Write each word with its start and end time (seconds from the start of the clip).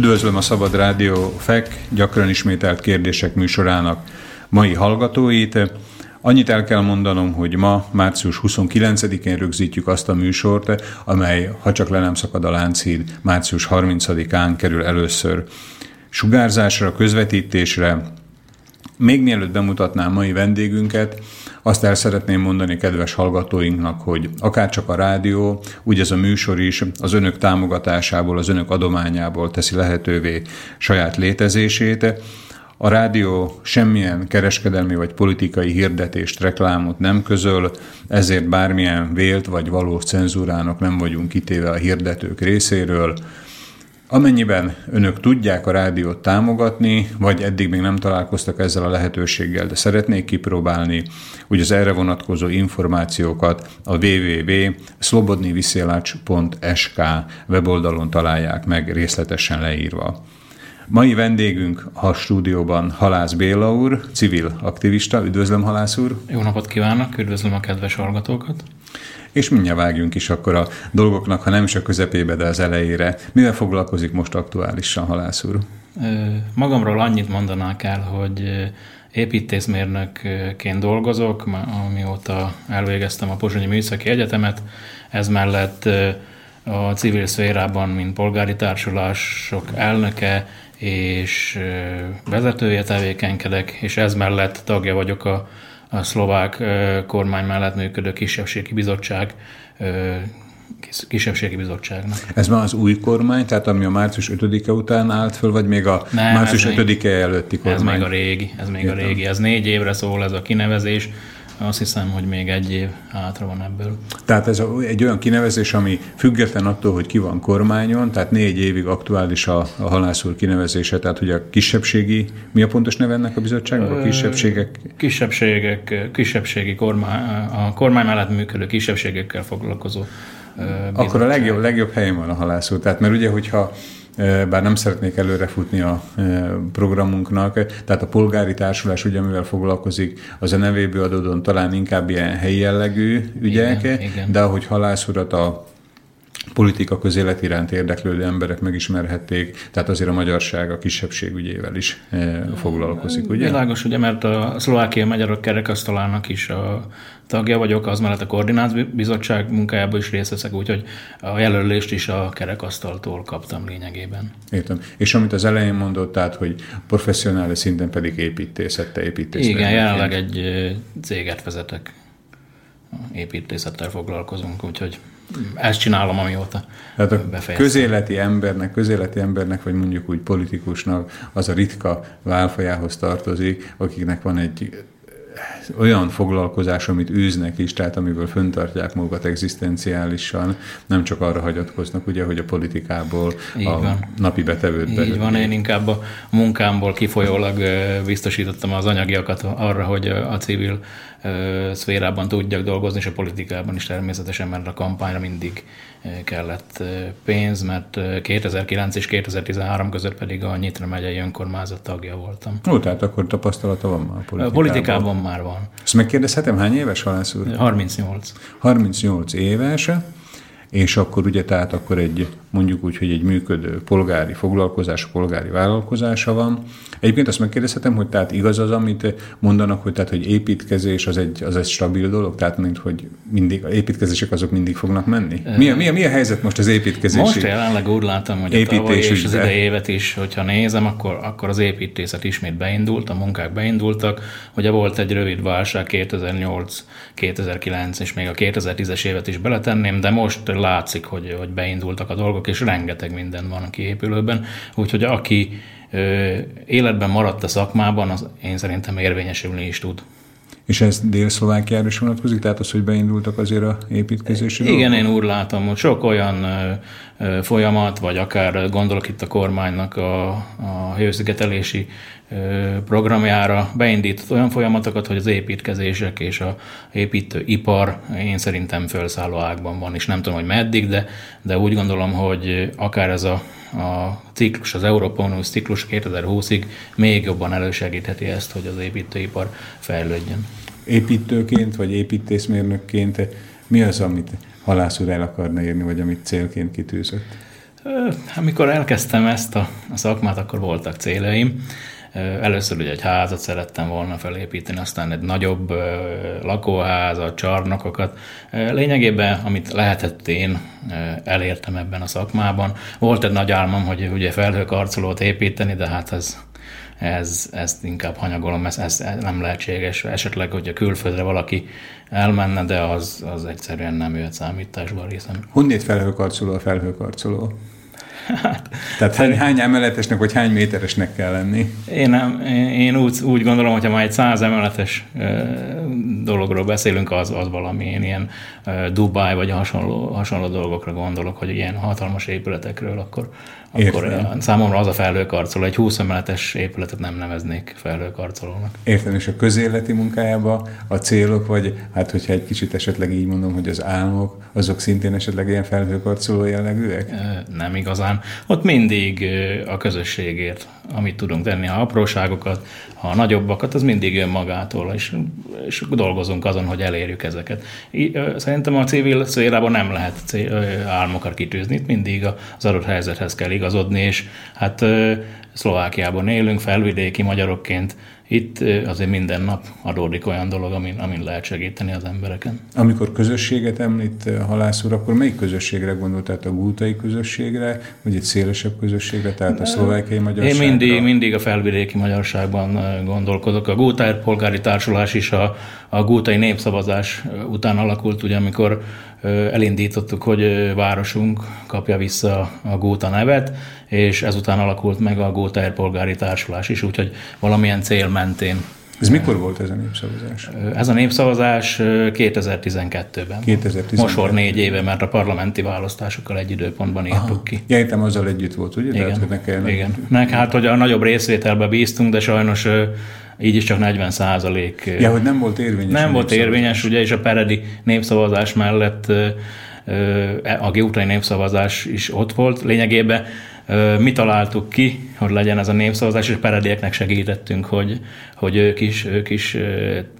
Üdvözlöm 0.00 0.36
a 0.36 0.40
Szabad 0.40 0.74
Rádió 0.74 1.34
FEK 1.38 1.84
gyakran 1.88 2.28
ismételt 2.28 2.80
kérdések 2.80 3.34
műsorának 3.34 4.02
mai 4.48 4.74
hallgatóit. 4.74 5.58
Annyit 6.20 6.48
el 6.48 6.64
kell 6.64 6.80
mondanom, 6.80 7.32
hogy 7.32 7.56
ma, 7.56 7.86
március 7.90 8.40
29-én 8.42 9.36
rögzítjük 9.36 9.88
azt 9.88 10.08
a 10.08 10.14
műsort, 10.14 10.82
amely, 11.04 11.50
ha 11.60 11.72
csak 11.72 11.88
le 11.88 12.00
nem 12.00 12.14
szakad 12.14 12.44
a 12.44 12.50
Lánchíd, 12.50 13.18
március 13.22 13.68
30-án 13.70 14.54
kerül 14.56 14.84
először 14.84 15.44
sugárzásra, 16.08 16.94
közvetítésre. 16.96 18.12
Még 18.96 19.22
mielőtt 19.22 19.50
bemutatnám 19.50 20.12
mai 20.12 20.32
vendégünket, 20.32 21.22
azt 21.62 21.84
el 21.84 21.94
szeretném 21.94 22.40
mondani 22.40 22.76
kedves 22.76 23.14
hallgatóinknak, 23.14 24.00
hogy 24.00 24.30
akár 24.38 24.68
csak 24.68 24.88
a 24.88 24.94
rádió, 24.94 25.62
úgy 25.82 26.00
ez 26.00 26.10
a 26.10 26.16
műsor 26.16 26.60
is 26.60 26.84
az 27.00 27.12
önök 27.12 27.38
támogatásából, 27.38 28.38
az 28.38 28.48
önök 28.48 28.70
adományából 28.70 29.50
teszi 29.50 29.74
lehetővé 29.76 30.42
saját 30.78 31.16
létezését. 31.16 32.14
A 32.76 32.88
rádió 32.88 33.60
semmilyen 33.62 34.28
kereskedelmi 34.28 34.94
vagy 34.94 35.12
politikai 35.12 35.70
hirdetést, 35.72 36.40
reklámot 36.40 36.98
nem 36.98 37.22
közöl, 37.22 37.70
ezért 38.08 38.48
bármilyen 38.48 39.14
vélt 39.14 39.46
vagy 39.46 39.68
valós 39.68 40.04
cenzúrának 40.04 40.78
nem 40.78 40.98
vagyunk 40.98 41.28
kitéve 41.28 41.70
a 41.70 41.74
hirdetők 41.74 42.40
részéről. 42.40 43.14
Amennyiben 44.12 44.74
önök 44.90 45.20
tudják 45.20 45.66
a 45.66 45.70
rádiót 45.70 46.18
támogatni, 46.18 47.08
vagy 47.18 47.42
eddig 47.42 47.68
még 47.68 47.80
nem 47.80 47.96
találkoztak 47.96 48.58
ezzel 48.58 48.84
a 48.84 48.88
lehetőséggel, 48.88 49.66
de 49.66 49.74
szeretnék 49.74 50.24
kipróbálni, 50.24 51.02
úgy 51.48 51.60
az 51.60 51.70
erre 51.70 51.92
vonatkozó 51.92 52.48
információkat 52.48 53.68
a 53.84 54.06
www.slobodniviszélacs.sk 54.06 57.00
weboldalon 57.48 58.10
találják 58.10 58.66
meg 58.66 58.92
részletesen 58.92 59.60
leírva. 59.60 60.24
Mai 60.86 61.14
vendégünk 61.14 61.86
a 61.92 62.12
stúdióban 62.12 62.90
Halász 62.90 63.32
Béla 63.32 63.74
úr, 63.74 64.00
civil 64.12 64.58
aktivista. 64.62 65.24
Üdvözlöm, 65.24 65.62
Halász 65.62 65.96
úr! 65.96 66.20
Jó 66.28 66.42
napot 66.42 66.66
kívánok, 66.66 67.18
üdvözlöm 67.18 67.52
a 67.52 67.60
kedves 67.60 67.94
hallgatókat! 67.94 68.62
És 69.32 69.48
mindjárt 69.48 69.78
vágjunk 69.78 70.14
is 70.14 70.30
akkor 70.30 70.54
a 70.54 70.68
dolgoknak, 70.90 71.42
ha 71.42 71.50
nem 71.50 71.64
is 71.64 71.74
a 71.74 71.82
közepébe, 71.82 72.34
de 72.34 72.46
az 72.46 72.60
elejére. 72.60 73.16
Mivel 73.32 73.52
foglalkozik 73.52 74.12
most 74.12 74.34
aktuálisan 74.34 75.04
Halász 75.06 75.44
úr? 75.44 75.58
Magamról 76.54 77.00
annyit 77.00 77.28
mondanák 77.28 77.82
el, 77.82 78.00
hogy 78.00 78.70
építészmérnökként 79.12 80.78
dolgozok, 80.78 81.48
amióta 81.86 82.54
elvégeztem 82.68 83.30
a 83.30 83.36
Pozsonyi 83.36 83.66
Műszaki 83.66 84.08
Egyetemet, 84.08 84.62
ez 85.10 85.28
mellett 85.28 85.88
a 86.64 86.92
civil 86.94 87.26
szférában, 87.26 87.88
mint 87.88 88.14
polgári 88.14 88.56
társulások 88.56 89.64
elnöke 89.74 90.46
és 90.76 91.58
vezetője 92.30 92.82
tevékenykedek, 92.82 93.70
és 93.70 93.96
ez 93.96 94.14
mellett 94.14 94.60
tagja 94.64 94.94
vagyok 94.94 95.24
a 95.24 95.48
a 95.90 96.02
szlovák 96.02 96.62
kormány 97.06 97.44
mellett 97.44 97.76
működő 97.76 98.12
kisebbségi 98.12 98.74
bizottság 98.74 99.34
kisebbségi 101.08 101.56
bizottságnak. 101.56 102.18
Ez 102.34 102.48
már 102.48 102.62
az 102.62 102.72
új 102.72 102.98
kormány, 102.98 103.46
tehát 103.46 103.66
ami 103.66 103.84
a 103.84 103.90
március 103.90 104.30
5-e 104.34 104.72
után 104.72 105.10
állt 105.10 105.36
föl, 105.36 105.52
vagy 105.52 105.66
még 105.66 105.86
a 105.86 106.06
Nem, 106.12 106.34
március 106.34 106.66
5-e 106.66 107.08
előtti 107.08 107.58
kormány? 107.58 107.74
Ez 107.74 107.82
még 107.82 108.02
a 108.02 108.08
régi, 108.08 108.52
ez 108.56 108.68
még 108.68 108.82
Értem. 108.82 108.98
a 108.98 109.00
régi. 109.00 109.26
Ez 109.26 109.38
négy 109.38 109.66
évre 109.66 109.92
szól 109.92 110.24
ez 110.24 110.32
a 110.32 110.42
kinevezés, 110.42 111.08
azt 111.60 111.78
hiszem, 111.78 112.10
hogy 112.10 112.24
még 112.24 112.48
egy 112.48 112.72
év 112.72 112.88
hátra 113.12 113.46
van 113.46 113.62
ebből. 113.62 113.96
Tehát 114.24 114.48
ez 114.48 114.62
egy 114.88 115.04
olyan 115.04 115.18
kinevezés, 115.18 115.74
ami 115.74 116.00
független 116.16 116.66
attól, 116.66 116.92
hogy 116.92 117.06
ki 117.06 117.18
van 117.18 117.40
kormányon, 117.40 118.10
tehát 118.10 118.30
négy 118.30 118.58
évig 118.58 118.86
aktuális 118.86 119.46
a, 119.46 119.66
a 119.76 119.88
halászúr 119.88 120.36
kinevezése, 120.36 120.98
tehát 120.98 121.18
hogy 121.18 121.30
a 121.30 121.50
kisebbségi, 121.50 122.26
mi 122.52 122.62
a 122.62 122.66
pontos 122.66 122.96
neve 122.96 123.14
ennek 123.14 123.36
a 123.36 123.40
bizottságnak? 123.40 123.90
A 123.90 124.02
kisebbségek? 124.02 124.80
Kisebbségek, 124.96 126.10
kisebbségi 126.12 126.74
kormány, 126.74 127.46
a 127.52 127.72
kormány 127.74 128.06
mellett 128.06 128.30
működő 128.30 128.66
kisebbségekkel 128.66 129.42
foglalkozó 129.42 130.04
bizottság. 130.56 130.92
Akkor 130.94 131.22
a 131.22 131.26
legjobb, 131.26 131.60
legjobb 131.60 131.92
helyen 131.92 132.16
van 132.16 132.28
a 132.28 132.34
halászúr. 132.34 132.78
Tehát 132.78 133.00
mert 133.00 133.12
ugye, 133.12 133.30
hogyha 133.30 133.72
bár 134.48 134.62
nem 134.62 134.74
szeretnék 134.74 135.16
előrefutni 135.16 135.80
a 135.80 136.02
programunknak, 136.72 137.66
tehát 137.84 138.02
a 138.02 138.06
polgári 138.06 138.54
társulás, 138.54 139.04
ugye, 139.04 139.18
amivel 139.18 139.44
foglalkozik, 139.44 140.20
az 140.38 140.52
a 140.52 140.56
nevéből 140.56 141.04
adódóan 141.04 141.42
talán 141.42 141.72
inkább 141.72 142.10
ilyen 142.10 142.36
helyi 142.36 142.58
jellegű 142.58 143.24
ügyek, 143.40 143.82
igen, 143.82 144.00
igen. 144.00 144.32
de 144.32 144.40
ahogy 144.40 144.66
halászurat 144.66 145.32
a 145.32 145.68
politika 146.54 146.98
közélet 146.98 147.42
iránt 147.42 147.72
érdeklődő 147.72 148.24
emberek 148.24 148.60
megismerhették, 148.60 149.68
tehát 149.70 149.88
azért 149.88 150.10
a 150.10 150.12
magyarság 150.12 150.70
a 150.70 150.78
kisebbség 150.78 151.34
ügyével 151.34 151.74
is 151.74 152.02
foglalkozik, 152.56 153.28
ugye? 153.28 153.44
Világos, 153.44 153.84
ugye, 153.84 153.98
mert 153.98 154.24
a 154.24 154.54
szlovákiai 154.58 155.06
magyarok 155.06 155.40
kerekasztalának 155.40 156.28
is 156.28 156.48
a 156.48 156.86
tagja 157.30 157.58
vagyok, 157.58 157.86
az 157.86 158.00
mellett 158.00 158.20
a 158.20 158.26
koordinált 158.26 158.94
bizottság 158.94 159.50
munkájából 159.50 159.98
is 159.98 160.10
részt 160.10 160.30
veszek, 160.30 160.52
úgyhogy 160.52 160.84
a 161.20 161.38
jelölést 161.38 161.92
is 161.92 162.08
a 162.08 162.28
kerekasztaltól 162.28 163.22
kaptam 163.22 163.66
lényegében. 163.66 164.30
Értem. 164.50 164.80
És 164.96 165.14
amit 165.14 165.32
az 165.32 165.44
elején 165.44 165.74
mondott, 165.74 166.12
tehát, 166.12 166.34
hogy 166.34 166.54
professzionális 166.86 167.58
szinten 167.58 167.90
pedig 167.90 168.18
építészette, 168.18 169.02
építész. 169.02 169.46
Igen, 169.46 169.70
jelenleg 169.70 170.12
egy 170.12 170.40
céget 171.02 171.42
vezetek. 171.42 171.92
Építészettel 173.12 173.90
foglalkozunk, 173.90 174.64
úgyhogy 174.64 174.98
ezt 175.54 175.80
csinálom, 175.80 176.18
amióta 176.18 176.64
Tehát 176.96 177.12
a 177.12 177.16
befejeztem. 177.16 177.56
közéleti 177.56 178.18
embernek, 178.18 178.72
közéleti 178.72 179.20
embernek, 179.20 179.62
vagy 179.62 179.74
mondjuk 179.74 180.08
úgy 180.08 180.18
politikusnak 180.18 181.28
az 181.32 181.48
a 181.48 181.52
ritka 181.52 182.04
válfajához 182.22 182.96
tartozik, 182.96 183.74
akiknek 183.76 184.22
van 184.22 184.38
egy 184.38 184.84
olyan 185.78 186.08
foglalkozás, 186.08 186.88
amit 186.88 187.10
űznek 187.10 187.58
is, 187.58 187.72
tehát 187.72 187.96
amiből 187.96 188.26
föntartják 188.26 188.94
magukat 188.94 189.24
egzisztenciálisan, 189.24 190.56
nem 190.86 191.04
csak 191.04 191.20
arra 191.20 191.40
hagyatkoznak, 191.40 192.06
ugye, 192.06 192.24
hogy 192.24 192.38
a 192.38 192.44
politikából 192.44 193.32
Így 193.58 193.66
a 193.66 193.80
van. 193.80 193.98
napi 194.16 194.42
betevőt 194.42 194.88
Így 194.88 195.18
van, 195.18 195.34
én 195.34 195.52
inkább 195.52 195.88
a 195.88 196.02
munkámból 196.30 196.92
kifolyólag 196.92 197.62
biztosítottam 198.04 198.72
az 198.72 198.86
anyagiakat 198.86 199.42
arra, 199.42 199.84
hogy 199.84 200.08
a 200.08 200.36
civil 200.36 200.80
szférában 201.72 202.28
tudjak 202.28 202.62
dolgozni, 202.62 202.98
és 202.98 203.06
a 203.06 203.12
politikában 203.12 203.74
is 203.74 203.86
természetesen, 203.86 204.48
mert 204.48 204.66
a 204.66 204.74
kampányra 204.74 205.18
mindig 205.18 205.64
kellett 206.24 206.82
pénz, 207.24 207.62
mert 207.62 207.98
2009 208.22 208.96
és 208.96 209.06
2013 209.06 209.90
között 209.90 210.14
pedig 210.14 210.44
a 210.44 210.56
Nyitra 210.56 210.86
megyei 210.86 211.18
önkormányzat 211.18 211.82
tagja 211.82 212.16
voltam. 212.16 212.60
Ó, 212.70 212.78
tehát 212.78 213.02
akkor 213.02 213.26
tapasztalata 213.26 213.88
van 213.88 214.00
már 214.00 214.18
a 214.18 214.24
politikában? 214.24 214.52
politikában 214.52 215.16
már 215.16 215.42
van. 215.42 215.68
Ezt 215.82 215.94
megkérdezhetem, 215.94 216.58
hány 216.58 216.76
éves 216.76 217.02
Halász 217.02 217.34
úr? 217.34 217.56
38. 217.56 218.32
38 218.58 219.32
éves, 219.32 219.90
és 220.70 220.96
akkor 220.96 221.26
ugye 221.26 221.44
tehát 221.44 221.72
akkor 221.72 221.98
egy 221.98 222.28
mondjuk 222.50 222.84
úgy, 222.84 222.96
hogy 222.96 223.10
egy 223.10 223.22
működő 223.22 223.82
polgári 223.84 224.32
foglalkozás, 224.32 225.06
polgári 225.06 225.48
vállalkozása 225.48 226.32
van. 226.32 226.62
Egyébként 227.00 227.28
azt 227.28 227.38
megkérdezhetem, 227.38 227.94
hogy 227.94 228.06
tehát 228.06 228.32
igaz 228.32 228.58
az, 228.58 228.70
amit 228.70 229.14
mondanak, 229.38 229.82
hogy 229.82 229.92
tehát, 229.92 230.10
hogy 230.10 230.30
építkezés 230.30 231.06
az 231.06 231.16
egy, 231.16 231.42
az 231.42 231.56
egy 231.56 231.66
stabil 231.66 232.08
dolog, 232.08 232.34
tehát 232.34 232.58
mint 232.58 232.78
hogy 232.78 233.08
mindig, 233.30 233.64
építkezések 233.72 234.32
azok 234.32 234.50
mindig 234.50 234.76
fognak 234.76 235.06
menni? 235.06 235.42
Mi 235.56 235.70
a, 235.70 235.76
mi 235.76 235.88
a, 235.88 235.92
mi 235.92 236.04
a 236.04 236.08
helyzet 236.08 236.42
most 236.42 236.58
az 236.58 236.66
építkezési 236.66 237.22
Most 237.22 237.42
jelenleg 237.42 237.88
úgy 237.88 238.02
látom, 238.02 238.40
hogy 238.40 238.54
a 238.54 238.66
tavaly 238.66 238.96
és 238.96 239.24
az 239.24 239.34
idei 239.34 239.56
évet 239.56 239.88
is, 239.88 240.14
hogyha 240.14 240.42
nézem, 240.42 240.86
akkor, 240.86 241.18
akkor 241.22 241.48
az 241.48 241.58
építészet 241.58 242.24
ismét 242.24 242.54
beindult, 242.54 243.10
a 243.10 243.14
munkák 243.14 243.52
beindultak. 243.52 244.20
Ugye 244.56 244.70
volt 244.70 244.98
egy 244.98 245.12
rövid 245.12 245.42
válság 245.42 245.84
2008, 245.84 246.84
2009 247.14 247.98
és 248.00 248.12
még 248.12 248.28
a 248.28 248.32
2010-es 248.32 249.04
évet 249.04 249.26
is 249.26 249.38
beletenném, 249.38 250.00
de 250.00 250.10
most 250.10 250.40
látszik, 250.44 251.04
hogy, 251.04 251.34
hogy 251.38 251.48
beindultak 251.48 252.10
a 252.10 252.14
dolgok, 252.14 252.39
dolgok, 252.40 252.48
és 252.48 252.60
rengeteg 252.60 253.14
minden 253.14 253.48
van 253.48 253.62
a 253.62 253.70
kiépülőben, 253.70 254.44
úgyhogy 254.74 255.04
aki 255.04 255.60
ö, 255.90 256.36
életben 256.66 257.10
maradt 257.10 257.42
a 257.42 257.48
szakmában, 257.48 258.10
az 258.10 258.26
én 258.42 258.58
szerintem 258.58 258.98
érvényesülni 258.98 259.66
is 259.66 259.78
tud. 259.78 260.02
És 260.64 260.80
ez 260.80 261.00
Dél-Szlovákiára 261.08 261.86
is 261.86 261.98
vonatkozik, 261.98 262.38
tehát 262.38 262.58
az, 262.58 262.70
hogy 262.70 262.82
beindultak 262.82 263.38
azért 263.38 263.62
a 263.62 263.78
építkezési 263.88 264.62
Igen, 264.62 264.90
dolgok? 264.90 265.08
én 265.08 265.14
úgy 265.14 265.22
látom, 265.24 265.66
hogy 265.66 265.76
sok 265.76 266.04
olyan 266.04 266.46
folyamat, 267.42 267.98
vagy 267.98 268.16
akár 268.16 268.68
gondolok 268.68 269.08
itt 269.08 269.22
a 269.22 269.26
kormánynak 269.26 269.96
a, 269.96 270.28
a 270.56 270.94
hőszigetelési 270.96 271.88
programjára 272.84 273.70
beindított 273.76 274.30
olyan 274.30 274.50
folyamatokat, 274.50 275.06
hogy 275.06 275.16
az 275.16 275.26
építkezések 275.26 276.20
és 276.20 276.40
a 276.40 276.56
építőipar 276.92 278.00
én 278.18 278.38
szerintem 278.38 278.86
felszálló 278.86 279.38
ágban 279.38 279.78
van, 279.78 279.94
és 279.94 280.06
nem 280.06 280.22
tudom, 280.22 280.38
hogy 280.38 280.48
meddig, 280.48 280.88
de, 280.88 281.06
de 281.42 281.58
úgy 281.58 281.74
gondolom, 281.74 282.12
hogy 282.12 282.70
akár 282.76 283.10
ez 283.10 283.22
a, 283.22 283.42
a 283.80 284.22
ciklus, 284.32 284.74
az 284.74 284.84
Európa 284.84 285.22
Uniós 285.22 285.48
ciklus 285.48 285.86
2020-ig 285.90 286.64
még 286.96 287.24
jobban 287.24 287.52
elősegítheti 287.52 288.24
ezt, 288.24 288.52
hogy 288.52 288.66
az 288.66 288.82
építőipar 288.82 289.50
fejlődjön. 289.78 290.46
Építőként 290.84 291.76
vagy 291.76 291.92
építészmérnökként 291.92 293.28
mi 293.66 293.82
az, 293.82 294.00
amit 294.00 294.30
halászúr 294.70 295.08
el 295.08 295.22
akarna 295.22 295.62
érni, 295.62 295.82
vagy 295.82 296.00
amit 296.00 296.24
célként 296.24 296.70
kitűzött? 296.70 297.36
Amikor 298.36 298.68
elkezdtem 298.68 299.26
ezt 299.26 299.56
a, 299.56 299.68
a 299.92 299.96
szakmát, 299.96 300.38
akkor 300.38 300.60
voltak 300.60 300.94
céljaim. 300.94 301.66
Először 302.40 302.78
ugye 302.78 302.90
egy 302.90 303.00
házat 303.00 303.38
szerettem 303.38 303.88
volna 303.88 304.14
felépíteni, 304.14 304.78
aztán 304.78 305.12
egy 305.12 305.20
nagyobb 305.20 305.72
lakóházat, 306.42 307.36
csarnokokat. 307.36 308.18
Lényegében, 308.50 309.40
amit 309.44 309.72
lehetett 309.72 310.28
én, 310.28 310.58
elértem 311.24 311.76
ebben 311.76 312.02
a 312.02 312.06
szakmában. 312.06 312.72
Volt 312.98 313.24
egy 313.24 313.32
nagy 313.32 313.50
álmom, 313.50 313.84
hogy 313.84 314.08
ugye 314.12 314.30
felhőkarcolót 314.30 315.20
építeni, 315.20 315.74
de 315.74 315.88
hát 315.88 316.12
ez 316.12 316.38
ez, 317.00 317.48
ezt 317.52 317.84
inkább 317.84 318.16
hanyagolom, 318.16 318.66
ez, 318.66 318.78
ez 318.78 319.04
nem 319.20 319.40
lehetséges. 319.40 320.04
Esetleg, 320.04 320.50
hogy 320.50 320.68
a 320.68 320.72
külföldre 320.72 321.22
valaki 321.22 321.68
elmenne, 322.10 322.64
de 322.64 322.80
az, 322.80 323.24
az 323.34 323.44
egyszerűen 323.44 323.94
nem 323.94 324.16
jöhet 324.16 324.32
számításba 324.32 325.06
részem. 325.08 325.34
Honnét 325.50 325.82
felhőkarcoló 325.82 326.52
a 326.52 326.60
felhőkarcoló? 326.60 327.52
Hát, 328.42 328.68
Tehát 328.98 329.16
hány, 329.16 329.36
hány 329.36 329.60
emeletesnek 329.60 330.18
vagy 330.18 330.32
hány 330.32 330.50
méteresnek 330.50 331.14
kell 331.14 331.32
lenni? 331.32 331.74
Én, 331.84 332.10
nem, 332.10 332.40
én 332.70 332.96
úgy, 332.96 333.22
úgy 333.22 333.42
gondolom, 333.42 333.72
hogy 333.72 333.84
ha 333.84 333.90
már 333.90 334.04
egy 334.04 334.12
száz 334.12 334.42
emeletes 334.42 335.06
dologról 336.24 336.64
beszélünk, 336.64 337.10
az, 337.10 337.30
az 337.30 337.48
valami 337.48 337.84
én 337.84 338.02
ilyen 338.02 338.28
Dubai 338.92 339.34
vagy 339.34 339.50
hasonló, 339.50 340.06
hasonló 340.06 340.48
dolgokra 340.48 340.92
gondolok, 340.92 341.36
hogy 341.36 341.48
ilyen 341.48 341.76
hatalmas 341.76 342.26
épületekről, 342.26 342.98
akkor, 342.98 343.30
akkor 343.70 344.04
Értem. 344.04 344.40
számomra 344.40 344.78
az 344.78 344.86
a 344.86 344.92
felhőkarcoló. 344.92 345.64
Egy 345.64 345.74
20 345.74 345.98
emeletes 345.98 346.54
épületet 346.54 346.98
nem 346.98 347.16
neveznék 347.16 347.74
felhőkarcolónak. 347.76 348.70
Értem, 348.82 349.14
és 349.14 349.28
a 349.28 349.36
közéleti 349.36 349.92
munkájában 349.92 350.68
a 350.88 350.96
célok, 350.96 351.46
vagy 351.46 351.74
hát 351.94 352.10
hogyha 352.10 352.32
egy 352.32 352.44
kicsit 352.44 352.74
esetleg 352.74 353.12
így 353.12 353.26
mondom, 353.26 353.52
hogy 353.52 353.68
az 353.68 353.84
álmok, 353.84 354.42
azok 354.52 354.80
szintén 354.80 355.14
esetleg 355.14 355.48
ilyen 355.48 355.64
felhőkarcoló 355.64 356.44
jellegűek? 356.44 357.10
Nem 357.56 357.76
igazán. 357.76 358.20
Ott 358.46 358.62
mindig 358.62 359.26
a 359.66 359.76
közösségért, 359.76 360.66
amit 360.94 361.16
tudunk 361.16 361.44
tenni, 361.44 361.68
a 361.68 361.80
apróságokat, 361.80 362.66
a 363.02 363.14
nagyobbakat, 363.14 363.74
az 363.74 363.82
mindig 363.82 364.14
jön 364.14 364.28
magától, 364.28 364.92
és, 364.94 365.16
és 365.66 365.84
dolgozunk 365.90 366.44
azon, 366.44 366.64
hogy 366.64 366.80
elérjük 366.80 367.22
ezeket. 367.22 367.64
Szerintem 368.36 368.76
a 368.76 368.84
civil 368.84 369.24
szférában 369.24 369.70
nem 369.70 369.92
lehet 369.92 370.36
álmokat 370.86 371.34
kitűzni, 371.34 371.82
mindig 371.86 372.26
az 372.56 372.64
adott 372.64 372.84
helyzethez 372.84 373.34
kell 373.34 373.50
igazodni, 373.50 374.00
és 374.00 374.24
hát 374.54 374.84
Szlovákiában 375.52 376.28
élünk, 376.28 376.60
felvidéki 376.60 377.22
magyarokként, 377.22 377.96
itt 378.32 378.60
azért 378.86 379.10
minden 379.10 379.42
nap 379.42 379.64
adódik 379.82 380.26
olyan 380.26 380.48
dolog, 380.48 380.72
amin, 380.72 380.98
amin 380.98 381.22
lehet 381.22 381.44
segíteni 381.44 381.92
az 381.92 382.04
embereken. 382.04 382.60
Amikor 382.74 383.12
közösséget 383.12 383.78
említ 383.78 384.30
Halász 384.46 384.84
úr, 384.84 384.92
akkor 384.92 385.14
melyik 385.14 385.36
közösségre 385.36 385.92
gondolt? 385.92 386.24
Tehát 386.24 386.46
a 386.46 386.50
gútai 386.52 386.96
közösségre, 386.96 387.80
vagy 388.02 388.14
egy 388.14 388.22
szélesebb 388.22 388.78
közösségre, 388.80 389.34
tehát 389.34 389.60
a 389.60 389.66
szlovákiai 389.66 390.18
magyarságra? 390.18 390.62
Én 390.62 390.68
mindig, 390.68 391.02
mindig 391.02 391.34
a 391.34 391.38
felvidéki 391.38 391.98
magyarságban 391.98 392.78
gondolkodok. 393.04 393.68
A 393.68 393.74
Gútai 393.74 394.12
Polgári 394.24 394.60
Társulás 394.60 395.14
is 395.14 395.32
a, 395.32 395.56
a 395.92 396.02
gútai 396.02 396.36
népszavazás 396.36 397.24
után 397.50 397.78
alakult, 397.78 398.22
ugye 398.22 398.36
amikor 398.36 398.82
elindítottuk, 399.52 400.22
hogy 400.22 400.72
városunk 400.74 401.40
kapja 401.66 401.96
vissza 401.96 402.50
a 402.62 402.76
Góta 402.78 403.08
nevet, 403.08 403.52
és 403.86 404.22
ezután 404.22 404.58
alakult 404.58 404.98
meg 404.98 405.18
a 405.18 405.32
Góta 405.32 405.72
Polgári 405.72 406.14
Társulás 406.14 406.68
is, 406.68 406.82
úgyhogy 406.82 407.12
valamilyen 407.38 407.82
cél 407.82 408.08
mentén 408.08 408.56
ez 409.00 409.08
mikor 409.08 409.38
volt 409.38 409.60
ez 409.60 409.70
a 409.70 409.74
népszavazás? 409.74 410.50
Ez 410.74 410.88
a 410.88 410.92
népszavazás 410.92 411.76
2012-ben. 411.80 413.40
2012. 413.40 413.96
Most 413.96 414.14
volt 414.14 414.32
négy 414.32 414.56
éve, 414.56 414.82
mert 414.82 415.02
a 415.02 415.08
parlamenti 415.08 415.62
választásokkal 415.62 416.38
egy 416.38 416.50
időpontban 416.50 417.06
írtuk 417.06 417.30
Aha. 417.30 417.42
ki. 417.42 417.60
Ja, 417.66 417.78
értem, 417.78 418.02
azzal 418.02 418.28
együtt 418.28 418.54
volt, 418.54 418.76
ugye? 418.76 418.88
Igen, 418.88 419.02
Tehát, 419.02 419.18
hogy 419.18 419.28
ne 419.28 419.40
kell 419.40 419.68
igen. 419.68 419.94
Nek, 420.08 420.30
hát, 420.30 420.52
hogy 420.52 420.66
a 420.66 420.76
nagyobb 420.76 421.02
részvételbe 421.02 421.66
bíztunk, 421.66 422.12
de 422.12 422.20
sajnos 422.20 422.68
így 423.40 423.54
is 423.54 423.64
csak 423.64 423.78
40 423.78 424.10
százalék. 424.10 424.96
Ja, 424.98 425.10
hogy 425.10 425.22
nem 425.22 425.38
volt 425.38 425.58
érvényes. 425.58 425.92
Nem 425.92 426.12
volt 426.12 426.32
érvényes, 426.32 426.84
ugye, 426.84 427.00
és 427.00 427.10
a 427.10 427.20
Peredi 427.20 427.62
népszavazás 427.84 428.52
mellett 428.52 429.12
a 430.60 430.70
geutrai 430.70 431.04
népszavazás 431.04 431.84
is 431.84 432.14
ott 432.14 432.32
volt. 432.32 432.62
Lényegében 432.62 433.24
mi 433.98 434.12
találtuk 434.12 434.68
ki, 434.68 435.08
hogy 435.16 435.30
legyen 435.30 435.58
ez 435.58 435.68
a 435.68 435.72
népszavazás, 435.72 436.28
és 436.28 436.36
peredieknek 436.36 436.92
segítettünk, 436.92 437.64
hogy, 437.64 438.00
hogy 438.34 438.56
ők, 438.56 438.80
is, 438.80 439.04
ők 439.04 439.30
is 439.30 439.56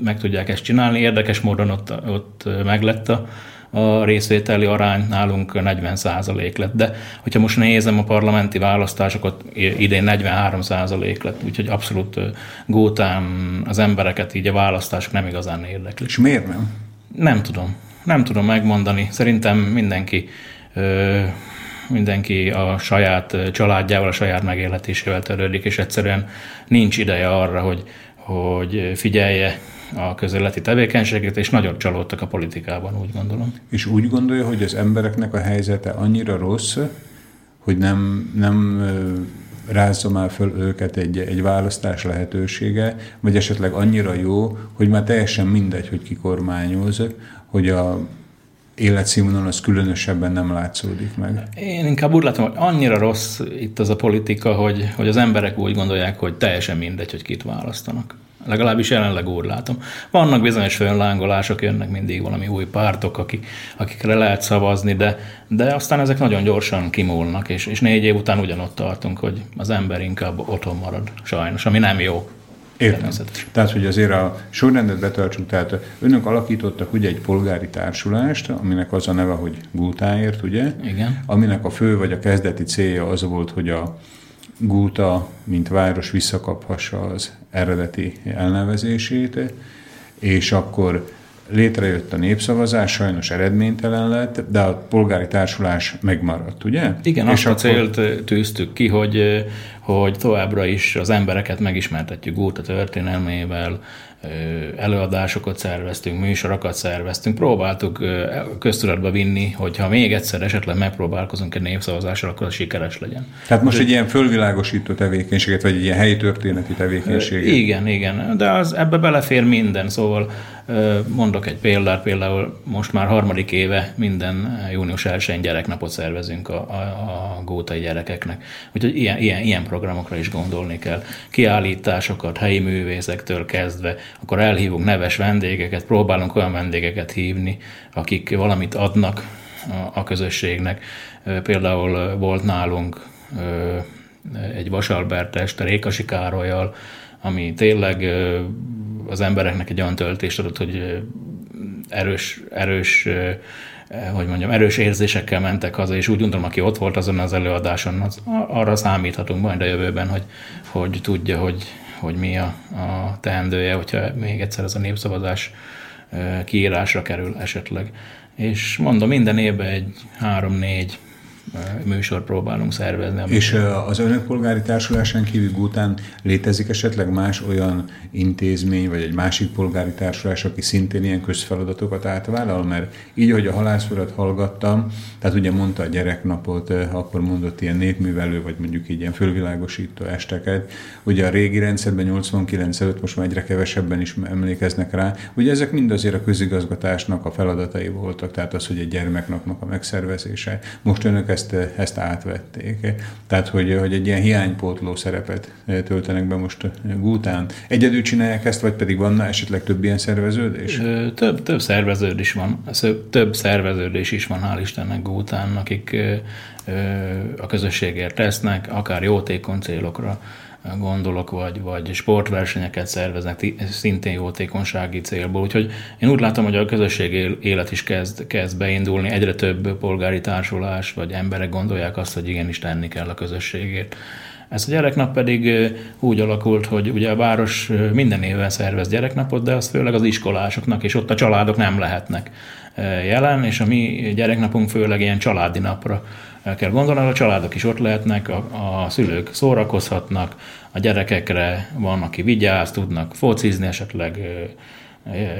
meg 0.02 0.18
tudják 0.18 0.48
ezt 0.48 0.62
csinálni. 0.62 1.00
Érdekes 1.00 1.40
módon 1.40 1.70
ott, 1.70 1.92
ott 2.08 2.48
meglett 2.64 3.08
a, 3.08 3.28
a 3.70 4.04
részvételi 4.04 4.64
arány 4.64 5.06
nálunk 5.08 5.62
40 5.62 5.96
százalék 5.96 6.56
lett. 6.56 6.74
De 6.74 6.92
hogyha 7.20 7.40
most 7.40 7.56
nézem 7.56 7.98
a 7.98 8.04
parlamenti 8.04 8.58
választásokat, 8.58 9.44
idén 9.54 10.04
43 10.04 10.60
százalék 10.60 11.22
lett, 11.22 11.42
úgyhogy 11.44 11.68
abszolút 11.68 12.20
gótán 12.66 13.24
az 13.64 13.78
embereket 13.78 14.34
így 14.34 14.46
a 14.46 14.52
választások 14.52 15.12
nem 15.12 15.26
igazán 15.26 15.64
érdekli. 15.64 16.06
És 16.06 16.18
miért 16.18 16.46
nem? 16.46 16.72
Nem 17.16 17.42
tudom. 17.42 17.76
Nem 18.04 18.24
tudom 18.24 18.44
megmondani. 18.44 19.08
Szerintem 19.10 19.58
mindenki 19.58 20.28
mindenki 21.90 22.50
a 22.50 22.78
saját 22.78 23.36
családjával, 23.52 24.08
a 24.08 24.12
saját 24.12 24.42
megélhetésével 24.42 25.22
törődik, 25.22 25.64
és 25.64 25.78
egyszerűen 25.78 26.28
nincs 26.68 26.98
ideje 26.98 27.28
arra, 27.28 27.60
hogy, 27.60 27.82
hogy 28.14 28.92
figyelje 28.94 29.58
a 29.94 30.14
közéleti 30.14 30.60
tevékenységet, 30.60 31.36
és 31.36 31.50
nagyon 31.50 31.78
csalódtak 31.78 32.20
a 32.20 32.26
politikában, 32.26 33.00
úgy 33.00 33.12
gondolom. 33.12 33.54
És 33.70 33.86
úgy 33.86 34.08
gondolja, 34.08 34.46
hogy 34.46 34.62
az 34.62 34.74
embereknek 34.74 35.34
a 35.34 35.38
helyzete 35.38 35.90
annyira 35.90 36.36
rossz, 36.36 36.78
hogy 37.58 37.78
nem, 37.78 38.30
nem 38.34 38.84
rázza 39.68 40.10
már 40.10 40.30
föl 40.30 40.54
őket 40.58 40.96
egy, 40.96 41.18
egy 41.18 41.42
választás 41.42 42.04
lehetősége, 42.04 42.96
vagy 43.20 43.36
esetleg 43.36 43.72
annyira 43.72 44.14
jó, 44.14 44.58
hogy 44.72 44.88
már 44.88 45.02
teljesen 45.02 45.46
mindegy, 45.46 45.88
hogy 45.88 46.02
ki 46.02 46.14
kormányoz, 46.14 47.02
hogy 47.46 47.68
a 47.68 47.98
életszínvonal 48.74 49.46
az 49.46 49.60
különösebben 49.60 50.32
nem 50.32 50.52
látszódik 50.52 51.16
meg. 51.16 51.48
Én 51.56 51.86
inkább 51.86 52.12
úgy 52.12 52.22
látom, 52.22 52.44
hogy 52.44 52.54
annyira 52.56 52.98
rossz 52.98 53.40
itt 53.58 53.78
az 53.78 53.88
a 53.88 53.96
politika, 53.96 54.54
hogy, 54.54 54.88
hogy 54.96 55.08
az 55.08 55.16
emberek 55.16 55.58
úgy 55.58 55.74
gondolják, 55.74 56.18
hogy 56.18 56.34
teljesen 56.34 56.76
mindegy, 56.76 57.10
hogy 57.10 57.22
kit 57.22 57.42
választanak. 57.42 58.14
Legalábbis 58.46 58.90
jelenleg 58.90 59.28
úgy 59.28 59.44
látom. 59.44 59.82
Vannak 60.10 60.42
bizonyos 60.42 60.76
föllángolások, 60.76 61.62
jönnek 61.62 61.90
mindig 61.90 62.22
valami 62.22 62.46
új 62.46 62.64
pártok, 62.64 63.18
akik, 63.18 63.46
akikre 63.76 64.14
lehet 64.14 64.42
szavazni, 64.42 64.94
de, 64.94 65.18
de 65.48 65.74
aztán 65.74 66.00
ezek 66.00 66.18
nagyon 66.18 66.42
gyorsan 66.42 66.90
kimúlnak, 66.90 67.48
és, 67.48 67.66
és 67.66 67.80
négy 67.80 68.04
év 68.04 68.14
után 68.14 68.38
ugyanott 68.38 68.74
tartunk, 68.74 69.18
hogy 69.18 69.42
az 69.56 69.70
ember 69.70 70.00
inkább 70.00 70.38
otthon 70.48 70.76
marad, 70.76 71.10
sajnos, 71.22 71.66
ami 71.66 71.78
nem 71.78 72.00
jó. 72.00 72.28
Értem. 72.80 73.10
Tehát, 73.52 73.70
hogy 73.70 73.86
azért 73.86 74.10
a 74.10 74.40
sorrendet 74.50 74.98
betartsuk, 74.98 75.46
tehát 75.46 75.76
önök 75.98 76.26
alakítottak 76.26 76.92
ugye 76.92 77.08
egy 77.08 77.20
polgári 77.20 77.68
társulást, 77.68 78.50
aminek 78.50 78.92
az 78.92 79.08
a 79.08 79.12
neve, 79.12 79.32
hogy 79.32 79.56
Gútáért, 79.72 80.42
ugye? 80.42 80.72
Igen. 80.84 81.22
Aminek 81.26 81.64
a 81.64 81.70
fő 81.70 81.98
vagy 81.98 82.12
a 82.12 82.18
kezdeti 82.18 82.62
célja 82.62 83.06
az 83.06 83.22
volt, 83.22 83.50
hogy 83.50 83.68
a 83.68 83.98
Gúta, 84.60 85.28
mint 85.44 85.68
város 85.68 86.10
visszakaphassa 86.10 87.00
az 87.00 87.32
eredeti 87.50 88.12
elnevezését, 88.24 89.52
és 90.18 90.52
akkor 90.52 91.10
létrejött 91.48 92.12
a 92.12 92.16
népszavazás, 92.16 92.92
sajnos 92.92 93.30
eredménytelen 93.30 94.08
lett, 94.08 94.44
de 94.48 94.60
a 94.60 94.86
polgári 94.88 95.26
társulás 95.26 95.96
megmaradt, 96.00 96.64
ugye? 96.64 96.92
Igen, 97.02 97.28
és 97.28 97.46
azt 97.46 97.64
a 97.64 97.68
célt 97.68 98.24
tűztük 98.24 98.72
ki, 98.72 98.88
hogy, 98.88 99.46
hogy 99.80 100.18
továbbra 100.18 100.64
is 100.64 100.96
az 100.96 101.10
embereket 101.10 101.60
megismertetjük 101.60 102.34
Góta 102.34 102.62
történelmével, 102.62 103.80
előadásokat 104.76 105.58
szerveztünk, 105.58 106.20
műsorokat 106.20 106.74
szerveztünk, 106.74 107.34
próbáltuk 107.34 108.04
köztudatba 108.58 109.10
vinni, 109.10 109.50
hogyha 109.50 109.88
még 109.88 110.12
egyszer 110.12 110.42
esetleg 110.42 110.78
megpróbálkozunk 110.78 111.54
egy 111.54 111.62
népszavazással, 111.62 112.30
akkor 112.30 112.46
az 112.46 112.54
sikeres 112.54 112.98
legyen. 112.98 113.26
Tehát 113.46 113.62
most 113.62 113.78
egy 113.78 113.88
ilyen 113.88 114.06
fölvilágosító 114.06 114.94
tevékenységet, 114.94 115.62
vagy 115.62 115.74
egy 115.74 115.82
ilyen 115.82 115.96
helyi 115.96 116.16
történeti 116.16 116.72
tevékenységet? 116.72 117.54
Igen, 117.54 117.86
igen, 117.86 118.36
de 118.36 118.50
az, 118.50 118.72
ebbe 118.72 118.96
belefér 118.96 119.44
minden, 119.44 119.88
szóval 119.88 120.30
mondok 121.08 121.46
egy 121.46 121.56
példát, 121.56 122.02
például 122.02 122.60
most 122.64 122.92
már 122.92 123.06
harmadik 123.06 123.52
éve 123.52 123.94
minden 123.96 124.68
június 124.72 125.06
1-én 125.08 125.40
gyereknapot 125.40 125.90
szervezünk 125.90 126.48
a, 126.48 126.54
a, 126.54 126.74
a 127.38 127.42
gótai 127.44 127.80
gyerekeknek. 127.80 128.44
Úgyhogy 128.72 128.96
ilyen, 128.96 129.18
ilyen, 129.18 129.42
ilyen 129.42 129.62
programokra 129.62 130.16
is 130.16 130.30
gondolni 130.30 130.78
kell. 130.78 131.02
Kiállításokat 131.30 132.38
helyi 132.38 132.58
művészektől 132.58 133.44
kezdve, 133.46 133.96
akkor 134.22 134.40
elhívunk 134.40 134.84
neves 134.84 135.16
vendégeket, 135.16 135.84
próbálunk 135.84 136.36
olyan 136.36 136.52
vendégeket 136.52 137.12
hívni, 137.12 137.58
akik 137.94 138.36
valamit 138.36 138.74
adnak 138.74 139.38
a, 139.70 139.98
a 139.98 140.02
közösségnek. 140.02 140.84
Például 141.42 142.16
volt 142.16 142.44
nálunk 142.44 143.06
egy 144.54 144.70
Vasalbert 144.70 145.36
este 145.36 145.64
Rékasi 145.64 146.04
Károlyjal, 146.04 146.74
ami 147.20 147.54
tényleg 147.54 148.04
az 149.08 149.20
embereknek 149.20 149.70
egy 149.70 149.80
olyan 149.80 149.94
töltést 149.94 150.38
adott, 150.38 150.56
hogy 150.56 151.02
erős, 151.88 152.40
erős 152.50 153.08
hogy 154.14 154.26
mondjam, 154.26 154.50
erős 154.50 154.76
érzésekkel 154.76 155.40
mentek 155.40 155.74
haza, 155.74 155.94
és 155.94 156.08
úgy 156.08 156.20
gondolom, 156.20 156.44
aki 156.44 156.60
ott 156.60 156.78
volt 156.78 156.96
azon 156.96 157.18
az 157.18 157.32
előadáson, 157.32 158.00
az, 158.00 158.20
arra 158.48 158.76
számíthatunk 158.76 159.42
majd 159.42 159.60
a 159.60 159.64
jövőben, 159.64 160.08
hogy, 160.08 160.22
hogy 160.66 160.98
tudja, 161.02 161.38
hogy, 161.38 161.64
hogy 161.98 162.14
mi 162.14 162.38
a, 162.38 162.54
a 162.72 163.18
teendője, 163.20 163.74
hogyha 163.74 164.14
még 164.14 164.40
egyszer 164.40 164.64
ez 164.64 164.74
a 164.74 164.78
népszavazás 164.78 165.52
kiírásra 166.44 167.02
kerül 167.02 167.36
esetleg. 167.38 167.90
És 168.36 168.76
mondom, 168.76 169.08
minden 169.08 169.38
évben 169.38 169.66
egy 169.66 169.94
három-négy 170.18 170.98
műsor 171.84 172.24
próbálunk 172.24 172.72
szervezni. 172.72 173.22
És 173.28 173.56
az 173.86 173.98
önök 173.98 174.26
polgári 174.26 174.60
társulásán 174.62 175.24
kívül 175.24 175.50
után 175.56 175.98
létezik 176.22 176.68
esetleg 176.68 177.12
más 177.12 177.42
olyan 177.48 177.84
intézmény, 178.10 178.88
vagy 178.88 179.02
egy 179.02 179.14
másik 179.14 179.50
polgári 179.50 179.90
társulás, 179.90 180.44
aki 180.44 180.60
szintén 180.60 181.04
ilyen 181.04 181.20
közfeladatokat 181.20 182.04
átvállal? 182.04 182.62
Mert 182.64 182.94
így, 183.14 183.30
hogy 183.30 183.46
a 183.46 183.52
halászfurat 183.52 184.12
hallgattam, 184.16 184.86
tehát 185.18 185.36
ugye 185.36 185.50
mondta 185.50 185.82
a 185.82 185.86
gyereknapot, 185.86 186.70
akkor 186.70 187.20
mondott 187.20 187.60
ilyen 187.60 187.76
népművelő, 187.76 188.42
vagy 188.42 188.56
mondjuk 188.58 188.88
így 188.88 189.00
ilyen 189.00 189.12
fölvilágosító 189.12 190.04
esteket. 190.04 190.72
Ugye 191.02 191.26
a 191.26 191.30
régi 191.30 191.58
rendszerben 191.58 192.04
89 192.04 192.80
előtt 192.80 193.00
most 193.00 193.16
már 193.16 193.26
egyre 193.26 193.44
kevesebben 193.44 194.00
is 194.00 194.14
emlékeznek 194.24 194.92
rá. 194.92 195.14
Ugye 195.34 195.50
ezek 195.50 195.72
mind 195.72 195.90
azért 195.90 196.14
a 196.14 196.24
közigazgatásnak 196.24 197.24
a 197.24 197.30
feladatai 197.30 197.88
voltak, 197.88 198.30
tehát 198.30 198.54
az, 198.54 198.66
hogy 198.66 198.78
egy 198.78 198.88
gyermeknapnak 198.88 199.62
a 199.62 199.66
megszervezése. 199.66 200.58
Most 200.82 201.04
önök 201.04 201.28
ezt, 201.30 201.52
ezt 201.76 201.98
átvették. 201.98 202.94
Tehát, 203.26 203.48
hogy, 203.48 203.76
hogy 203.78 203.92
egy 203.92 204.06
ilyen 204.06 204.20
hiánypótló 204.20 204.96
szerepet 204.96 205.52
töltenek 205.84 206.24
be 206.24 206.36
most 206.36 206.70
Gútán. 206.98 207.46
Egyedül 207.68 208.02
csinálják 208.02 208.44
ezt, 208.44 208.60
vagy 208.60 208.72
pedig 208.72 208.98
van 208.98 209.20
esetleg 209.20 209.62
több 209.62 209.84
ilyen 209.84 209.98
szerveződés? 209.98 210.80
Több, 211.14 211.42
több 211.42 211.60
szerveződés 211.60 212.32
van. 212.32 212.62
Több 213.10 213.36
szerveződés 213.36 214.12
is 214.12 214.26
van, 214.26 214.40
hál' 214.42 214.60
Istennek 214.60 215.02
Gútán, 215.02 215.56
akik 215.56 215.96
a 217.38 217.46
közösségért 217.46 218.14
tesznek, 218.14 218.66
akár 218.70 219.02
jótékony 219.02 219.60
célokra 219.60 220.20
gondolok, 220.78 221.30
vagy, 221.30 221.60
vagy 221.60 221.94
sportversenyeket 221.94 222.86
szerveznek 222.86 223.54
szintén 223.70 224.12
jótékonysági 224.12 225.00
célból. 225.00 225.42
Úgyhogy 225.42 225.72
én 225.98 226.08
úgy 226.08 226.20
látom, 226.20 226.44
hogy 226.44 226.56
a 226.56 226.64
közösség 226.64 227.36
élet 227.40 227.72
is 227.72 227.82
kezd, 227.82 228.26
kezd 228.26 228.58
beindulni, 228.58 229.08
egyre 229.10 229.34
több 229.34 229.78
polgári 229.78 230.20
társulás, 230.20 230.92
vagy 230.92 231.12
emberek 231.12 231.48
gondolják 231.48 231.96
azt, 231.96 232.14
hogy 232.14 232.28
igenis 232.28 232.58
tenni 232.58 232.88
kell 232.88 233.08
a 233.08 233.14
közösségért. 233.14 233.96
Ez 234.48 234.64
a 234.68 234.70
gyereknap 234.70 235.12
pedig 235.12 235.72
úgy 236.00 236.20
alakult, 236.20 236.66
hogy 236.66 236.88
ugye 236.88 237.10
a 237.10 237.16
város 237.16 237.70
minden 237.92 238.22
évben 238.22 238.50
szervez 238.50 238.88
gyereknapot, 238.88 239.42
de 239.42 239.54
az 239.54 239.68
főleg 239.68 239.94
az 239.94 240.02
iskolásoknak, 240.02 240.82
és 240.82 240.94
ott 240.94 241.10
a 241.10 241.14
családok 241.14 241.56
nem 241.56 241.78
lehetnek 241.78 242.30
jelen, 243.06 243.44
és 243.44 243.60
a 243.60 243.66
mi 243.66 244.12
gyereknapunk 244.14 244.68
főleg 244.68 245.00
ilyen 245.00 245.18
családi 245.18 245.58
napra 245.58 246.04
el 246.42 246.54
kell 246.54 246.70
gondolni, 246.70 247.08
a 247.08 247.12
családok 247.12 247.54
is 247.54 247.64
ott 247.64 247.78
lehetnek, 247.78 248.28
a, 248.28 248.36
a 248.84 248.90
szülők 248.90 249.34
szórakozhatnak, 249.34 250.36
a 250.70 250.78
gyerekekre 250.78 251.70
van, 251.78 252.02
aki 252.02 252.22
vigyáz, 252.22 252.70
tudnak 252.70 253.14
focizni, 253.14 253.66
esetleg 253.66 254.18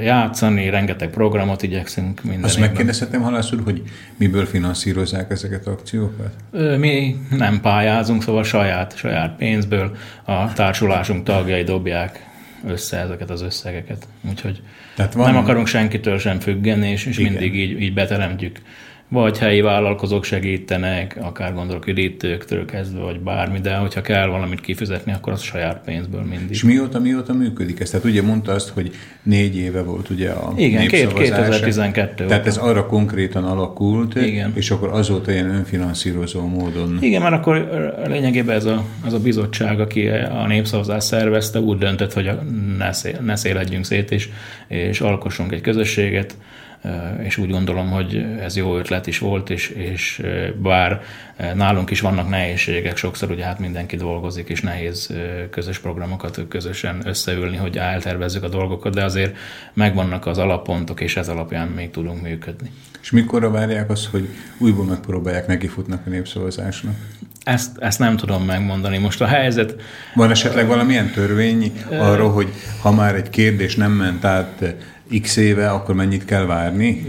játszani, 0.03 0.71
rengeteg 0.71 1.11
programot 1.11 1.63
igyekszünk 1.63 2.23
minden 2.23 2.45
Azt 2.45 2.59
megkérdezhetem, 2.59 3.23
Halász 3.23 3.53
úr, 3.53 3.61
hogy 3.65 3.83
miből 4.17 4.47
finanszírozzák 4.47 5.31
ezeket 5.31 5.67
az 5.67 5.73
akciókat? 5.73 6.35
Mi 6.79 7.17
nem 7.31 7.61
pályázunk, 7.61 8.23
szóval 8.23 8.45
saját, 8.45 8.97
saját 8.97 9.37
pénzből 9.37 9.97
a 10.25 10.53
társulásunk 10.53 11.25
tagjai 11.25 11.63
dobják 11.63 12.29
össze 12.67 12.97
ezeket 12.97 13.31
az 13.31 13.43
összegeket. 13.43 14.07
Úgyhogy 14.29 14.63
Tehát 14.97 15.13
van... 15.15 15.33
nem 15.33 15.43
akarunk 15.43 15.67
senkitől 15.67 16.19
sem 16.19 16.41
függeni, 16.41 16.91
és, 16.91 17.07
és 17.07 17.19
mindig 17.19 17.55
így, 17.55 17.81
így 17.81 17.95
beteremtjük 17.95 18.59
vagy 19.11 19.39
helyi 19.39 19.61
vállalkozók 19.61 20.25
segítenek, 20.25 21.19
akár 21.21 21.55
gondolok 21.55 21.87
üdítőktől 21.87 22.65
kezdve, 22.65 23.01
vagy 23.01 23.21
bármi, 23.21 23.61
de 23.61 23.75
hogyha 23.75 24.01
kell 24.01 24.27
valamit 24.27 24.61
kifizetni, 24.61 25.13
akkor 25.13 25.33
az 25.33 25.43
saját 25.43 25.81
pénzből 25.85 26.23
mindig. 26.23 26.51
És 26.51 26.63
mióta, 26.63 27.01
mióta 27.01 27.33
működik 27.33 27.81
ez? 27.81 27.91
Tehát 27.91 28.07
ugye 28.07 28.23
mondta 28.23 28.53
azt, 28.53 28.69
hogy 28.69 28.91
négy 29.23 29.57
éve 29.57 29.83
volt 29.83 30.11
ugye 30.11 30.31
a 30.31 30.53
Igen, 30.57 30.87
két, 30.87 31.13
2012 31.13 32.27
Tehát 32.27 32.47
ez 32.47 32.57
arra 32.57 32.87
konkrétan 32.87 33.45
alakult, 33.45 34.15
Igen. 34.15 34.53
és 34.55 34.71
akkor 34.71 34.89
azóta 34.89 35.33
ilyen 35.33 35.51
önfinanszírozó 35.51 36.47
módon. 36.47 36.99
Igen, 37.01 37.23
mert 37.23 37.35
akkor 37.35 37.71
lényegében 38.07 38.57
ez 38.57 38.65
a, 38.65 38.85
az 39.05 39.13
a 39.13 39.21
bizottság, 39.21 39.81
aki 39.81 40.09
a 40.09 40.47
népszavazást 40.47 41.07
szervezte, 41.07 41.61
úgy 41.61 41.79
döntött, 41.79 42.13
hogy 42.13 42.31
ne, 42.79 42.93
szél, 42.93 43.19
ne 43.25 43.37
széledjünk 43.37 43.85
szét, 43.85 44.11
és, 44.11 44.29
és 44.69 45.01
alkossunk 45.01 45.53
egy 45.53 45.61
közösséget, 45.61 46.37
és 47.23 47.37
úgy 47.37 47.51
gondolom, 47.51 47.91
hogy 47.91 48.27
ez 48.41 48.57
jó 48.57 48.77
ötlet 48.79 49.07
is 49.07 49.19
volt, 49.19 49.51
és, 49.51 49.69
és 49.69 50.23
bár 50.63 51.03
nálunk 51.55 51.91
is 51.91 52.01
vannak 52.01 52.29
nehézségek, 52.29 52.97
sokszor 52.97 53.31
ugye 53.31 53.45
hát 53.45 53.59
mindenki 53.59 53.97
dolgozik, 53.97 54.49
és 54.49 54.61
nehéz 54.61 55.15
közös 55.51 55.79
programokat 55.79 56.41
közösen 56.49 57.01
összeülni, 57.05 57.57
hogy 57.57 57.77
eltervezzük 57.77 58.43
a 58.43 58.49
dolgokat, 58.49 58.95
de 58.95 59.05
azért 59.05 59.37
megvannak 59.73 60.27
az 60.27 60.39
alappontok, 60.39 61.01
és 61.01 61.17
ez 61.17 61.29
alapján 61.29 61.69
még 61.69 61.91
tudunk 61.91 62.23
működni. 62.23 62.71
És 63.03 63.11
mikorra 63.11 63.51
várják 63.51 63.91
azt, 63.91 64.07
hogy 64.07 64.29
újból 64.59 64.85
megpróbálják 64.85 65.47
nekifutnak 65.47 66.07
a 66.07 66.09
népszavazásnak? 66.09 66.95
Ezt, 67.45 67.79
ezt 67.79 67.99
nem 67.99 68.17
tudom 68.17 68.45
megmondani. 68.45 68.99
Most 68.99 69.21
a 69.21 69.27
helyzet... 69.27 69.75
Van 70.15 70.31
esetleg 70.31 70.67
valamilyen 70.67 71.11
törvény 71.11 71.73
arról, 71.91 72.31
hogy 72.31 72.49
ha 72.83 72.93
már 72.93 73.15
egy 73.15 73.31
kérdés 73.31 73.77
nem 73.77 73.93
ment 73.93 74.25
át 74.25 74.75
x 75.23 75.37
éve, 75.37 75.71
akkor 75.71 75.95
mennyit 75.95 76.25
kell 76.25 76.45
várni? 76.45 77.05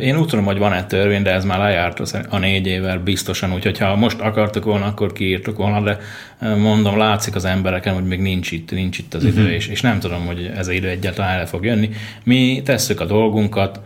Én 0.00 0.18
úgy 0.18 0.26
tudom, 0.26 0.44
hogy 0.44 0.58
van 0.58 0.72
egy 0.72 0.86
törvény, 0.86 1.22
de 1.22 1.32
ez 1.32 1.44
már 1.44 1.58
lejárt 1.58 2.00
a 2.28 2.38
négy 2.38 2.66
évvel 2.66 2.98
biztosan, 2.98 3.52
úgyhogy 3.52 3.78
ha 3.78 3.96
most 3.96 4.20
akartuk 4.20 4.64
volna, 4.64 4.84
akkor 4.84 5.12
kiírtuk 5.12 5.56
volna, 5.56 5.80
de 5.80 5.98
mondom, 6.56 6.96
látszik 6.96 7.34
az 7.34 7.44
embereken, 7.44 7.94
hogy 7.94 8.04
még 8.04 8.20
nincs 8.20 8.50
itt, 8.50 8.70
nincs 8.70 8.98
itt 8.98 9.14
az 9.14 9.24
idő, 9.24 9.40
uh-huh. 9.40 9.54
és, 9.54 9.66
és 9.66 9.80
nem 9.80 9.98
tudom, 9.98 10.26
hogy 10.26 10.52
ez 10.56 10.68
idő 10.68 10.88
egyáltalán 10.88 11.38
el 11.38 11.46
fog 11.46 11.64
jönni. 11.64 11.90
Mi 12.24 12.62
tesszük 12.64 13.00
a 13.00 13.04
dolgunkat, 13.04 13.80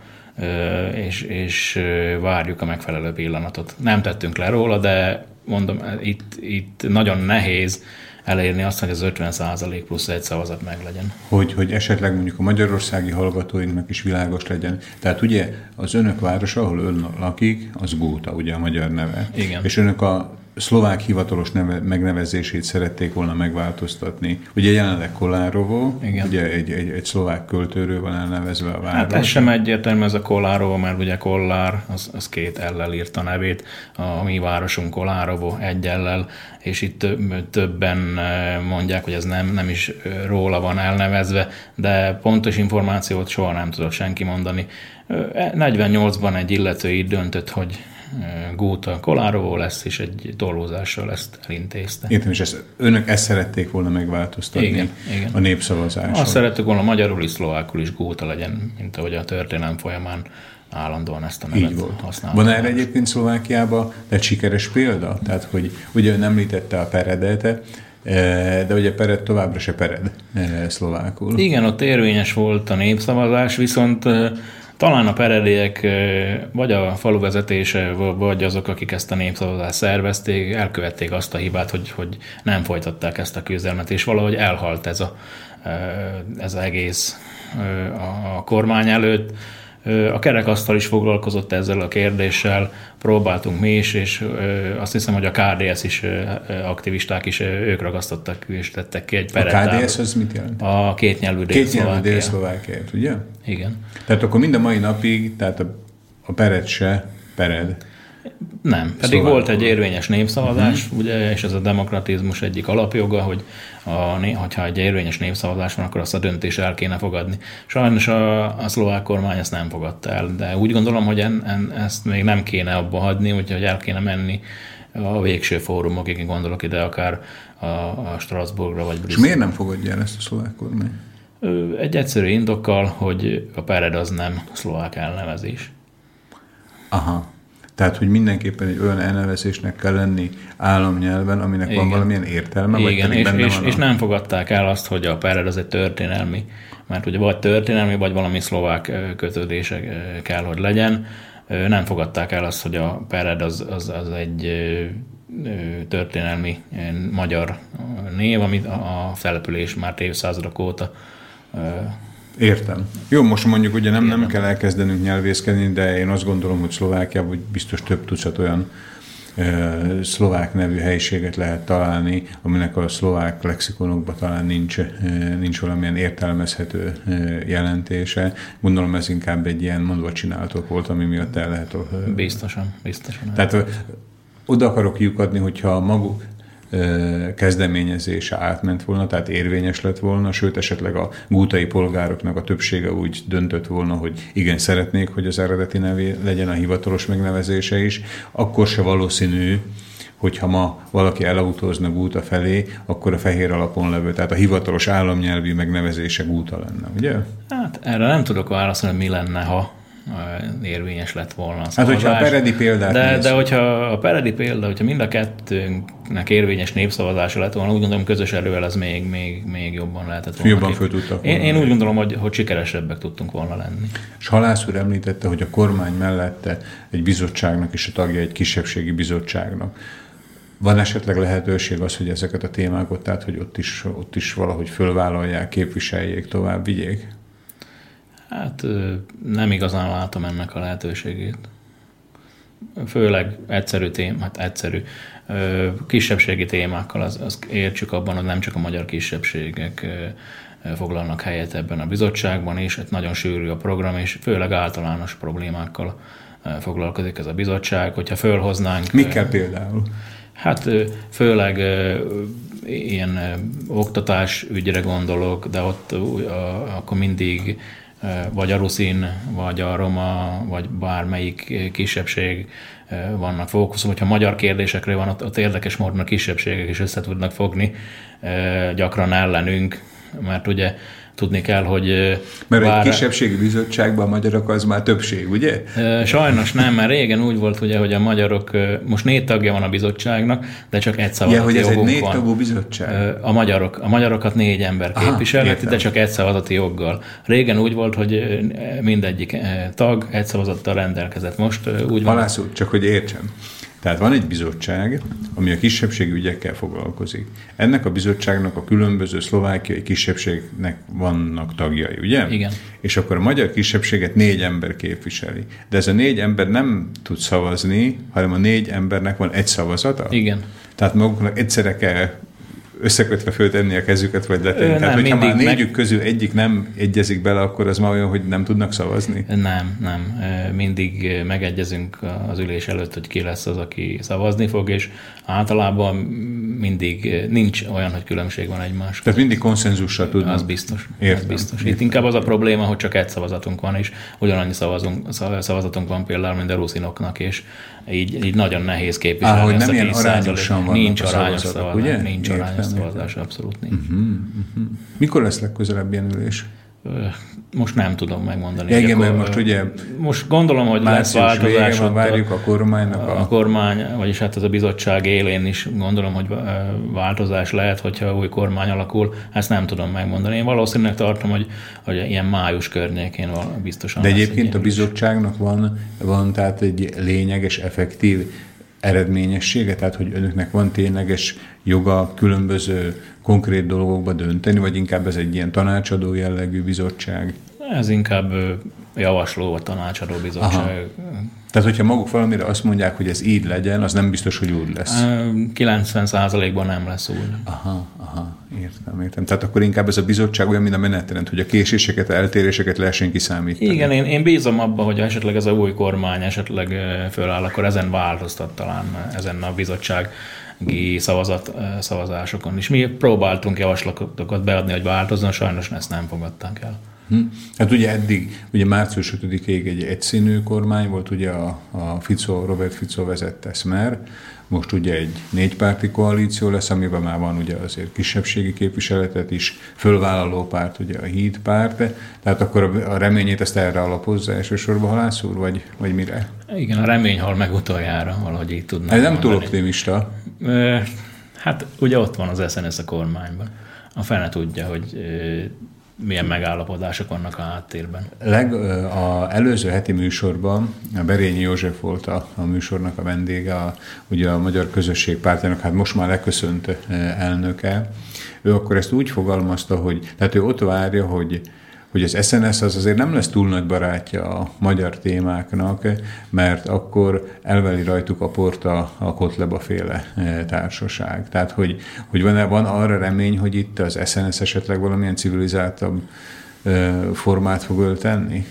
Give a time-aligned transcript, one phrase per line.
[0.93, 1.79] és, és
[2.19, 3.75] várjuk a megfelelő pillanatot.
[3.83, 7.83] Nem tettünk le róla, de mondom, itt, itt nagyon nehéz
[8.27, 11.13] elérni azt, hogy az 50% plusz egy szavazat meg legyen.
[11.27, 14.79] Hogy, hogy esetleg mondjuk a magyarországi hallgatóinknak is világos legyen.
[14.99, 19.29] Tehát ugye az önök városa, ahol ön lakik, az Góta, ugye a magyar neve.
[19.35, 19.63] Igen.
[19.63, 24.39] És önök a szlovák hivatalos neve, megnevezését szerették volna megváltoztatni.
[24.55, 26.27] Ugye jelenleg Kolárovó, Igen.
[26.27, 28.97] ugye egy, egy, egy szlovák költőről van elnevezve a város.
[28.97, 33.17] Hát ez sem egyértelmű ez a Kolárovó, mert ugye Kollár, az, az két ellel írt
[33.17, 33.63] a nevét,
[33.95, 36.27] a mi városunk Kolárovó egy ellel,
[36.59, 37.05] és itt
[37.49, 38.19] többen
[38.67, 39.91] mondják, hogy ez nem, nem is
[40.27, 44.67] róla van elnevezve, de pontos információt soha nem tudott senki mondani.
[45.09, 47.83] 48-ban eh, egy illető így döntött, hogy
[48.55, 52.07] Góta Kolárovó lesz, és egy tolózással ezt elintézte.
[52.09, 55.29] Értem, és ezt, önök ezt szerették volna megváltoztatni igen, igen.
[55.33, 56.13] a népszavazáson.
[56.13, 60.21] Azt szerettük volna magyarul is, szlovákul is Góta legyen, mint ahogy a történelem folyamán
[60.69, 62.21] állandóan ezt a nevet volt.
[62.33, 65.19] Van erre egyébként Szlovákiában egy sikeres példa?
[65.23, 67.61] Tehát, hogy ugye ön említette a Peredet, eh,
[68.67, 71.39] de ugye Pered továbbra se Pered eh, szlovákul.
[71.39, 74.31] Igen, ott érvényes volt a népszavazás, viszont eh,
[74.77, 75.87] talán a pereliek,
[76.51, 81.69] vagy a falu vezetése, vagy azok, akik ezt a népszavazást szervezték, elkövették azt a hibát,
[81.69, 85.17] hogy, hogy nem folytatták ezt a küzdelmet, és valahogy elhalt ez, a,
[86.37, 87.17] ez az egész
[88.35, 89.33] a kormány előtt.
[90.13, 94.27] A kerekasztal is foglalkozott ezzel a kérdéssel, próbáltunk mi is, és
[94.79, 96.03] azt hiszem, hogy a KDS is
[96.65, 99.53] aktivisták is, ők ragasztottak és tettek ki egy peret.
[99.53, 100.61] A KDS az mit jelent?
[100.61, 103.13] A kétnyelvű Kétnyelvű dél-szlovákiát, ugye?
[103.45, 103.85] Igen.
[104.05, 105.85] Tehát akkor mind a mai napig, tehát a
[106.27, 107.77] a Pered se Pered.
[108.61, 110.99] Nem, pedig Szlovák volt egy érvényes népszavazás, uh-huh.
[110.99, 113.43] ugye, és ez a demokratizmus egyik alapjoga, hogy
[113.83, 113.91] a,
[114.35, 117.37] hogyha egy érvényes népszavazás van, akkor azt a döntés el kéne fogadni.
[117.65, 121.71] Sajnos a, a szlovák kormány ezt nem fogadta el, de úgy gondolom, hogy en, en,
[121.71, 124.39] ezt még nem kéne abba hagyni, úgyhogy el kéne menni
[124.91, 127.21] a végső fórumokig, gondolok ide akár
[127.59, 129.17] a, a Strasbourgra vagy Brüsszel.
[129.17, 130.91] És miért nem fogadja el ezt a szlovák kormány?
[131.79, 135.71] Egy egyszerű indokkal, hogy a Pered az nem szlovák elnevezés.
[136.89, 137.35] Aha.
[137.77, 141.79] Tehát, hogy mindenképpen egy olyan elnevezésnek kell lenni államnyelven, aminek Igen.
[141.79, 143.67] van valamilyen értelme, Igen, vagy és, benne és, van a...
[143.67, 146.45] és nem fogadták el azt, hogy a Pered az egy történelmi,
[146.87, 149.79] mert ugye vagy történelmi, vagy valami szlovák kötődése
[150.21, 151.05] kell, hogy legyen.
[151.47, 154.51] Nem fogadták el azt, hogy a Pered az, az, az egy
[155.87, 156.63] történelmi
[157.11, 157.57] magyar
[158.15, 160.93] név, amit a település már évszázadok óta
[162.37, 162.87] Értem.
[163.09, 167.45] Jó, most mondjuk ugye nem, nem kell elkezdenünk nyelvészkedni, de én azt gondolom, hogy Szlovákiában
[167.51, 168.69] biztos több tucat olyan
[170.03, 174.77] szlovák nevű helyiséget lehet találni, aminek a szlovák lexikonokban talán nincs,
[175.39, 176.93] nincs valamilyen értelmezhető
[177.47, 178.33] jelentése.
[178.59, 181.75] Gondolom ez inkább egy ilyen mondva csináltok volt, ami miatt el lehet...
[182.15, 183.33] Biztosan, biztosan.
[183.33, 183.85] Tehát
[184.45, 186.23] oda akarok lyukadni, hogyha maguk
[187.35, 193.23] kezdeményezése átment volna, tehát érvényes lett volna, sőt esetleg a gútai polgároknak a többsége úgy
[193.27, 198.67] döntött volna, hogy igen, szeretnék, hogy az eredeti nevé legyen a hivatalos megnevezése is, akkor
[198.67, 199.59] se valószínű,
[200.17, 205.53] hogyha ma valaki elautózna Gúta felé, akkor a fehér alapon levő, tehát a hivatalos államnyelvű
[205.53, 207.15] megnevezése Gúta lenne, ugye?
[207.49, 209.73] Hát erre nem tudok válaszolni, mi lenne, ha
[210.63, 211.75] érvényes lett volna a szavazás.
[211.75, 213.23] Hát, hogyha a Peredi példát de, néz.
[213.23, 218.03] de hogyha a Peredi példa, hogyha mind a kettőnknek érvényes népszavazása lett volna, úgy gondolom
[218.03, 220.51] közös erővel ez még, még, még jobban lehetett volna.
[220.51, 223.89] Jobban föl tudtak én, én, úgy gondolom, hogy, hogy sikeresebbek tudtunk volna lenni.
[224.19, 226.57] És Halász úr említette, hogy a kormány mellette
[226.91, 229.79] egy bizottságnak és a tagja egy kisebbségi bizottságnak.
[230.57, 234.69] Van esetleg lehetőség az, hogy ezeket a témákat, tehát hogy ott is, ott is valahogy
[234.69, 237.07] fölvállalják, képviseljék, tovább vigyék?
[238.29, 238.63] Hát
[239.25, 241.37] nem igazán látom ennek a lehetőségét.
[242.87, 244.83] Főleg egyszerű tém, hát egyszerű.
[245.87, 249.85] Kisebbségi témákkal az, az értsük abban, hogy nem csak a magyar kisebbségek
[250.75, 255.99] foglalnak helyet ebben a bizottságban, és hát nagyon sűrű a program, és főleg általános problémákkal
[256.59, 257.93] foglalkozik ez a bizottság.
[257.93, 258.91] Hogyha fölhoznánk...
[258.91, 259.81] Mikkel például?
[260.33, 260.69] Hát
[261.09, 261.57] főleg
[262.65, 263.19] ilyen
[263.67, 265.91] oktatás ügyre gondolok, de ott
[266.75, 267.59] akkor mindig
[268.31, 272.49] vagy a ruszin, vagy a roma, vagy bármelyik kisebbség
[273.17, 273.89] vannak fókuszom.
[273.89, 277.75] Hogyha magyar kérdésekre van, ott, ott érdekes módon a kisebbségek is össze tudnak fogni,
[278.75, 279.83] gyakran ellenünk,
[280.21, 280.75] mert ugye
[281.17, 281.85] tudni kell, hogy...
[282.47, 282.85] Mert bár...
[282.85, 285.63] egy kisebbségi bizottságban a magyarok az már többség, ugye?
[286.05, 288.51] Sajnos nem, mert régen úgy volt, ugye, hogy a magyarok,
[288.85, 291.99] most négy tagja van a bizottságnak, de csak egy szavazati ja, hogy ez egy négy
[291.99, 292.11] van.
[292.11, 293.15] tagú bizottság?
[293.21, 297.03] A, magyarok, a magyarokat négy ember képviselheti, de csak egy szavazati joggal.
[297.25, 298.39] Régen úgy volt, hogy
[298.81, 299.37] mindegyik
[299.75, 301.37] tag egy szavazattal rendelkezett.
[301.37, 302.13] Most úgy van...
[302.13, 303.31] Halász csak hogy értsem.
[303.79, 305.01] Tehát van egy bizottság,
[305.33, 307.27] ami a kisebbségi ügyekkel foglalkozik.
[307.55, 312.27] Ennek a bizottságnak a különböző szlovákiai kisebbségnek vannak tagjai, ugye?
[312.29, 312.51] Igen.
[312.81, 315.43] És akkor a magyar kisebbséget négy ember képviseli.
[315.69, 320.07] De ez a négy ember nem tud szavazni, hanem a négy embernek van egy szavazata?
[320.09, 320.43] Igen.
[320.75, 322.09] Tehát maguknak egyszerre kell
[322.81, 324.69] összekötve föltenni a kezüket, vagy letenni.
[324.69, 325.71] Nem, Tehát, hogyha már négyük meg...
[325.71, 329.25] közül egyik nem egyezik bele, akkor az már olyan, hogy nem tudnak szavazni?
[329.27, 330.21] Nem, nem.
[330.55, 331.97] Mindig megegyezünk
[332.29, 334.89] az ülés előtt, hogy ki lesz az, aki szavazni fog, és
[335.25, 335.95] általában
[336.59, 339.01] mindig nincs olyan, hogy különbség van egymás.
[339.01, 340.33] Tehát mindig konszenzussal tudnak.
[340.33, 340.87] Az biztos.
[340.99, 341.19] Értem.
[341.19, 341.63] Az biztos.
[341.63, 345.07] Itt inkább az a probléma, hogy csak egy szavazatunk van, és ugyanannyi szavazunk,
[345.39, 347.43] szavazatunk van például, mint a ruszinoknak, és
[347.91, 349.39] így, így nagyon nehéz képviselni.
[349.39, 350.73] Ah, hogy nem ilyen arányosan van.
[350.73, 352.01] Nincs arányos ugye?
[352.01, 353.73] Nincs arányos szavazás, abszolút nincs.
[353.73, 354.77] Uh-huh, uh-huh.
[354.97, 356.45] Mikor lesz legközelebb ilyen ülés?
[357.57, 358.71] Most nem tudom megmondani.
[358.71, 359.63] Ja, igen, mert most ugye
[359.97, 361.79] most gondolom, hogy lesz változás.
[361.79, 363.07] Van, várjuk a kormánynak.
[363.07, 363.19] A...
[363.19, 366.25] a kormány, vagyis hát ez a bizottság élén is gondolom, hogy
[366.93, 369.13] változás lehet, hogyha új kormány alakul.
[369.33, 370.35] Ezt nem tudom megmondani.
[370.35, 371.45] Én valószínűleg tartom, hogy,
[371.83, 373.29] hogy ilyen május környékén
[373.63, 378.31] biztosan De egyébként a bizottságnak van, van tehát egy lényeges, effektív
[378.79, 385.35] eredményessége, tehát hogy önöknek van tényleges joga különböző konkrét dolgokba dönteni, vagy inkább ez egy
[385.35, 387.33] ilyen tanácsadó jellegű bizottság?
[387.71, 388.31] Ez inkább
[388.95, 390.87] javasló vagy tanácsadó bizottság.
[391.07, 391.21] Aha.
[391.57, 394.75] Tehát, hogyha maguk valamire azt mondják, hogy ez így legyen, az nem biztos, hogy úgy
[394.75, 395.03] lesz.
[395.55, 397.29] 90%-ban nem lesz úgy.
[397.43, 399.25] Aha, aha, értem, értem.
[399.25, 403.11] Tehát akkor inkább ez a bizottság olyan, mint a menetrend, hogy a késéseket, eltéréseket lehessen
[403.11, 403.73] kiszámítani.
[403.73, 406.75] Igen, én, én bízom abba, hogy esetleg ez a új kormány esetleg
[407.11, 410.09] föláll, akkor ezen változtat talán ezen a bizottság
[410.97, 412.69] szavazat, szavazásokon is.
[412.69, 416.79] Mi próbáltunk javaslatokat beadni, hogy változzon, sajnos ezt nem fogadták el.
[417.07, 417.21] Hm.
[417.57, 422.73] Hát ugye eddig, ugye március 5-ig egy egyszínű kormány volt, ugye a, a Fico, Robert
[422.73, 423.99] Fico vezette Smer,
[424.47, 430.47] most ugye egy négypárti koalíció lesz, amiben már van ugye azért kisebbségi képviseletet is, fölvállaló
[430.47, 431.93] párt, ugye a híd párt,
[432.23, 436.29] tehát akkor a reményét ezt erre alapozza elsősorban halász úr, vagy, vagy mire?
[436.55, 440.11] Igen, a remény hal meg utoljára, valahogy így tudnám Ez nem túl optimista.
[441.35, 443.47] Hát ugye ott van az SZNSZ a kormányban.
[443.93, 444.97] A fene tudja, hogy
[446.05, 448.05] milyen megállapodások vannak a háttérben.
[448.23, 453.73] Leg, a előző heti műsorban a Berényi József volt a, a műsornak a vendége, a,
[454.07, 456.67] ugye a Magyar Közösség Pártának, hát most már leköszönt
[457.17, 457.89] elnöke.
[458.41, 461.41] Ő akkor ezt úgy fogalmazta, hogy tehát ő ott várja, hogy
[461.97, 465.87] hogy az SNS az azért nem lesz túl nagy barátja a magyar témáknak,
[466.29, 471.29] mert akkor elveli rajtuk a porta a Kotleba féle e, társaság.
[471.29, 476.01] Tehát, hogy, hogy van, van arra remény, hogy itt az SNS esetleg valamilyen civilizáltabb
[476.63, 478.45] e, formát fog öltenni?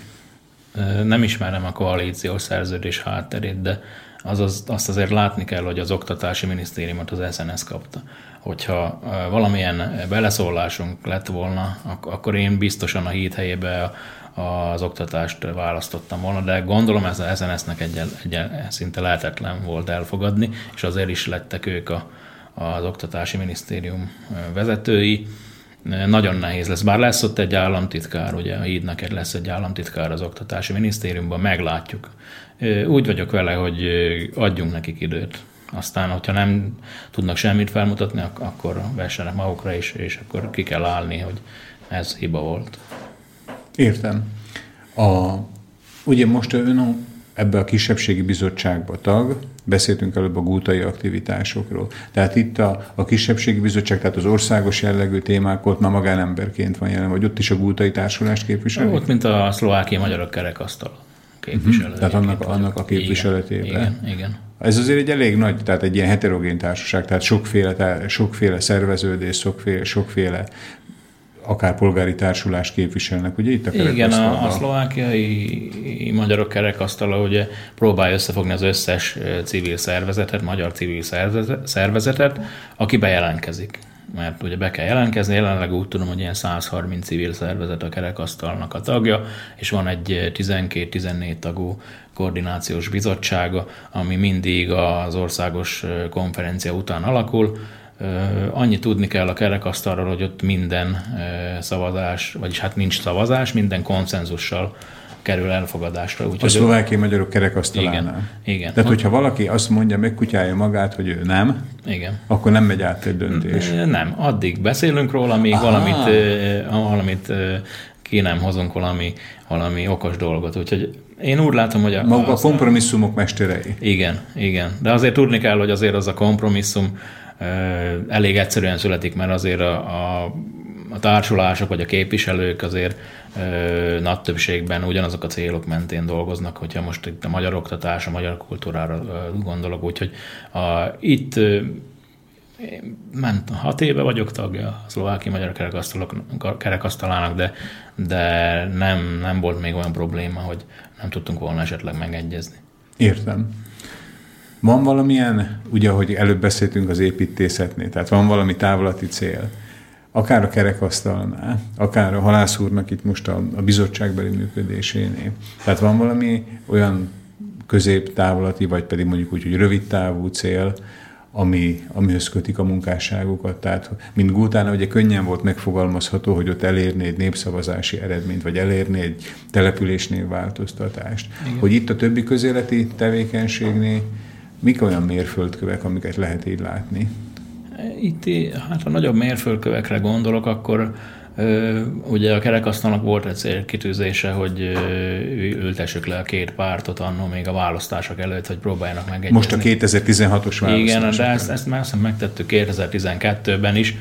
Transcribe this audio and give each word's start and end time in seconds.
E, 0.75 1.03
nem 1.03 1.23
ismerem 1.23 1.65
a 1.65 1.71
koalíciós 1.71 2.41
szerződés 2.41 3.01
hátterét, 3.01 3.61
de 3.61 3.81
az, 4.27 4.39
az, 4.39 4.63
azt 4.67 4.89
azért 4.89 5.09
látni 5.09 5.43
kell, 5.43 5.63
hogy 5.63 5.79
az 5.79 5.91
Oktatási 5.91 6.45
Minisztériumot 6.45 7.11
az 7.11 7.35
SNS 7.35 7.63
kapta 7.63 8.01
hogyha 8.47 8.99
valamilyen 9.29 10.05
beleszólásunk 10.09 11.05
lett 11.05 11.27
volna, 11.27 11.77
akkor 12.01 12.35
én 12.35 12.57
biztosan 12.57 13.05
a 13.05 13.09
híd 13.09 13.33
helyébe 13.33 13.93
az 14.33 14.81
oktatást 14.81 15.43
választottam 15.53 16.21
volna, 16.21 16.41
de 16.41 16.59
gondolom 16.59 17.05
ez 17.05 17.19
a 17.19 17.35
SNS-nek 17.35 17.81
egy, 17.81 18.01
egy, 18.23 18.39
szinte 18.69 19.01
lehetetlen 19.01 19.63
volt 19.65 19.89
elfogadni, 19.89 20.49
és 20.75 20.83
azért 20.83 21.09
is 21.09 21.27
lettek 21.27 21.65
ők 21.65 21.89
a, 21.89 22.09
az 22.53 22.83
Oktatási 22.83 23.37
Minisztérium 23.37 24.11
vezetői. 24.53 25.27
Nagyon 26.07 26.35
nehéz 26.35 26.67
lesz, 26.67 26.81
bár 26.81 26.99
lesz 26.99 27.23
ott 27.23 27.39
egy 27.39 27.55
államtitkár, 27.55 28.33
ugye 28.33 28.55
a 28.55 28.61
hídnak 28.61 29.01
lesz 29.07 29.33
egy 29.33 29.49
államtitkár 29.49 30.11
az 30.11 30.21
Oktatási 30.21 30.73
Minisztériumban, 30.73 31.39
meglátjuk. 31.39 32.09
Úgy 32.87 33.05
vagyok 33.05 33.31
vele, 33.31 33.53
hogy 33.53 33.83
adjunk 34.35 34.71
nekik 34.71 35.01
időt 35.01 35.39
aztán, 35.71 36.09
hogyha 36.09 36.31
nem 36.31 36.77
tudnak 37.11 37.37
semmit 37.37 37.69
felmutatni, 37.69 38.21
akkor 38.39 38.81
vessenek 38.95 39.35
magukra 39.35 39.73
is, 39.73 39.91
és 39.91 40.19
akkor 40.27 40.49
ki 40.49 40.63
kell 40.63 40.83
állni, 40.83 41.17
hogy 41.17 41.41
ez 41.87 42.15
hiba 42.15 42.41
volt. 42.41 42.77
Értem. 43.75 44.31
A, 44.95 45.33
ugye 46.03 46.25
most 46.25 46.53
ön 46.53 47.06
ebbe 47.37 47.59
a 47.59 47.63
kisebbségi 47.63 48.21
bizottságba 48.21 49.01
tag, 49.01 49.37
beszéltünk 49.63 50.15
előbb 50.15 50.37
a 50.37 50.41
gútai 50.41 50.79
aktivitásokról. 50.79 51.87
Tehát 52.11 52.35
itt 52.35 52.57
a, 52.57 52.91
a 52.95 53.05
kisebbségi 53.05 53.59
bizottság, 53.59 53.99
tehát 53.99 54.15
az 54.15 54.25
országos 54.25 54.81
jellegű 54.81 55.19
témák 55.19 55.65
ott 55.65 55.79
már 55.79 55.91
magánemberként 55.91 56.77
van 56.77 56.89
jelen, 56.89 57.09
vagy 57.09 57.23
ott 57.23 57.39
is 57.39 57.51
a 57.51 57.55
gútai 57.55 57.91
társulást 57.91 58.45
képviseli? 58.45 58.93
Ott, 58.93 59.07
mint 59.07 59.23
a 59.23 59.51
szlovákiai 59.51 60.01
magyarok 60.01 60.31
kerekasztal 60.31 60.97
képviselő. 61.39 61.93
Uh-huh. 61.93 61.99
Tehát 61.99 62.13
annak, 62.13 62.45
annak 62.45 62.77
a 62.77 62.85
képviseletében. 62.85 63.67
Igen, 63.67 63.99
igen. 64.05 64.37
Ez 64.59 64.77
azért 64.77 64.99
egy 64.99 65.09
elég 65.09 65.37
nagy, 65.37 65.63
tehát 65.63 65.83
egy 65.83 65.95
ilyen 65.95 66.07
heterogén 66.07 66.57
társaság, 66.57 67.05
tehát 67.05 67.21
sokféle, 67.21 68.07
sokféle 68.07 68.59
szerveződés, 68.59 69.37
sokféle, 69.37 69.83
sokféle 69.83 70.45
akár 71.47 71.75
polgári 71.75 72.15
társulást 72.15 72.73
képviselnek, 72.73 73.37
ugye 73.37 73.51
itt 73.51 73.67
a 73.67 73.71
Igen, 73.73 74.11
a, 74.11 74.45
a 74.45 74.49
szlovákiai 74.49 76.11
magyarok 76.13 76.49
kerekasztala 76.49 77.21
ugye 77.21 77.47
próbálja 77.75 78.13
összefogni 78.13 78.51
az 78.51 78.61
összes 78.61 79.17
civil 79.43 79.77
szervezetet, 79.77 80.41
magyar 80.41 80.71
civil 80.71 81.01
szervezetet, 81.63 82.39
aki 82.75 82.97
bejelentkezik 82.97 83.79
mert 84.15 84.43
ugye 84.43 84.57
be 84.57 84.71
kell 84.71 84.85
jelentkezni, 84.85 85.33
jelenleg 85.33 85.73
úgy 85.73 85.87
tudom, 85.87 86.07
hogy 86.07 86.19
ilyen 86.19 86.33
130 86.33 87.05
civil 87.05 87.33
szervezet 87.33 87.83
a 87.83 87.89
kerekasztalnak 87.89 88.73
a 88.73 88.81
tagja, 88.81 89.25
és 89.55 89.69
van 89.69 89.87
egy 89.87 90.31
12-14 90.35 91.39
tagú 91.39 91.81
koordinációs 92.13 92.89
bizottsága, 92.89 93.67
ami 93.91 94.15
mindig 94.15 94.71
az 94.71 95.15
országos 95.15 95.85
konferencia 96.09 96.73
után 96.73 97.03
alakul. 97.03 97.57
Annyi 98.51 98.79
tudni 98.79 99.07
kell 99.07 99.27
a 99.27 99.33
kerekasztalról, 99.33 100.07
hogy 100.07 100.23
ott 100.23 100.41
minden 100.41 100.97
szavazás, 101.59 102.35
vagyis 102.39 102.59
hát 102.59 102.75
nincs 102.75 103.01
szavazás, 103.01 103.53
minden 103.53 103.83
konszenzussal 103.83 104.75
kerül 105.21 105.49
elfogadásra. 105.51 106.27
Úgy, 106.27 106.43
a 106.43 106.47
szlovákiai 106.47 106.99
magyarok 106.99 107.29
kerekasztalánál. 107.29 108.01
Igen, 108.01 108.29
igen. 108.43 108.73
Tehát, 108.73 108.89
hogyha 108.89 109.09
valaki 109.09 109.47
azt 109.47 109.69
mondja, 109.69 109.97
megkutyálja 109.97 110.55
magát, 110.55 110.93
hogy 110.93 111.07
ő 111.07 111.21
nem, 111.23 111.67
igen. 111.85 112.19
akkor 112.27 112.51
nem 112.51 112.63
megy 112.63 112.81
át 112.81 113.05
egy 113.05 113.17
döntés. 113.17 113.69
Nem, 113.69 114.13
addig 114.17 114.61
beszélünk 114.61 115.11
róla, 115.11 115.37
míg 115.37 115.53
Aha. 115.53 115.63
valamit, 115.63 115.95
valamit 116.69 117.33
ki 118.01 118.21
nem 118.21 118.39
hozunk 118.39 118.73
valami, 118.73 119.13
valami 119.47 119.87
okos 119.87 120.17
dolgot. 120.17 120.55
Úgyhogy 120.55 120.97
én 121.21 121.39
úgy 121.39 121.53
látom, 121.53 121.81
hogy 121.81 121.95
a... 121.95 122.03
Maga 122.03 122.31
a 122.31 122.35
kompromisszumok 122.35 123.15
mesterei. 123.15 123.75
Igen, 123.79 124.19
igen. 124.35 124.71
De 124.81 124.91
azért 124.91 125.13
tudni 125.13 125.37
kell, 125.37 125.57
hogy 125.57 125.69
azért 125.69 125.93
az 125.93 126.07
a 126.07 126.13
kompromisszum 126.13 126.99
elég 128.07 128.37
egyszerűen 128.37 128.77
születik, 128.77 129.15
mert 129.15 129.31
azért 129.31 129.59
a, 129.59 130.23
a 130.23 130.33
a 130.89 130.99
társulások 130.99 131.69
vagy 131.69 131.81
a 131.81 131.85
képviselők 131.85 132.61
azért 132.61 132.99
ö, 133.37 133.99
nagy 133.99 134.21
többségben 134.21 134.83
ugyanazok 134.83 135.23
a 135.23 135.27
célok 135.27 135.65
mentén 135.65 136.05
dolgoznak, 136.05 136.57
hogyha 136.57 136.81
most 136.81 137.05
itt 137.05 137.25
a 137.25 137.29
magyar 137.29 137.53
oktatás, 137.53 138.07
a 138.07 138.11
magyar 138.11 138.37
kultúrára 138.37 139.03
gondolok, 139.43 139.83
úgyhogy 139.83 140.11
a, 140.53 140.59
itt 140.99 141.39
ment, 143.11 143.49
hat 143.49 143.81
éve 143.81 144.01
vagyok 144.01 144.31
tagja 144.31 144.67
a 144.67 144.83
szlováki 144.87 145.29
magyar 145.29 145.77
kerekasztalának, 146.57 147.35
de, 147.35 147.53
de 147.95 148.63
nem, 148.65 149.19
nem 149.21 149.39
volt 149.39 149.61
még 149.61 149.75
olyan 149.75 149.91
probléma, 149.91 150.39
hogy 150.39 150.65
nem 151.01 151.09
tudtunk 151.09 151.39
volna 151.39 151.61
esetleg 151.61 151.97
megegyezni. 151.97 152.55
Értem. 152.97 153.65
Van 154.59 154.83
valamilyen, 154.83 155.61
ugye, 155.69 155.89
ahogy 155.89 156.13
előbb 156.13 156.39
beszéltünk 156.39 156.89
az 156.89 156.99
építészetnél, 156.99 157.89
tehát 157.89 158.09
van 158.09 158.27
valami 158.27 158.55
távlati 158.55 159.05
cél, 159.05 159.49
akár 160.11 160.43
a 160.43 160.49
kerekasztalnál, 160.49 161.61
akár 161.77 162.13
a 162.13 162.19
halász 162.19 162.59
úrnak 162.59 162.91
itt 162.91 163.03
most 163.03 163.27
a, 163.27 163.41
a 163.55 163.61
bizottságbeli 163.61 164.29
működésénél. 164.29 165.31
Tehát 165.63 165.79
van 165.79 165.97
valami 165.97 166.43
olyan 166.65 167.09
középtávlati, 167.65 168.65
vagy 168.65 168.83
pedig 168.83 169.05
mondjuk 169.05 169.33
úgy, 169.33 169.43
hogy 169.43 169.55
rövid 169.55 169.87
távú 169.87 170.27
cél, 170.27 170.73
ami, 171.31 171.83
amihez 171.93 172.29
kötik 172.29 172.59
a 172.59 172.63
munkásságokat. 172.63 173.55
Tehát, 173.55 173.89
mint 174.13 174.31
Gútána, 174.31 174.71
ugye 174.71 174.87
könnyen 174.87 175.25
volt 175.25 175.43
megfogalmazható, 175.43 176.35
hogy 176.35 176.49
ott 176.49 176.63
elérni 176.63 177.05
egy 177.05 177.17
népszavazási 177.17 177.99
eredményt, 177.99 178.43
vagy 178.43 178.57
elérni 178.57 178.99
egy 178.99 179.33
településnél 179.51 180.27
változtatást. 180.27 181.27
Igen. 181.45 181.59
Hogy 181.59 181.71
itt 181.71 181.89
a 181.89 181.95
többi 181.95 182.23
közéleti 182.23 182.87
tevékenységnél 182.87 184.01
mik 184.59 184.81
olyan 184.81 185.01
mérföldkövek, 185.01 185.83
amiket 185.83 186.15
lehet 186.15 186.45
így 186.45 186.59
látni? 186.59 187.09
Itt, 188.01 188.53
hát 188.69 188.83
ha 188.83 188.89
nagyobb 188.89 189.15
mérföldkövekre 189.15 189.97
gondolok, 189.97 190.45
akkor 190.45 190.93
Ugye 192.03 192.33
a 192.33 192.39
kerekasztalnak 192.39 193.03
volt 193.03 193.25
egy 193.25 193.35
célkitűzése, 193.35 194.31
hogy 194.31 194.59
ültessük 195.61 196.05
le 196.05 196.17
a 196.17 196.23
két 196.23 196.51
pártot 196.51 196.99
annó 196.99 197.25
még 197.25 197.47
a 197.47 197.51
választások 197.51 198.19
előtt, 198.19 198.47
hogy 198.47 198.57
próbáljanak 198.57 199.09
megegyezni. 199.09 199.35
Most 199.35 199.51
a 199.51 199.57
2016-os 199.57 200.57
választások. 200.59 200.77
Igen, 200.77 201.11
de 201.17 201.23
ezt, 201.23 201.49
ezt 201.49 201.67
már 201.67 201.85
megtettük 202.01 202.45
2012-ben 202.49 203.75
is, 203.75 203.95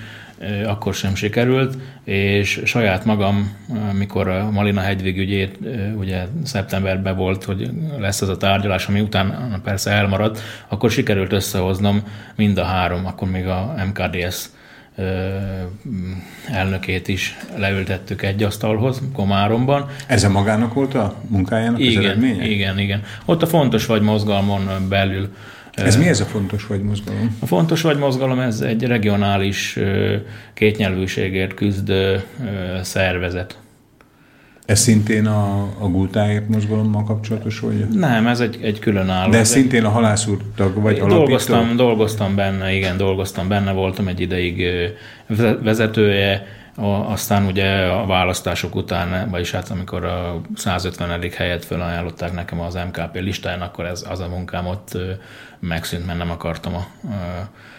akkor 0.67 0.95
sem 0.95 1.15
sikerült, 1.15 1.79
és 2.05 2.61
saját 2.65 3.05
magam, 3.05 3.57
mikor 3.93 4.29
a 4.29 4.51
Malina 4.51 4.81
Hegyvig 4.81 5.19
ügyét, 5.19 5.59
ugye 5.99 6.27
szeptemberben 6.45 7.17
volt, 7.17 7.45
hogy 7.45 7.71
lesz 7.99 8.23
az 8.23 8.29
a 8.29 8.37
tárgyalás, 8.37 8.87
ami 8.87 9.01
után 9.01 9.61
persze 9.65 9.91
elmaradt, 9.91 10.41
akkor 10.69 10.91
sikerült 10.91 11.33
összehoznom 11.33 12.03
mind 12.37 12.59
a 12.59 12.65
három, 12.65 13.07
akkor 13.07 13.31
még 13.31 13.47
a 13.47 13.75
MKDS 13.89 14.49
elnökét 16.53 17.09
is 17.09 17.37
leültettük 17.57 18.23
egy 18.23 18.43
asztalhoz 18.43 19.03
Komáromban. 19.13 19.87
Ez 20.07 20.25
a 20.25 20.29
magának 20.29 20.75
volt 20.75 20.95
a 20.95 21.15
munkájának 21.29 21.81
igen, 21.81 21.99
az 21.99 22.05
eredménye? 22.05 22.47
Igen, 22.47 22.79
igen. 22.79 23.03
Ott 23.25 23.43
a 23.43 23.47
fontos 23.47 23.87
vagy 23.87 24.03
mozgalmon 24.03 24.87
belül. 24.89 25.35
Ez 25.85 25.97
mi 25.97 26.09
ez 26.09 26.21
a 26.21 26.25
fontos 26.25 26.67
vagy 26.67 26.83
mozgalom? 26.83 27.37
A 27.41 27.47
fontos 27.47 27.83
vagy 27.83 27.99
mozgalom, 27.99 28.39
ez 28.39 28.61
egy 28.61 28.83
regionális 28.83 29.79
kétnyelvűségért 30.55 31.55
küzdő 31.55 32.23
szervezet. 32.83 33.59
Ez 34.67 34.81
szintén 34.81 35.27
a, 35.27 35.63
a 35.79 35.89
Gultáért 35.89 36.49
mozgalommal 36.49 37.05
kapcsolatos, 37.05 37.61
vagy? 37.61 37.89
Nem, 37.89 38.27
ez 38.27 38.41
egy, 38.41 38.59
egy 38.63 38.79
különálló. 38.79 39.31
De 39.31 39.39
ez 39.39 39.49
szintén 39.49 39.85
a 39.85 39.89
halászúr 39.89 40.39
tag, 40.57 40.81
vagy 40.83 40.99
dolgoztam, 40.99 41.77
dolgoztam 41.77 42.35
benne, 42.35 42.73
igen, 42.73 42.97
dolgoztam 42.97 43.49
benne, 43.49 43.73
voltam 43.73 44.09
egy 44.09 44.21
ideig 44.21 44.67
vezetője, 45.63 46.47
aztán 47.07 47.47
ugye 47.47 47.87
a 47.87 48.07
választások 48.07 48.75
után, 48.75 49.31
vagyis 49.31 49.51
hát 49.51 49.71
amikor 49.71 50.05
a 50.05 50.41
150. 50.55 51.21
helyet 51.37 51.65
felajánlották 51.65 52.33
nekem 52.33 52.61
az 52.61 52.75
MKP 52.75 53.21
listáján, 53.21 53.61
akkor 53.61 53.85
ez 53.85 54.05
az 54.09 54.21
a 54.21 54.29
munkám 54.29 54.67
ott 54.67 54.99
megszűnt, 55.61 56.07
mert 56.07 56.19
nem 56.19 56.31
akartam 56.31 56.75
a... 56.75 56.87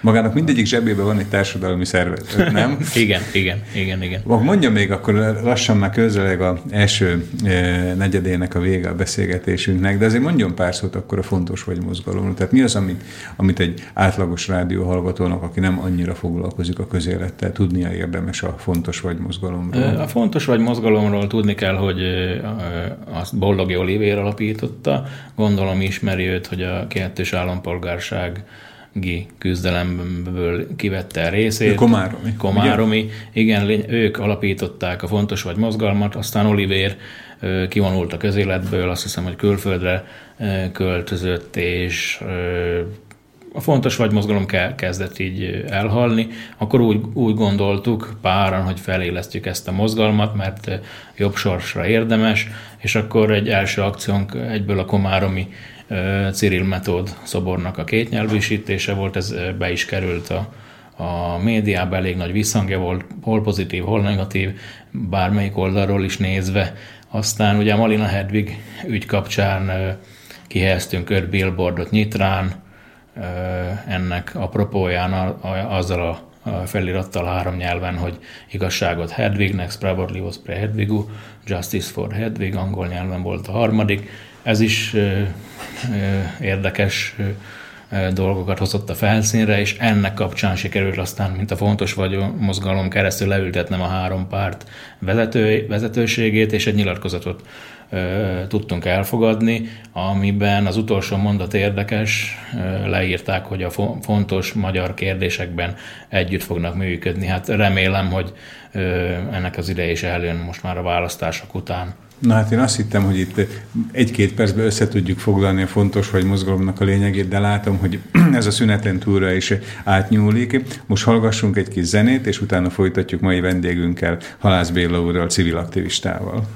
Magának 0.02 0.34
mindegyik 0.34 0.66
zsebében 0.66 1.06
van 1.06 1.20
egy 1.20 1.28
társadalmi 1.28 1.86
szervezet, 1.86 2.52
nem? 2.52 2.78
igen, 2.96 3.22
igen, 3.34 3.64
igen, 3.76 4.04
igen. 4.04 4.22
Mondja 4.26 4.70
még, 4.70 4.92
akkor 4.92 5.14
lassan 5.44 5.78
már 5.78 5.90
közeleg 5.90 6.42
a 6.42 6.62
első 6.70 7.28
negyedének 7.98 8.56
a 8.56 8.60
vége 8.60 8.90
a 8.90 8.96
beszélgetésünknek, 8.96 9.98
de 9.98 10.06
azért 10.06 10.24
mondjon 10.24 10.56
pár 10.56 10.76
szót 10.76 10.96
akkor 10.96 11.18
a 11.18 11.24
fontos 11.24 11.64
vagy 11.64 11.84
mozgalomról. 11.84 12.34
Tehát 12.34 12.52
mi 12.52 12.62
az, 12.62 12.76
amit, 12.76 13.04
amit 13.36 13.60
egy 13.60 13.84
átlagos 13.94 14.48
rádióhallgatónak, 14.48 15.44
aki 15.44 15.60
nem 15.60 15.80
annyira 15.80 16.16
foglalkozik 16.16 16.80
a 16.80 16.88
közélettel, 16.88 17.52
tudnia 17.52 17.92
érdemes 17.94 18.44
a 18.44 18.56
fontos 18.58 19.00
vagy 19.00 19.18
mozgalomról? 19.18 19.84
A 19.84 20.08
fontos 20.08 20.46
vagy 20.46 20.60
mozgalomról 20.60 21.28
tudni 21.28 21.56
kell, 21.56 21.76
hogy 21.76 22.02
azt 23.12 23.38
Bollogi 23.38 23.76
Olivér 23.76 24.18
alapította. 24.18 25.06
Gondolom 25.36 25.82
ismeri 25.82 26.28
őt, 26.28 26.48
hogy 26.48 26.62
a 26.62 26.88
kettős 26.88 27.34
állampolgár 27.34 27.67
állampolgársági 27.68 29.28
küzdelemből 29.38 30.76
kivette 30.76 31.26
a 31.26 31.30
részét. 31.30 31.76
Komáromi. 31.76 32.34
Komáromi. 32.38 33.10
Igen, 33.34 33.70
igen, 33.70 33.92
ők 33.92 34.18
alapították 34.18 35.04
a 35.04 35.08
Fontos 35.08 35.42
Vagy 35.42 35.56
mozgalmat, 35.56 36.16
aztán 36.16 36.46
Olivér 36.46 36.98
kivonult 37.70 38.14
a 38.14 38.18
közéletből, 38.18 38.90
azt 38.90 39.04
hiszem, 39.04 39.24
hogy 39.24 39.36
külföldre 39.36 40.06
költözött, 40.72 41.56
és 41.56 42.22
a 43.54 43.62
fontos 43.62 43.96
vagy 43.96 44.12
mozgalom 44.12 44.46
kezdett 44.76 45.20
így 45.20 45.64
elhalni, 45.70 46.28
akkor 46.58 46.82
úgy, 46.82 47.02
úgy 47.14 47.36
gondoltuk 47.36 48.18
páran, 48.22 48.64
hogy 48.64 48.80
felélesztjük 48.80 49.46
ezt 49.46 49.68
a 49.68 49.72
mozgalmat, 49.72 50.36
mert 50.36 50.80
jobb 51.18 51.36
sorsra 51.36 51.88
érdemes, 51.88 52.48
és 52.78 52.96
akkor 52.96 53.32
egy 53.32 53.50
első 53.50 53.82
akciónk 53.82 54.34
egyből 54.50 54.80
a 54.80 54.86
Komáromi 54.86 55.48
Cyril 56.32 56.64
Metód 56.64 57.16
szobornak 57.24 57.78
a 57.78 57.84
kétnyelvűsítése 57.84 58.94
volt, 58.94 59.16
ez 59.16 59.34
be 59.58 59.72
is 59.72 59.86
került 59.86 60.30
a, 60.30 60.54
a 61.04 61.38
médiába, 61.38 61.96
elég 61.96 62.16
nagy 62.16 62.32
visszhangja 62.32 62.80
volt, 62.80 63.06
hol 63.22 63.42
pozitív, 63.42 63.84
hol 63.84 64.02
negatív, 64.02 64.60
bármelyik 64.92 65.58
oldalról 65.58 66.04
is 66.04 66.18
nézve. 66.18 66.74
Aztán 67.10 67.58
ugye 67.58 67.76
Malina 67.76 68.06
Hedvig 68.06 68.64
ügy 68.88 69.06
kapcsán 69.06 69.98
kihelyeztünk 70.48 71.10
öt 71.10 71.30
billboardot 71.30 71.90
Nyitrán, 71.90 72.52
ennek 73.88 74.36
apropóján 74.36 75.14
azzal 75.70 76.02
a 76.02 76.26
felirattal 76.66 77.26
három 77.26 77.56
nyelven, 77.56 77.98
hogy 77.98 78.18
igazságot 78.52 79.12
Hedwignek, 79.12 79.72
Spravodlivos 79.72 80.38
pre 80.38 80.56
Hedvigu, 80.56 81.06
Justice 81.46 81.92
for 81.92 82.12
Hedwig, 82.12 82.56
angol 82.56 82.88
nyelven 82.88 83.22
volt 83.22 83.48
a 83.48 83.52
harmadik. 83.52 84.10
Ez 84.48 84.60
is 84.60 84.96
érdekes 86.42 87.16
dolgokat 88.14 88.58
hozott 88.58 88.90
a 88.90 88.96
felszínre, 88.96 89.60
és 89.60 89.76
ennek 89.80 90.14
kapcsán 90.14 90.56
sikerült 90.56 90.98
aztán, 90.98 91.32
mint 91.32 91.52
a 91.52 91.56
fontos 91.56 91.94
vagy 91.94 92.18
mozgalom 92.38 92.90
keresztül 92.90 93.28
leültetnem 93.28 93.82
a 93.82 93.88
három 93.88 94.28
párt 94.28 94.70
vezető, 95.00 95.66
vezetőségét, 95.68 96.52
és 96.54 96.68
egy 96.68 96.76
nyilatkozatot 96.76 97.48
tudtunk 98.48 98.86
elfogadni, 98.86 99.70
amiben 99.92 100.66
az 100.66 100.78
utolsó 100.78 101.18
mondat 101.18 101.54
érdekes, 101.54 102.38
leírták, 102.86 103.46
hogy 103.46 103.64
a 103.64 103.70
fontos 104.02 104.54
magyar 104.54 104.94
kérdésekben 104.94 105.76
együtt 106.10 106.44
fognak 106.44 106.76
működni. 106.76 107.26
Hát 107.26 107.48
remélem, 107.48 108.12
hogy 108.12 108.34
ennek 109.32 109.58
az 109.58 109.70
ideje 109.70 109.92
is 109.92 110.04
eljön 110.04 110.36
most 110.36 110.64
már 110.64 110.78
a 110.78 110.84
választások 110.84 111.56
után. 111.56 111.94
Na 112.20 112.34
hát 112.34 112.52
én 112.52 112.60
azt 112.60 112.76
hittem, 112.76 113.04
hogy 113.04 113.20
itt 113.20 113.42
egy-két 113.92 114.34
percben 114.34 114.66
össze 114.66 114.88
tudjuk 114.88 115.20
foglalni 115.20 115.62
a 115.62 115.68
fontos 115.68 116.10
vagy 116.10 116.24
mozgalomnak 116.24 116.82
a 116.82 116.86
lényegét, 116.86 117.28
de 117.28 117.40
látom, 117.40 117.78
hogy 117.78 118.00
ez 118.34 118.46
a 118.46 118.52
szüneten 118.52 119.00
túlra 119.00 119.32
is 119.32 119.54
átnyúlik. 119.84 120.62
Most 120.86 121.04
hallgassunk 121.04 121.58
egy 121.58 121.68
kis 121.68 121.84
zenét, 121.84 122.28
és 122.28 122.42
utána 122.42 122.70
folytatjuk 122.70 123.22
mai 123.22 123.40
vendégünkkel, 123.40 124.18
Halász 124.40 124.70
Béla 124.70 125.02
úrral, 125.02 125.28
civil 125.28 125.58
aktivistával. 125.58 126.48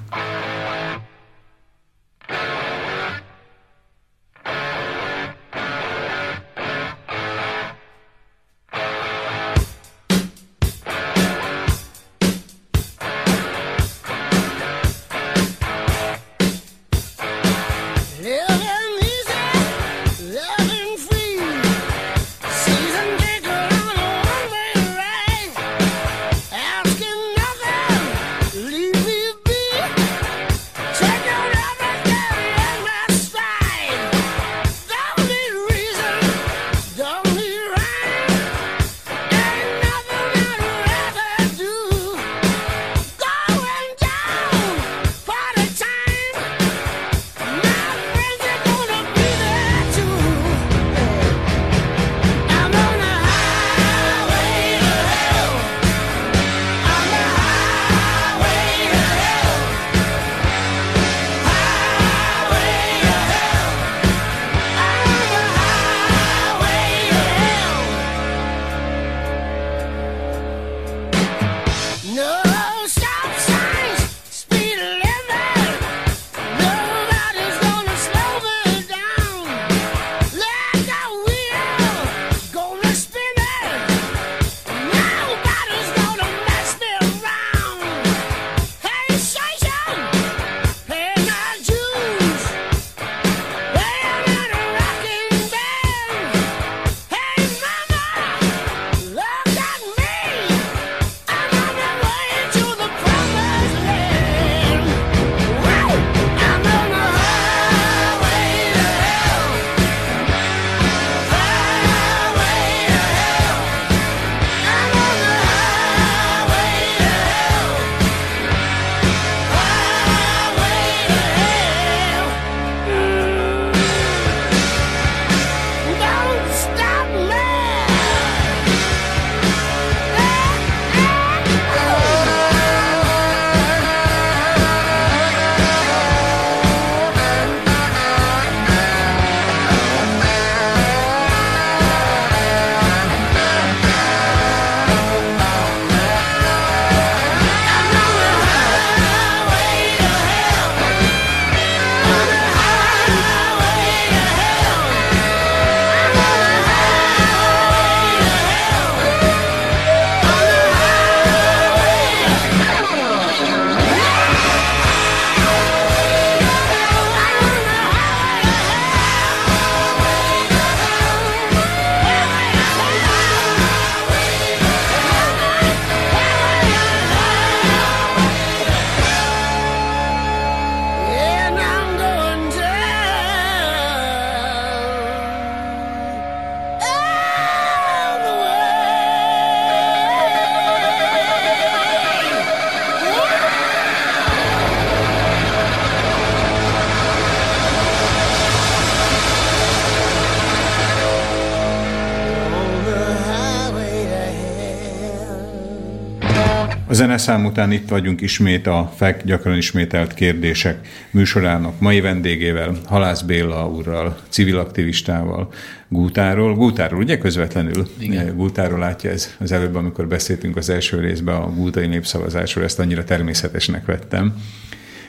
Zeneszám 207.02 207.46
után 207.46 207.72
itt 207.72 207.90
vagyunk 207.90 208.22
ismét 208.22 208.68
a 208.68 208.94
FEK 208.96 209.24
gyakran 209.24 209.58
ismételt 209.58 210.14
kérdések 210.14 210.88
műsorának 211.12 211.80
mai 211.80 212.02
vendégével, 212.02 212.76
Halász 212.86 213.22
Béla 213.22 213.70
úrral, 213.70 214.18
civil 214.30 214.58
aktivistával, 214.58 215.54
Gútáról. 215.88 216.56
Gútáról, 216.56 217.00
ugye 217.00 217.18
közvetlenül? 217.18 217.88
Igen. 218.00 218.36
Gútáról 218.36 218.80
látja 218.80 219.10
ez 219.10 219.36
az 219.40 219.52
előbb, 219.52 219.76
amikor 219.76 220.08
beszéltünk 220.08 220.56
az 220.56 220.70
első 220.70 221.00
részben 221.00 221.36
a 221.36 221.54
gútai 221.54 221.88
népszavazásról, 221.88 222.64
ezt 222.64 222.80
annyira 222.80 223.04
természetesnek 223.04 223.86
vettem. 223.86 224.34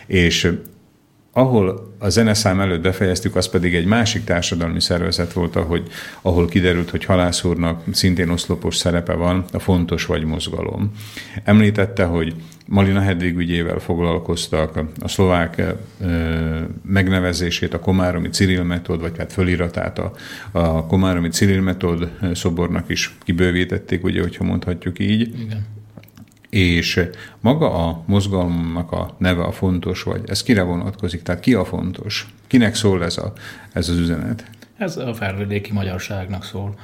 És 0.07 0.52
ahol 1.35 1.95
a 1.99 2.09
zeneszám 2.09 2.61
előtt 2.61 2.83
befejeztük, 2.83 3.37
az 3.37 3.49
pedig 3.49 3.75
egy 3.75 3.85
másik 3.85 4.25
társadalmi 4.25 4.81
szervezet 4.81 5.33
volt, 5.33 5.57
ahogy, 5.57 5.88
ahol 6.23 6.47
kiderült, 6.47 6.90
hogy 6.90 7.05
Halász 7.05 7.45
úrnak 7.45 7.83
szintén 7.92 8.29
oszlopos 8.29 8.77
szerepe 8.77 9.12
van, 9.12 9.45
a 9.53 9.59
Fontos 9.59 10.07
vagy 10.07 10.25
mozgalom. 10.25 10.92
Említette, 11.45 12.05
hogy 12.05 12.35
Malina 12.66 13.01
Hedvig 13.01 13.37
ügyével 13.37 13.79
foglalkoztak, 13.79 14.83
a 15.01 15.09
szlovák 15.09 15.59
e, 15.59 15.77
megnevezését, 16.85 17.75
a 17.75 17.79
Komáromi 17.79 18.29
Cyril 18.29 18.62
metod, 18.62 19.01
vagy 19.01 19.18
hát 19.18 19.33
föliratát 19.33 19.99
a, 19.99 20.12
a 20.53 20.87
Komáromi 20.87 21.29
Cyril 21.29 21.61
metod 21.61 22.11
szobornak 22.35 22.88
is 22.88 23.16
kibővítették, 23.25 24.05
ugye, 24.05 24.21
hogyha 24.21 24.45
mondhatjuk 24.45 24.99
így. 24.99 25.21
Igen 25.40 25.81
és 26.53 27.01
maga 27.41 27.88
a 27.88 28.03
mozgalomnak 28.07 28.93
a 28.93 29.15
neve 29.19 29.43
a 29.43 29.53
fontos, 29.53 30.03
vagy 30.03 30.23
ez 30.27 30.43
kire 30.43 30.62
vonatkozik? 30.62 31.23
Tehát 31.23 31.41
ki 31.41 31.55
a 31.55 31.65
fontos? 31.65 32.27
Kinek 32.47 32.75
szól 32.75 33.05
ez, 33.05 33.19
a, 33.19 33.33
ez 33.73 33.88
az 33.88 33.97
üzenet? 33.97 34.45
Ez 34.77 34.97
a 34.97 35.15
felvidéki 35.15 35.73
magyarságnak 35.73 36.45
szól. 36.45 36.75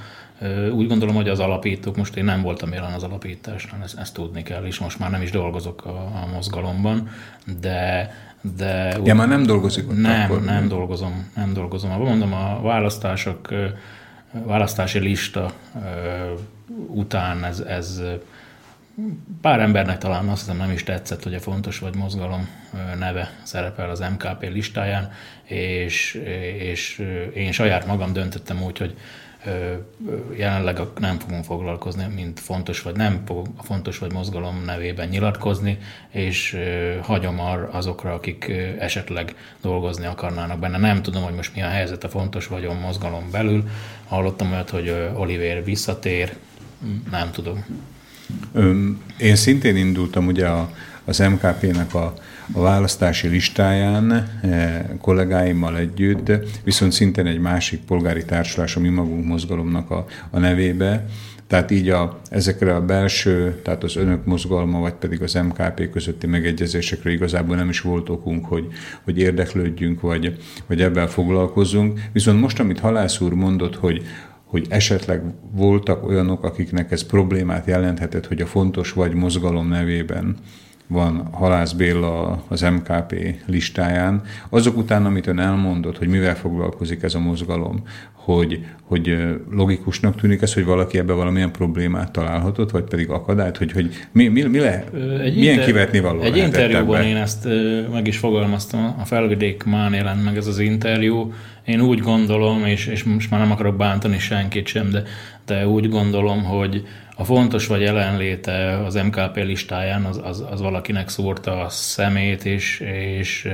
Úgy 0.72 0.86
gondolom, 0.86 1.14
hogy 1.14 1.28
az 1.28 1.38
alapítók, 1.38 1.96
most 1.96 2.16
én 2.16 2.24
nem 2.24 2.42
voltam 2.42 2.72
jelen 2.72 2.92
az 2.92 3.02
alapításnál, 3.02 3.82
ezt, 3.82 3.98
ezt 3.98 4.14
tudni 4.14 4.42
kell, 4.42 4.64
és 4.64 4.78
most 4.78 4.98
már 4.98 5.10
nem 5.10 5.22
is 5.22 5.30
dolgozok 5.30 5.84
a, 5.84 5.98
a 5.98 6.28
mozgalomban, 6.32 7.08
de 7.60 8.12
de 8.56 8.98
ja, 9.04 9.14
már 9.14 9.28
nem 9.28 9.42
dolgozik 9.42 9.88
ott 9.88 10.00
Nem, 10.00 10.30
akkor. 10.30 10.44
nem 10.44 10.68
dolgozom, 10.68 11.30
nem 11.36 11.52
dolgozom. 11.52 11.90
Mondom, 11.90 12.32
a 12.32 12.60
választások, 12.62 13.48
választási 14.30 14.98
lista 14.98 15.52
után 16.86 17.44
ez, 17.44 17.60
ez 17.60 18.02
pár 19.40 19.60
embernek 19.60 19.98
talán 19.98 20.28
azt 20.28 20.40
hiszem 20.40 20.56
nem 20.56 20.70
is 20.70 20.82
tetszett, 20.82 21.22
hogy 21.22 21.34
a 21.34 21.40
fontos 21.40 21.78
vagy 21.78 21.94
mozgalom 21.94 22.48
neve 22.98 23.30
szerepel 23.42 23.90
az 23.90 23.98
MKP 23.98 24.42
listáján, 24.52 25.12
és, 25.44 26.14
és 26.58 27.04
én 27.34 27.52
saját 27.52 27.86
magam 27.86 28.12
döntöttem 28.12 28.62
úgy, 28.62 28.78
hogy 28.78 28.96
jelenleg 30.36 30.80
nem 30.98 31.18
fogunk 31.18 31.44
foglalkozni, 31.44 32.06
mint 32.14 32.40
fontos 32.40 32.82
vagy 32.82 32.96
nem 32.96 33.22
a 33.56 33.62
fontos 33.62 33.98
vagy 33.98 34.12
mozgalom 34.12 34.64
nevében 34.64 35.08
nyilatkozni, 35.08 35.78
és 36.08 36.58
hagyom 37.02 37.40
azokra, 37.70 38.14
akik 38.14 38.52
esetleg 38.78 39.34
dolgozni 39.60 40.06
akarnának 40.06 40.58
benne. 40.58 40.78
Nem 40.78 41.02
tudom, 41.02 41.22
hogy 41.22 41.34
most 41.34 41.54
mi 41.54 41.62
a 41.62 41.68
helyzet 41.68 42.04
a 42.04 42.08
fontos 42.08 42.46
vagyon 42.46 42.76
mozgalom 42.76 43.30
belül. 43.30 43.68
Hallottam 44.06 44.52
olyat, 44.52 44.70
hogy 44.70 45.10
Oliver 45.14 45.64
visszatér, 45.64 46.36
nem 47.10 47.30
tudom. 47.30 47.64
Én 49.18 49.36
szintén 49.36 49.76
indultam 49.76 50.26
ugye 50.26 50.46
a, 50.46 50.70
az 51.04 51.18
MKP-nek 51.18 51.94
a, 51.94 52.14
a 52.52 52.60
választási 52.60 53.28
listáján 53.28 54.12
eh, 54.42 54.84
kollégáimmal 55.00 55.76
együtt, 55.76 56.32
viszont 56.64 56.92
szintén 56.92 57.26
egy 57.26 57.38
másik 57.38 57.80
polgári 57.80 58.24
társulás, 58.24 58.76
a 58.76 58.80
Mi 58.80 58.88
Magunk 58.88 59.24
mozgalomnak 59.24 59.90
a, 59.90 60.06
a 60.30 60.38
nevébe, 60.38 61.04
tehát 61.48 61.70
így 61.70 61.88
a, 61.88 62.20
ezekre 62.30 62.74
a 62.74 62.84
belső, 62.84 63.60
tehát 63.62 63.84
az 63.84 63.96
önök 63.96 64.24
mozgalma, 64.24 64.80
vagy 64.80 64.92
pedig 64.92 65.22
az 65.22 65.34
MKP 65.34 65.90
közötti 65.90 66.26
megegyezésekre 66.26 67.10
igazából 67.10 67.56
nem 67.56 67.68
is 67.68 67.80
volt 67.80 68.08
okunk, 68.08 68.46
hogy, 68.46 68.66
hogy 69.04 69.18
érdeklődjünk, 69.18 70.00
vagy, 70.00 70.36
vagy 70.66 70.80
ebben 70.80 71.08
foglalkozzunk. 71.08 72.00
Viszont 72.12 72.40
most, 72.40 72.60
amit 72.60 72.80
Halász 72.80 73.20
úr 73.20 73.32
mondott, 73.32 73.76
hogy, 73.76 74.02
hogy 74.48 74.66
esetleg 74.68 75.22
voltak 75.50 76.06
olyanok, 76.06 76.44
akiknek 76.44 76.90
ez 76.90 77.02
problémát 77.02 77.66
jelenthetett, 77.66 78.26
hogy 78.26 78.40
a 78.40 78.46
fontos 78.46 78.92
vagy 78.92 79.14
mozgalom 79.14 79.68
nevében 79.68 80.36
van 80.88 81.28
Halász 81.32 81.72
Béla 81.72 82.42
az 82.48 82.60
MKP 82.60 83.14
listáján. 83.46 84.22
Azok 84.48 84.76
után, 84.76 85.04
amit 85.04 85.26
ön 85.26 85.38
elmondott, 85.38 85.98
hogy 85.98 86.08
mivel 86.08 86.36
foglalkozik 86.36 87.02
ez 87.02 87.14
a 87.14 87.18
mozgalom, 87.18 87.82
hogy, 88.12 88.64
hogy 88.82 89.16
logikusnak 89.50 90.20
tűnik 90.20 90.42
ez, 90.42 90.54
hogy 90.54 90.64
valaki 90.64 90.98
ebbe 90.98 91.12
valamilyen 91.12 91.52
problémát 91.52 92.12
találhatott, 92.12 92.70
vagy 92.70 92.84
pedig 92.84 93.08
akadályt, 93.08 93.56
hogy, 93.56 93.72
hogy 93.72 93.94
mi, 94.12 94.28
mi, 94.28 94.42
mi 94.42 94.58
lehet, 94.58 94.94
egy 94.94 95.34
milyen 95.34 95.52
inter- 95.52 95.64
kivetni 95.64 96.00
való 96.00 96.20
Egy 96.20 96.36
interjúban 96.36 96.96
ebbe? 96.96 97.08
én 97.08 97.16
ezt 97.16 97.48
meg 97.92 98.06
is 98.06 98.18
fogalmaztam, 98.18 98.94
a 99.00 99.04
Felvidék 99.04 99.64
Mán 99.64 99.94
jelent 99.94 100.24
meg 100.24 100.36
ez 100.36 100.46
az 100.46 100.58
interjú, 100.58 101.32
én 101.64 101.80
úgy 101.80 101.98
gondolom, 101.98 102.64
és, 102.64 102.86
és 102.86 103.04
most 103.04 103.30
már 103.30 103.40
nem 103.40 103.50
akarok 103.50 103.76
bántani 103.76 104.18
senkit 104.18 104.66
sem, 104.66 104.90
de, 104.90 105.02
de 105.48 105.66
úgy 105.66 105.88
gondolom, 105.88 106.44
hogy 106.44 106.86
a 107.16 107.24
fontos 107.24 107.66
vagy 107.66 107.80
jelenléte 107.80 108.84
az 108.84 108.94
MKP 108.94 109.36
listáján 109.36 110.04
az, 110.04 110.20
az, 110.24 110.44
az 110.50 110.60
valakinek 110.60 111.08
szúrta 111.08 111.64
a 111.64 111.68
szemét, 111.68 112.44
és, 112.44 112.80
és 112.80 113.48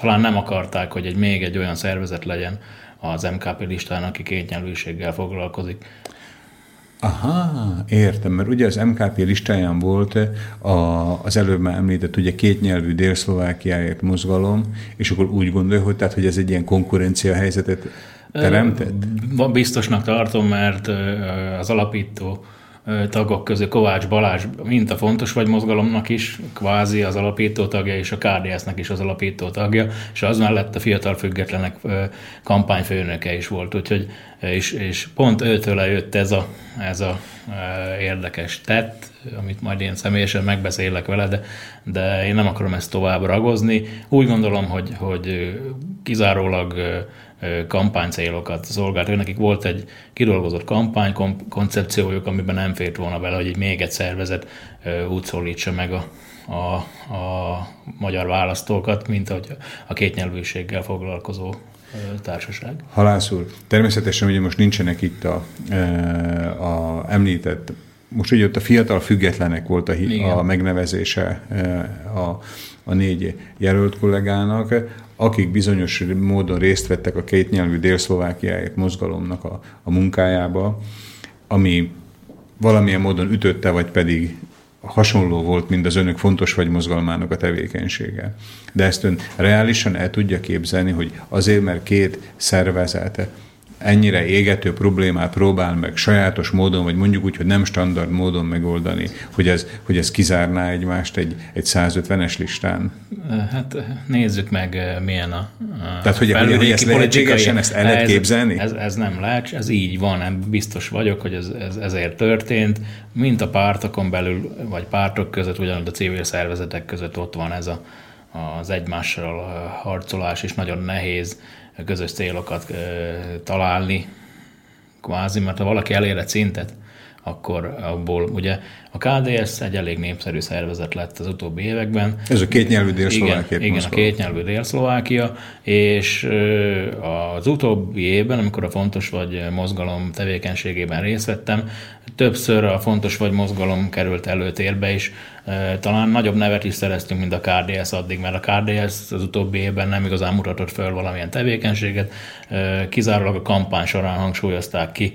talán 0.00 0.20
nem 0.20 0.36
akarták, 0.36 0.92
hogy 0.92 1.06
egy 1.06 1.16
még 1.16 1.42
egy 1.42 1.58
olyan 1.58 1.74
szervezet 1.74 2.24
legyen 2.24 2.58
az 3.00 3.22
MKP 3.22 3.66
listán, 3.66 4.02
aki 4.02 4.22
kétnyelvűséggel 4.22 5.12
foglalkozik. 5.12 5.84
Aha, 7.00 7.84
értem, 7.88 8.32
mert 8.32 8.48
ugye 8.48 8.66
az 8.66 8.76
MKP 8.76 9.16
listáján 9.16 9.78
volt 9.78 10.18
a, 10.58 10.70
az 11.24 11.36
előbb 11.36 11.60
már 11.60 11.76
említett 11.76 12.16
ugye 12.16 12.34
kétnyelvű 12.34 12.94
Dél-Szlovákiáért 12.94 14.02
mozgalom, 14.02 14.62
és 14.96 15.10
akkor 15.10 15.24
úgy 15.24 15.52
gondolja, 15.52 15.84
hogy, 15.84 15.96
tehát, 15.96 16.14
hogy 16.14 16.26
ez 16.26 16.36
egy 16.36 16.50
ilyen 16.50 16.64
konkurencia 16.64 17.34
helyzetet 17.34 17.86
teremtett? 18.40 19.06
Biztosnak 19.52 20.02
tartom, 20.02 20.46
mert 20.46 20.90
az 21.58 21.70
alapító 21.70 22.44
tagok 23.10 23.44
közül 23.44 23.68
Kovács 23.68 24.08
Balázs, 24.08 24.44
mint 24.62 24.90
a 24.90 24.96
fontos 24.96 25.32
vagy 25.32 25.46
mozgalomnak 25.46 26.08
is, 26.08 26.38
kvázi 26.54 27.02
az 27.02 27.16
alapító 27.16 27.66
tagja, 27.66 27.96
és 27.96 28.12
a 28.12 28.18
KDS-nek 28.18 28.78
is 28.78 28.90
az 28.90 29.00
alapító 29.00 29.50
tagja, 29.50 29.86
és 30.12 30.22
az 30.22 30.38
mellett 30.38 30.74
a 30.74 30.80
fiatal 30.80 31.14
függetlenek 31.14 31.76
kampányfőnöke 32.42 33.36
is 33.36 33.48
volt, 33.48 33.74
úgyhogy 33.74 34.06
és, 34.40 34.72
és 34.72 35.08
pont 35.14 35.42
őtől 35.42 35.80
jött 35.80 36.14
ez 36.14 36.32
a, 36.32 36.46
ez 36.80 37.00
a 37.00 37.20
érdekes 38.00 38.60
tett, 38.60 39.06
amit 39.38 39.60
majd 39.60 39.80
én 39.80 39.94
személyesen 39.94 40.44
megbeszélek 40.44 41.06
vele, 41.06 41.28
de, 41.28 41.40
de 41.84 42.26
én 42.26 42.34
nem 42.34 42.46
akarom 42.46 42.74
ezt 42.74 42.90
tovább 42.90 43.24
ragozni. 43.24 43.82
Úgy 44.08 44.26
gondolom, 44.26 44.64
hogy, 44.64 44.90
hogy 44.96 45.58
kizárólag 46.02 46.74
kampánycélokat 47.68 48.64
szolgált. 48.64 49.16
Nekik 49.16 49.36
volt 49.36 49.64
egy 49.64 49.84
kidolgozott 50.12 50.64
kampány 50.64 51.12
koncepciójuk, 51.48 52.26
amiben 52.26 52.54
nem 52.54 52.74
fért 52.74 52.96
volna 52.96 53.18
bele, 53.18 53.36
hogy 53.36 53.56
még 53.56 53.80
egy 53.80 53.90
szervezet 53.90 54.46
úgy 55.10 55.24
szólítsa 55.24 55.72
meg 55.72 55.92
a, 55.92 56.04
a, 56.52 56.74
a 57.14 57.68
magyar 57.98 58.26
választókat, 58.26 59.08
mint 59.08 59.28
hogy 59.28 59.56
a 59.86 59.92
kétnyelvűséggel 59.92 60.82
foglalkozó 60.82 61.54
társaság. 62.22 62.72
Halász 62.92 63.30
úr, 63.30 63.46
természetesen 63.66 64.28
ugye 64.28 64.40
most 64.40 64.58
nincsenek 64.58 65.02
itt 65.02 65.24
a, 65.24 65.44
a 66.64 67.04
említett 67.08 67.72
most 68.08 68.32
ugye 68.32 68.44
ott 68.44 68.56
a 68.56 68.60
fiatal 68.60 69.00
függetlenek 69.00 69.66
volt 69.66 69.88
a, 69.88 69.94
a 70.38 70.42
megnevezése 70.42 71.42
a, 72.14 72.42
a 72.84 72.94
négy 72.94 73.38
jelölt 73.58 73.98
kollégának 73.98 74.74
akik 75.20 75.50
bizonyos 75.50 76.04
módon 76.20 76.58
részt 76.58 76.86
vettek 76.86 77.16
a 77.16 77.24
kétnyelvű 77.24 77.78
Dél-Szlovákiáért 77.78 78.76
mozgalomnak 78.76 79.44
a, 79.44 79.60
a 79.82 79.90
munkájába, 79.90 80.80
ami 81.46 81.90
valamilyen 82.56 83.00
módon 83.00 83.32
ütötte, 83.32 83.70
vagy 83.70 83.86
pedig 83.86 84.36
hasonló 84.80 85.42
volt, 85.42 85.68
mint 85.68 85.86
az 85.86 85.96
önök 85.96 86.18
fontos 86.18 86.54
vagy 86.54 86.68
mozgalmának 86.68 87.30
a 87.30 87.36
tevékenysége. 87.36 88.36
De 88.72 88.84
ezt 88.84 89.04
ön 89.04 89.18
reálisan 89.36 89.96
el 89.96 90.10
tudja 90.10 90.40
képzelni, 90.40 90.90
hogy 90.90 91.12
azért, 91.28 91.62
mert 91.62 91.82
két 91.82 92.18
szervezete 92.36 93.28
ennyire 93.78 94.26
égető 94.26 94.72
problémát 94.72 95.32
próbál 95.32 95.74
meg 95.74 95.96
sajátos 95.96 96.50
módon, 96.50 96.84
vagy 96.84 96.96
mondjuk 96.96 97.24
úgy, 97.24 97.36
hogy 97.36 97.46
nem 97.46 97.64
standard 97.64 98.10
módon 98.10 98.44
megoldani, 98.44 99.08
hogy 99.30 99.48
ez, 99.48 99.66
hogy 99.82 99.96
ez 99.96 100.10
kizárná 100.10 100.70
egymást 100.70 101.16
egy, 101.16 101.34
egy 101.52 101.64
150-es 101.66 102.38
listán? 102.38 102.92
Hát 103.50 103.76
nézzük 104.06 104.50
meg, 104.50 104.98
milyen 105.04 105.32
a, 105.32 105.36
a 105.36 106.00
Tehát, 106.02 106.18
hogy, 106.18 106.32
hogy, 106.32 106.56
hogy 106.56 106.70
ezt 106.70 106.84
lehetségesen 106.84 107.56
ezt 107.56 107.72
el 107.72 107.82
lehet 107.82 108.06
képzelni? 108.06 108.58
Ez, 108.58 108.72
ez 108.72 108.94
nem 108.94 109.20
lehet, 109.20 109.52
ez 109.52 109.68
így 109.68 109.98
van, 109.98 110.44
biztos 110.46 110.88
vagyok, 110.88 111.20
hogy 111.20 111.34
ez, 111.34 111.48
ez 111.60 111.76
ezért 111.76 112.16
történt. 112.16 112.80
Mint 113.12 113.40
a 113.40 113.48
pártokon 113.48 114.10
belül, 114.10 114.56
vagy 114.68 114.84
pártok 114.84 115.30
között, 115.30 115.58
ugyanúgy 115.58 115.88
a 115.88 115.90
civil 115.90 116.24
szervezetek 116.24 116.84
között 116.84 117.18
ott 117.18 117.34
van 117.34 117.52
ez 117.52 117.66
a, 117.66 117.84
az 118.60 118.70
egymással 118.70 119.42
harcolás, 119.82 120.42
és 120.42 120.54
nagyon 120.54 120.78
nehéz 120.78 121.40
közös 121.84 122.12
célokat 122.12 122.72
találni, 123.44 124.08
kvázi, 125.02 125.40
mert 125.40 125.58
ha 125.58 125.64
valaki 125.64 125.92
elér 125.92 126.16
egy 126.16 126.28
szintet, 126.28 126.74
akkor 127.22 127.76
abból 127.82 128.22
ugye 128.22 128.58
a 128.90 128.98
KDS 128.98 129.60
egy 129.60 129.76
elég 129.76 129.98
népszerű 129.98 130.40
szervezet 130.40 130.94
lett 130.94 131.18
az 131.18 131.26
utóbbi 131.26 131.62
években. 131.62 132.16
Ez 132.28 132.40
a 132.40 132.48
kétnyelvű 132.48 132.90
dél-szlovákia. 132.90 133.56
Igen, 133.56 133.62
igen, 133.62 133.84
a 133.84 133.88
kétnyelvű 133.88 134.42
dél-szlovákia, 134.42 135.36
és 135.62 136.28
az 137.36 137.46
utóbbi 137.46 138.02
évben, 138.02 138.38
amikor 138.38 138.64
a 138.64 138.70
Fontos 138.70 139.08
vagy 139.08 139.42
mozgalom 139.50 140.10
tevékenységében 140.12 141.02
részt 141.02 141.26
vettem, 141.26 141.70
többször 142.16 142.64
a 142.64 142.78
Fontos 142.78 143.16
vagy 143.16 143.30
mozgalom 143.30 143.90
került 143.90 144.26
előtérbe, 144.26 144.92
és 144.92 145.12
talán 145.80 146.08
nagyobb 146.08 146.36
nevet 146.36 146.64
is 146.64 146.74
szereztünk, 146.74 147.20
mint 147.20 147.32
a 147.32 147.40
KDS 147.40 147.92
addig, 147.92 148.18
mert 148.18 148.46
a 148.46 148.52
KDS 148.52 149.12
az 149.12 149.22
utóbbi 149.22 149.58
évben 149.58 149.88
nem 149.88 150.04
igazán 150.04 150.34
mutatott 150.34 150.70
föl 150.70 150.92
valamilyen 150.92 151.30
tevékenységet, 151.30 152.12
kizárólag 152.88 153.34
a 153.34 153.42
kampány 153.42 153.86
során 153.86 154.18
hangsúlyozták 154.18 154.92
ki 154.92 155.14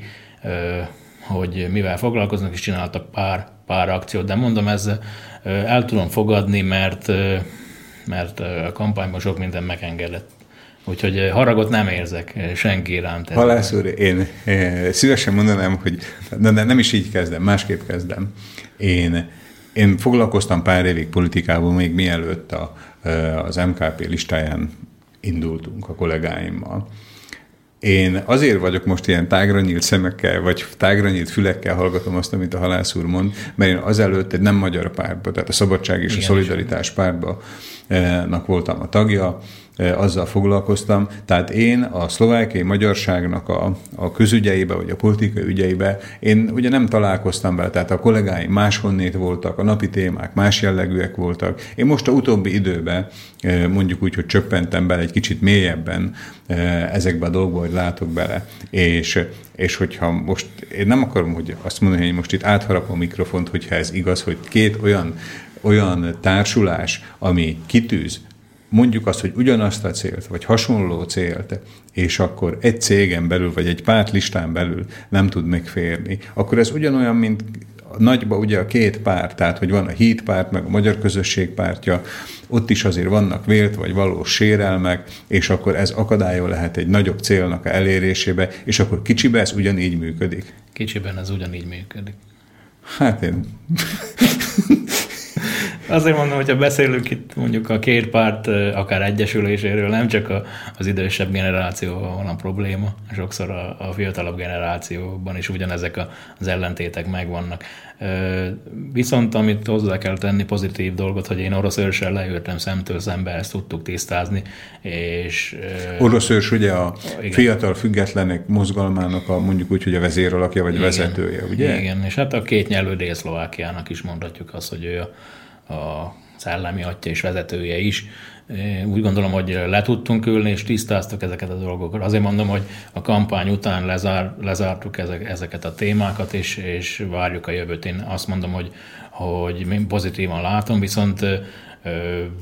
hogy 1.28 1.68
mivel 1.72 1.98
foglalkoznak, 1.98 2.54
és 2.54 2.60
csináltak 2.60 3.12
pár, 3.12 3.48
pár 3.66 3.90
akciót, 3.90 4.26
de 4.26 4.36
mondom, 4.36 4.68
ez 4.68 4.90
el 5.44 5.86
tudom 5.86 6.08
fogadni, 6.08 6.62
mert, 6.62 7.12
mert 8.06 8.40
a 8.40 8.72
kampányban 8.74 9.20
sok 9.20 9.38
minden 9.38 9.64
megengedett. 9.64 10.30
Úgyhogy 10.86 11.30
haragot 11.34 11.70
nem 11.70 11.88
érzek 11.88 12.40
senki 12.56 12.94
iránt. 12.94 13.30
Halász 13.30 13.72
úr, 13.72 13.86
én 13.86 14.28
szívesen 14.92 15.34
mondanám, 15.34 15.80
hogy 15.82 15.98
de 16.40 16.64
nem 16.64 16.80
is 16.80 16.92
így 16.92 17.12
kezdem, 17.12 17.42
másképp 17.42 17.82
kezdem. 17.88 18.34
Én, 18.78 19.30
én 19.74 19.98
foglalkoztam 19.98 20.64
pár 20.64 20.86
évig 20.86 21.08
politikával, 21.08 21.72
még 21.72 21.94
mielőtt 21.94 22.52
a, 22.52 22.78
az 23.46 23.56
MKP 23.56 24.08
listáján 24.08 24.70
indultunk 25.20 25.90
a 25.90 25.96
kollégáimmal. 25.96 26.88
Én 27.84 28.22
azért 28.26 28.60
vagyok 28.60 28.86
most 28.86 29.08
ilyen 29.08 29.28
tágra 29.28 29.62
nyílt 29.62 29.82
szemekkel, 29.82 30.42
vagy 30.42 30.66
tágra 30.78 31.10
nyílt 31.10 31.30
fülekkel 31.30 31.76
hallgatom 31.76 32.16
azt, 32.16 32.34
amit 32.34 32.54
a 32.54 32.58
halász 32.58 32.96
úr 32.96 33.06
mond, 33.06 33.34
mert 33.56 33.72
én 33.72 33.78
azelőtt 33.78 34.34
egy 34.34 34.40
nem 34.40 34.56
magyar 34.56 34.92
pártba, 34.92 35.32
tehát 35.32 35.50
a 35.50 35.52
Szabadság 35.52 36.04
és 36.04 36.12
Igen, 36.12 36.24
a 36.24 36.26
Szolidaritás 36.26 36.92
pártba 36.92 37.42
voltam 38.46 38.82
a 38.82 38.90
tagja, 38.90 39.40
azzal 39.78 40.26
foglalkoztam. 40.26 41.08
Tehát 41.26 41.50
én 41.50 41.82
a 41.82 42.10
szlovákiai 42.10 42.64
magyarságnak 42.64 43.50
a, 43.50 43.78
a 43.96 44.12
közügyeibe, 44.12 44.74
vagy 44.74 44.90
a 44.90 44.96
politikai 44.96 45.44
ügyeibe, 45.44 46.00
én 46.20 46.50
ugye 46.54 46.70
nem 46.70 46.86
találkoztam 46.86 47.56
vele, 47.56 47.70
tehát 47.70 47.92
a 47.92 48.00
kollégáim 48.00 48.52
máshonnét 48.52 49.14
voltak, 49.14 49.58
a 49.58 49.64
napi 49.64 49.90
témák 49.90 50.34
más 50.34 50.62
jellegűek 50.62 51.16
voltak. 51.16 51.62
Én 51.76 51.86
most 51.86 52.08
a 52.08 52.12
utóbbi 52.12 52.54
időben 52.54 53.08
mondjuk 53.70 54.04
úgy, 54.04 54.16
hogy 54.16 54.26
csöppentem 54.26 54.88
bele 54.88 55.02
egy 55.02 55.12
kicsit 55.12 55.42
mélyebben 55.42 56.16
ezekbe 56.92 57.26
a 57.26 57.30
dolgokba, 57.30 57.60
hogy 57.60 57.74
látok 57.74 58.10
bele. 58.10 58.48
És, 58.70 59.20
és 59.56 59.76
hogyha 59.76 60.12
most, 60.12 60.48
én 60.78 60.88
nem 60.88 61.04
akarom 61.04 61.34
hogy 61.34 61.56
azt 61.62 61.82
mondani, 61.82 62.06
hogy 62.06 62.16
most 62.16 62.34
itt 62.34 62.44
átharapom 62.44 62.96
a 62.96 62.98
mikrofont, 62.98 63.50
hogyha 63.50 63.76
ez 63.76 63.94
igaz, 63.94 64.22
hogy 64.22 64.38
két 64.50 64.78
olyan 64.82 65.14
olyan 65.64 66.18
társulás, 66.22 67.04
ami 67.20 67.58
kitűz 67.66 68.22
mondjuk 68.74 69.08
azt, 69.08 69.20
hogy 69.20 69.32
ugyanazt 69.36 69.86
a 69.86 69.92
célt, 69.92 70.28
vagy 70.28 70.44
hasonló 70.44 71.04
célt, 71.04 71.60
és 71.92 72.20
akkor 72.20 72.58
egy 72.62 72.82
cégen 72.82 73.28
belül, 73.28 73.54
vagy 73.54 73.68
egy 73.68 73.84
pártlistán 73.84 74.54
belül 74.54 74.86
nem 75.10 75.28
tud 75.28 75.46
megférni, 75.46 76.20
akkor 76.34 76.60
ez 76.60 76.72
ugyanolyan, 76.72 77.16
mint 77.16 77.44
nagyba 77.98 78.38
ugye 78.38 78.60
a 78.60 78.66
két 78.66 78.98
párt, 78.98 79.36
tehát 79.36 79.58
hogy 79.58 79.70
van 79.70 79.88
a 79.88 79.90
híd 79.90 80.22
párt, 80.22 80.52
meg 80.52 80.66
a 80.66 80.70
magyar 80.70 81.00
közösség 81.00 81.50
pártja, 81.50 82.02
ott 82.48 82.70
is 82.70 82.84
azért 82.84 83.08
vannak 83.08 83.46
vélt 83.46 83.76
vagy 83.76 83.94
valós 83.94 84.34
sérelmek, 84.34 85.10
és 85.28 85.50
akkor 85.50 85.76
ez 85.76 85.90
akadályol 85.90 86.50
lehet 86.50 86.78
egy 86.78 86.88
nagyobb 86.88 87.20
célnak 87.20 87.66
elérésébe, 87.66 88.50
és 88.64 88.80
akkor 88.80 89.02
kicsibe 89.02 89.40
ez 89.40 89.52
ugyanígy 89.52 89.98
működik. 89.98 90.54
Kicsiben 90.74 91.18
ez 91.18 91.30
ugyanígy 91.30 91.68
működik. 91.68 92.16
Hát 92.98 93.22
én 93.22 93.46
Azért 95.94 96.18
mondom, 96.18 96.36
hogyha 96.36 96.56
beszélünk 96.56 97.10
itt 97.10 97.36
mondjuk 97.36 97.70
a 97.70 97.80
két 97.80 98.08
párt 98.08 98.48
akár 98.74 99.02
egyesüléséről, 99.02 99.90
nem 99.90 100.08
csak 100.08 100.30
a, 100.30 100.44
az 100.78 100.88
idősebb 100.88 101.32
generációval 101.32 102.16
van 102.16 102.28
a 102.28 102.36
probléma, 102.36 102.94
sokszor 103.16 103.50
a, 103.50 103.90
a 103.90 103.94
fiatalabb 103.94 104.38
generációban 104.38 105.38
is 105.38 105.50
ugyanezek 105.50 105.98
a, 105.98 106.10
az 106.40 106.48
ellentétek 106.48 107.08
megvannak. 107.08 107.64
Viszont 108.94 109.36
amit 109.36 109.68
hozzá 109.68 109.98
kell 109.98 110.18
tenni 110.18 110.44
pozitív 110.44 110.94
dolgot, 110.94 111.28
hogy 111.28 111.40
én 111.40 111.54
orosz 111.54 111.78
őrsel 111.78 112.12
leültem 112.12 112.58
szemtől 112.58 113.00
szembe, 113.00 113.32
ezt 113.32 113.52
tudtuk 113.52 113.84
tisztázni, 113.84 114.42
és... 114.82 115.58
Orosz 116.00 116.30
őrs 116.30 116.52
ugye 116.52 116.72
a 116.72 116.96
igen. 117.20 117.32
fiatal 117.32 117.74
függetlenek 117.74 118.48
mozgalmának 118.48 119.30
a 119.30 119.40
mondjuk 119.40 119.72
úgy, 119.72 119.84
hogy 119.84 119.96
a 119.96 120.00
vezéralakja 120.00 120.64
vagy 120.64 120.74
igen, 120.74 120.86
vezetője, 120.86 121.44
ugye? 121.50 121.80
Igen, 121.80 122.04
és 122.04 122.16
hát 122.16 122.34
a 122.34 122.42
két 122.42 122.68
nyelvű 122.68 122.96
Dél-Szlovákiának 122.96 123.90
is 123.90 124.02
mondhatjuk 124.02 124.54
azt, 124.54 124.70
hogy 124.70 124.86
ő 124.86 125.00
a 125.00 125.14
a 125.74 126.16
szellemi 126.36 126.84
atya 126.84 127.10
és 127.10 127.22
vezetője 127.22 127.78
is. 127.78 128.06
Úgy 128.86 129.02
gondolom, 129.02 129.32
hogy 129.32 129.50
le 129.68 129.82
tudtunk 129.82 130.26
ülni, 130.26 130.50
és 130.50 130.64
tisztáztuk 130.64 131.22
ezeket 131.22 131.50
a 131.50 131.56
dolgokat. 131.56 132.02
Azért 132.02 132.24
mondom, 132.24 132.48
hogy 132.48 132.62
a 132.94 133.02
kampány 133.02 133.50
után 133.50 133.86
lezár, 133.86 134.36
lezártuk 134.42 134.98
ezek, 134.98 135.30
ezeket 135.30 135.66
a 135.66 135.76
témákat, 135.76 136.34
és, 136.34 136.58
és 136.58 137.06
várjuk 137.10 137.48
a 137.48 137.52
jövőt. 137.52 137.86
Én 137.86 138.06
azt 138.08 138.28
mondom, 138.28 138.52
hogy, 138.52 138.72
hogy 139.10 139.86
pozitívan 139.88 140.42
látom, 140.42 140.80
viszont 140.80 141.26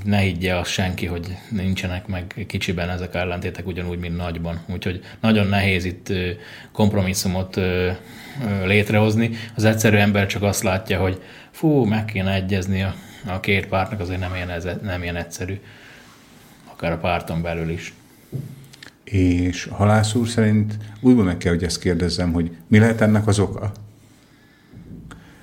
ne 0.03 0.17
higgye 0.17 0.55
azt 0.55 0.71
senki, 0.71 1.05
hogy 1.05 1.37
nincsenek 1.49 2.07
meg 2.07 2.45
kicsiben 2.47 2.89
ezek 2.89 3.15
ellentétek 3.15 3.67
ugyanúgy, 3.67 3.99
mint 3.99 4.17
nagyban. 4.17 4.59
Úgyhogy 4.73 5.01
nagyon 5.21 5.47
nehéz 5.47 5.85
itt 5.85 6.13
kompromisszumot 6.71 7.59
létrehozni. 8.65 9.29
Az 9.55 9.63
egyszerű 9.63 9.97
ember 9.97 10.25
csak 10.25 10.43
azt 10.43 10.63
látja, 10.63 10.99
hogy 10.99 11.21
fú, 11.51 11.83
meg 11.83 12.05
kéne 12.05 12.33
egyezni 12.33 12.81
a 12.83 12.93
a 13.25 13.39
két 13.39 13.67
pártnak 13.67 13.99
azért 13.99 14.19
nem 14.19 14.35
ilyen, 14.35 14.79
nem 14.81 15.03
ilyen 15.03 15.15
egyszerű, 15.15 15.59
akár 16.71 16.91
a 16.91 16.97
párton 16.97 17.41
belül 17.41 17.69
is. 17.69 17.93
És 19.03 19.67
Halász 19.71 20.13
úr 20.13 20.27
szerint 20.27 20.77
újból 20.99 21.23
meg 21.23 21.37
kell, 21.37 21.53
hogy 21.53 21.63
ezt 21.63 21.79
kérdezzem, 21.79 22.31
hogy 22.31 22.51
mi 22.67 22.79
lehet 22.79 23.01
ennek 23.01 23.27
az 23.27 23.39
oka? 23.39 23.71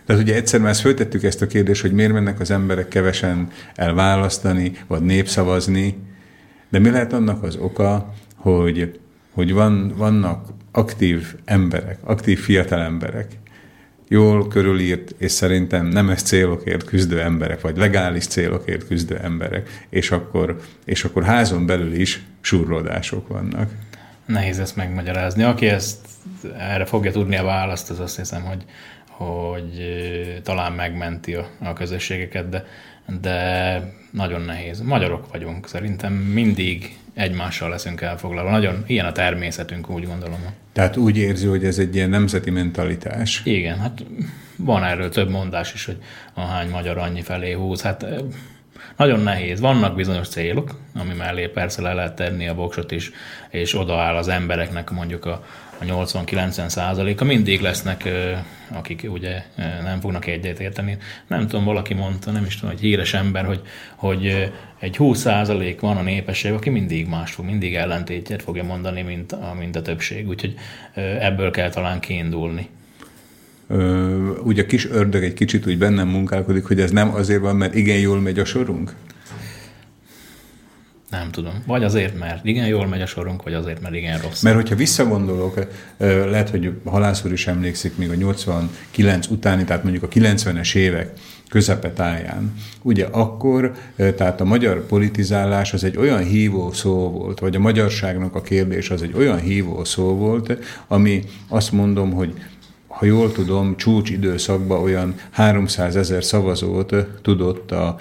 Tehát 0.07 0.22
ugye 0.22 0.35
egyszer 0.35 0.61
már 0.61 0.70
ezt 0.70 0.81
föltettük 0.81 1.22
ezt 1.22 1.43
a 1.43 1.47
kérdést, 1.47 1.81
hogy 1.81 1.93
miért 1.93 2.12
mennek 2.12 2.41
az 2.41 2.51
emberek 2.51 2.89
kevesen 2.89 3.49
elválasztani, 3.74 4.72
vagy 4.87 5.03
népszavazni, 5.03 5.99
de 6.68 6.79
mi 6.79 6.91
lehet 6.91 7.12
annak 7.12 7.43
az 7.43 7.57
oka, 7.57 8.14
hogy, 8.35 8.99
hogy 9.33 9.53
van, 9.53 9.93
vannak 9.97 10.49
aktív 10.72 11.35
emberek, 11.45 11.99
aktív 12.03 12.39
fiatal 12.41 12.81
emberek, 12.81 13.39
jól 14.09 14.49
körülírt, 14.49 15.15
és 15.19 15.33
szerintem 15.33 15.87
nemes 15.87 16.23
célokért 16.23 16.85
küzdő 16.85 17.21
emberek, 17.21 17.61
vagy 17.61 17.77
legális 17.77 18.27
célokért 18.27 18.87
küzdő 18.87 19.17
emberek, 19.17 19.87
és 19.89 20.11
akkor, 20.11 20.61
és 20.85 21.05
akkor 21.05 21.25
házon 21.25 21.67
belül 21.67 21.93
is 21.93 22.23
surlódások 22.41 23.29
vannak. 23.29 23.71
Nehéz 24.27 24.59
ezt 24.59 24.77
megmagyarázni. 24.77 25.43
Aki 25.43 25.67
ezt 25.67 26.07
erre 26.59 26.85
fogja 26.85 27.13
tudni 27.13 27.37
a 27.37 27.45
választ, 27.45 27.91
az 27.91 28.01
azt 28.01 28.17
hiszem, 28.17 28.43
hogy, 28.43 28.65
hogy 29.09 29.93
talán 30.43 30.73
megmenti 30.73 31.35
a, 31.35 31.49
a 31.61 31.73
közösségeket, 31.73 32.49
de, 32.49 32.65
de 33.21 33.81
nagyon 34.11 34.41
nehéz. 34.41 34.81
Magyarok 34.81 35.33
vagyunk, 35.33 35.69
szerintem 35.69 36.13
mindig 36.13 36.97
egymással 37.19 37.69
leszünk 37.69 38.01
elfoglalva. 38.01 38.51
Nagyon 38.51 38.85
ilyen 38.87 39.07
a 39.07 39.12
természetünk, 39.12 39.91
úgy 39.91 40.07
gondolom. 40.07 40.39
Tehát 40.73 40.97
úgy 40.97 41.16
érzi, 41.16 41.47
hogy 41.47 41.64
ez 41.64 41.79
egy 41.79 41.95
ilyen 41.95 42.11
nemzeti 42.11 42.51
mentalitás. 42.51 43.41
Igen, 43.45 43.79
hát 43.79 44.05
van 44.57 44.85
erről 44.85 45.09
több 45.09 45.31
mondás 45.31 45.75
is, 45.75 45.85
hogy 45.85 45.99
a 46.35 46.41
hány 46.41 46.69
magyar 46.69 46.99
annyi 46.99 47.23
felé 47.23 47.53
húz. 47.53 47.83
Hát 47.83 48.07
nagyon 48.97 49.21
nehéz. 49.21 49.61
Vannak 49.61 49.95
bizonyos 49.95 50.29
célok, 50.29 50.81
ami 50.95 51.14
mellé 51.14 51.47
persze 51.47 51.83
le 51.83 51.93
lehet 51.93 52.14
tenni 52.14 52.49
a 52.49 52.55
voksot 52.55 52.91
is, 52.91 53.11
és 53.51 53.75
odaáll 53.75 54.16
az 54.16 54.29
embereknek 54.29 54.91
mondjuk 54.91 55.25
a, 55.25 55.45
a 55.81 55.85
80-90 55.85 56.68
százaléka. 56.68 57.24
Mindig 57.24 57.61
lesznek, 57.61 58.09
akik 58.72 59.07
ugye 59.09 59.43
nem 59.83 60.01
fognak 60.01 60.26
egyet 60.26 60.61
érteni. 60.61 60.97
Nem 61.26 61.47
tudom, 61.47 61.64
valaki 61.64 61.95
mondta, 61.95 62.31
nem 62.31 62.45
is 62.45 62.55
tudom, 62.55 62.70
hogy 62.70 62.81
híres 62.81 63.14
ember, 63.14 63.45
hogy, 63.45 63.61
hogy 63.97 64.51
egy 64.79 64.97
20 64.97 65.18
százalék 65.18 65.81
van 65.81 65.97
a 65.97 66.03
népesség, 66.03 66.53
aki 66.53 66.70
mindig 66.70 67.09
más 67.09 67.31
fog, 67.33 67.45
mindig 67.45 67.74
ellentétjet 67.74 68.43
fogja 68.43 68.64
mondani, 68.64 69.03
mint 69.03 69.33
a, 69.33 69.55
mint 69.59 69.76
a 69.76 69.83
többség. 69.83 70.29
Úgyhogy 70.29 70.55
ebből 71.20 71.51
kell 71.51 71.70
talán 71.70 72.01
kiindulni 72.01 72.68
úgy 74.43 74.59
a 74.59 74.66
kis 74.66 74.87
ördög 74.87 75.24
egy 75.24 75.35
kicsit 75.35 75.66
úgy 75.66 75.79
bennem 75.79 76.09
munkálkodik, 76.09 76.64
hogy 76.64 76.81
ez 76.81 76.91
nem 76.91 77.14
azért 77.14 77.41
van, 77.41 77.57
mert 77.57 77.74
igen 77.74 77.99
jól 77.99 78.20
megy 78.20 78.39
a 78.39 78.45
sorunk? 78.45 78.95
Nem 81.11 81.31
tudom. 81.31 81.63
Vagy 81.67 81.85
azért, 81.85 82.19
mert 82.19 82.45
igen 82.45 82.67
jól 82.67 82.87
megy 82.87 83.01
a 83.01 83.07
sorunk, 83.07 83.43
vagy 83.43 83.55
azért, 83.55 83.81
mert 83.81 83.95
igen 83.95 84.21
rossz. 84.21 84.43
Mert 84.43 84.57
hogyha 84.57 84.75
visszagondolok, 84.75 85.67
lehet, 85.99 86.51
hogy 86.51 86.73
Halász 86.85 87.25
úr 87.25 87.33
is 87.33 87.47
emlékszik 87.47 87.97
még 87.97 88.11
a 88.11 88.15
89 88.15 89.27
utáni, 89.27 89.65
tehát 89.65 89.83
mondjuk 89.83 90.05
a 90.05 90.09
90-es 90.09 90.75
évek 90.75 91.13
közepetáján. 91.49 92.55
Ugye 92.83 93.05
akkor, 93.05 93.73
tehát 93.97 94.41
a 94.41 94.45
magyar 94.45 94.87
politizálás 94.87 95.73
az 95.73 95.85
egy 95.85 95.97
olyan 95.97 96.25
hívó 96.25 96.73
szó 96.73 97.11
volt, 97.11 97.39
vagy 97.39 97.57
a 97.57 97.59
magyarságnak 97.59 98.35
a 98.35 98.43
kérdés 98.43 98.91
az 98.91 99.03
egy 99.03 99.15
olyan 99.17 99.39
hívó 99.39 99.85
szó 99.85 100.05
volt, 100.05 100.59
ami 100.89 101.25
azt 101.49 101.73
mondom, 101.73 102.13
hogy 102.13 102.35
ha 102.87 103.05
jól 103.05 103.33
tudom, 103.33 103.77
csúcs 103.77 104.11
időszakban 104.11 104.83
olyan 104.83 105.15
300 105.31 105.97
ezer 105.97 106.25
szavazót 106.25 106.95
tudott 107.23 107.71
a 107.71 107.99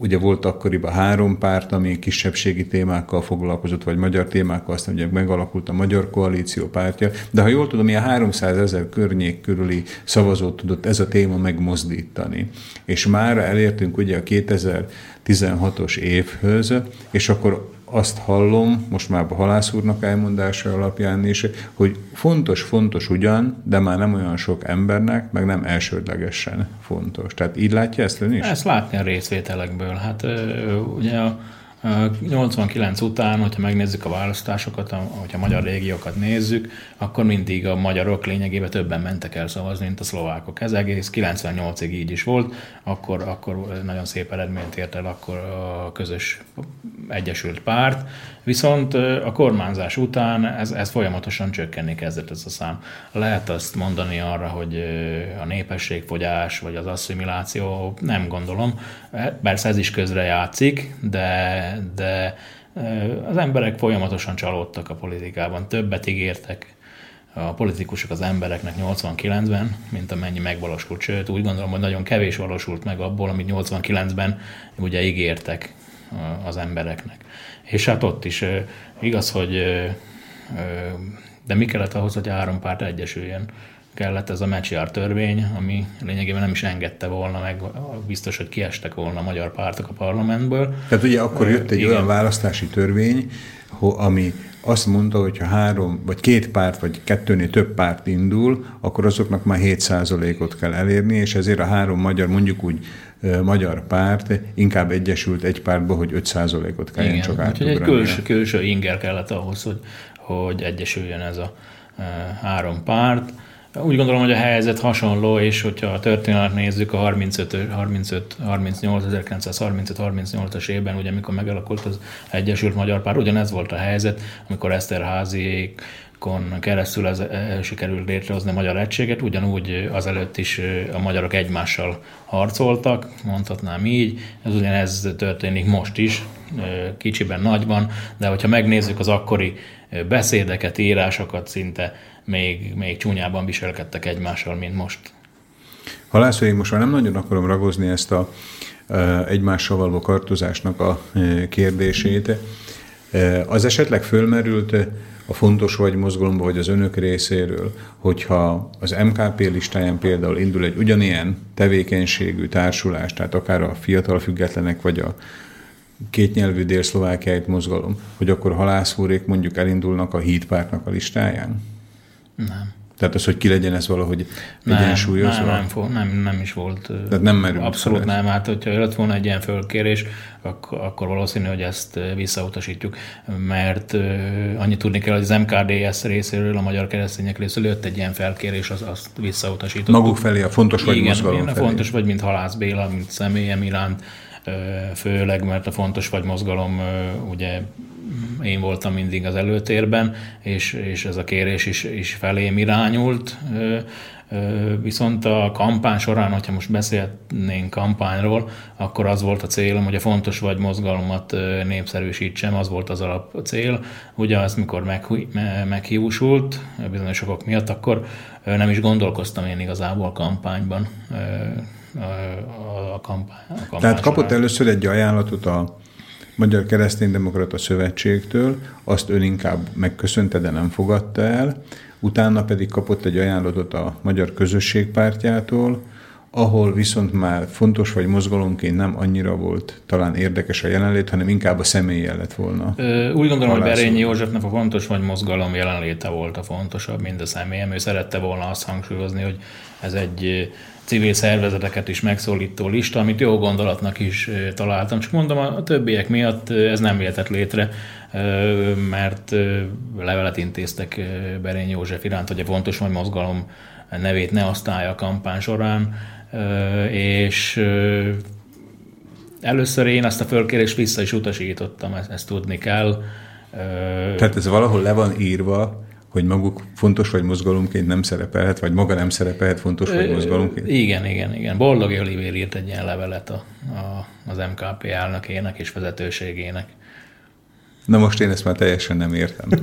Ugye 0.00 0.18
volt 0.18 0.44
akkoriban 0.44 0.92
három 0.92 1.38
párt, 1.38 1.72
ami 1.72 1.98
kisebbségi 1.98 2.66
témákkal 2.66 3.22
foglalkozott, 3.22 3.84
vagy 3.84 3.96
magyar 3.96 4.26
témákkal, 4.26 4.74
aztán 4.74 4.94
ugye 4.94 5.06
megalakult 5.06 5.68
a 5.68 5.72
Magyar 5.72 6.10
Koalíció 6.10 6.66
pártja, 6.66 7.10
de 7.30 7.42
ha 7.42 7.48
jól 7.48 7.66
tudom, 7.66 7.88
ilyen 7.88 8.02
300 8.02 8.56
ezer 8.56 8.88
környék 8.88 9.40
körüli 9.40 9.82
szavazót 10.04 10.56
tudott 10.56 10.86
ez 10.86 11.00
a 11.00 11.08
téma 11.08 11.36
megmozdítani. 11.36 12.50
És 12.84 13.06
már 13.06 13.38
elértünk 13.38 13.96
ugye 13.96 14.16
a 14.16 14.22
2016-os 14.22 15.96
évhöz, 15.96 16.74
és 17.10 17.28
akkor 17.28 17.76
azt 17.90 18.18
hallom, 18.18 18.86
most 18.90 19.08
már 19.08 19.26
a 19.28 19.34
halász 19.34 19.72
úrnak 19.72 20.02
elmondása 20.02 20.72
alapján 20.72 21.26
is, 21.26 21.46
hogy 21.74 21.96
fontos, 22.14 22.62
fontos 22.62 23.10
ugyan, 23.10 23.62
de 23.64 23.78
már 23.78 23.98
nem 23.98 24.14
olyan 24.14 24.36
sok 24.36 24.68
embernek, 24.68 25.32
meg 25.32 25.46
nem 25.46 25.64
elsődlegesen 25.64 26.68
fontos. 26.80 27.34
Tehát 27.34 27.56
így 27.56 27.72
látja 27.72 28.04
ezt 28.04 28.20
ön 28.20 28.32
is? 28.32 28.46
Ezt 28.46 28.64
látni 28.64 28.98
a 28.98 29.02
részvételekből. 29.02 29.94
Hát 29.94 30.26
ugye 30.96 31.18
a 31.18 31.38
89 32.20 33.00
után, 33.00 33.40
hogyha 33.40 33.60
megnézzük 33.60 34.04
a 34.04 34.08
választásokat, 34.08 34.90
hogyha 34.90 35.38
magyar 35.38 35.62
régiókat 35.62 36.16
nézzük, 36.16 36.70
akkor 36.96 37.24
mindig 37.24 37.66
a 37.66 37.76
magyarok 37.76 38.26
lényegében 38.26 38.70
többen 38.70 39.00
mentek 39.00 39.34
el 39.34 39.48
szavazni, 39.48 39.86
mint 39.86 40.00
a 40.00 40.04
szlovákok. 40.04 40.60
Ez 40.60 40.72
egész 40.72 41.10
98-ig 41.14 41.90
így 41.90 42.10
is 42.10 42.22
volt, 42.22 42.54
akkor, 42.82 43.22
akkor 43.22 43.82
nagyon 43.84 44.04
szép 44.04 44.32
eredményt 44.32 44.76
ért 44.76 44.94
el 44.94 45.06
akkor 45.06 45.36
a 45.36 45.92
közös 45.92 46.40
egyesült 47.08 47.60
párt, 47.60 48.08
viszont 48.48 48.94
a 49.24 49.32
kormányzás 49.32 49.96
után 49.96 50.46
ez, 50.46 50.70
ez 50.70 50.90
folyamatosan 50.90 51.50
csökkenni 51.50 51.94
kezdett 51.94 52.30
ez 52.30 52.42
a 52.46 52.50
szám. 52.50 52.82
Lehet 53.12 53.48
azt 53.48 53.74
mondani 53.74 54.20
arra, 54.20 54.46
hogy 54.46 54.84
a 55.40 55.44
népességfogyás 55.44 56.58
vagy 56.58 56.76
az 56.76 56.86
asszimiláció, 56.86 57.94
nem 58.00 58.28
gondolom, 58.28 58.80
persze 59.42 59.68
ez 59.68 59.76
is 59.76 59.90
közre 59.90 60.22
játszik, 60.22 60.94
de 61.00 61.36
de 61.94 62.36
az 63.28 63.36
emberek 63.36 63.78
folyamatosan 63.78 64.36
csalódtak 64.36 64.90
a 64.90 64.94
politikában, 64.94 65.68
többet 65.68 66.06
ígértek 66.06 66.74
a 67.32 67.54
politikusok 67.54 68.10
az 68.10 68.20
embereknek 68.20 68.74
89-ben, 68.80 69.76
mint 69.88 70.12
amennyi 70.12 70.38
megvalósult. 70.38 71.00
Sőt, 71.00 71.28
úgy 71.28 71.42
gondolom, 71.42 71.70
hogy 71.70 71.80
nagyon 71.80 72.02
kevés 72.02 72.36
valósult 72.36 72.84
meg 72.84 73.00
abból, 73.00 73.28
amit 73.28 73.50
89-ben 73.52 74.40
ugye 74.76 75.02
ígértek 75.02 75.74
az 76.44 76.56
embereknek. 76.56 77.24
És 77.70 77.84
hát 77.84 78.02
ott 78.02 78.24
is 78.24 78.44
igaz, 79.00 79.30
hogy 79.30 79.62
de 81.46 81.54
mi 81.54 81.64
kellett 81.64 81.94
ahhoz, 81.94 82.14
hogy 82.14 82.28
a 82.28 82.32
három 82.32 82.60
párt 82.60 82.82
egyesüljön? 82.82 83.44
kellett 83.98 84.30
ez 84.30 84.40
a 84.40 84.46
Mecsiár 84.46 84.90
törvény, 84.90 85.44
ami 85.56 85.86
lényegében 86.04 86.40
nem 86.40 86.50
is 86.50 86.62
engedte 86.62 87.06
volna 87.06 87.40
meg, 87.40 87.60
biztos, 88.06 88.36
hogy 88.36 88.48
kiestek 88.48 88.94
volna 88.94 89.18
a 89.18 89.22
magyar 89.22 89.52
pártok 89.52 89.88
a 89.88 89.92
parlamentből. 89.92 90.74
Tehát 90.88 91.04
ugye 91.04 91.20
akkor 91.20 91.48
jött 91.48 91.70
egy 91.70 91.78
Igen. 91.78 91.90
olyan 91.90 92.06
választási 92.06 92.66
törvény, 92.66 93.30
ami 93.78 94.32
azt 94.60 94.86
mondta, 94.86 95.20
hogy 95.20 95.38
ha 95.38 95.44
három, 95.44 96.02
vagy 96.06 96.20
két 96.20 96.48
párt, 96.48 96.80
vagy 96.80 97.00
kettőnél 97.04 97.50
több 97.50 97.74
párt 97.74 98.06
indul, 98.06 98.66
akkor 98.80 99.06
azoknak 99.06 99.44
már 99.44 99.58
7%-ot 99.62 100.56
kell 100.58 100.72
elérni, 100.72 101.16
és 101.16 101.34
ezért 101.34 101.58
a 101.58 101.66
három 101.66 102.00
magyar, 102.00 102.26
mondjuk 102.26 102.64
úgy 102.64 102.86
magyar 103.42 103.86
párt 103.86 104.40
inkább 104.54 104.90
egyesült 104.90 105.42
egy 105.42 105.62
pártba, 105.62 105.94
hogy 105.94 106.10
5%-ot 106.14 106.90
kelljen 106.90 107.12
Igen, 107.12 107.24
csak 107.24 107.38
átugrani. 107.38 107.70
egy 107.70 107.80
külső, 107.80 108.22
külső 108.22 108.62
inger 108.62 108.98
kellett 108.98 109.30
ahhoz, 109.30 109.62
hogy, 109.62 109.80
hogy 110.16 110.62
egyesüljön 110.62 111.20
ez 111.20 111.36
a 111.36 111.56
három 112.42 112.82
párt. 112.84 113.32
Úgy 113.74 113.96
gondolom, 113.96 114.20
hogy 114.20 114.32
a 114.32 114.36
helyzet 114.36 114.80
hasonló, 114.80 115.38
és 115.38 115.62
hogyha 115.62 115.86
a 115.86 116.00
történetet 116.00 116.54
nézzük, 116.54 116.92
a 116.92 116.96
35, 116.96 117.56
35 117.70 118.36
38, 118.44 119.04
1935-38-as 119.08 120.68
évben, 120.68 120.96
ugye 120.96 121.10
amikor 121.10 121.34
megalakult 121.34 121.84
az 121.84 122.00
Egyesült 122.30 122.74
Magyar 122.74 123.02
Pár, 123.02 123.16
ugyanez 123.16 123.50
volt 123.50 123.72
a 123.72 123.76
helyzet, 123.76 124.20
amikor 124.48 124.72
Eszterházi 124.72 125.74
kon 126.18 126.56
keresztül 126.60 127.06
ez, 127.06 127.18
e, 127.18 127.58
sikerült 127.62 128.08
létrehozni 128.08 128.50
a 128.50 128.54
magyar 128.54 128.76
egységet, 128.76 129.22
ugyanúgy 129.22 129.88
azelőtt 129.92 130.36
is 130.36 130.60
a 130.92 130.98
magyarok 130.98 131.34
egymással 131.34 132.02
harcoltak, 132.24 133.08
mondhatnám 133.24 133.86
így, 133.86 134.20
ez 134.42 134.54
ugyanez 134.54 135.14
történik 135.16 135.66
most 135.66 135.98
is, 135.98 136.22
kicsiben, 136.96 137.40
nagyban, 137.40 137.90
de 138.16 138.28
hogyha 138.28 138.48
megnézzük 138.48 138.98
az 138.98 139.08
akkori 139.08 139.54
beszédeket, 140.08 140.78
írásokat, 140.78 141.48
szinte 141.48 141.94
még, 142.24 142.74
még 142.74 142.96
csúnyában 142.96 143.44
viselkedtek 143.44 144.04
egymással, 144.04 144.54
mint 144.54 144.74
most. 144.74 144.98
Halász, 146.08 146.40
én 146.40 146.54
most 146.54 146.70
már 146.70 146.80
nem 146.80 146.90
nagyon 146.90 147.16
akarom 147.16 147.46
ragozni 147.46 147.88
ezt 147.88 148.12
a 148.12 148.32
e, 148.88 149.24
egymással 149.24 149.76
való 149.76 150.00
kartozásnak 150.00 150.80
a 150.80 151.00
e, 151.14 151.48
kérdését. 151.48 152.30
E, 153.10 153.44
az 153.46 153.64
esetleg 153.64 154.02
fölmerült 154.02 154.76
a 155.30 155.34
fontos 155.34 155.76
vagy 155.76 155.94
mozgalomba, 155.94 156.44
vagy 156.44 156.58
az 156.58 156.68
önök 156.68 156.96
részéről, 156.96 157.74
hogyha 157.98 158.70
az 158.78 158.90
MKP 159.04 159.38
listáján 159.38 159.98
például 159.98 160.38
indul 160.38 160.64
egy 160.64 160.76
ugyanilyen 160.76 161.36
tevékenységű 161.54 162.46
társulás, 162.46 163.12
tehát 163.12 163.34
akár 163.34 163.62
a 163.62 163.74
fiatal 163.74 164.18
függetlenek, 164.18 164.82
vagy 164.82 164.98
a 164.98 165.14
kétnyelvű 166.10 166.64
dél-szlovákiáit 166.64 167.46
mozgalom, 167.46 168.00
hogy 168.16 168.30
akkor 168.30 168.54
halászúrék 168.54 169.26
mondjuk 169.26 169.56
elindulnak 169.56 170.14
a 170.14 170.18
hídpártnak 170.18 170.86
a 170.86 170.90
listáján? 170.90 171.62
Nem. 172.34 172.77
Tehát 172.98 173.14
az, 173.14 173.24
hogy 173.24 173.36
ki 173.36 173.48
legyen 173.48 173.74
ez 173.74 173.88
valahogy 173.88 174.26
egyensúlyozva? 174.66 175.44
Nem, 175.44 175.66
nem, 175.74 175.92
nem, 175.92 176.22
nem 176.22 176.40
is 176.40 176.52
volt. 176.52 176.90
Tehát 177.08 177.22
nem 177.22 177.36
merül. 177.36 177.62
Abszolút 177.62 178.04
nem. 178.04 178.26
Hát, 178.26 178.46
hogyha 178.46 178.78
lett 178.78 178.94
volna 178.94 179.14
egy 179.14 179.24
ilyen 179.24 179.40
fölkérés, 179.40 180.04
akkor, 180.42 180.80
akkor 180.80 181.08
valószínű, 181.08 181.46
hogy 181.46 181.60
ezt 181.60 181.98
visszautasítjuk, 182.16 182.96
mert 183.46 183.94
annyit 184.56 184.78
tudni 184.78 184.98
kell, 184.98 185.14
hogy 185.14 185.22
az 185.22 185.38
MKDS 185.38 186.02
részéről, 186.02 186.56
a 186.56 186.60
Magyar 186.60 186.86
Keresztények 186.86 187.38
részéről 187.38 187.70
jött 187.70 187.84
egy 187.84 187.96
ilyen 187.96 188.12
felkérés, 188.12 188.70
az, 188.70 188.82
azt 188.82 189.08
visszautasítottuk. 189.20 189.94
Maguk 189.94 190.16
felé, 190.16 190.42
a 190.42 190.50
fontos 190.50 190.84
vagy 190.84 190.96
Igen, 190.96 191.08
mozgalom 191.08 191.46
felé. 191.46 191.58
fontos 191.66 191.90
vagy, 191.90 192.04
mint 192.04 192.20
Halász 192.20 192.54
Béla, 192.54 192.88
mint 192.88 193.10
személyem 193.10 193.62
iránt, 193.62 194.02
főleg, 194.94 195.44
mert 195.44 195.66
a 195.66 195.72
fontos 195.72 196.08
vagy 196.08 196.24
mozgalom 196.24 196.80
ugye 197.30 197.60
én 198.42 198.60
voltam 198.60 198.92
mindig 198.92 199.26
az 199.26 199.34
előtérben, 199.34 200.14
és, 200.42 200.72
és 200.72 201.04
ez 201.04 201.16
a 201.16 201.24
kérés 201.24 201.66
is, 201.66 201.84
is 201.84 202.14
felém 202.14 202.58
irányult. 202.58 203.36
Viszont 204.82 205.24
a 205.24 205.50
kampány 205.54 205.98
során, 205.98 206.32
hogyha 206.32 206.52
most 206.52 206.70
beszélnénk 206.70 207.70
kampányról, 207.70 208.48
akkor 208.76 209.06
az 209.06 209.22
volt 209.22 209.42
a 209.42 209.46
célom, 209.46 209.84
hogy 209.84 209.94
a 209.94 210.00
fontos 210.00 210.38
vagy 210.38 210.58
mozgalmat 210.58 211.36
népszerűsítsem, 211.66 212.54
az 212.54 212.68
volt 212.68 212.90
az 212.90 213.00
alap 213.00 213.40
cél. 213.44 213.80
Ugye 214.14 214.38
az, 214.38 214.54
mikor 214.54 214.84
meghiúsult 215.68 216.60
bizonyos 216.90 217.22
okok 217.22 217.46
miatt, 217.46 217.68
akkor 217.68 218.06
nem 218.44 218.70
is 218.70 218.80
gondolkoztam 218.80 219.46
én 219.46 219.60
igazából 219.60 220.12
a. 221.98 222.56
A 222.94 223.00
kampány, 223.00 223.36
a 223.48 223.54
kampány 223.54 223.80
Tehát 223.80 224.00
kapott 224.00 224.24
során. 224.24 224.38
először 224.38 224.68
egy 224.68 224.86
ajánlatot 224.86 225.46
a 225.46 225.78
Magyar 226.36 226.66
Kereszténydemokrata 226.66 227.58
Szövetségtől, 227.58 228.56
azt 228.84 229.08
ön 229.08 229.22
inkább 229.22 229.68
megköszönte, 229.72 230.38
de 230.38 230.50
nem 230.50 230.68
fogadta 230.68 231.22
el, 231.22 231.62
utána 232.00 232.44
pedig 232.44 232.68
kapott 232.68 233.04
egy 233.04 233.18
ajánlatot 233.18 233.74
a 233.74 233.94
Magyar 234.02 234.34
Közösségpártjától, 234.34 235.82
ahol 236.30 236.72
viszont 236.72 237.12
már 237.12 237.46
fontos 237.50 237.92
vagy 237.92 238.06
mozgalomként 238.06 238.76
nem 238.76 238.94
annyira 238.98 239.36
volt 239.36 239.80
talán 239.86 240.14
érdekes 240.14 240.64
a 240.64 240.68
jelenlét, 240.68 241.10
hanem 241.10 241.28
inkább 241.28 241.58
a 241.58 241.64
személye 241.64 242.14
lett 242.14 242.34
volna. 242.34 242.74
Ö, 242.76 243.12
úgy 243.12 243.28
gondolom, 243.28 243.54
hogy 243.54 243.62
Berényi 243.62 243.98
Józsefnek 243.98 244.44
a 244.44 244.48
fontos 244.48 244.86
vagy 244.86 245.00
mozgalom 245.00 245.54
jelenléte 245.54 246.08
volt 246.08 246.36
a 246.36 246.42
fontosabb, 246.42 247.02
mint 247.02 247.20
a 247.20 247.26
személyem. 247.26 247.72
Ő 247.72 247.78
szerette 247.78 248.18
volna 248.18 248.44
azt 248.48 248.64
hangsúlyozni, 248.64 249.22
hogy 249.22 249.36
ez 249.80 249.92
egy 249.92 250.50
civil 250.88 251.12
szervezeteket 251.12 251.88
is 251.88 252.00
megszólító 252.00 252.68
lista, 252.68 253.00
amit 253.00 253.20
jó 253.20 253.38
gondolatnak 253.38 253.98
is 253.98 254.30
találtam. 254.54 254.98
Csak 255.00 255.12
mondom, 255.12 255.38
a 255.38 255.62
többiek 255.62 256.08
miatt 256.08 256.50
ez 256.50 256.80
nem 256.80 257.00
jöhetett 257.00 257.28
létre, 257.28 257.70
mert 258.90 259.34
levelet 259.98 260.36
intéztek 260.36 261.00
Berény 261.42 261.68
József 261.68 262.04
iránt, 262.04 262.28
hogy 262.28 262.40
a 262.40 262.44
fontos 262.44 262.78
vagy 262.78 262.90
mozgalom 262.90 263.50
nevét 264.00 264.30
ne 264.30 264.44
osztálja 264.44 264.90
a 264.90 264.94
kampány 264.94 265.40
során, 265.40 265.94
és 266.90 267.64
először 269.40 269.86
én 269.86 270.04
ezt 270.04 270.20
a 270.20 270.24
fölkérést 270.24 270.76
vissza 270.76 271.02
is 271.02 271.12
utasítottam, 271.12 271.94
ezt 272.10 272.26
tudni 272.26 272.58
kell. 272.58 273.02
Tehát 274.16 274.36
ez 274.36 274.48
valahol 274.48 274.82
le 274.82 274.92
van 274.92 275.20
írva, 275.20 275.86
hogy 276.08 276.24
maguk 276.24 276.62
fontos 276.74 277.10
vagy 277.10 277.22
mozgalomként 277.22 277.86
nem 277.86 278.02
szerepelhet, 278.02 278.58
vagy 278.58 278.72
maga 278.72 278.94
nem 278.94 279.10
szerepelhet 279.10 279.60
fontos 279.60 279.90
vagy 279.90 280.10
mozgalomként? 280.10 280.68
Igen, 280.68 281.06
igen, 281.06 281.34
igen. 281.34 281.56
Boldog 281.56 281.90
Olivér 281.90 282.34
írt 282.34 282.54
egy 282.54 282.66
ilyen 282.66 282.84
levelet 282.84 283.30
a, 283.30 283.44
a, 283.74 284.06
az 284.30 284.36
MKP 284.36 284.84
elnökének 284.84 285.58
és 285.58 285.72
vezetőségének. 285.72 286.66
Na 287.84 287.98
most 287.98 288.20
én 288.20 288.30
ezt 288.30 288.44
már 288.44 288.56
teljesen 288.56 288.96
nem 288.96 289.14
értem. 289.14 289.48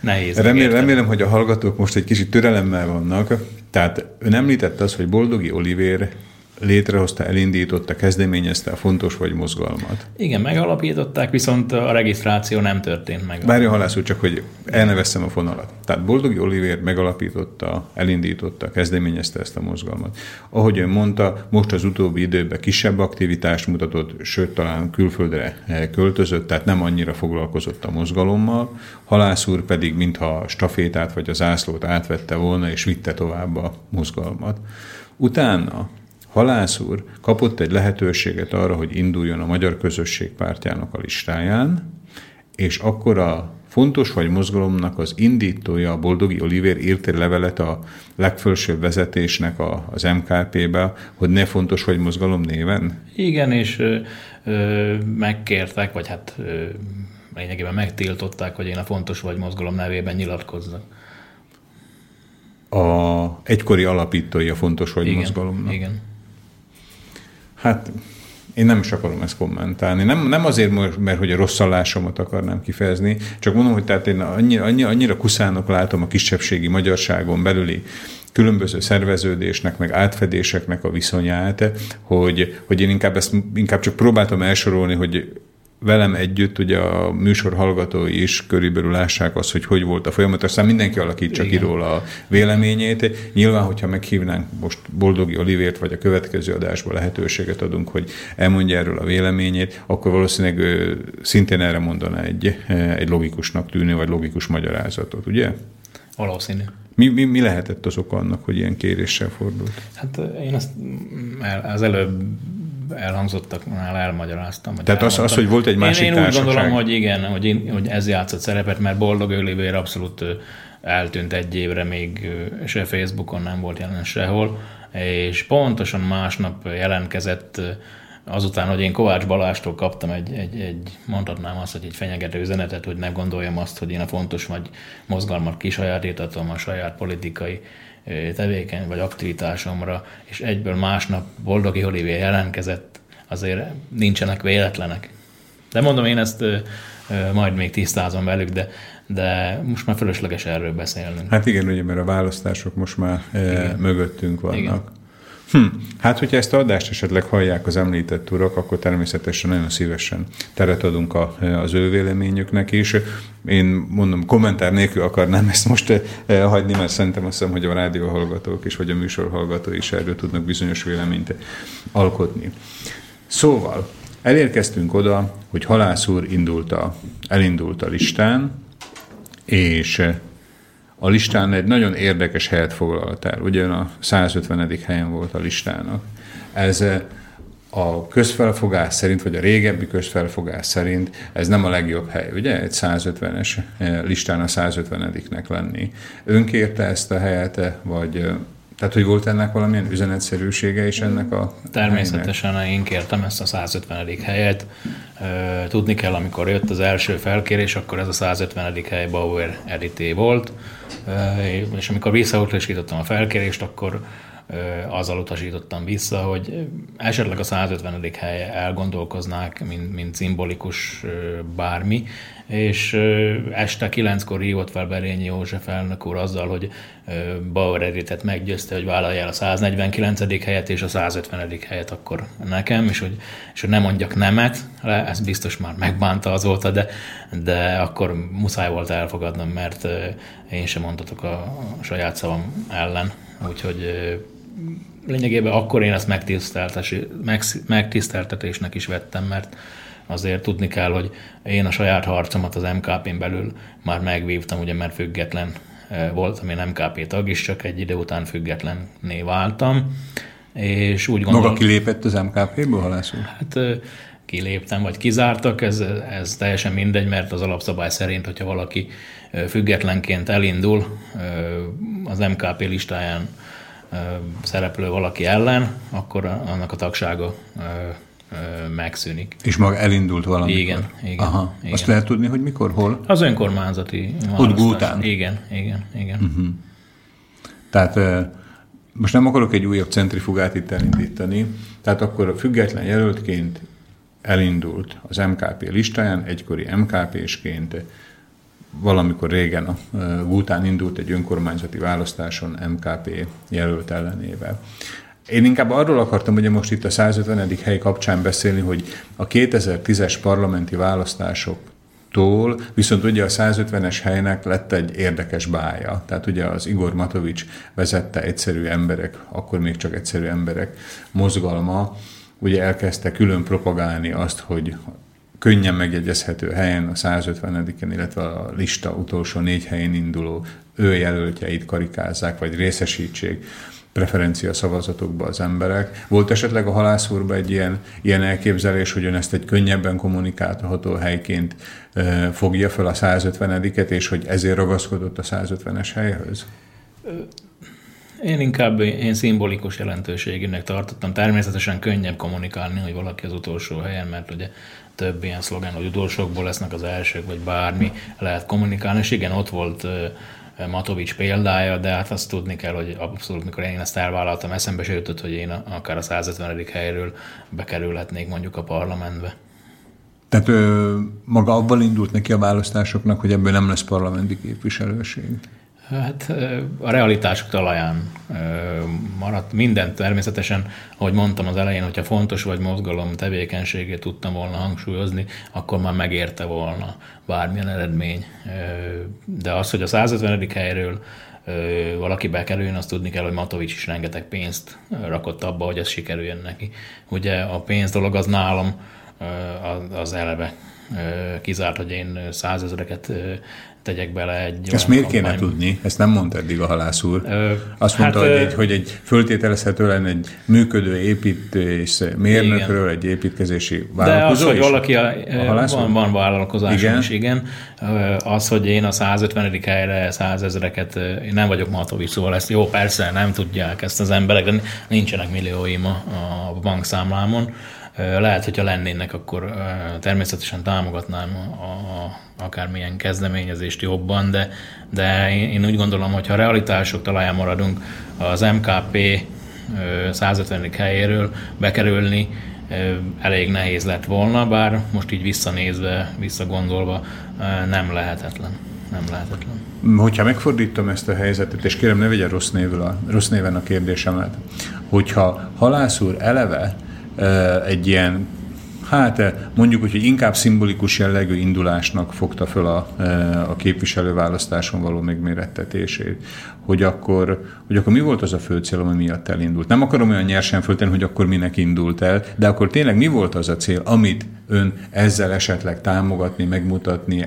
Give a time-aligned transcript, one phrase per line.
[0.00, 0.38] Nehéz.
[0.38, 3.34] Remélem, remélem, hogy a hallgatók most egy kicsit türelemmel vannak,
[3.70, 6.08] Tehát ön említette azt, hogy Boldogi Olivér
[6.60, 10.06] létrehozta, elindította, kezdeményezte a fontos vagy mozgalmat.
[10.16, 13.44] Igen, megalapították, viszont a regisztráció nem történt meg.
[13.46, 15.72] Várja halász úr, csak hogy elneveztem a fonalat.
[15.84, 20.16] Tehát Boldogi Olivér megalapította, elindította, kezdeményezte ezt a mozgalmat.
[20.50, 26.46] Ahogy ön mondta, most az utóbbi időben kisebb aktivitást mutatott, sőt talán külföldre eh, költözött,
[26.46, 28.78] tehát nem annyira foglalkozott a mozgalommal.
[29.04, 33.72] Halász úr pedig mintha a stafétát vagy az ászlót átvette volna és vitte tovább a
[33.90, 34.58] mozgalmat.
[35.16, 35.88] Utána
[36.32, 41.92] Halász úr kapott egy lehetőséget arra, hogy induljon a Magyar Közösség pártjának a listáján,
[42.54, 47.78] és akkor a fontos vagy mozgalomnak az indítója, a Boldogi Oliver írt egy levelet a
[48.16, 53.02] legfelsőbb vezetésnek a, az MKP-be, hogy ne fontos vagy mozgalom néven?
[53.14, 53.96] Igen, és ö,
[54.44, 56.64] ö, megkértek, vagy hát ö,
[57.34, 60.82] lényegében megtiltották, hogy én a fontos vagy mozgalom nevében nyilatkozzak.
[62.70, 65.72] A egykori alapítója fontos vagy igen, mozgalomnak?
[65.72, 66.08] Igen.
[67.60, 67.90] Hát
[68.54, 70.04] én nem is akarom ezt kommentálni.
[70.04, 74.64] Nem, nem azért, mert, hogy a rosszallásomat akarnám kifejezni, csak mondom, hogy tehát én annyira,
[74.64, 77.82] annyira, annyira kuszának látom a kisebbségi magyarságon belüli
[78.32, 81.70] különböző szerveződésnek, meg átfedéseknek a viszonyát,
[82.02, 85.32] hogy, hogy én inkább ezt inkább csak próbáltam elsorolni, hogy
[85.80, 90.42] velem együtt ugye a műsor hallgatói is körülbelül lássák azt, hogy hogy volt a folyamat,
[90.42, 93.32] aztán mindenki alakítsa ki róla a véleményét.
[93.34, 98.98] Nyilván, hogyha meghívnánk most Boldogi Olivért, vagy a következő adásban lehetőséget adunk, hogy elmondja erről
[98.98, 102.56] a véleményét, akkor valószínűleg ő szintén erre mondaná egy,
[102.96, 105.52] egy logikusnak tűnő, vagy logikus magyarázatot, ugye?
[106.16, 106.62] Valószínű.
[106.94, 109.80] Mi, mi, mi lehetett az oka annak, hogy ilyen kéréssel fordult?
[109.94, 110.70] Hát én azt
[111.62, 112.22] az előbb
[112.96, 114.74] elhangzottaknál elmagyaráztam.
[114.76, 117.44] Hogy Tehát az, az, hogy volt egy másik én, én úgy gondolom, hogy igen, hogy,
[117.44, 120.24] én, hogy ez játszott szerepet, mert Boldog Oliver abszolút
[120.82, 122.30] eltűnt egy évre, még
[122.66, 124.58] se Facebookon nem volt jelen sehol,
[124.92, 127.60] és pontosan másnap jelentkezett
[128.24, 132.84] azután, hogy én Kovács Balástól kaptam egy, egy, egy mondhatnám azt, hogy egy fenyegető üzenetet,
[132.84, 134.70] hogy ne gondoljam azt, hogy én a fontos vagy
[135.06, 137.60] mozgalmat kisajátítatom a saját politikai
[138.34, 145.10] tevékeny vagy aktivitásomra, és egyből másnap Boldogi Olivier jelentkezett, azért nincsenek véletlenek.
[145.72, 146.44] De mondom, én ezt
[147.32, 148.68] majd még tisztázom velük, de,
[149.06, 151.30] de most már fölösleges erről beszélnünk.
[151.30, 153.76] Hát igen, ugye, mert a választások most már igen.
[153.78, 154.58] mögöttünk vannak.
[154.58, 154.82] Igen.
[155.50, 155.64] Hm.
[155.98, 160.82] Hát, hogyha ezt a adást esetleg hallják az említett urak, akkor természetesen nagyon szívesen teret
[160.84, 162.96] adunk a, az ő véleményüknek is.
[163.46, 167.72] Én mondom, kommentár nélkül akarnám ezt most eh, hagyni, mert szerintem azt hiszem, hogy a
[167.72, 171.34] rádió hallgatók is, vagy a műsor hallgatói is erről tudnak bizonyos véleményt
[171.92, 172.50] alkotni.
[173.26, 173.90] Szóval,
[174.22, 176.96] elérkeztünk oda, hogy Halász úr indult a,
[177.28, 178.52] elindult a listán,
[179.44, 180.02] és
[181.02, 183.40] a listán egy nagyon érdekes helyet foglalt el.
[183.40, 184.78] Ugye a 150.
[184.84, 186.04] helyen volt a listának.
[186.52, 187.00] Ez eh,
[187.70, 192.60] a közfelfogás szerint, vagy a régebbi közfelfogás szerint ez nem a legjobb hely, ugye?
[192.60, 195.92] Egy 150-es eh, listán a 150-nek lenni.
[196.24, 198.30] Ön kérte ezt a helyet, eh, vagy
[198.80, 202.72] tehát, hogy volt ennek valamilyen üzenetszerűsége is ennek a Természetesen helynek?
[202.72, 204.06] én kértem ezt a 150.
[204.22, 204.66] helyet.
[205.68, 208.74] Tudni kell, amikor jött az első felkérés, akkor ez a 150.
[208.88, 210.52] hely Bauer Edité volt,
[211.76, 214.00] és amikor visszautasítottam a felkérést, akkor
[214.88, 218.10] azzal utasítottam vissza, hogy esetleg a 150.
[218.18, 221.04] hely elgondolkoznák, mint, mint szimbolikus
[221.56, 222.04] bármi,
[222.46, 222.92] és
[223.52, 226.70] este kilenckor hívott fel Berényi József elnök úr azzal, hogy
[227.52, 230.44] Bauer Editet meggyőzte, hogy vállalja el a 149.
[230.44, 231.58] helyet és a 150.
[231.68, 233.16] helyet akkor nekem, és hogy,
[233.54, 236.86] és hogy ne mondjak nemet, le, ez biztos már megbánta azóta, de,
[237.42, 239.88] de akkor muszáj volt elfogadnom, mert
[240.50, 243.12] én sem mondhatok a, saját szavam ellen,
[243.48, 243.84] úgyhogy
[245.06, 246.08] lényegében akkor én ezt
[247.66, 249.56] megtiszteltetésnek is vettem, mert
[250.06, 251.10] azért tudni kell, hogy
[251.42, 253.52] én a saját harcomat az MKP-n belül
[253.82, 255.52] már megvívtam, ugye mert független
[256.14, 259.96] voltam, én MKP tag is, csak egy idő után függetlenné váltam.
[260.52, 263.58] És úgy gondolom, Maga kilépett az MKP-ből, halász Hát
[264.24, 265.80] kiléptem, vagy kizártak, ez,
[266.10, 268.88] ez teljesen mindegy, mert az alapszabály szerint, hogyha valaki
[269.48, 270.98] függetlenként elindul
[272.04, 273.28] az MKP listáján
[274.42, 277.34] szereplő valaki ellen, akkor annak a tagsága
[278.74, 279.36] megszűnik.
[279.42, 280.60] És maga elindult valamikor?
[280.60, 281.26] Igen, igen.
[281.26, 281.54] Aha.
[281.60, 281.72] igen.
[281.72, 283.00] Azt lehet tudni, hogy mikor, hol?
[283.06, 285.02] Az önkormányzati Ott Gútán?
[285.02, 286.18] Igen, igen, igen.
[286.22, 286.46] Uh-huh.
[287.70, 287.98] Tehát
[288.92, 291.46] most nem akarok egy újabb centrifugát itt elindítani,
[291.80, 293.60] tehát akkor a független jelöltként
[294.22, 297.76] elindult az MKP listáján, egykori MKP-sként,
[298.70, 299.76] valamikor régen a
[300.26, 304.60] Gútán indult egy önkormányzati választáson MKP jelölt ellenével.
[305.28, 307.48] Én inkább arról akartam ugye most itt a 150.
[307.62, 308.84] hely kapcsán beszélni, hogy
[309.16, 311.58] a 2010-es parlamenti választások
[312.10, 316.02] tól, viszont ugye a 150-es helynek lett egy érdekes bája.
[316.06, 317.44] Tehát ugye az Igor Matovics
[317.74, 320.76] vezette egyszerű emberek, akkor még csak egyszerű emberek
[321.10, 321.96] mozgalma,
[322.38, 324.76] ugye elkezdte külön propagálni azt, hogy
[325.40, 332.38] könnyen megjegyezhető helyen, a 150-en, illetve a lista utolsó négy helyén induló ő jelöltjeit karikázzák,
[332.38, 333.44] vagy részesítsék
[333.92, 336.04] preferencia szavazatokba az emberek.
[336.08, 341.56] Volt esetleg a halászúrban egy ilyen, ilyen elképzelés, hogy ön ezt egy könnyebben kommunikálható helyként
[341.92, 346.46] e, fogja fel a 150-et, és hogy ezért ragaszkodott a 150-es helyhöz?
[348.22, 351.12] Én inkább én szimbolikus jelentőségűnek tartottam.
[351.12, 354.50] Természetesen könnyebb kommunikálni, hogy valaki az utolsó helyen, mert ugye
[355.00, 359.48] több ilyen szlogen, hogy utolsókból lesznek az elsők, vagy bármi lehet kommunikálni, és igen, ott
[359.48, 359.86] volt
[360.70, 364.92] Matovics példája, de hát azt tudni kell, hogy abszolút, mikor én ezt elvállaltam, eszembe se
[364.92, 366.64] jutott, hogy én akár a 150.
[366.72, 367.12] helyről
[367.48, 369.34] bekerülhetnék mondjuk a parlamentbe.
[370.28, 375.38] Tehát ö, maga abban indult neki a választásoknak, hogy ebből nem lesz parlamenti képviselőség?
[375.90, 376.32] Hát
[376.78, 378.10] a realitások talaján
[379.18, 385.26] maradt minden természetesen, ahogy mondtam az elején, hogyha fontos vagy mozgalom tevékenységét tudtam volna hangsúlyozni,
[385.50, 386.94] akkor már megérte volna
[387.26, 388.24] bármilyen eredmény.
[389.24, 390.48] De az, hogy a 150.
[390.54, 391.02] helyről
[391.98, 396.40] valaki bekerüljön, azt tudni kell, hogy Matovics is rengeteg pénzt rakott abba, hogy ez sikerüljön
[396.42, 396.70] neki.
[397.08, 398.74] Ugye a pénz dolog az nálam
[399.92, 400.52] az eleve
[401.40, 403.12] kizárt, hogy én százezreket
[403.82, 405.48] tegyek bele egy Ezt miért kéne kampány.
[405.48, 405.78] tudni?
[405.82, 407.22] Ezt nem mondta eddig a halász úr.
[407.24, 413.04] Ö, Azt mondta, hát, hogy, egy, hogy egy föltételezhető lenne egy működő építés mérnökről, egy
[413.04, 415.08] építkezési vállalkozó De az, hogy valaki a,
[415.48, 416.98] a van, van vállalkozás igen.
[416.98, 417.46] is, igen.
[418.18, 419.60] Az, hogy én a 150.
[419.64, 424.44] helyre százezreket, én nem vagyok Matovics, szóval ezt jó, persze nem tudják ezt az emberek,
[424.44, 426.02] de nincsenek millióim a,
[426.56, 427.52] a bankszámlámon
[428.18, 429.54] lehet, hogyha lennének, akkor
[430.00, 434.48] természetesen támogatnám a, a, akármilyen kezdeményezést jobban, de,
[434.90, 437.80] de én úgy gondolom, hogy ha realitások talaján maradunk,
[438.18, 438.98] az MKP
[440.10, 440.70] 150.
[440.72, 442.28] helyéről bekerülni
[443.20, 447.04] elég nehéz lett volna, bár most így visszanézve, visszagondolva
[447.70, 448.50] nem lehetetlen.
[448.90, 449.60] Nem lehetetlen.
[449.96, 453.62] Hogyha megfordítom ezt a helyzetet, és kérem ne vegye rossz, névvel a, rossz néven a
[453.62, 454.34] kérdésemet,
[454.88, 456.76] hogyha halász úr eleve
[457.66, 458.26] egy ilyen
[458.90, 462.88] hát mondjuk úgy, hogy inkább szimbolikus jellegű indulásnak fogta föl a,
[463.48, 466.24] a képviselőválasztáson való megmérettetését,
[466.64, 469.68] hogy akkor, hogy akkor mi volt az a fő cél, ami miatt elindult.
[469.68, 473.34] Nem akarom olyan nyersen föltenni, hogy akkor minek indult el, de akkor tényleg mi volt
[473.34, 477.24] az a cél, amit ön ezzel esetleg támogatni, megmutatni,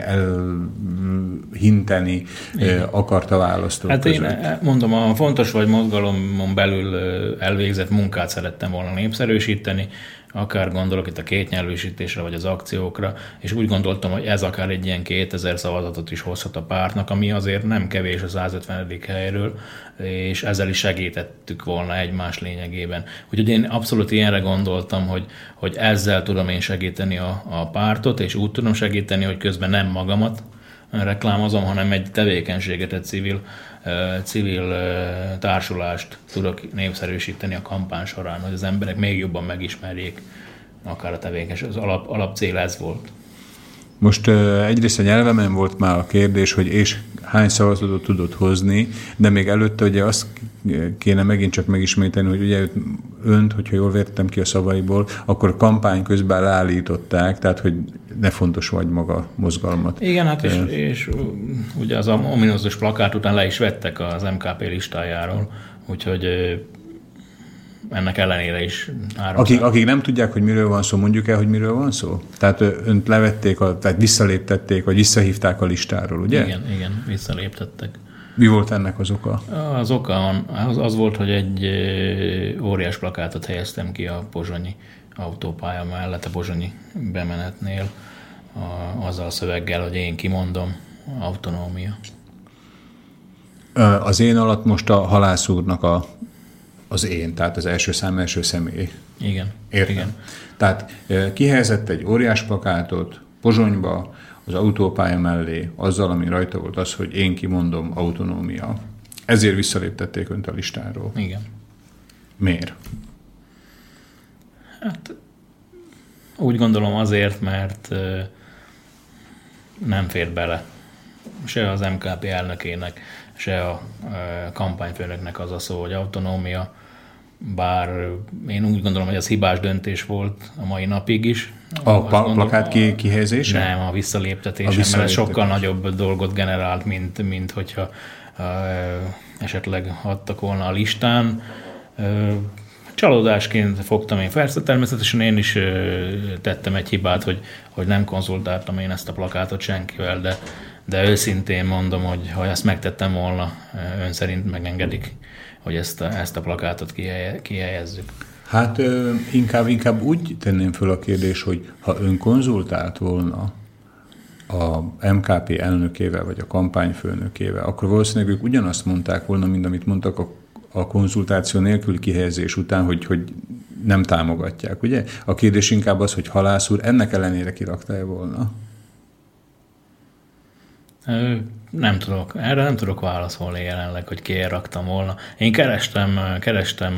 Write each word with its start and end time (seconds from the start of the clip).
elhinteni 1.52 2.24
Igen. 2.56 2.82
akarta 2.92 3.38
választók 3.38 3.92
Hát 3.92 4.02
között. 4.02 4.22
én 4.22 4.58
mondom, 4.62 4.94
a 4.94 5.16
fontos 5.16 5.52
vagy 5.52 5.68
mozgalomon 5.68 6.56
belül 6.56 6.96
elvégzett 7.40 7.90
munkát 7.90 8.30
szerettem 8.30 8.72
volna 8.72 8.94
népszerűsíteni, 8.94 9.88
akár 10.36 10.72
gondolok 10.72 11.08
itt 11.08 11.18
a 11.18 11.24
kétnyelvűsítésre, 11.24 12.22
vagy 12.22 12.34
az 12.34 12.46
akciókra, 12.46 13.14
és 13.40 13.52
úgy 13.52 13.68
gondoltam, 13.68 14.12
hogy 14.12 14.26
ez 14.26 14.44
akár 14.44 14.70
egy 14.70 14.86
ilyen 14.86 15.04
2000 15.04 15.60
szavazatot 15.60 16.12
is 16.12 16.22
hozhat 16.22 16.56
a 16.56 16.62
pártnak, 16.62 17.10
ami 17.10 17.32
azért 17.32 17.64
nem 17.64 17.88
kevés 17.88 18.22
a 18.22 18.28
150. 18.28 18.88
helyről, 19.08 19.60
és 19.98 20.44
ezzel 20.44 20.70
is 20.70 20.78
segítettük 20.78 21.64
volna 21.64 21.98
egymás 21.98 22.40
lényegében. 22.40 23.04
Úgyhogy 23.30 23.50
én 23.50 23.64
abszolút 23.64 24.12
ilyenre 24.12 24.40
gondoltam, 24.40 25.08
hogy, 25.08 25.26
hogy 25.56 25.76
ezzel 25.78 26.24
tudom 26.24 26.50
én 26.50 26.60
segíteni 26.60 27.18
a, 27.18 27.44
a 27.50 27.70
pártot, 27.70 28.20
és 28.20 28.36
úgy 28.36 28.52
tudom 28.52 28.74
segíteni, 28.74 29.24
hogy 29.24 29.38
közben 29.38 29.70
nem 29.70 29.88
magamat 29.88 30.44
reklámozom, 31.02 31.64
hanem 31.64 31.92
egy 31.92 32.12
tevékenységet, 32.12 32.94
egy 32.94 33.06
civil 33.06 33.42
civil 34.24 34.76
társulást 35.40 36.18
tudok 36.34 36.74
népszerűsíteni 36.74 37.56
a 37.56 37.62
kampány 37.62 38.06
során, 38.06 38.40
hogy 38.40 38.54
az 38.54 38.64
emberek 38.64 38.96
még 38.96 39.18
jobban 39.18 39.44
megismerjék 39.44 40.22
akár 40.84 41.14
a 41.14 41.20
tevékenység. 41.20 41.68
Az 41.68 41.78
alap, 41.78 42.36
cél 42.36 42.58
ez 42.58 42.78
volt. 42.78 43.08
Most 43.98 44.28
egyrészt 44.68 45.00
a 45.00 45.04
nyelvemen 45.04 45.54
volt 45.54 45.80
már 45.80 45.98
a 45.98 46.06
kérdés, 46.06 46.54
hogy 46.54 46.68
és 46.68 46.98
hány 47.22 47.50
szavazatot 47.50 48.04
tudott 48.04 48.34
hozni, 48.34 48.88
de 49.16 49.30
még 49.30 49.48
előtte 49.48 49.86
ugye 49.86 50.04
azt 50.04 50.26
kéne 50.98 51.24
megint 51.24 51.52
csak 51.52 51.66
megismételni, 51.66 52.30
hogy 52.30 52.42
ugye 52.42 52.68
önt, 53.24 53.54
hogyha 53.54 53.76
jól 53.76 53.92
vértem 53.92 54.28
ki 54.28 54.40
a 54.40 54.46
szavaiból, 54.46 55.08
akkor 55.26 55.50
a 55.50 55.58
kampány 55.58 56.04
közben 56.04 56.42
leállították, 56.42 57.40
tehát 57.40 57.60
hogy 57.60 57.74
ne 58.20 58.30
fontos 58.30 58.70
vagy 58.70 58.88
maga 58.88 59.28
mozgalmat. 59.36 60.02
Igen, 60.02 60.26
hát 60.26 60.44
és, 60.44 60.56
és 60.68 61.10
ugye 61.80 61.98
az 61.98 62.08
ominózus 62.08 62.78
plakát 62.78 63.16
után 63.16 63.34
le 63.34 63.46
is 63.46 63.58
vettek 63.58 64.00
az 64.00 64.24
MKP 64.24 64.60
listájáról, 64.60 65.52
úgyhogy 65.86 66.26
ennek 67.90 68.18
ellenére 68.18 68.64
is 68.64 68.92
akik, 69.36 69.62
akik 69.62 69.86
nem 69.86 70.02
tudják, 70.02 70.32
hogy 70.32 70.42
miről 70.42 70.68
van 70.68 70.84
szó, 70.84 70.98
mondjuk 70.98 71.28
el, 71.28 71.38
hogy 71.38 71.48
miről 71.48 71.74
van 71.74 71.92
szó? 71.92 72.22
Tehát 72.38 72.62
önt 72.62 73.08
levették, 73.08 73.60
a, 73.60 73.78
tehát 73.78 73.98
visszaléptették, 73.98 74.84
vagy 74.84 74.96
visszahívták 74.96 75.62
a 75.62 75.66
listáról, 75.66 76.20
ugye? 76.20 76.46
Igen, 76.46 76.72
igen, 76.76 77.04
visszaléptettek. 77.08 77.90
Mi 78.36 78.48
volt 78.48 78.72
ennek 78.72 79.00
az 79.00 79.10
oka? 79.10 79.42
Az 79.76 79.92
oka 79.92 80.28
az, 80.68 80.78
az 80.78 80.96
volt, 80.96 81.18
hogy 81.18 81.30
egy 81.30 81.66
óriás 82.62 82.98
plakátot 82.98 83.46
helyeztem 83.46 83.92
ki 83.92 84.08
a 84.08 84.24
pozsonyi 84.32 84.76
autópálya 85.16 85.84
mellett, 85.84 86.26
a 86.26 86.30
pozsonyi 86.30 86.74
bemenetnél, 87.12 87.90
a, 88.54 89.06
azzal 89.06 89.26
a 89.26 89.30
szöveggel, 89.30 89.82
hogy 89.82 89.96
én 89.96 90.16
kimondom, 90.16 90.76
autonómia. 91.20 91.98
Az 94.00 94.20
én 94.20 94.38
alatt 94.38 94.66
most 94.66 94.90
a 94.90 95.02
halász 95.02 95.48
úrnak 95.48 95.84
a, 95.84 96.06
az 96.88 97.06
én, 97.06 97.34
tehát 97.34 97.58
az 97.58 97.66
első 97.66 97.92
szám 97.92 98.20
első 98.20 98.42
személy. 98.42 98.90
Igen. 99.18 99.52
Értem. 99.70 99.94
Igen. 99.94 100.16
Tehát 100.58 100.92
kihelyezett 101.34 101.90
egy 101.90 102.06
óriás 102.06 102.44
plakátot 102.44 103.20
Pozsonyba, 103.42 104.14
az 104.46 104.54
autópálya 104.54 105.20
mellé, 105.20 105.70
azzal, 105.76 106.12
ami 106.12 106.28
rajta 106.28 106.60
volt 106.60 106.78
az, 106.78 106.94
hogy 106.94 107.16
én 107.16 107.36
kimondom 107.36 107.92
autonómia. 107.96 108.76
Ezért 109.26 109.56
visszaléptették 109.56 110.30
önt 110.30 110.48
a 110.48 110.52
listáról. 110.52 111.12
Igen. 111.16 111.42
Miért? 112.36 112.74
Hát 114.80 115.16
úgy 116.38 116.58
gondolom 116.58 116.94
azért, 116.94 117.42
mert 117.42 117.90
nem 119.86 120.08
fér 120.08 120.32
bele 120.32 120.64
se 121.46 121.70
az 121.70 121.80
MKP 121.80 122.24
elnökének, 122.24 123.00
se 123.34 123.70
a 123.70 123.82
kampányfőnöknek 124.54 125.40
az 125.40 125.52
a 125.52 125.60
szó, 125.60 125.82
hogy 125.82 125.94
autonómia, 125.94 126.76
bár 127.38 128.10
én 128.48 128.66
úgy 128.66 128.82
gondolom, 128.82 129.08
hogy 129.08 129.16
ez 129.16 129.28
hibás 129.28 129.60
döntés 129.60 130.06
volt 130.06 130.52
a 130.62 130.66
mai 130.66 130.86
napig 130.86 131.26
is. 131.26 131.54
A 131.84 131.92
gondolom, 131.92 132.34
plakát 132.34 132.68
ki, 132.68 132.96
kihelyezése? 132.96 133.60
Nem, 133.60 133.80
a 133.80 133.92
visszaléptetése, 133.92 134.70
a 134.70 134.72
visszaléptetés. 134.72 135.18
mert 135.18 135.28
sokkal 135.28 135.48
nagyobb 135.48 135.96
dolgot 135.96 136.34
generált, 136.34 136.86
mint, 136.86 137.30
mint 137.30 137.52
hogyha 137.52 137.90
uh, 138.40 138.46
esetleg 139.40 140.00
adtak 140.02 140.40
volna 140.40 140.66
a 140.66 140.72
listán. 140.72 141.42
Uh, 141.98 142.34
csalódásként 142.94 143.86
fogtam 143.86 144.20
én 144.20 144.30
fel, 144.30 144.50
természetesen 144.50 145.22
én 145.22 145.38
is 145.38 145.56
uh, 145.56 145.64
tettem 146.42 146.76
egy 146.76 146.90
hibát, 146.90 147.24
hogy, 147.24 147.40
hogy 147.70 147.88
nem 147.88 148.04
konzultáltam 148.04 148.80
én 148.80 148.92
ezt 148.92 149.10
a 149.10 149.14
plakátot 149.14 149.62
senkivel, 149.62 150.22
de, 150.22 150.38
de 150.86 151.10
őszintén 151.10 151.66
mondom, 151.66 152.04
hogy 152.04 152.32
ha 152.34 152.46
ezt 152.46 152.64
megtettem 152.64 153.14
volna, 153.14 153.52
ön 154.06 154.14
szerint 154.14 154.52
megengedik 154.52 155.16
hogy 155.64 155.76
ezt 155.76 156.02
a, 156.02 156.18
ezt 156.18 156.38
a 156.38 156.42
plakátot 156.42 156.94
kihelye, 156.94 157.42
kihelyezzük? 157.42 158.12
Hát 158.54 158.82
inkább, 159.32 159.68
inkább 159.68 160.02
úgy 160.02 160.36
tenném 160.40 160.72
föl 160.72 160.90
a 160.90 161.00
kérdés, 161.00 161.42
hogy 161.42 161.72
ha 161.80 161.98
ön 162.02 162.18
konzultált 162.18 162.98
volna 162.98 163.54
a 164.48 164.82
MKP 165.14 165.50
elnökével, 165.50 166.24
vagy 166.24 166.40
a 166.40 166.48
kampányfőnökével, 166.48 167.66
akkor 167.66 167.90
valószínűleg 167.90 168.34
ők 168.34 168.44
ugyanazt 168.44 168.86
mondták 168.86 169.26
volna, 169.26 169.46
mint 169.46 169.66
amit 169.66 169.86
mondtak 169.86 170.20
a, 170.20 170.34
a 170.72 170.88
konzultáció 170.88 171.60
nélkül 171.60 172.00
kihelyezés 172.00 172.58
után, 172.58 172.86
hogy, 172.86 173.06
hogy 173.06 173.34
nem 173.86 174.04
támogatják, 174.04 174.84
ugye? 174.84 175.04
A 175.26 175.36
kérdés 175.36 175.72
inkább 175.72 176.00
az, 176.00 176.14
hogy 176.14 176.28
halász 176.28 176.70
úr 176.70 176.80
ennek 176.84 177.14
ellenére 177.14 177.54
kirakta-e 177.54 178.04
volna? 178.04 178.52
Nem 181.70 182.00
tudok, 182.00 182.34
erre 182.36 182.64
nem 182.64 182.76
tudok 182.76 183.00
válaszolni 183.00 183.64
jelenleg, 183.64 184.08
hogy 184.08 184.22
kiért 184.22 184.52
raktam 184.52 184.86
volna. 184.86 185.16
Én 185.38 185.52
kerestem, 185.52 186.20
kerestem 186.40 186.94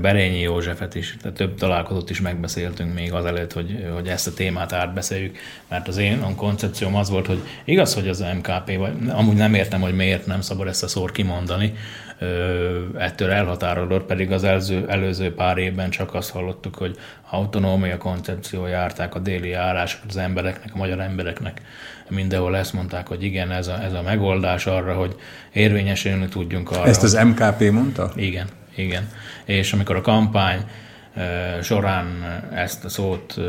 Berényi 0.00 0.40
Józsefet 0.40 0.94
is, 0.94 1.16
tehát 1.20 1.36
több 1.36 1.54
találkozót 1.54 2.10
is 2.10 2.20
megbeszéltünk 2.20 2.94
még 2.94 3.12
azelőtt, 3.12 3.52
hogy, 3.52 3.86
hogy 3.94 4.08
ezt 4.08 4.26
a 4.26 4.32
témát 4.34 4.72
átbeszéljük, 4.72 5.36
mert 5.68 5.88
az 5.88 5.96
én 5.96 6.18
a 6.18 6.34
koncepcióm 6.34 6.96
az 6.96 7.10
volt, 7.10 7.26
hogy 7.26 7.42
igaz, 7.64 7.94
hogy 7.94 8.08
az 8.08 8.24
MKP, 8.36 8.76
vagy 8.76 8.92
amúgy 9.08 9.36
nem 9.36 9.54
értem, 9.54 9.80
hogy 9.80 9.94
miért 9.94 10.26
nem 10.26 10.40
szabad 10.40 10.66
ezt 10.66 10.82
a 10.82 10.88
szót 10.88 11.10
kimondani, 11.10 11.74
ettől 12.98 13.30
elhatárolódott, 13.30 14.06
pedig 14.06 14.32
az 14.32 14.44
előző, 14.44 14.84
előző 14.88 15.34
pár 15.34 15.58
évben 15.58 15.90
csak 15.90 16.14
azt 16.14 16.30
hallottuk, 16.30 16.74
hogy 16.74 16.96
autonómia 17.30 17.98
koncepció 17.98 18.66
járták 18.66 19.14
a 19.14 19.18
déli 19.18 19.48
járásokat 19.48 20.08
az 20.08 20.16
embereknek, 20.16 20.70
a 20.74 20.76
magyar 20.76 21.00
embereknek. 21.00 21.60
Mindenhol 22.08 22.56
ezt 22.56 22.72
mondták, 22.72 23.06
hogy 23.06 23.22
igen, 23.22 23.50
ez 23.50 23.66
a, 23.66 23.82
ez 23.82 23.92
a 23.92 24.02
megoldás 24.02 24.66
arra, 24.66 24.94
hogy 24.94 25.16
érvényesülni 25.52 26.28
tudjunk 26.28 26.70
arra. 26.70 26.86
Ezt 26.86 27.02
az 27.02 27.12
MKP 27.12 27.70
mondta? 27.70 28.12
Igen, 28.14 28.46
igen. 28.78 29.08
És 29.44 29.72
amikor 29.72 29.96
a 29.96 30.00
kampány 30.00 30.64
során 31.62 32.06
ezt 32.54 32.84
a 32.84 32.88
szót 32.88 33.40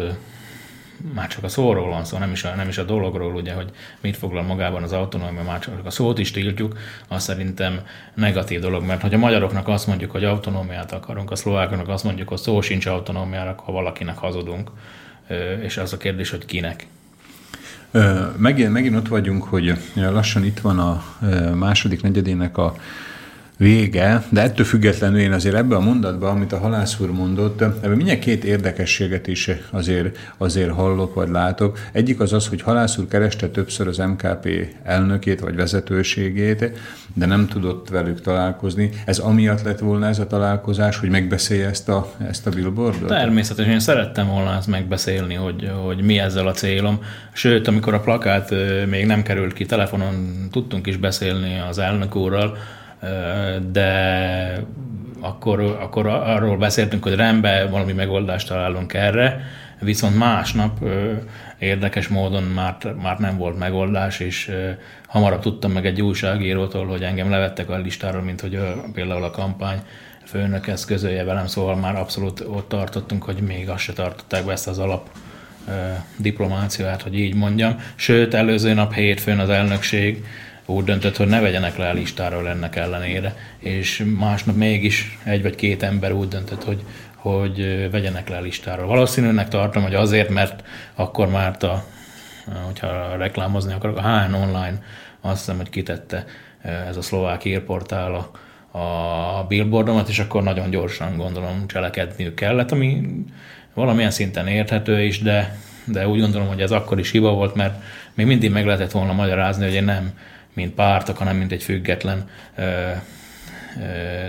már 1.13 1.27
csak 1.27 1.43
a 1.43 1.47
szóról 1.47 1.89
van 1.89 2.05
szó, 2.05 2.17
nem 2.17 2.31
is 2.31 2.43
a, 2.43 2.55
nem 2.55 2.67
is 2.67 2.77
a 2.77 2.83
dologról, 2.83 3.33
ugye, 3.33 3.53
hogy 3.53 3.69
mit 4.01 4.17
foglal 4.17 4.43
magában 4.43 4.83
az 4.83 4.91
autonómia, 4.91 5.43
már 5.43 5.59
csak 5.59 5.85
a 5.85 5.89
szót 5.89 6.19
is 6.19 6.31
tiltjuk, 6.31 6.77
az 7.07 7.23
szerintem 7.23 7.79
negatív 8.13 8.59
dolog, 8.59 8.85
mert 8.85 9.01
hogy 9.01 9.13
a 9.13 9.17
magyaroknak 9.17 9.67
azt 9.67 9.87
mondjuk, 9.87 10.11
hogy 10.11 10.23
autonómiát 10.23 10.91
akarunk, 10.91 11.31
a 11.31 11.35
szlovákoknak 11.35 11.87
azt 11.87 12.03
mondjuk, 12.03 12.27
hogy 12.27 12.37
szó 12.37 12.61
sincs 12.61 12.85
autonómiára, 12.85 13.55
ha 13.65 13.71
valakinek 13.71 14.17
hazudunk, 14.17 14.71
és 15.61 15.77
az 15.77 15.93
a 15.93 15.97
kérdés, 15.97 16.29
hogy 16.29 16.45
kinek. 16.45 16.87
Megint, 18.37 18.71
megint 18.71 18.95
ott 18.95 19.07
vagyunk, 19.07 19.43
hogy 19.43 19.73
lassan 19.93 20.43
itt 20.43 20.59
van 20.59 20.79
a 20.79 21.03
második 21.55 22.01
negyedének 22.01 22.57
a 22.57 22.75
vége, 23.59 24.23
de 24.29 24.41
ettől 24.41 24.65
függetlenül 24.65 25.19
én 25.19 25.31
azért 25.31 25.55
ebbe 25.55 25.75
a 25.75 25.79
mondatba, 25.79 26.29
amit 26.29 26.51
a 26.53 26.57
halász 26.57 26.99
úr 26.99 27.11
mondott, 27.11 27.61
ebben 27.61 27.89
mindjárt 27.89 28.19
két 28.19 28.43
érdekességet 28.43 29.27
is 29.27 29.49
azért, 29.69 30.17
azért 30.37 30.71
hallok 30.71 31.13
vagy 31.13 31.29
látok. 31.29 31.79
Egyik 31.91 32.19
az 32.19 32.33
az, 32.33 32.47
hogy 32.47 32.61
halász 32.61 32.97
úr 32.97 33.07
kereste 33.07 33.49
többször 33.49 33.87
az 33.87 33.97
MKP 33.97 34.47
elnökét 34.83 35.39
vagy 35.39 35.55
vezetőségét, 35.55 36.71
de 37.13 37.25
nem 37.25 37.47
tudott 37.47 37.89
velük 37.89 38.21
találkozni. 38.21 38.89
Ez 39.05 39.17
amiatt 39.17 39.61
lett 39.61 39.79
volna 39.79 40.07
ez 40.07 40.19
a 40.19 40.27
találkozás, 40.27 40.97
hogy 40.97 41.09
megbeszélje 41.09 41.67
ezt 41.67 41.89
a, 41.89 42.11
ezt 42.29 42.47
a 42.47 42.49
billboardot? 42.49 43.07
Természetesen 43.07 43.71
én 43.71 43.79
szerettem 43.79 44.27
volna 44.27 44.55
ezt 44.55 44.67
megbeszélni, 44.67 45.33
hogy, 45.33 45.71
hogy 45.85 46.01
mi 46.01 46.19
ezzel 46.19 46.47
a 46.47 46.51
célom. 46.51 46.99
Sőt, 47.33 47.67
amikor 47.67 47.93
a 47.93 47.99
plakát 47.99 48.53
még 48.89 49.05
nem 49.05 49.23
került 49.23 49.53
ki 49.53 49.65
telefonon, 49.65 50.47
tudtunk 50.51 50.87
is 50.87 50.97
beszélni 50.97 51.61
az 51.69 51.77
elnök 51.77 52.15
úrral, 52.15 52.57
de 53.71 54.63
akkor, 55.19 55.59
akkor 55.59 56.07
arról 56.07 56.57
beszéltünk, 56.57 57.03
hogy 57.03 57.15
rendben 57.15 57.71
valami 57.71 57.93
megoldást 57.93 58.47
találunk 58.47 58.93
erre, 58.93 59.41
viszont 59.79 60.17
másnap 60.17 60.79
érdekes 61.57 62.07
módon 62.07 62.43
már, 62.43 62.75
már 63.01 63.17
nem 63.19 63.37
volt 63.37 63.57
megoldás, 63.57 64.19
és 64.19 64.51
hamarabb 65.07 65.41
tudtam 65.41 65.71
meg 65.71 65.85
egy 65.85 66.01
újságírótól, 66.01 66.85
hogy 66.85 67.03
engem 67.03 67.29
levettek 67.29 67.69
a 67.69 67.77
listáról, 67.77 68.21
mint 68.21 68.41
hogy 68.41 68.59
például 68.93 69.23
a 69.23 69.31
kampány 69.31 69.79
főnök 70.23 70.67
ezt 70.67 70.85
közölje 70.85 71.23
velem, 71.23 71.47
szóval 71.47 71.75
már 71.75 71.95
abszolút 71.95 72.39
ott 72.39 72.69
tartottunk, 72.69 73.23
hogy 73.23 73.37
még 73.37 73.69
azt 73.69 73.83
se 73.83 73.93
tartották 73.93 74.45
be 74.45 74.51
ezt 74.51 74.67
az 74.67 74.79
alap 74.79 75.09
diplomáciát, 76.17 77.01
hogy 77.01 77.19
így 77.19 77.35
mondjam. 77.35 77.75
Sőt, 77.95 78.33
előző 78.33 78.73
nap 78.73 78.93
hétfőn 78.93 79.39
az 79.39 79.49
elnökség 79.49 80.25
úgy 80.69 80.83
döntött, 80.83 81.17
hogy 81.17 81.27
ne 81.27 81.39
vegyenek 81.39 81.77
le 81.77 81.89
a 81.89 81.93
listáról 81.93 82.49
ennek 82.49 82.75
ellenére, 82.75 83.35
és 83.59 84.05
másnap 84.17 84.55
mégis 84.55 85.17
egy 85.23 85.41
vagy 85.41 85.55
két 85.55 85.83
ember 85.83 86.11
úgy 86.11 86.27
döntött, 86.27 86.63
hogy, 86.63 86.83
hogy 87.15 87.87
vegyenek 87.91 88.29
le 88.29 88.37
a 88.37 88.41
listáról. 88.41 88.87
Valószínűleg 88.87 89.47
tartom, 89.47 89.83
hogy 89.83 89.95
azért, 89.95 90.29
mert 90.29 90.63
akkor 90.95 91.29
már 91.29 91.63
a, 91.63 91.83
hogyha 92.65 93.15
reklámozni 93.17 93.73
akarok, 93.73 93.97
a 93.97 94.01
HN 94.01 94.33
Online 94.33 94.83
azt 95.21 95.37
hiszem, 95.37 95.57
hogy 95.57 95.69
kitette 95.69 96.25
ez 96.87 96.97
a 96.97 97.01
szlovák 97.01 97.45
írportál 97.45 98.13
a, 98.71 98.77
a 98.77 99.45
billboardomat, 99.47 100.09
és 100.09 100.19
akkor 100.19 100.43
nagyon 100.43 100.69
gyorsan 100.69 101.17
gondolom 101.17 101.67
cselekedniük 101.67 102.35
kellett, 102.35 102.71
ami 102.71 103.01
valamilyen 103.73 104.11
szinten 104.11 104.47
érthető 104.47 105.03
is, 105.03 105.19
de, 105.21 105.57
de 105.85 106.07
úgy 106.07 106.19
gondolom, 106.19 106.47
hogy 106.47 106.61
ez 106.61 106.71
akkor 106.71 106.99
is 106.99 107.11
hiba 107.11 107.33
volt, 107.33 107.55
mert 107.55 107.83
még 108.13 108.25
mindig 108.25 108.51
meg 108.51 108.65
lehetett 108.65 108.91
volna 108.91 109.13
magyarázni, 109.13 109.63
hogy 109.63 109.73
én 109.73 109.83
nem 109.83 110.11
mint 110.59 110.73
pártok, 110.73 111.17
hanem 111.17 111.37
mint 111.37 111.51
egy 111.51 111.63
független 111.63 112.29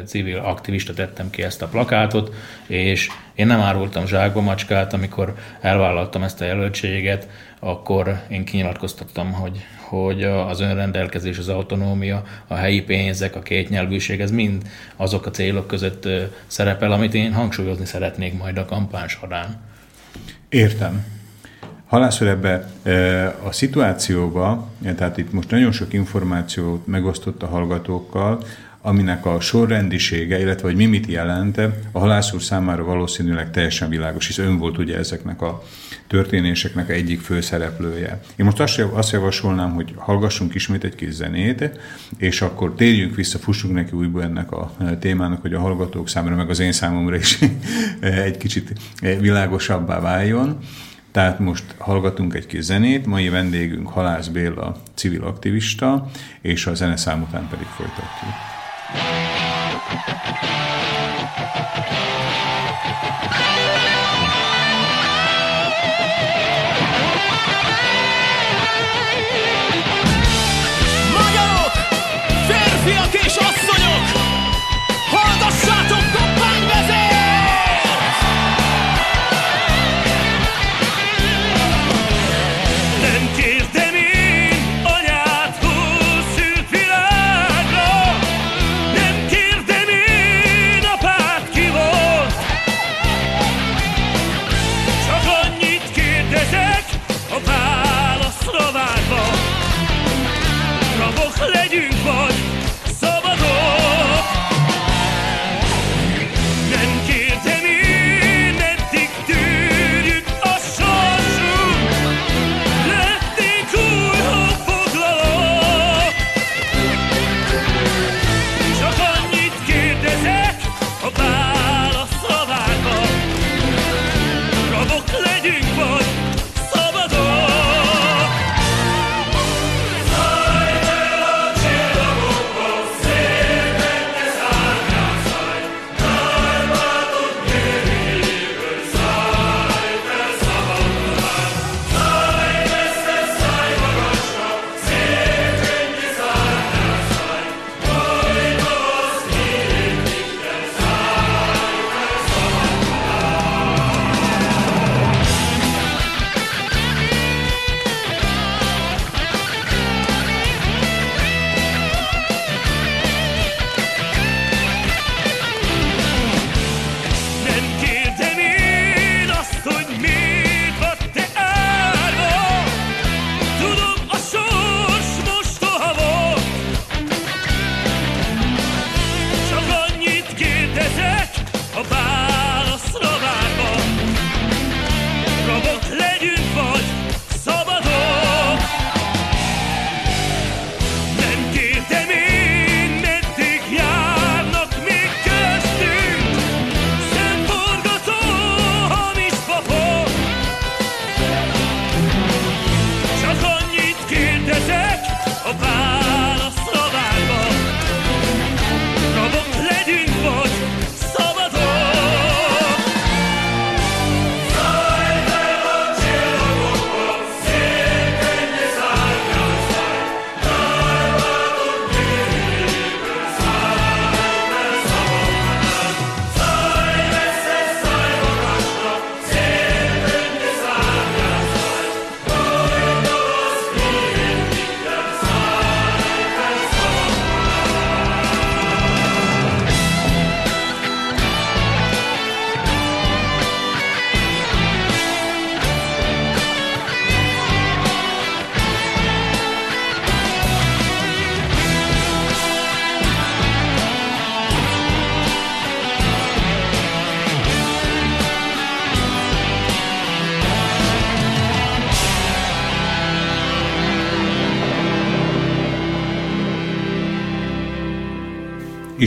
civil 0.04 0.38
aktivista 0.38 0.94
tettem 0.94 1.30
ki 1.30 1.42
ezt 1.42 1.62
a 1.62 1.66
plakátot, 1.66 2.34
és 2.66 3.08
én 3.34 3.46
nem 3.46 3.60
árultam 3.60 4.06
zsákba 4.06 4.40
macskát, 4.40 4.92
amikor 4.92 5.34
elvállaltam 5.60 6.22
ezt 6.22 6.40
a 6.40 6.44
jelöltséget, 6.44 7.28
akkor 7.58 8.22
én 8.28 8.44
kinyilatkoztattam, 8.44 9.32
hogy, 9.32 9.64
hogy 9.76 10.22
az 10.22 10.60
önrendelkezés, 10.60 11.38
az 11.38 11.48
autonómia, 11.48 12.22
a 12.46 12.54
helyi 12.54 12.82
pénzek, 12.82 13.36
a 13.36 13.40
kétnyelvűség, 13.40 14.20
ez 14.20 14.30
mind 14.30 14.62
azok 14.96 15.26
a 15.26 15.30
célok 15.30 15.66
között 15.66 16.08
szerepel, 16.46 16.92
amit 16.92 17.14
én 17.14 17.32
hangsúlyozni 17.32 17.84
szeretnék 17.84 18.38
majd 18.38 18.58
a 18.58 18.64
kampány 18.64 19.08
során. 19.08 19.60
Értem. 20.48 21.19
Halászor 21.90 22.26
ebbe 22.26 22.70
e, 22.82 23.26
a 23.44 23.52
szituációba, 23.52 24.68
e, 24.82 24.94
tehát 24.94 25.18
itt 25.18 25.32
most 25.32 25.50
nagyon 25.50 25.72
sok 25.72 25.92
információt 25.92 26.86
megosztott 26.86 27.42
a 27.42 27.46
hallgatókkal, 27.46 28.44
aminek 28.82 29.26
a 29.26 29.40
sorrendisége, 29.40 30.40
illetve 30.40 30.68
hogy 30.68 30.76
mi 30.76 30.86
mit 30.86 31.06
jelent, 31.06 31.58
a 31.92 31.98
halász 31.98 32.32
úr 32.32 32.42
számára 32.42 32.84
valószínűleg 32.84 33.50
teljesen 33.50 33.88
világos, 33.88 34.26
hisz 34.26 34.38
ön 34.38 34.58
volt 34.58 34.78
ugye 34.78 34.96
ezeknek 34.96 35.42
a 35.42 35.62
történéseknek 36.06 36.90
egyik 36.90 37.20
főszereplője. 37.20 38.20
Én 38.36 38.44
most 38.44 38.60
azt, 38.94 39.12
javasolnám, 39.12 39.72
hogy 39.72 39.94
hallgassunk 39.96 40.54
ismét 40.54 40.84
egy 40.84 40.94
kis 40.94 41.12
zenét, 41.12 41.70
és 42.16 42.42
akkor 42.42 42.74
térjünk 42.74 43.14
vissza, 43.14 43.38
fussunk 43.38 43.74
neki 43.74 43.92
újból 43.92 44.22
ennek 44.22 44.52
a 44.52 44.72
témának, 45.00 45.40
hogy 45.40 45.54
a 45.54 45.60
hallgatók 45.60 46.08
számára, 46.08 46.36
meg 46.36 46.50
az 46.50 46.58
én 46.58 46.72
számomra 46.72 47.16
is 47.16 47.38
egy 48.00 48.36
kicsit 48.36 48.72
világosabbá 49.00 50.00
váljon. 50.00 50.58
Tehát 51.10 51.38
most 51.38 51.74
hallgatunk 51.78 52.34
egy 52.34 52.46
kis 52.46 52.62
zenét, 52.62 53.06
mai 53.06 53.28
vendégünk 53.28 53.88
Halász 53.88 54.26
Béla, 54.26 54.76
civil 54.94 55.24
aktivista, 55.24 56.10
és 56.40 56.66
a 56.66 56.74
zeneszám 56.74 57.22
után 57.22 57.48
pedig 57.48 57.66
folytatjuk. 57.66 59.39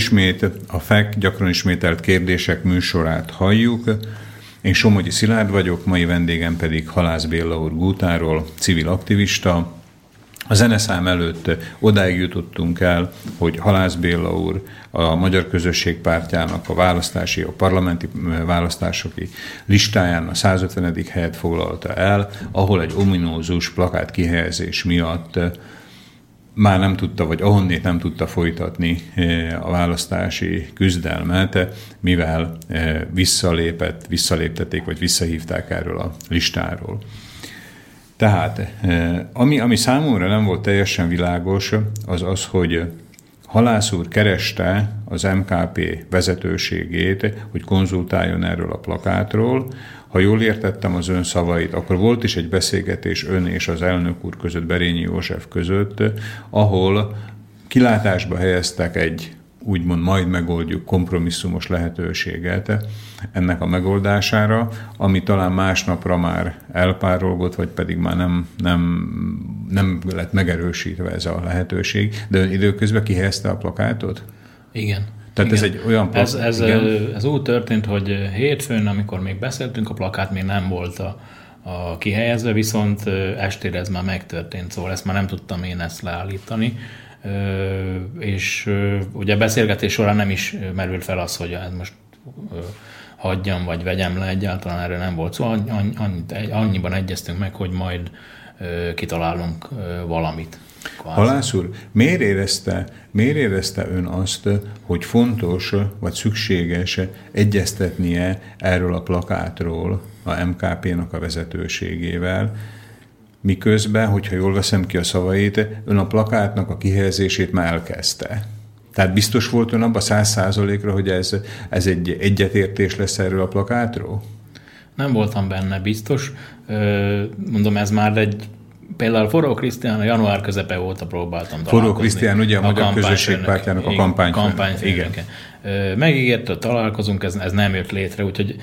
Ismét 0.04 0.46
a 0.68 0.80
FEK 0.80 1.16
gyakran 1.18 1.50
ismételt 1.50 2.00
kérdések 2.00 2.64
műsorát 2.64 3.32
halljuk. 3.32 3.84
Én 4.62 4.74
Somogyi 4.74 5.10
Szilárd 5.10 5.52
vagyok, 5.52 5.86
mai 5.86 6.06
vendégem 6.06 6.58
pedig 6.58 6.90
Halász 6.90 7.26
Béla 7.26 7.60
úr 7.60 7.76
Gútáról, 7.76 8.46
civil 8.60 8.88
aktivista, 8.88 9.74
a 10.48 10.54
zeneszám 10.54 11.08
előtt 11.08 11.50
odáig 11.80 12.18
jutottunk 12.18 12.80
el, 12.80 13.12
hogy 13.38 13.58
Halász 13.58 13.96
Béla 13.96 14.38
úr 14.38 14.64
a 14.92 15.16
Magyar 15.16 15.48
Közösség 15.48 15.98
Pártjának 15.98 16.70
a 16.70 16.74
választási, 16.74 17.42
a 17.42 17.52
parlamenti 17.52 18.10
választásoki 18.46 19.30
listáján 19.66 20.28
a 20.28 20.34
150. 20.34 20.96
helyet 21.10 21.36
foglalta 21.36 21.94
el, 21.94 22.30
ahol 22.52 22.82
egy 22.82 22.94
ominózus 22.98 23.70
plakát 23.70 24.12
kihelyezés 24.12 24.84
miatt 24.84 25.40
már 26.54 26.80
nem 26.80 26.96
tudta, 26.96 27.26
vagy 27.26 27.42
ahonnét 27.42 27.84
nem 27.84 28.00
tudta 28.00 28.28
folytatni 28.28 28.98
a 29.62 29.70
választási 29.70 30.68
küzdelmet, 30.74 31.68
mivel 32.00 32.58
visszalépett, 33.14 34.06
visszaléptették, 34.08 34.84
vagy 34.84 35.00
visszahívták 35.00 35.70
erről 35.70 36.00
a 36.00 36.12
listáról. 36.30 36.98
Tehát, 38.16 38.74
ami, 39.34 39.60
ami 39.60 39.76
számomra 39.76 40.28
nem 40.28 40.46
volt 40.46 40.62
teljesen 40.62 41.08
világos, 41.08 41.74
az 42.06 42.22
az, 42.22 42.46
hogy 42.46 42.92
Halász 43.46 43.92
úr 43.92 44.08
kereste 44.08 44.92
az 45.06 45.24
MKP 45.24 46.06
vezetőségét, 46.10 47.34
hogy 47.52 47.64
konzultáljon 47.64 48.44
erről 48.44 48.72
a 48.72 48.78
plakátról. 48.78 49.68
Ha 50.14 50.20
jól 50.20 50.42
értettem 50.42 50.96
az 50.96 51.08
ön 51.08 51.24
szavait, 51.24 51.74
akkor 51.74 51.98
volt 51.98 52.24
is 52.24 52.36
egy 52.36 52.50
beszélgetés 52.50 53.26
ön 53.26 53.46
és 53.46 53.68
az 53.68 53.82
elnök 53.82 54.24
úr 54.26 54.38
között, 54.38 54.64
Berényi 54.64 55.00
József 55.00 55.46
között, 55.48 56.04
ahol 56.50 57.18
kilátásba 57.68 58.38
helyeztek 58.38 58.96
egy 58.96 59.36
úgymond 59.60 60.02
majd 60.02 60.28
megoldjuk 60.28 60.86
kompromisszumos 60.86 61.68
lehetőséget 61.68 62.86
ennek 63.32 63.62
a 63.62 63.66
megoldására, 63.66 64.70
ami 64.98 65.24
talán 65.24 65.52
másnapra 65.52 66.18
már 66.18 66.60
elpárolgott, 66.72 67.56
vagy 67.56 67.70
pedig 67.70 67.98
már 67.98 68.16
nem, 68.16 68.48
nem, 68.58 69.10
nem 69.70 70.02
lett 70.16 70.34
megerősítve 70.34 71.12
ez 71.12 71.26
a 71.26 71.42
lehetőség. 71.44 72.16
De 72.28 72.40
ön 72.40 72.52
időközben 72.52 73.04
kihelyezte 73.04 73.50
a 73.50 73.58
plakátot? 73.58 74.24
Igen. 74.72 75.06
Tehát 75.34 75.52
igen. 75.52 75.64
ez 75.64 75.70
egy 75.72 75.82
olyan 75.86 76.10
plakát? 76.10 76.28
Ez, 76.28 76.34
ez, 76.34 76.60
igen? 76.60 77.14
ez 77.16 77.24
úgy 77.24 77.42
történt, 77.42 77.86
hogy 77.86 78.30
hétfőn, 78.34 78.88
amikor 78.88 79.22
még 79.22 79.40
beszéltünk, 79.40 79.90
a 79.90 79.94
plakát 79.94 80.32
még 80.32 80.44
nem 80.44 80.70
volt 80.70 81.00
a, 81.00 81.20
a 81.64 81.98
kihelyezve, 81.98 82.52
viszont 82.52 83.08
estére 83.38 83.80
ez 83.80 83.90
már 83.90 84.04
megtörtént, 84.04 84.72
szóval 84.72 84.92
ezt 84.92 85.06
már 85.06 85.16
nem 85.16 85.28
tudtam 85.28 85.64
én 85.64 85.80
ezt 85.80 86.02
leállítani 86.02 86.78
és 88.20 88.74
ugye 89.12 89.34
a 89.34 89.38
beszélgetés 89.38 89.94
során 89.94 90.16
nem 90.16 90.30
is 90.30 90.56
merült 90.76 91.04
fel 91.04 91.20
az, 91.20 91.36
hogy 91.36 91.52
ez 91.52 91.74
most 91.78 91.94
hagyjam, 93.16 93.66
vagy 93.66 93.84
vegyem 93.84 94.18
le, 94.18 94.28
egyáltalán 94.28 94.80
erről 94.80 94.98
nem 94.98 95.16
volt 95.16 95.34
szó. 95.34 95.44
Szóval 95.44 95.94
annyiban 96.52 96.94
egyeztünk 96.94 97.40
meg, 97.40 97.56
hogy 97.56 97.72
majd 97.72 98.12
kitalálunk 98.96 99.68
valamit. 100.08 100.58
Kvázi. 100.98 101.20
Halász 101.20 101.54
úr, 101.54 101.70
miért 101.92 102.22
érezte, 102.22 102.86
miért 103.12 103.36
érezte 103.36 103.88
ön 103.88 104.06
azt, 104.06 104.50
hogy 104.82 105.06
fontos 105.06 105.74
vagy 106.00 106.14
szükséges 106.14 107.00
egyeztetnie 107.32 108.42
erről 108.58 108.96
a 108.96 109.02
plakátról 109.02 110.02
a 110.24 110.44
MKP-nak 110.44 111.14
a 111.14 111.20
vezetőségével, 111.20 112.56
miközben, 113.42 114.08
hogyha 114.08 114.36
jól 114.36 114.54
veszem 114.54 114.86
ki 114.86 114.98
a 114.98 115.04
szavait, 115.04 115.68
ön 115.86 115.98
a 115.98 116.08
plakátnak 116.08 116.70
a 116.70 116.78
kihelyezését 116.78 117.52
már 117.52 117.74
elkezdte. 117.74 118.48
Tehát 118.94 119.14
biztos 119.14 119.50
volt 119.50 119.74
ön 119.74 119.82
abban 119.82 120.02
száz 120.02 120.30
százalékra, 120.30 120.92
hogy 120.92 121.10
ez, 121.10 121.36
ez 121.70 121.88
egy 121.88 122.18
egyetértés 122.20 122.96
lesz 122.96 123.20
erről 123.20 123.42
a 123.42 123.48
plakátról? 123.48 124.24
Nem 124.96 125.14
voltam 125.14 125.48
benne 125.48 125.80
biztos. 125.80 126.32
Mondom, 127.52 127.78
ez 127.78 127.92
már 127.92 128.18
egy 128.18 128.48
Például 128.98 129.30
Forró 129.30 129.54
Krisztián 129.54 130.04
január 130.04 130.42
közepe 130.42 130.80
óta 130.80 131.06
próbáltam 131.06 131.64
Forró 131.64 131.94
Krisztián 131.94 132.40
ugye 132.40 132.58
a, 132.58 132.60
a 132.60 132.66
Magyar 132.66 132.94
Közösségpártjának 132.94 133.86
a 133.86 133.94
kampány. 133.94 134.32
kampányfőnöke. 134.32 135.26
Megígérte, 135.96 136.58
találkozunk, 136.58 137.24
ez, 137.24 137.36
ez 137.36 137.52
nem 137.52 137.76
jött 137.76 137.92
létre, 137.92 138.26
úgyhogy 138.26 138.56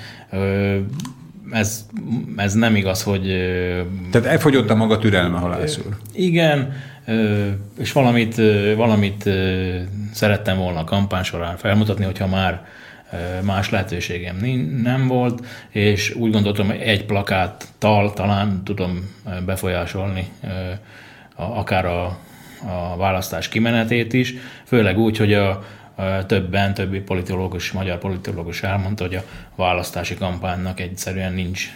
ez, 1.51 1.85
ez 2.35 2.53
nem 2.53 2.75
igaz, 2.75 3.03
hogy... 3.03 3.25
Tehát 4.11 4.27
elfogyott 4.27 4.69
a 4.69 4.75
maga 4.75 4.97
türelme, 4.97 5.37
halász 5.37 5.77
úr. 5.77 5.97
Igen, 6.13 6.73
és 7.79 7.91
valamit, 7.91 8.35
valamit 8.75 9.29
szerettem 10.13 10.57
volna 10.57 10.79
a 10.79 10.83
kampány 10.83 11.23
során 11.23 11.57
felmutatni, 11.57 12.05
hogyha 12.05 12.27
már 12.27 12.65
más 13.43 13.69
lehetőségem 13.69 14.37
nem 14.81 15.07
volt, 15.07 15.45
és 15.69 16.15
úgy 16.15 16.31
gondoltam, 16.31 16.67
hogy 16.67 16.79
egy 16.79 17.05
plakáttal 17.05 18.13
talán 18.13 18.63
tudom 18.63 19.15
befolyásolni 19.45 20.27
akár 21.35 21.85
a, 21.85 22.05
a 22.67 22.97
választás 22.97 23.49
kimenetét 23.49 24.13
is, 24.13 24.33
főleg 24.65 24.97
úgy, 24.97 25.17
hogy 25.17 25.33
a, 25.33 25.63
többen, 26.27 26.73
többi 26.73 26.99
politológus, 26.99 27.71
magyar 27.71 27.97
politológus 27.97 28.63
elmondta, 28.63 29.03
hogy 29.03 29.15
a 29.15 29.23
választási 29.55 30.15
kampánynak 30.15 30.79
egyszerűen 30.79 31.33
nincs 31.33 31.69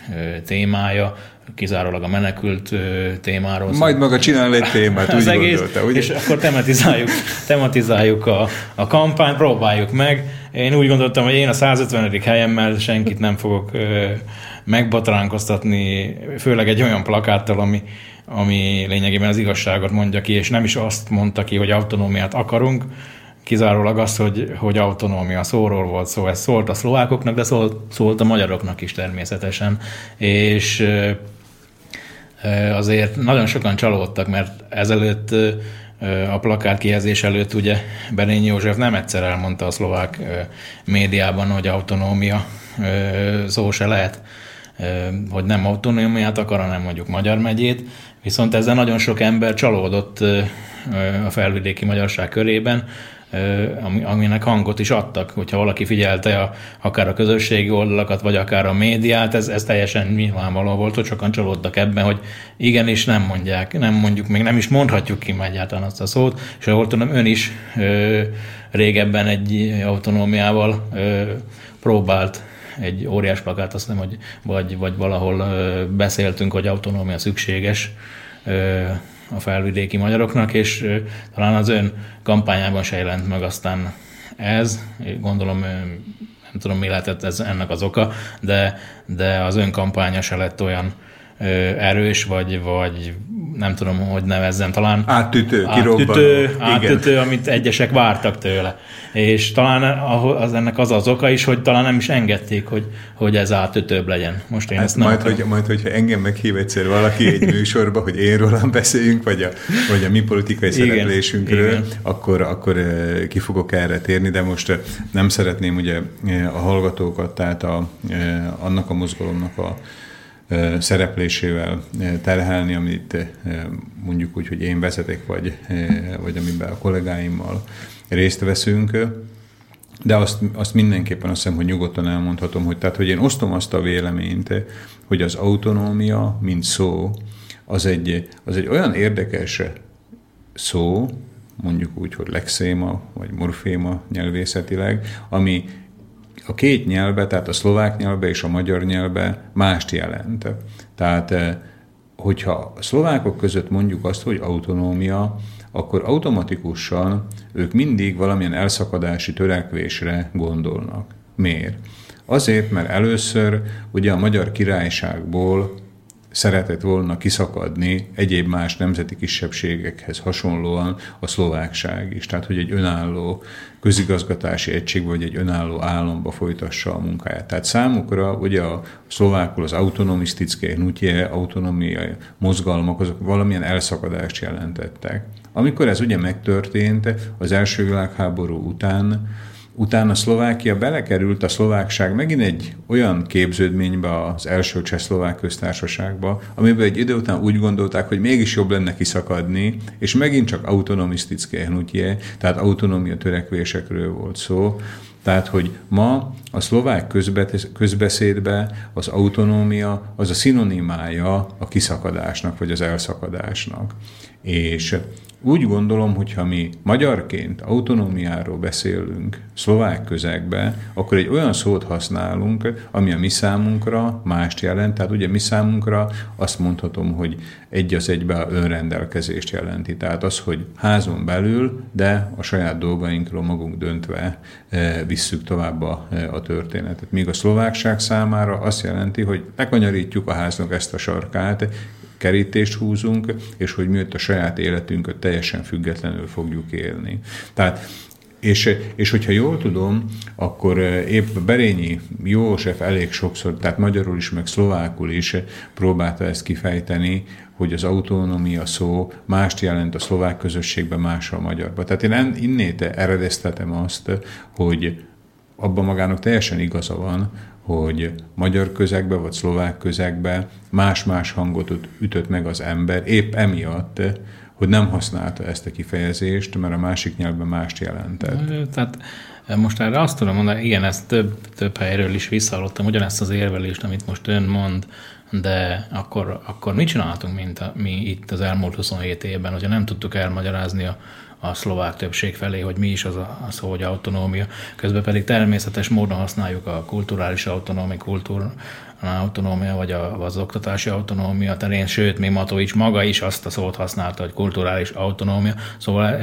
témája, 0.45 1.15
kizárólag 1.55 2.03
a 2.03 2.07
menekült 2.07 2.73
témáról. 3.21 3.71
Majd 3.73 3.97
maga 3.97 4.19
csinál 4.19 4.55
egy 4.55 4.71
témát, 4.71 5.13
úgy 5.13 5.27
egész, 5.27 5.57
gondolta, 5.57 5.83
ugye? 5.83 5.99
És 5.99 6.09
akkor 6.09 6.37
tematizáljuk, 6.37 7.09
tematizáljuk 7.47 8.25
a, 8.25 8.47
a 8.75 8.87
kampányt, 8.87 9.37
próbáljuk 9.37 9.91
meg. 9.91 10.23
Én 10.51 10.75
úgy 10.75 10.87
gondoltam, 10.87 11.23
hogy 11.23 11.33
én 11.33 11.49
a 11.49 11.53
150. 11.53 12.21
helyemmel 12.21 12.77
senkit 12.77 13.19
nem 13.19 13.35
fogok 13.35 13.71
megbatránkoztatni, 14.63 16.15
főleg 16.39 16.69
egy 16.69 16.81
olyan 16.81 17.03
plakáttal, 17.03 17.59
ami, 17.59 17.83
ami 18.25 18.85
lényegében 18.87 19.29
az 19.29 19.37
igazságot 19.37 19.91
mondja 19.91 20.21
ki, 20.21 20.33
és 20.33 20.49
nem 20.49 20.63
is 20.63 20.75
azt 20.75 21.09
mondta 21.09 21.43
ki, 21.43 21.55
hogy 21.55 21.71
autonómiát 21.71 22.33
akarunk, 22.33 22.83
kizárólag 23.45 23.97
az, 23.97 24.17
hogy, 24.17 24.51
hogy 24.57 24.77
autonómia 24.77 25.43
szóról 25.43 25.85
volt 25.85 26.07
szó. 26.07 26.27
Ez 26.27 26.39
szólt 26.39 26.69
a 26.69 26.73
szlovákoknak, 26.73 27.35
de 27.35 27.43
szólt, 27.43 27.91
szólt 27.91 28.21
a 28.21 28.23
magyaroknak 28.23 28.81
is 28.81 28.91
természetesen. 28.91 29.77
És 30.17 30.87
azért 32.71 33.15
nagyon 33.15 33.45
sokan 33.45 33.75
csalódtak, 33.75 34.27
mert 34.27 34.63
ezelőtt 34.69 35.35
a 36.31 36.39
plakát 36.39 36.77
kihezés 36.77 37.23
előtt 37.23 37.53
ugye 37.53 37.77
Berényi 38.11 38.45
József 38.45 38.75
nem 38.75 38.95
egyszer 38.95 39.23
elmondta 39.23 39.65
a 39.65 39.71
szlovák 39.71 40.19
médiában, 40.85 41.47
hogy 41.47 41.67
autonómia 41.67 42.45
szó 43.47 43.71
se 43.71 43.87
lehet, 43.87 44.21
hogy 45.29 45.43
nem 45.43 45.65
autonómiát 45.65 46.37
akar, 46.37 46.59
hanem 46.59 46.81
mondjuk 46.81 47.07
Magyar 47.07 47.37
megyét, 47.37 47.83
viszont 48.23 48.55
ezzel 48.55 48.75
nagyon 48.75 48.97
sok 48.97 49.19
ember 49.19 49.53
csalódott 49.53 50.19
a 51.25 51.29
felvidéki 51.29 51.85
magyarság 51.85 52.29
körében, 52.29 52.87
aminek 54.03 54.43
hangot 54.43 54.79
is 54.79 54.89
adtak, 54.89 55.29
hogyha 55.29 55.57
valaki 55.57 55.85
figyelte 55.85 56.39
a, 56.39 56.53
akár 56.81 57.07
a 57.07 57.13
közösségi 57.13 57.69
oldalakat, 57.69 58.21
vagy 58.21 58.35
akár 58.35 58.65
a 58.65 58.73
médiát, 58.73 59.33
ez, 59.33 59.47
ez 59.47 59.63
teljesen 59.63 60.07
nyilvánvaló 60.07 60.75
volt, 60.75 60.95
hogy 60.95 61.05
sokan 61.05 61.31
csalódtak 61.31 61.75
ebben, 61.75 62.03
hogy 62.03 62.19
igenis 62.57 63.05
nem 63.05 63.21
mondják, 63.21 63.79
nem 63.79 63.93
mondjuk, 63.93 64.27
még 64.27 64.41
nem 64.41 64.57
is 64.57 64.67
mondhatjuk 64.67 65.19
ki 65.19 65.35
egyáltalán 65.41 65.83
azt 65.83 66.01
a 66.01 66.05
szót, 66.05 66.39
és 66.59 66.67
ahol 66.67 66.87
tudom, 66.87 67.09
ön 67.09 67.25
is 67.25 67.51
ö, 67.77 68.21
régebben 68.71 69.27
egy 69.27 69.81
autonómiával 69.85 70.87
ö, 70.93 71.21
próbált 71.81 72.43
egy 72.79 73.07
óriás 73.07 73.41
plakát, 73.41 73.73
azt 73.73 73.87
nem, 73.87 73.97
hogy 73.97 74.17
vagy, 74.43 74.77
vagy 74.77 74.97
valahol 74.97 75.39
ö, 75.39 75.85
beszéltünk, 75.89 76.51
hogy 76.51 76.67
autonómia 76.67 77.17
szükséges, 77.17 77.91
ö, 78.45 78.83
a 79.35 79.39
felvidéki 79.39 79.97
magyaroknak, 79.97 80.53
és 80.53 80.85
talán 81.33 81.55
az 81.55 81.69
ön 81.69 81.93
kampányában 82.23 82.83
se 82.83 82.97
jelent 82.97 83.27
meg 83.27 83.43
aztán 83.43 83.93
ez, 84.35 84.79
gondolom 85.19 85.59
nem 85.59 86.59
tudom 86.59 86.77
mi 86.77 86.87
lehetett 86.87 87.23
ez 87.23 87.39
ennek 87.39 87.69
az 87.69 87.83
oka, 87.83 88.11
de, 88.41 88.77
de 89.05 89.39
az 89.39 89.55
ön 89.55 89.71
kampánya 89.71 90.21
se 90.21 90.35
lett 90.35 90.61
olyan 90.61 90.93
erős, 91.77 92.23
vagy, 92.23 92.61
vagy 92.61 93.15
nem 93.57 93.75
tudom, 93.75 93.97
hogy 93.97 94.23
nevezzem, 94.23 94.71
talán 94.71 95.03
áttütő, 95.07 95.65
áttütő, 95.65 96.55
áttütő 96.59 97.17
amit 97.17 97.47
egyesek 97.47 97.91
vártak 97.91 98.37
tőle. 98.37 98.77
És 99.13 99.51
talán 99.51 99.99
az 100.19 100.53
ennek 100.53 100.77
az 100.77 100.91
az 100.91 101.07
oka 101.07 101.29
is, 101.29 101.43
hogy 101.43 101.61
talán 101.61 101.83
nem 101.83 101.95
is 101.95 102.09
engedték, 102.09 102.67
hogy, 102.67 102.85
hogy 103.13 103.35
ez 103.35 103.51
átütőbb 103.51 104.07
legyen. 104.07 104.41
Most 104.47 104.71
én 104.71 104.77
ezt, 104.77 104.85
ezt 104.85 104.95
majd, 104.95 105.21
hogy, 105.21 105.43
majd, 105.45 105.65
hogyha 105.65 105.89
engem 105.89 106.19
meghív 106.19 106.55
egyszer 106.55 106.87
valaki 106.87 107.27
egy 107.27 107.45
műsorba, 107.55 107.99
hogy 107.99 108.17
én 108.17 108.37
rólam 108.37 108.71
beszéljünk, 108.71 109.23
vagy 109.23 109.41
a, 109.41 109.49
vagy 109.89 110.03
a 110.03 110.09
mi 110.09 110.21
politikai 110.21 110.69
igen, 110.73 110.87
szereplésünkről, 110.87 111.69
igen. 111.69 111.85
Akkor, 112.01 112.41
akkor 112.41 112.75
ki 113.29 113.39
fogok 113.39 113.71
erre 113.71 113.99
térni, 113.99 114.29
de 114.29 114.41
most 114.41 114.79
nem 115.11 115.29
szeretném 115.29 115.75
ugye 115.75 115.99
a 116.53 116.57
hallgatókat, 116.57 117.35
tehát 117.35 117.63
a, 117.63 117.87
annak 118.59 118.89
a 118.89 118.93
mozgalomnak 118.93 119.57
a 119.57 119.77
szereplésével 120.79 121.83
terhelni, 122.21 122.75
amit 122.75 123.17
mondjuk 124.03 124.37
úgy, 124.37 124.47
hogy 124.47 124.61
én 124.61 124.79
vezetek, 124.79 125.25
vagy, 125.25 125.57
vagy 126.21 126.37
amiben 126.37 126.69
a 126.69 126.77
kollégáimmal 126.77 127.63
részt 128.07 128.39
veszünk. 128.39 128.97
de 130.03 130.15
azt, 130.15 130.39
azt 130.53 130.73
mindenképpen 130.73 131.29
azt 131.29 131.43
hiszem, 131.43 131.57
hogy 131.57 131.65
nyugodtan 131.65 132.07
elmondhatom, 132.07 132.65
hogy, 132.65 132.77
tehát, 132.77 132.95
hogy 132.95 133.07
én 133.07 133.17
osztom 133.17 133.53
azt 133.53 133.73
a 133.73 133.81
véleményt, 133.81 134.53
hogy 135.05 135.21
az 135.21 135.35
autonómia, 135.35 136.37
mint 136.41 136.63
szó, 136.63 137.11
az 137.65 137.85
egy, 137.85 138.27
az 138.43 138.57
egy 138.57 138.67
olyan 138.67 138.93
érdekes 138.93 139.61
szó, 140.53 141.09
mondjuk 141.55 141.91
úgy, 141.97 142.15
hogy 142.15 142.27
lexéma, 142.27 143.01
vagy 143.13 143.31
morféma 143.31 144.01
nyelvészetileg, 144.11 145.05
ami 145.29 145.65
a 146.47 146.53
két 146.53 146.85
nyelve, 146.85 147.27
tehát 147.27 147.47
a 147.47 147.53
szlovák 147.53 147.97
nyelve 147.97 148.27
és 148.27 148.43
a 148.43 148.47
magyar 148.47 148.83
nyelve 148.83 149.51
mást 149.53 149.91
jelent. 149.91 150.47
Tehát, 150.95 151.31
eh, 151.31 151.55
hogyha 152.17 152.73
a 152.77 152.81
szlovákok 152.81 153.37
között 153.37 153.69
mondjuk 153.69 154.05
azt, 154.05 154.23
hogy 154.23 154.39
autonómia, 154.41 155.35
akkor 155.71 156.01
automatikusan 156.05 157.27
ők 157.53 157.73
mindig 157.73 158.17
valamilyen 158.17 158.53
elszakadási 158.53 159.33
törekvésre 159.33 160.29
gondolnak. 160.33 161.11
Miért? 161.35 161.77
Azért, 162.25 162.71
mert 162.71 162.89
először 162.89 163.61
ugye 163.91 164.11
a 164.11 164.17
magyar 164.17 164.51
királyságból 164.51 165.73
szeretett 166.35 166.81
volna 166.81 167.17
kiszakadni 167.17 168.09
egyéb 168.15 168.47
más 168.47 168.77
nemzeti 168.77 169.15
kisebbségekhez 169.15 170.19
hasonlóan 170.19 170.95
a 171.19 171.27
szlovákság 171.27 172.13
is. 172.15 172.25
Tehát, 172.25 172.45
hogy 172.45 172.57
egy 172.57 172.71
önálló 172.71 173.43
közigazgatási 173.79 174.71
egység 174.71 175.05
vagy 175.05 175.23
egy 175.23 175.35
önálló 175.35 175.81
államba 175.81 176.31
folytassa 176.31 176.95
a 176.95 176.99
munkáját. 176.99 177.45
Tehát 177.45 177.65
számukra 177.65 178.33
ugye 178.33 178.61
a 178.61 178.81
szlovákul 179.07 179.63
az 179.63 179.73
autonomisztické 179.73 180.73
hnutje, 180.73 181.25
autonomiai 181.25 182.15
mozgalmak, 182.37 182.99
azok 182.99 183.17
valamilyen 183.19 183.63
elszakadást 183.63 184.41
jelentettek. 184.41 185.25
Amikor 185.53 185.87
ez 185.87 185.99
ugye 185.99 186.17
megtörtént 186.17 187.13
az 187.37 187.51
első 187.51 187.85
világháború 187.85 188.55
után, 188.55 189.27
Utána 189.77 190.15
Szlovákia 190.15 190.77
belekerült 190.77 191.43
a 191.43 191.47
szlovákság 191.47 192.15
megint 192.15 192.41
egy 192.41 192.75
olyan 192.87 193.23
képződménybe 193.23 194.25
az 194.25 194.47
első 194.47 194.81
csehszlovák 194.81 195.35
köztársaságba, 195.35 196.41
amiben 196.53 196.85
egy 196.85 196.97
idő 196.97 197.15
után 197.15 197.41
úgy 197.41 197.59
gondolták, 197.59 198.07
hogy 198.07 198.19
mégis 198.19 198.55
jobb 198.55 198.71
lenne 198.71 198.95
kiszakadni, 198.95 199.77
és 199.99 200.15
megint 200.15 200.47
csak 200.47 200.67
autonomisztické 200.67 201.63
hnutje, 201.63 202.17
tehát 202.37 202.57
autonómia 202.57 203.17
törekvésekről 203.17 204.13
volt 204.13 204.35
szó. 204.35 204.79
Tehát, 205.23 205.47
hogy 205.47 205.71
ma 205.87 206.33
a 206.51 206.59
szlovák 206.59 207.13
közbeszédbe 207.73 208.89
az 208.93 209.07
autonómia 209.07 210.13
az 210.15 210.29
a 210.29 210.33
szinonimája 210.33 211.47
a 211.57 211.67
kiszakadásnak, 211.67 212.57
vagy 212.57 212.71
az 212.71 212.81
elszakadásnak. 212.81 213.93
És 214.41 214.97
úgy 215.41 215.67
gondolom, 215.67 216.15
hogy 216.15 216.33
ha 216.33 216.45
mi 216.45 216.69
magyarként 216.83 217.61
autonómiáról 217.61 218.57
beszélünk 218.57 219.41
szlovák 219.53 220.03
közegbe, 220.03 220.77
akkor 220.93 221.17
egy 221.17 221.27
olyan 221.27 221.53
szót 221.53 221.83
használunk, 221.83 222.87
ami 222.91 223.11
a 223.11 223.17
mi 223.17 223.29
számunkra 223.29 224.21
mást 224.23 224.59
jelent. 224.59 224.93
Tehát 224.93 225.11
ugye 225.11 225.27
mi 225.27 225.39
számunkra 225.39 226.09
azt 226.35 226.59
mondhatom, 226.59 227.13
hogy 227.13 227.35
egy 227.69 227.93
az 227.93 228.09
egybe 228.09 228.47
önrendelkezést 228.49 229.49
jelenti. 229.49 229.97
Tehát 229.97 230.23
az, 230.23 230.39
hogy 230.39 230.65
házon 230.75 231.25
belül, 231.25 231.83
de 231.91 232.31
a 232.37 232.41
saját 232.41 232.77
dolgainkról 232.77 233.43
magunk 233.43 233.77
döntve 233.77 234.39
e, 234.69 235.03
visszük 235.03 235.43
tovább 235.43 235.81
a, 235.81 236.07
e, 236.11 236.29
a 236.31 236.41
történetet. 236.41 237.11
Míg 237.11 237.27
a 237.27 237.33
szlovákság 237.33 237.99
számára 237.99 238.59
azt 238.59 238.83
jelenti, 238.83 239.21
hogy 239.21 239.43
lekanyarítjuk 239.55 240.27
a 240.27 240.33
háznak 240.33 240.73
ezt 240.73 240.93
a 240.93 240.97
sarkát, 240.97 241.67
kerítést 242.17 242.73
húzunk, 242.73 243.33
és 243.57 243.71
hogy 243.71 243.87
mi 243.87 244.05
a 244.11 244.17
saját 244.17 244.57
életünket 244.57 245.15
teljesen 245.15 245.63
függetlenül 245.63 246.27
fogjuk 246.27 246.71
élni. 246.71 247.19
Tehát 247.53 247.87
és, 248.45 248.77
és 248.95 249.09
hogyha 249.09 249.31
jól 249.31 249.57
tudom, 249.57 250.05
akkor 250.35 250.79
eh, 250.79 251.11
épp 251.11 251.37
Berényi 251.45 251.99
József 252.23 252.81
elég 252.81 253.11
sokszor, 253.11 253.57
tehát 253.57 253.77
magyarul 253.77 254.17
is, 254.17 254.29
meg 254.29 254.47
szlovákul 254.47 255.11
is 255.11 255.35
próbálta 255.73 256.23
ezt 256.23 256.43
kifejteni, 256.43 257.23
hogy 257.51 257.73
az 257.73 257.83
autonómia 257.83 258.65
szó 258.65 259.11
mást 259.25 259.59
jelent 259.59 259.95
a 259.95 259.99
szlovák 259.99 260.37
közösségben, 260.37 260.99
más 260.99 261.31
a 261.31 261.39
magyarban. 261.39 261.85
Tehát 261.85 262.03
én 262.03 262.35
innét 262.43 262.81
eredeztetem 262.81 263.71
azt, 263.71 264.11
hogy 264.55 265.03
abban 265.55 265.85
magának 265.85 266.19
teljesen 266.19 266.59
igaza 266.59 266.95
van, 266.95 267.31
hogy 267.65 268.13
magyar 268.35 268.71
közegbe 268.71 269.15
vagy 269.15 269.31
szlovák 269.31 269.77
közegbe 269.77 270.47
más-más 270.69 271.31
hangot 271.31 271.71
ütött 271.99 272.29
meg 272.29 272.45
az 272.47 272.61
ember, 272.61 273.07
épp 273.07 273.33
emiatt, 273.33 274.01
hogy 274.53 274.69
nem 274.69 274.89
használta 274.89 275.43
ezt 275.43 275.65
a 275.65 275.71
kifejezést, 275.71 276.55
mert 276.55 276.73
a 276.73 276.77
másik 276.77 277.17
nyelvben 277.17 277.47
mást 277.47 277.79
jelentett. 277.79 278.71
Tehát 278.71 278.97
most 279.55 279.79
erre 279.79 280.01
azt 280.01 280.17
tudom 280.17 280.35
mondani, 280.35 280.63
igen, 280.63 280.83
ezt 280.83 281.07
több, 281.07 281.37
több 281.55 281.77
helyről 281.77 282.13
is 282.13 282.29
visszahallottam, 282.29 282.85
ugyanezt 282.85 283.21
az 283.21 283.29
érvelést, 283.29 283.83
amit 283.83 284.07
most 284.07 284.27
ön 284.27 284.43
mond, 284.43 284.85
de 285.31 285.87
akkor, 285.91 286.41
akkor 286.45 286.75
mit 286.75 286.87
csináltunk, 286.87 287.35
mint 287.35 287.59
a, 287.59 287.73
mi 287.75 287.91
itt 287.91 288.31
az 288.31 288.41
elmúlt 288.41 288.75
27 288.75 289.23
évben, 289.23 289.51
hogyha 289.51 289.69
nem 289.69 289.85
tudtuk 289.85 290.15
elmagyarázni 290.15 290.83
a, 290.83 290.97
a 291.39 291.53
szlovák 291.53 291.95
többség 291.95 292.35
felé, 292.35 292.59
hogy 292.59 292.77
mi 292.77 292.87
is 292.87 293.05
az 293.05 293.15
a, 293.15 293.37
a 293.47 293.51
szó, 293.51 293.69
hogy 293.69 293.83
autonómia. 293.83 294.45
Közben 294.75 295.03
pedig 295.03 295.23
természetes 295.23 295.89
módon 295.89 296.17
használjuk 296.17 296.67
a 296.67 296.83
kulturális 296.85 297.45
autonómia, 297.45 297.97
kultúr, 297.97 298.51
autonómia, 299.01 299.75
vagy 299.75 299.91
a, 299.91 300.23
az 300.23 300.37
oktatási 300.37 300.89
autonómia 300.89 301.57
terén, 301.57 301.87
sőt, 301.87 302.19
még 302.19 302.31
Matovics 302.31 302.75
maga 302.75 303.03
is 303.03 303.21
azt 303.21 303.45
a 303.45 303.49
szót 303.49 303.75
használta, 303.75 304.23
hogy 304.23 304.33
kulturális 304.33 304.89
autonómia, 304.89 305.53
szóval 305.77 306.13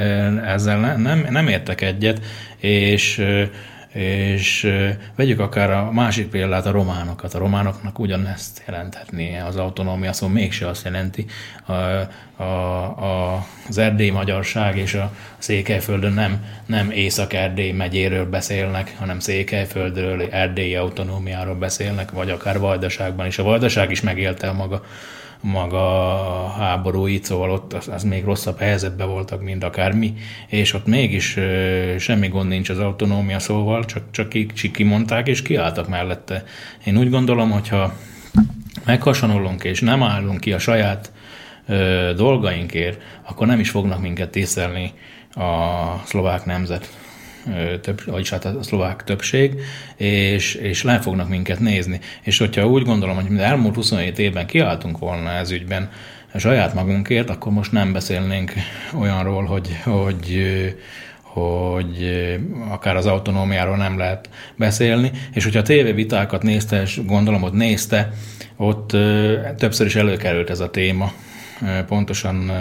ezzel 0.41 0.97
nem, 0.97 1.27
nem 1.29 1.47
értek 1.47 1.81
egyet, 1.81 2.21
és 2.57 3.25
és 3.93 4.73
vegyük 5.15 5.39
akár 5.39 5.71
a 5.71 5.91
másik 5.91 6.27
példát, 6.27 6.65
a 6.65 6.71
románokat. 6.71 7.33
A 7.33 7.37
románoknak 7.37 7.99
ugyanezt 7.99 8.63
jelenthetné 8.67 9.39
az 9.39 9.55
autonómia, 9.55 10.13
szóval 10.13 10.35
mégse 10.35 10.67
azt 10.67 10.85
jelenti. 10.85 11.25
A, 11.65 11.73
a, 12.43 12.43
a, 12.43 13.45
az 13.67 13.77
erdély 13.77 14.09
magyarság 14.09 14.77
és 14.77 14.93
a 14.93 15.13
Székelyföldön 15.37 16.13
nem, 16.13 16.45
nem 16.65 16.91
Észak-Erdély 16.91 17.71
megyéről 17.71 18.29
beszélnek, 18.29 18.95
hanem 18.99 19.19
Székelyföldről, 19.19 20.21
erdélyi 20.21 20.75
autonómiáról 20.75 21.55
beszélnek, 21.55 22.11
vagy 22.11 22.29
akár 22.29 22.59
Vajdaságban 22.59 23.25
is. 23.25 23.37
A 23.37 23.43
Vajdaság 23.43 23.91
is 23.91 24.01
megélte 24.01 24.47
a 24.47 24.53
maga 24.53 24.83
maga 25.43 26.45
a 26.45 26.49
háborúit, 26.49 27.23
szóval 27.23 27.51
ott 27.51 27.73
az, 27.73 27.87
az 27.87 28.03
még 28.03 28.23
rosszabb 28.23 28.59
helyzetben 28.59 29.07
voltak, 29.07 29.41
mint 29.43 29.63
akármi, 29.63 30.13
és 30.47 30.73
ott 30.73 30.85
mégis 30.85 31.37
ö, 31.37 31.95
semmi 31.99 32.27
gond 32.27 32.49
nincs 32.49 32.69
az 32.69 32.79
autonómia 32.79 33.39
szóval, 33.39 33.85
csak, 33.85 34.03
csak 34.11 34.29
ki, 34.29 34.71
kimondták 34.71 35.27
és 35.27 35.41
kiálltak 35.41 35.87
mellette. 35.87 36.43
Én 36.85 36.97
úgy 36.97 37.09
gondolom, 37.09 37.51
hogyha 37.51 37.93
meghasonolunk 38.85 39.63
és 39.63 39.79
nem 39.79 40.03
állunk 40.03 40.39
ki 40.39 40.53
a 40.53 40.59
saját 40.59 41.11
ö, 41.67 42.11
dolgainkért, 42.15 43.01
akkor 43.23 43.47
nem 43.47 43.59
is 43.59 43.69
fognak 43.69 44.01
minket 44.01 44.29
tisztelni 44.29 44.91
a 45.33 46.01
szlovák 46.03 46.45
nemzet 46.45 47.02
több, 47.81 48.01
vagyis 48.05 48.29
hát 48.29 48.45
a 48.45 48.63
szlovák 48.63 49.03
többség, 49.03 49.61
és, 49.95 50.53
és 50.53 50.83
le 50.83 50.99
fognak 50.99 51.29
minket 51.29 51.59
nézni. 51.59 51.99
És 52.21 52.37
hogyha 52.37 52.67
úgy 52.67 52.83
gondolom, 52.83 53.15
hogy 53.15 53.39
elmúlt 53.39 53.75
27 53.75 54.19
évben 54.19 54.45
kiálltunk 54.45 54.97
volna 54.97 55.29
ez 55.29 55.51
ügyben 55.51 55.89
saját 56.35 56.73
magunkért, 56.73 57.29
akkor 57.29 57.51
most 57.51 57.71
nem 57.71 57.93
beszélnénk 57.93 58.53
olyanról, 58.99 59.43
hogy, 59.43 59.81
hogy 59.83 60.43
hogy 61.21 62.11
akár 62.69 62.95
az 62.95 63.05
autonómiáról 63.05 63.77
nem 63.77 63.97
lehet 63.97 64.29
beszélni, 64.55 65.11
és 65.33 65.43
hogyha 65.43 65.59
a 65.59 65.63
tévévitákat 65.63 66.43
nézte, 66.43 66.81
és 66.81 66.99
gondolom, 67.05 67.41
hogy 67.41 67.53
nézte, 67.53 68.11
ott 68.55 68.89
többször 69.57 69.85
is 69.85 69.95
előkerült 69.95 70.49
ez 70.49 70.59
a 70.59 70.69
téma, 70.69 71.11
pontosan 71.87 72.51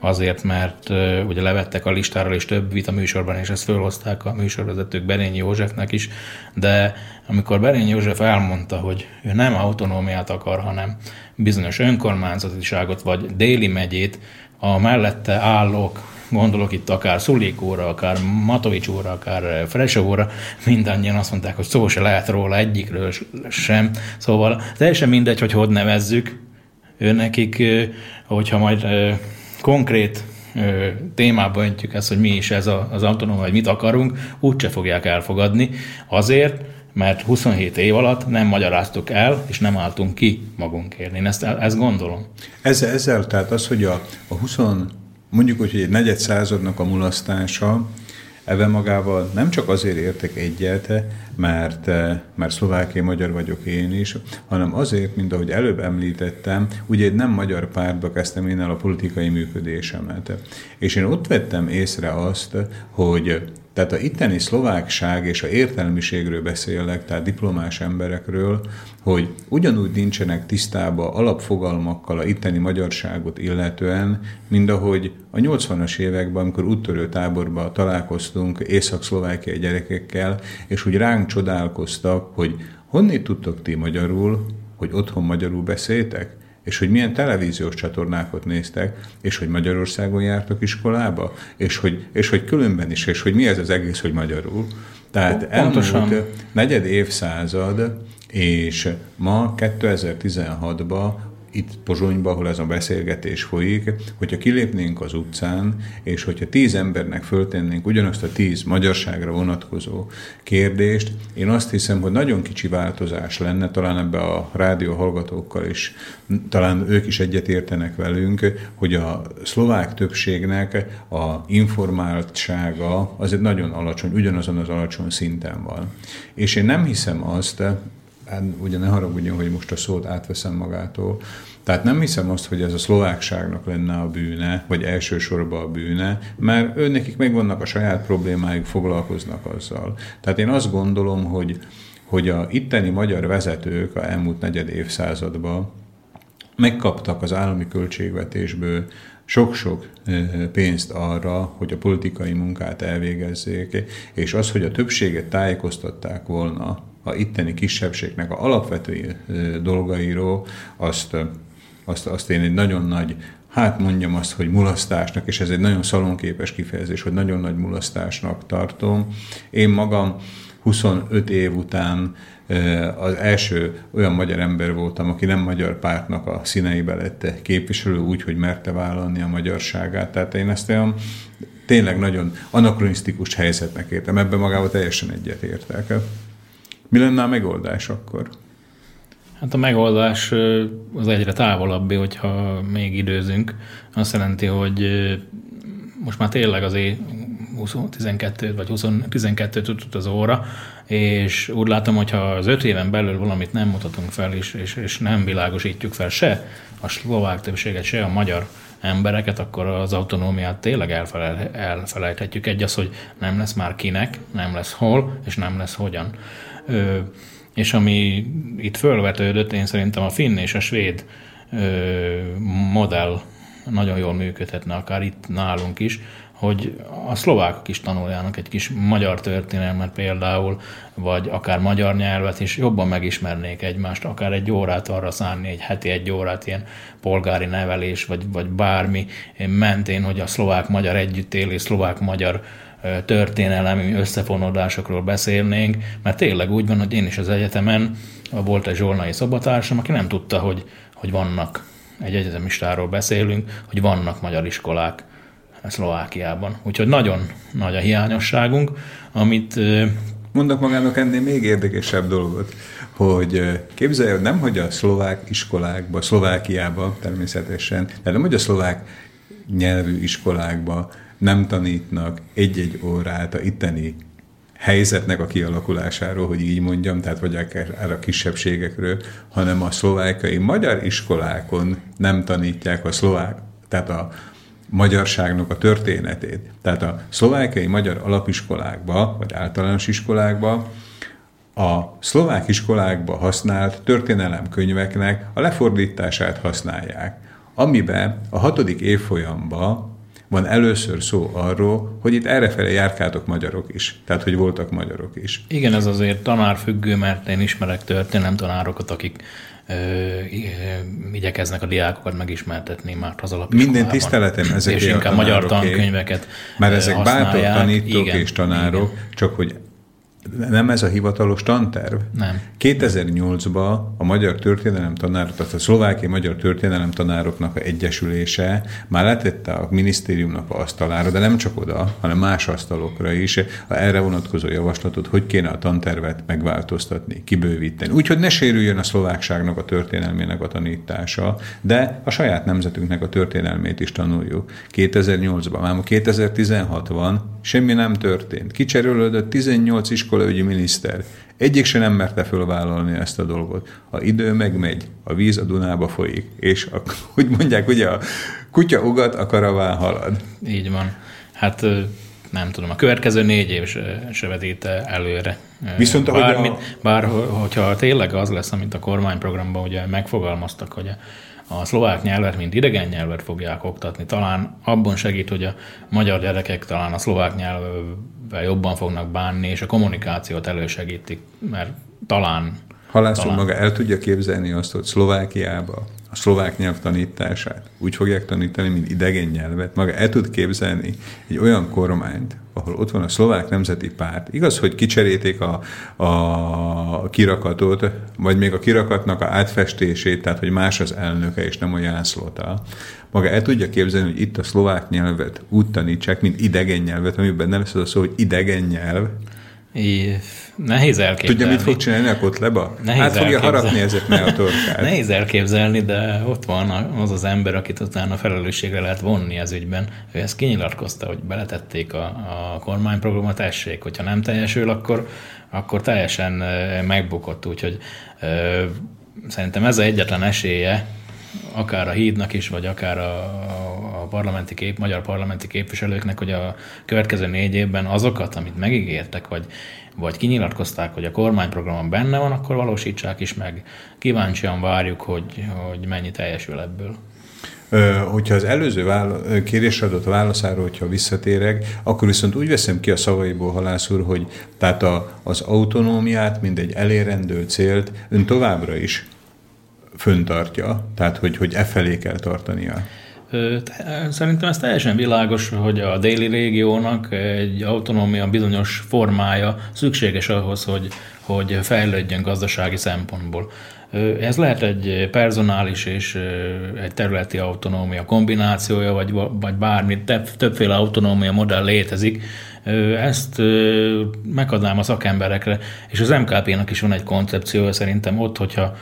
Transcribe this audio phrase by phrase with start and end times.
[0.00, 0.88] azért, mert
[1.26, 5.92] ugye levettek a listáról is több vita műsorban, és ezt fölhozták a műsorvezetők Berényi Józsefnek
[5.92, 6.08] is,
[6.54, 6.94] de
[7.26, 10.96] amikor Berényi József elmondta, hogy ő nem autonómiát akar, hanem
[11.34, 14.18] bizonyos önkormányzatiságot vagy déli megyét,
[14.58, 20.30] a mellette állók, gondolok itt akár Szulik úrra, akár Matovics úrra, akár Frese úrra,
[20.66, 23.12] mindannyian azt mondták, hogy szó se lehet róla egyikről
[23.48, 23.90] sem.
[24.18, 26.38] Szóval teljesen mindegy, hogy hogy nevezzük,
[27.00, 27.62] nekik,
[28.26, 28.86] hogyha majd
[29.60, 30.24] konkrét
[31.14, 35.70] témába öntjük ezt, hogy mi is ez az autonómia, vagy mit akarunk, úgyse fogják elfogadni.
[36.08, 36.62] Azért,
[36.92, 41.16] mert 27 év alatt nem magyaráztuk el, és nem álltunk ki magunkért.
[41.16, 42.26] Én ezt, ezt gondolom.
[42.62, 44.58] Ezzel, ezzel tehát az, hogy a, a 20,
[45.30, 47.88] mondjuk, hogy egy negyed századnak a mulasztása,
[48.44, 50.92] Ebben magával nem csak azért értek egyet,
[51.40, 51.86] mert,
[52.34, 54.16] mert szlovákiai magyar vagyok én is,
[54.48, 58.76] hanem azért, mint ahogy előbb említettem, ugye egy nem magyar pártba kezdtem én el a
[58.76, 60.32] politikai működésemet.
[60.78, 62.56] És én ott vettem észre azt,
[62.90, 63.42] hogy
[63.72, 68.60] tehát a itteni szlovákság és a értelmiségről beszélek, tehát diplomás emberekről,
[69.02, 76.64] hogy ugyanúgy nincsenek tisztába alapfogalmakkal a itteni magyarságot illetően, mint ahogy a 80-as években, amikor
[76.64, 82.54] úttörő táborban találkoztunk észak-szlovákiai gyerekekkel, és úgy ránk csodálkoztak, hogy
[82.86, 86.39] honnét tudtok ti magyarul, hogy otthon magyarul beszéltek?
[86.70, 92.44] És hogy milyen televíziós csatornákat néztek, és hogy Magyarországon jártak iskolába, és hogy, és hogy
[92.44, 94.66] különben is, és hogy mi ez az egész, hogy magyarul.
[95.10, 96.00] Tehát Pontosan.
[96.00, 101.12] elmúlt negyed évszázad, és ma 2016-ban
[101.50, 107.22] itt Pozsonyban, ahol ez a beszélgetés folyik, hogyha kilépnénk az utcán, és hogyha tíz embernek
[107.22, 110.06] föltennénk ugyanazt a tíz magyarságra vonatkozó
[110.42, 115.94] kérdést, én azt hiszem, hogy nagyon kicsi változás lenne, talán ebbe a rádió hallgatókkal is,
[116.48, 124.12] talán ők is egyetértenek velünk, hogy a szlovák többségnek a informáltsága az egy nagyon alacsony,
[124.12, 125.86] ugyanazon az alacsony szinten van.
[126.34, 127.62] És én nem hiszem azt,
[128.58, 131.20] ugye ne haragudjon, hogy most a szót átveszem magától,
[131.62, 136.18] tehát nem hiszem azt, hogy ez a szlovákságnak lenne a bűne, vagy elsősorban a bűne,
[136.36, 139.98] mert ő nekik még vannak a saját problémáik, foglalkoznak azzal.
[140.20, 141.58] Tehát én azt gondolom, hogy,
[142.04, 145.70] hogy a itteni magyar vezetők a elmúlt negyed évszázadban
[146.56, 148.84] megkaptak az állami költségvetésből
[149.24, 149.88] sok-sok
[150.52, 157.14] pénzt arra, hogy a politikai munkát elvégezzék, és az, hogy a többséget tájékoztatták volna a
[157.14, 159.16] itteni kisebbségnek a alapvető
[159.62, 160.46] dolgairól,
[160.76, 161.16] azt,
[161.84, 163.16] azt, azt én egy nagyon nagy,
[163.48, 168.46] hát mondjam azt, hogy mulasztásnak, és ez egy nagyon szalonképes kifejezés, hogy nagyon nagy mulasztásnak
[168.46, 169.16] tartom.
[169.50, 170.16] Én magam
[170.62, 172.14] 25 év után
[172.98, 178.22] az első olyan magyar ember voltam, aki nem magyar pártnak a színeibe lett képviselő, úgy,
[178.22, 180.12] hogy merte vállalni a magyarságát.
[180.12, 180.94] Tehát én ezt olyan
[181.66, 184.18] tényleg nagyon anakronisztikus helyzetnek értem.
[184.18, 185.92] Ebben magával teljesen egyetértek.
[186.90, 188.28] Mi lenne a megoldás akkor?
[189.40, 190.32] Hát a megoldás
[190.94, 193.54] az egyre távolabbi, hogyha még időzünk.
[193.94, 194.88] Azt jelenti, hogy
[196.04, 196.98] most már tényleg azért
[197.56, 200.44] 20, 12 vagy 20, 12 tudott az óra,
[200.86, 204.98] és úgy látom, hogyha az öt éven belül valamit nem mutatunk fel, és, és, és
[204.98, 206.46] nem világosítjuk fel se
[206.80, 208.48] a szlovák többséget, se a magyar
[208.80, 210.90] embereket, akkor az autonómiát tényleg
[211.52, 212.46] elfelejthetjük.
[212.46, 216.10] Egy az, hogy nem lesz már kinek, nem lesz hol, és nem lesz hogyan.
[217.54, 218.26] És ami
[218.58, 221.04] itt fölvetődött, én szerintem a finn és a svéd
[222.72, 223.20] modell
[223.70, 226.00] nagyon jól működhetne, akár itt nálunk is,
[226.40, 226.76] hogy
[227.08, 230.60] a szlovákok is tanuljanak egy kis magyar történelmet például,
[230.94, 235.88] vagy akár magyar nyelvet, és jobban megismernék egymást, akár egy órát arra szánni, egy heti
[235.88, 236.64] egy órát ilyen
[237.00, 239.06] polgári nevelés, vagy, vagy bármi
[239.46, 242.42] mentén, hogy a szlovák-magyar együttélés, szlovák-magyar
[243.04, 247.96] történelemi összefonódásokról beszélnénk, mert tényleg úgy van, hogy én is az egyetemen
[248.30, 251.64] volt egy zsolnai szobatársam, aki nem tudta, hogy, hogy vannak,
[252.00, 255.04] egy egyetemistáról beszélünk, hogy vannak magyar iskolák
[255.64, 256.56] Szlovákiában.
[256.62, 258.70] Úgyhogy nagyon nagy a hiányosságunk,
[259.12, 259.54] amit...
[260.32, 262.54] Mondok magának ennél még érdekesebb dolgot,
[262.90, 268.88] hogy képzelje, nem hogy a szlovák iskolákba, Szlovákiába természetesen, de nem hogy a szlovák
[269.56, 270.90] nyelvű iskolákba
[271.20, 273.96] nem tanítnak egy-egy órát a itteni
[274.58, 280.84] helyzetnek a kialakulásáról, hogy így mondjam, tehát vagy akár a kisebbségekről, hanem a szlovákai magyar
[280.84, 283.38] iskolákon nem tanítják a szlovák,
[283.68, 284.08] tehát a
[284.68, 286.50] magyarságnak a történetét.
[286.62, 290.70] Tehát a szlovákiai magyar alapiskolákba, vagy általános iskolákba
[291.54, 297.18] a szlovák iskolákba használt történelemkönyveknek a lefordítását használják,
[297.54, 299.89] amiben a hatodik évfolyamban
[300.30, 304.00] van először szó arról, hogy itt errefele járkáltok magyarok is.
[304.04, 305.44] Tehát, hogy voltak magyarok is.
[305.48, 309.22] Igen, ez azért tanárfüggő, mert én ismerek történelem tanárokat, akik
[309.68, 309.76] ö, ö,
[311.12, 313.72] igyekeznek a diákokat megismertetni már az alapiskolában.
[313.72, 316.28] Minden tiszteletem ezek És inkább magyar tankönyveket
[316.58, 319.04] Mert ezek bátor tanítók igen, és tanárok, igen.
[319.14, 319.54] csak hogy
[320.48, 322.00] nem ez a hivatalos tanterv?
[322.18, 322.40] Nem.
[322.58, 329.52] 2008-ban a Magyar Történelem Tanárok, tehát a Szlovákiai Magyar Történelem Tanároknak a Egyesülése már letette
[329.52, 333.36] a minisztériumnak a asztalára, de nem csak oda, hanem más asztalokra is
[333.68, 337.92] a erre vonatkozó javaslatot, hogy kéne a tantervet megváltoztatni, kibővíteni.
[337.92, 343.80] Úgyhogy ne sérüljön a szlovákságnak a történelmének a tanítása, de a saját nemzetünknek a történelmét
[343.80, 344.50] is tanuljuk.
[344.74, 348.52] 2008-ban, már 2016 van, semmi nem történt.
[348.52, 351.04] Kicserélődött 18 iskolaügyi miniszter.
[351.36, 353.68] Egyik se nem merte fölvállalni ezt a dolgot.
[353.90, 356.82] A idő megmegy, a víz a Dunába folyik, és a,
[357.16, 358.00] úgy mondják, ugye a
[358.50, 360.22] kutya ugat, a karaván halad.
[360.46, 360.96] Így van.
[361.32, 361.66] Hát
[362.30, 365.38] nem tudom, a következő négy év se, se vetít előre.
[365.76, 366.58] Viszont Bármit, a...
[366.82, 370.90] Bár hogyha tényleg az lesz, amit a kormányprogramban ugye megfogalmaztak, hogy
[371.48, 374.04] a szlovák nyelvet, mint idegen nyelvet fogják oktatni.
[374.06, 375.54] Talán abban segít, hogy a
[375.88, 377.70] magyar gyerekek talán a szlovák nyelvvel
[378.42, 381.70] jobban fognak bánni, és a kommunikációt elősegítik, mert
[382.06, 382.58] talán...
[382.90, 383.38] Halászul talán...
[383.38, 388.90] maga el tudja képzelni azt, hogy Szlovákiába a szlovák nyelv tanítását úgy fogják tanítani, mint
[388.90, 389.74] idegen nyelvet.
[389.74, 390.94] Maga el tud képzelni
[391.26, 394.34] egy olyan kormányt, ahol ott van a szlovák nemzeti párt.
[394.34, 395.60] Igaz, hogy kicserélték a,
[396.04, 401.74] a kirakatot, vagy még a kirakatnak a átfestését, tehát hogy más az elnöke, és nem
[401.74, 402.62] a jászlóta.
[403.10, 407.48] Maga el tudja képzelni, hogy itt a szlovák nyelvet úgy tanítsák, mint idegen nyelvet, amiben
[407.48, 409.06] nem lesz az a szó, hogy idegen nyelv.
[409.72, 410.18] É,
[410.56, 411.36] nehéz elképzelni.
[411.36, 412.76] Tudja, mit fog csinálni a kotleba?
[412.84, 414.80] Nehéz hát fogja harapni ezeknek a torkát.
[414.80, 419.86] Nehéz elképzelni, de ott van az az ember, akit utána felelősségre lehet vonni ez ügyben.
[420.12, 422.04] Ő ezt kinyilatkozta, hogy beletették a,
[422.54, 425.08] a kormányprogramot, tessék, hogyha nem teljesül, akkor,
[425.50, 426.32] akkor teljesen
[426.86, 427.78] megbukott, úgyhogy
[428.20, 428.64] ö,
[429.28, 430.86] szerintem ez az egyetlen esélye,
[431.52, 433.24] akár a hídnak is, vagy akár a,
[434.02, 436.54] a parlamenti kép, magyar parlamenti képviselőknek, hogy a
[436.84, 439.46] következő négy évben azokat, amit megígértek, vagy,
[439.96, 443.62] vagy kinyilatkozták, hogy a kormányprogramon benne van, akkor valósítsák is meg.
[443.98, 446.94] Kíváncsian várjuk, hogy, hogy mennyi teljesül ebből.
[448.10, 452.96] Hogyha az előző vála- kérésre adott válaszáról, hogyha visszatérek, akkor viszont úgy veszem ki a
[452.96, 454.26] szavaiból, halász úr, hogy
[454.58, 459.06] tehát a, az autonómiát, mint egy elérendő célt ön továbbra is
[460.00, 462.74] föntartja, tehát hogy, hogy e felé kell tartania.
[464.10, 470.88] Szerintem ez teljesen világos, hogy a déli régiónak egy autonómia bizonyos formája szükséges ahhoz, hogy,
[471.20, 473.50] hogy fejlődjön gazdasági szempontból.
[474.20, 476.18] Ez lehet egy personális és
[476.82, 479.10] egy területi autonómia kombinációja, vagy,
[479.40, 479.98] vagy bármi,
[480.36, 482.22] többféle autonómia modell létezik.
[482.96, 483.42] Ezt
[484.34, 485.58] megadnám a szakemberekre,
[485.88, 488.76] és az MKP-nak is van egy koncepciója szerintem ott, hogyha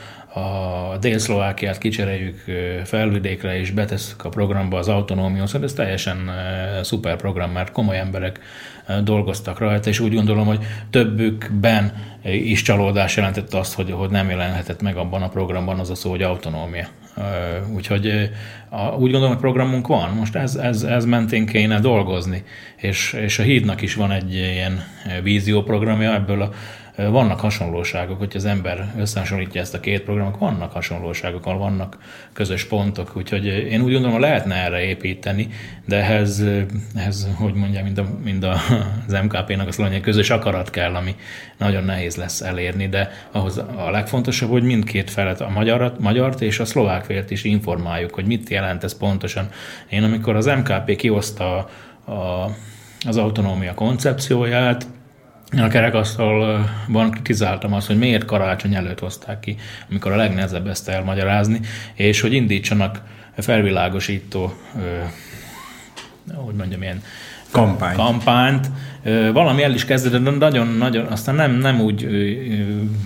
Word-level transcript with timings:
a 0.93 0.97
Dél-Szlovákiát 1.01 1.79
kicseréljük 1.79 2.45
felvidékre, 2.85 3.59
és 3.59 3.71
betesszük 3.71 4.25
a 4.25 4.29
programba 4.29 4.79
az 4.79 4.89
autonómiót, 4.89 5.63
ez 5.63 5.73
teljesen 5.73 6.31
szuper 6.83 7.17
program, 7.17 7.51
mert 7.51 7.73
komoly 7.73 7.99
emberek 7.99 8.41
dolgoztak 9.03 9.59
rajta, 9.59 9.89
és 9.89 10.01
úgy 10.01 10.15
gondolom, 10.15 10.47
hogy 10.47 10.61
többükben 10.91 11.93
is 12.23 12.63
csalódás 12.63 13.17
jelentett 13.17 13.55
azt, 13.55 13.75
hogy, 13.75 13.91
hogy 13.91 14.11
nem 14.11 14.31
jelenhetett 14.31 14.83
meg 14.83 14.97
abban 14.97 15.23
a 15.23 15.29
programban 15.29 15.79
az 15.79 15.91
a 15.91 15.95
szó, 15.95 16.11
hogy 16.11 16.23
autonómia. 16.23 16.89
Úgyhogy 17.75 18.31
úgy 18.99 19.11
gondolom, 19.11 19.29
hogy 19.29 19.39
programunk 19.39 19.87
van, 19.87 20.11
most 20.11 20.35
ez, 20.35 20.55
ez, 20.55 20.83
ez 20.83 21.05
mentén 21.05 21.47
kéne 21.47 21.81
dolgozni, 21.81 22.45
és, 22.77 23.13
és 23.13 23.39
a 23.39 23.43
hídnak 23.43 23.83
is 23.83 23.95
van 23.95 24.11
egy 24.11 24.35
ilyen 24.35 24.85
vízióprogramja, 25.23 26.15
ebből 26.15 26.43
a 26.43 26.51
vannak 27.07 27.41
hasonlóságok, 27.41 28.19
hogy 28.19 28.33
az 28.35 28.45
ember 28.45 28.95
összehasonlítja 28.99 29.61
ezt 29.61 29.75
a 29.75 29.81
két 29.81 30.03
programot, 30.03 30.39
vannak 30.39 30.73
hasonlóságok, 30.73 31.45
vannak 31.45 31.99
közös 32.33 32.65
pontok, 32.65 33.13
úgyhogy 33.17 33.47
én 33.47 33.81
úgy 33.81 33.93
gondolom, 33.93 34.21
lehetne 34.21 34.55
erre 34.55 34.81
építeni, 34.81 35.49
de 35.85 35.97
ehhez, 35.97 36.45
ehhez 36.95 37.29
hogy 37.37 37.55
mondjam, 37.55 37.85
mind, 37.85 37.99
a, 37.99 38.07
mind 38.25 38.43
a, 38.43 38.53
az 39.07 39.13
MKP-nak 39.23 39.69
az 39.69 39.77
hogy 39.77 40.01
közös 40.01 40.31
akarat 40.31 40.71
kell, 40.71 40.95
ami 40.95 41.15
nagyon 41.59 41.85
nehéz 41.85 42.17
lesz 42.17 42.41
elérni, 42.41 42.89
de 42.89 43.11
ahhoz 43.31 43.59
a 43.59 43.91
legfontosabb, 43.91 44.51
hogy 44.51 44.63
mindkét 44.63 45.11
felet, 45.11 45.41
a 45.41 45.49
magyarat, 45.49 45.99
magyart 45.99 46.41
és 46.41 46.59
a 46.59 46.65
szlovák 46.65 47.05
félt 47.05 47.31
is 47.31 47.45
informáljuk, 47.45 48.15
hogy 48.15 48.27
mit 48.27 48.49
jelent 48.49 48.85
ez 48.85 48.97
pontosan. 48.97 49.49
Én 49.89 50.03
amikor 50.03 50.37
az 50.37 50.47
MKP 50.47 50.97
kihozta 50.97 51.57
a, 52.05 52.13
az 53.07 53.17
autonómia 53.17 53.75
koncepcióját, 53.75 54.87
én 55.53 55.61
a 55.61 55.69
kerekasztalban 55.69 57.11
kritizáltam 57.11 57.73
azt, 57.73 57.87
hogy 57.87 57.99
miért 57.99 58.25
karácsony 58.25 58.75
előtt 58.75 58.99
hozták 58.99 59.41
ki, 59.41 59.57
amikor 59.91 60.13
a 60.13 60.17
legnehezebb 60.17 60.67
ezt 60.67 60.89
elmagyarázni, 60.89 61.61
és 61.95 62.21
hogy 62.21 62.33
indítsanak 62.33 63.01
felvilágosító, 63.37 64.55
hogy 66.35 66.55
mondjam, 66.55 66.83
ilyen 66.83 67.03
Kampány. 67.51 67.97
kampányt. 67.97 68.71
Valami 69.33 69.63
el 69.63 69.75
is 69.75 69.85
kezdődött, 69.85 70.25
de 70.25 70.31
nagyon-nagyon, 70.31 71.07
aztán 71.07 71.35
nem, 71.35 71.59
nem 71.59 71.81
úgy 71.81 72.09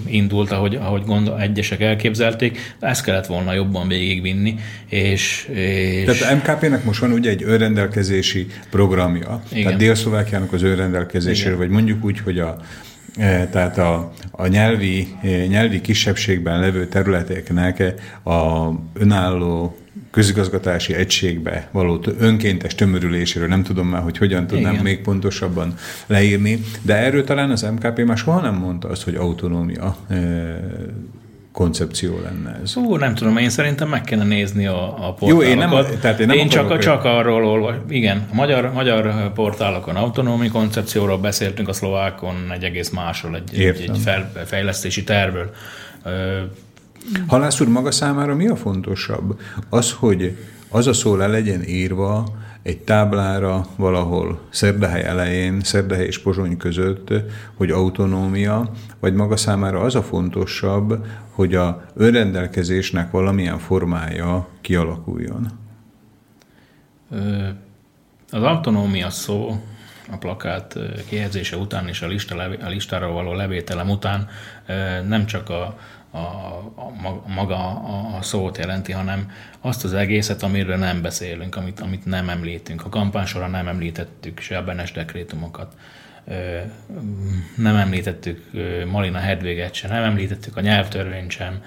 indult, 0.07 0.51
ahogy, 0.51 0.75
ahogy 0.75 1.03
gondol, 1.05 1.41
egyesek 1.41 1.81
elképzelték, 1.81 2.75
de 2.81 2.87
ezt 2.87 3.05
kellett 3.05 3.27
volna 3.27 3.53
jobban 3.53 3.89
végigvinni. 3.89 4.55
És, 4.89 5.49
és... 5.53 6.05
Tehát 6.05 6.33
a 6.33 6.35
MKP-nek 6.35 6.85
most 6.85 7.01
van 7.01 7.13
ugye 7.13 7.31
egy 7.31 7.43
önrendelkezési 7.43 8.47
programja, 8.71 9.43
Igen. 9.51 9.63
tehát 9.63 9.79
Dél-Szlovákiának 9.79 10.53
az 10.53 10.63
önrendelkezésére, 10.63 11.55
vagy 11.55 11.69
mondjuk 11.69 12.05
úgy, 12.05 12.21
hogy 12.21 12.39
a 12.39 12.57
tehát 13.51 13.79
a, 13.79 14.13
a 14.31 14.47
nyelvi, 14.47 15.17
nyelvi 15.49 15.81
kisebbségben 15.81 16.61
levő 16.61 16.87
területeknek 16.87 17.95
a 18.25 18.69
önálló 18.95 19.77
közigazgatási 20.13 20.95
egységbe 20.95 21.69
való 21.71 22.05
önkéntes 22.19 22.75
tömörüléséről, 22.75 23.49
nem 23.49 23.63
tudom 23.63 23.89
már, 23.89 24.03
hogy 24.03 24.19
hogyan 24.19 24.47
tudnám 24.47 24.73
Igen. 24.73 24.85
még 24.85 25.01
pontosabban 25.01 25.75
leírni, 26.07 26.61
de 26.83 26.97
erről 26.97 27.25
talán 27.25 27.51
az 27.51 27.63
MKP 27.63 28.05
már 28.05 28.17
soha 28.17 28.41
nem 28.41 28.55
mondta 28.55 28.89
azt, 28.89 29.03
hogy 29.03 29.15
autonómia 29.15 29.97
koncepció 31.53 32.21
lenne 32.23 32.61
ez. 32.63 32.77
Ú, 32.77 32.97
nem 32.97 33.15
tudom, 33.15 33.37
én 33.37 33.51
szerintem 33.51 33.89
meg 33.89 34.01
kéne 34.03 34.25
nézni 34.25 34.67
a, 34.67 34.85
a 34.85 35.13
portálokat. 35.13 35.29
Jó, 35.29 35.43
én 35.43 35.57
nem, 35.57 35.71
tehát 36.01 36.21
én 36.21 36.27
nem 36.27 36.37
én 36.37 36.49
csak, 36.49 36.79
csak 36.79 37.05
arról 37.05 37.45
olvas, 37.45 37.75
igen, 37.89 38.27
a 38.31 38.35
magyar, 38.35 38.73
magyar 38.73 39.33
portálokon 39.33 39.97
autonómi 39.97 40.49
koncepcióról 40.49 41.19
beszéltünk, 41.19 41.69
a 41.69 41.73
szlovákon 41.73 42.35
egy 42.53 42.65
egész 42.65 42.91
másról, 42.91 43.37
egy, 43.37 43.61
egy, 43.61 43.81
egy 43.81 43.99
fel, 43.99 44.33
fejlesztési 44.45 45.05
tervről. 45.05 45.51
Halász 47.27 47.61
úr 47.61 47.69
maga 47.69 47.91
számára 47.91 48.35
mi 48.35 48.49
a 48.49 48.57
fontosabb? 48.57 49.41
Az, 49.69 49.93
hogy 49.93 50.37
az 50.69 50.87
a 50.87 50.93
szó 50.93 51.17
le 51.17 51.27
legyen 51.27 51.63
írva 51.63 52.25
egy 52.63 52.79
táblára 52.79 53.67
valahol 53.77 54.41
Szerdahely 54.51 55.05
elején, 55.05 55.61
Szerdahely 55.61 56.07
és 56.07 56.19
Pozsony 56.19 56.57
között, 56.57 57.13
hogy 57.55 57.71
autonómia, 57.71 58.71
vagy 59.01 59.15
maga 59.15 59.37
számára 59.37 59.81
az 59.81 59.95
a 59.95 60.03
fontosabb, 60.03 61.07
hogy 61.31 61.55
a 61.55 61.85
önrendelkezésnek 61.95 63.11
valamilyen 63.11 63.59
formája 63.59 64.49
kialakuljon? 64.61 65.47
Az 68.31 68.43
autonómia 68.43 69.11
szó 69.11 69.63
a 70.11 70.17
plakát 70.17 70.79
kihelyezése 71.09 71.57
után 71.57 71.89
és 71.89 72.03
a, 72.03 72.07
lista, 72.07 72.35
a 72.65 72.69
listára 72.69 73.09
való 73.09 73.33
levételem 73.33 73.91
után 73.91 74.29
nem 75.09 75.27
csak 75.27 75.49
a, 75.49 75.79
a, 76.13 76.19
a, 76.19 77.23
maga 77.35 77.57
a 78.19 78.23
szót 78.23 78.59
jelenti, 78.59 78.93
hanem 78.93 79.31
azt 79.61 79.85
az 79.85 79.95
egészet, 79.95 80.43
amiről 80.43 80.77
nem 80.77 81.03
beszélünk, 81.03 81.57
amit, 81.57 81.81
amit 81.81 82.05
nem 82.05 82.29
említünk. 82.29 82.85
A 82.85 82.89
kampány 82.89 83.27
során 83.27 83.51
nem 83.51 83.69
említettük 83.69 84.41
se 84.41 84.57
a 84.57 84.65
Benes 84.65 84.93
dekrétumokat, 84.93 85.75
nem 87.57 87.77
említettük 87.77 88.51
Malina 88.91 89.19
Hedvéget 89.19 89.75
sem, 89.75 89.91
nem 89.91 90.03
említettük 90.03 90.57
a 90.57 90.61
nyelvtörvényt 90.61 91.31
sem, 91.31 91.63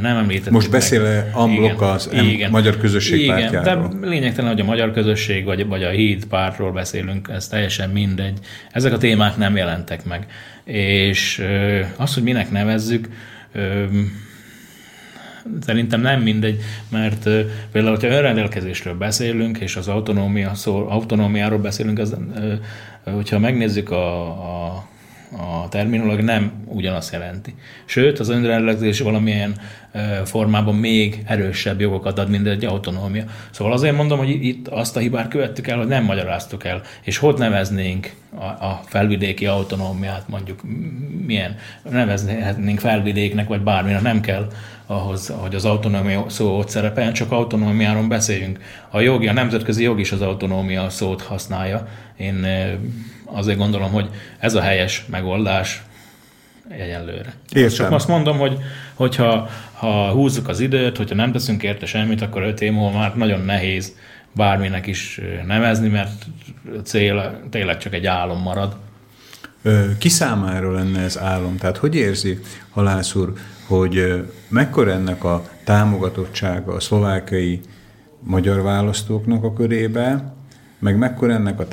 nem 0.00 0.16
említettük 0.16 0.52
Most 0.52 0.70
beszél 0.70 1.30
Amblok 1.32 1.80
az 1.80 2.10
igen, 2.12 2.50
magyar 2.50 2.76
közösség 2.76 3.20
igen, 3.20 3.50
pártjáról. 3.50 3.88
De 4.00 4.06
lényegtelen, 4.06 4.50
hogy 4.50 4.60
a 4.60 4.64
magyar 4.64 4.92
közösség 4.92 5.44
vagy, 5.44 5.66
vagy 5.66 5.82
a 5.82 5.88
híd 5.88 6.26
pártról 6.26 6.72
beszélünk, 6.72 7.28
ez 7.28 7.48
teljesen 7.48 7.90
mindegy. 7.90 8.38
Ezek 8.70 8.92
a 8.92 8.98
témák 8.98 9.36
nem 9.36 9.56
jelentek 9.56 10.04
meg. 10.04 10.26
És 10.64 11.44
az, 11.96 12.14
hogy 12.14 12.22
minek 12.22 12.50
nevezzük, 12.50 13.08
szerintem 15.60 16.00
nem 16.00 16.20
mindegy, 16.20 16.60
mert 16.88 17.28
például, 17.72 17.94
hogyha 17.94 18.16
önrendelkezésről 18.16 18.94
beszélünk, 18.94 19.58
és 19.58 19.76
az 19.76 19.88
autonómia 19.88 20.54
szó, 20.54 20.88
autonómiáról 20.88 21.58
beszélünk, 21.58 21.98
az, 21.98 22.16
hogyha 23.04 23.38
megnézzük 23.38 23.90
a, 23.90 24.26
a 24.26 24.86
a 25.38 25.68
terminológia 25.68 26.24
nem 26.24 26.52
ugyanazt 26.64 27.12
jelenti. 27.12 27.54
Sőt, 27.84 28.18
az 28.18 28.28
önrendelkezés 28.28 29.00
valamilyen 29.00 29.54
formában 30.24 30.74
még 30.74 31.22
erősebb 31.26 31.80
jogokat 31.80 32.18
ad, 32.18 32.30
mint 32.30 32.46
egy 32.46 32.64
autonómia. 32.64 33.24
Szóval 33.50 33.72
azért 33.72 33.96
mondom, 33.96 34.18
hogy 34.18 34.44
itt 34.44 34.68
azt 34.68 34.96
a 34.96 35.00
hibát 35.00 35.28
követtük 35.28 35.68
el, 35.68 35.78
hogy 35.78 35.86
nem 35.86 36.04
magyaráztuk 36.04 36.64
el, 36.64 36.82
és 37.02 37.18
hogy 37.18 37.38
neveznénk 37.38 38.12
a, 38.38 38.44
a 38.44 38.80
felvidéki 38.86 39.46
autonómiát, 39.46 40.28
mondjuk 40.28 40.60
milyen, 41.26 41.56
neveznénk 41.90 42.78
felvidéknek, 42.78 43.48
vagy 43.48 43.60
bármire, 43.60 44.00
nem 44.00 44.20
kell 44.20 44.46
ahhoz, 44.86 45.32
hogy 45.36 45.54
az 45.54 45.64
autonómia 45.64 46.24
szó 46.28 46.58
ott 46.58 46.68
szerepeljen, 46.68 47.12
csak 47.12 47.32
autonómiáról 47.32 48.06
beszéljünk. 48.06 48.60
A 48.90 49.00
jogi, 49.00 49.28
a 49.28 49.32
nemzetközi 49.32 49.82
jog 49.82 50.00
is 50.00 50.12
az 50.12 50.20
autonómia 50.20 50.90
szót 50.90 51.22
használja. 51.22 51.88
Én 52.16 52.46
azért 53.34 53.58
gondolom, 53.58 53.92
hogy 53.92 54.08
ez 54.38 54.54
a 54.54 54.60
helyes 54.60 55.04
megoldás 55.10 55.82
egyenlőre. 56.68 57.34
Értem. 57.52 57.76
Csak 57.76 57.92
azt 57.92 58.08
mondom, 58.08 58.38
hogy 58.38 58.58
hogyha 58.94 59.48
ha 59.72 60.10
húzzuk 60.10 60.48
az 60.48 60.60
időt, 60.60 60.96
hogyha 60.96 61.14
nem 61.14 61.32
teszünk 61.32 61.62
érte 61.62 61.86
semmit, 61.86 62.22
akkor 62.22 62.42
öt 62.42 62.60
év 62.60 62.72
múlva 62.72 62.98
már 62.98 63.16
nagyon 63.16 63.40
nehéz 63.40 63.96
bárminek 64.32 64.86
is 64.86 65.20
nevezni, 65.46 65.88
mert 65.88 66.26
cél 66.84 67.40
tényleg 67.50 67.78
csak 67.78 67.94
egy 67.94 68.06
álom 68.06 68.42
marad. 68.42 68.76
Ki 69.98 70.08
számára 70.08 70.72
lenne 70.72 71.00
ez 71.00 71.18
álom? 71.18 71.56
Tehát 71.56 71.76
hogy 71.76 71.94
érzi 71.94 72.38
Halász 72.70 73.14
úr, 73.14 73.32
hogy 73.66 74.24
mekkora 74.48 74.90
ennek 74.90 75.24
a 75.24 75.48
támogatottsága 75.64 76.72
a 76.72 76.80
szlovákai 76.80 77.60
magyar 78.20 78.62
választóknak 78.62 79.44
a 79.44 79.52
körébe, 79.52 80.34
meg 80.78 80.96
mekkora 80.98 81.32
ennek 81.32 81.60
a 81.60 81.66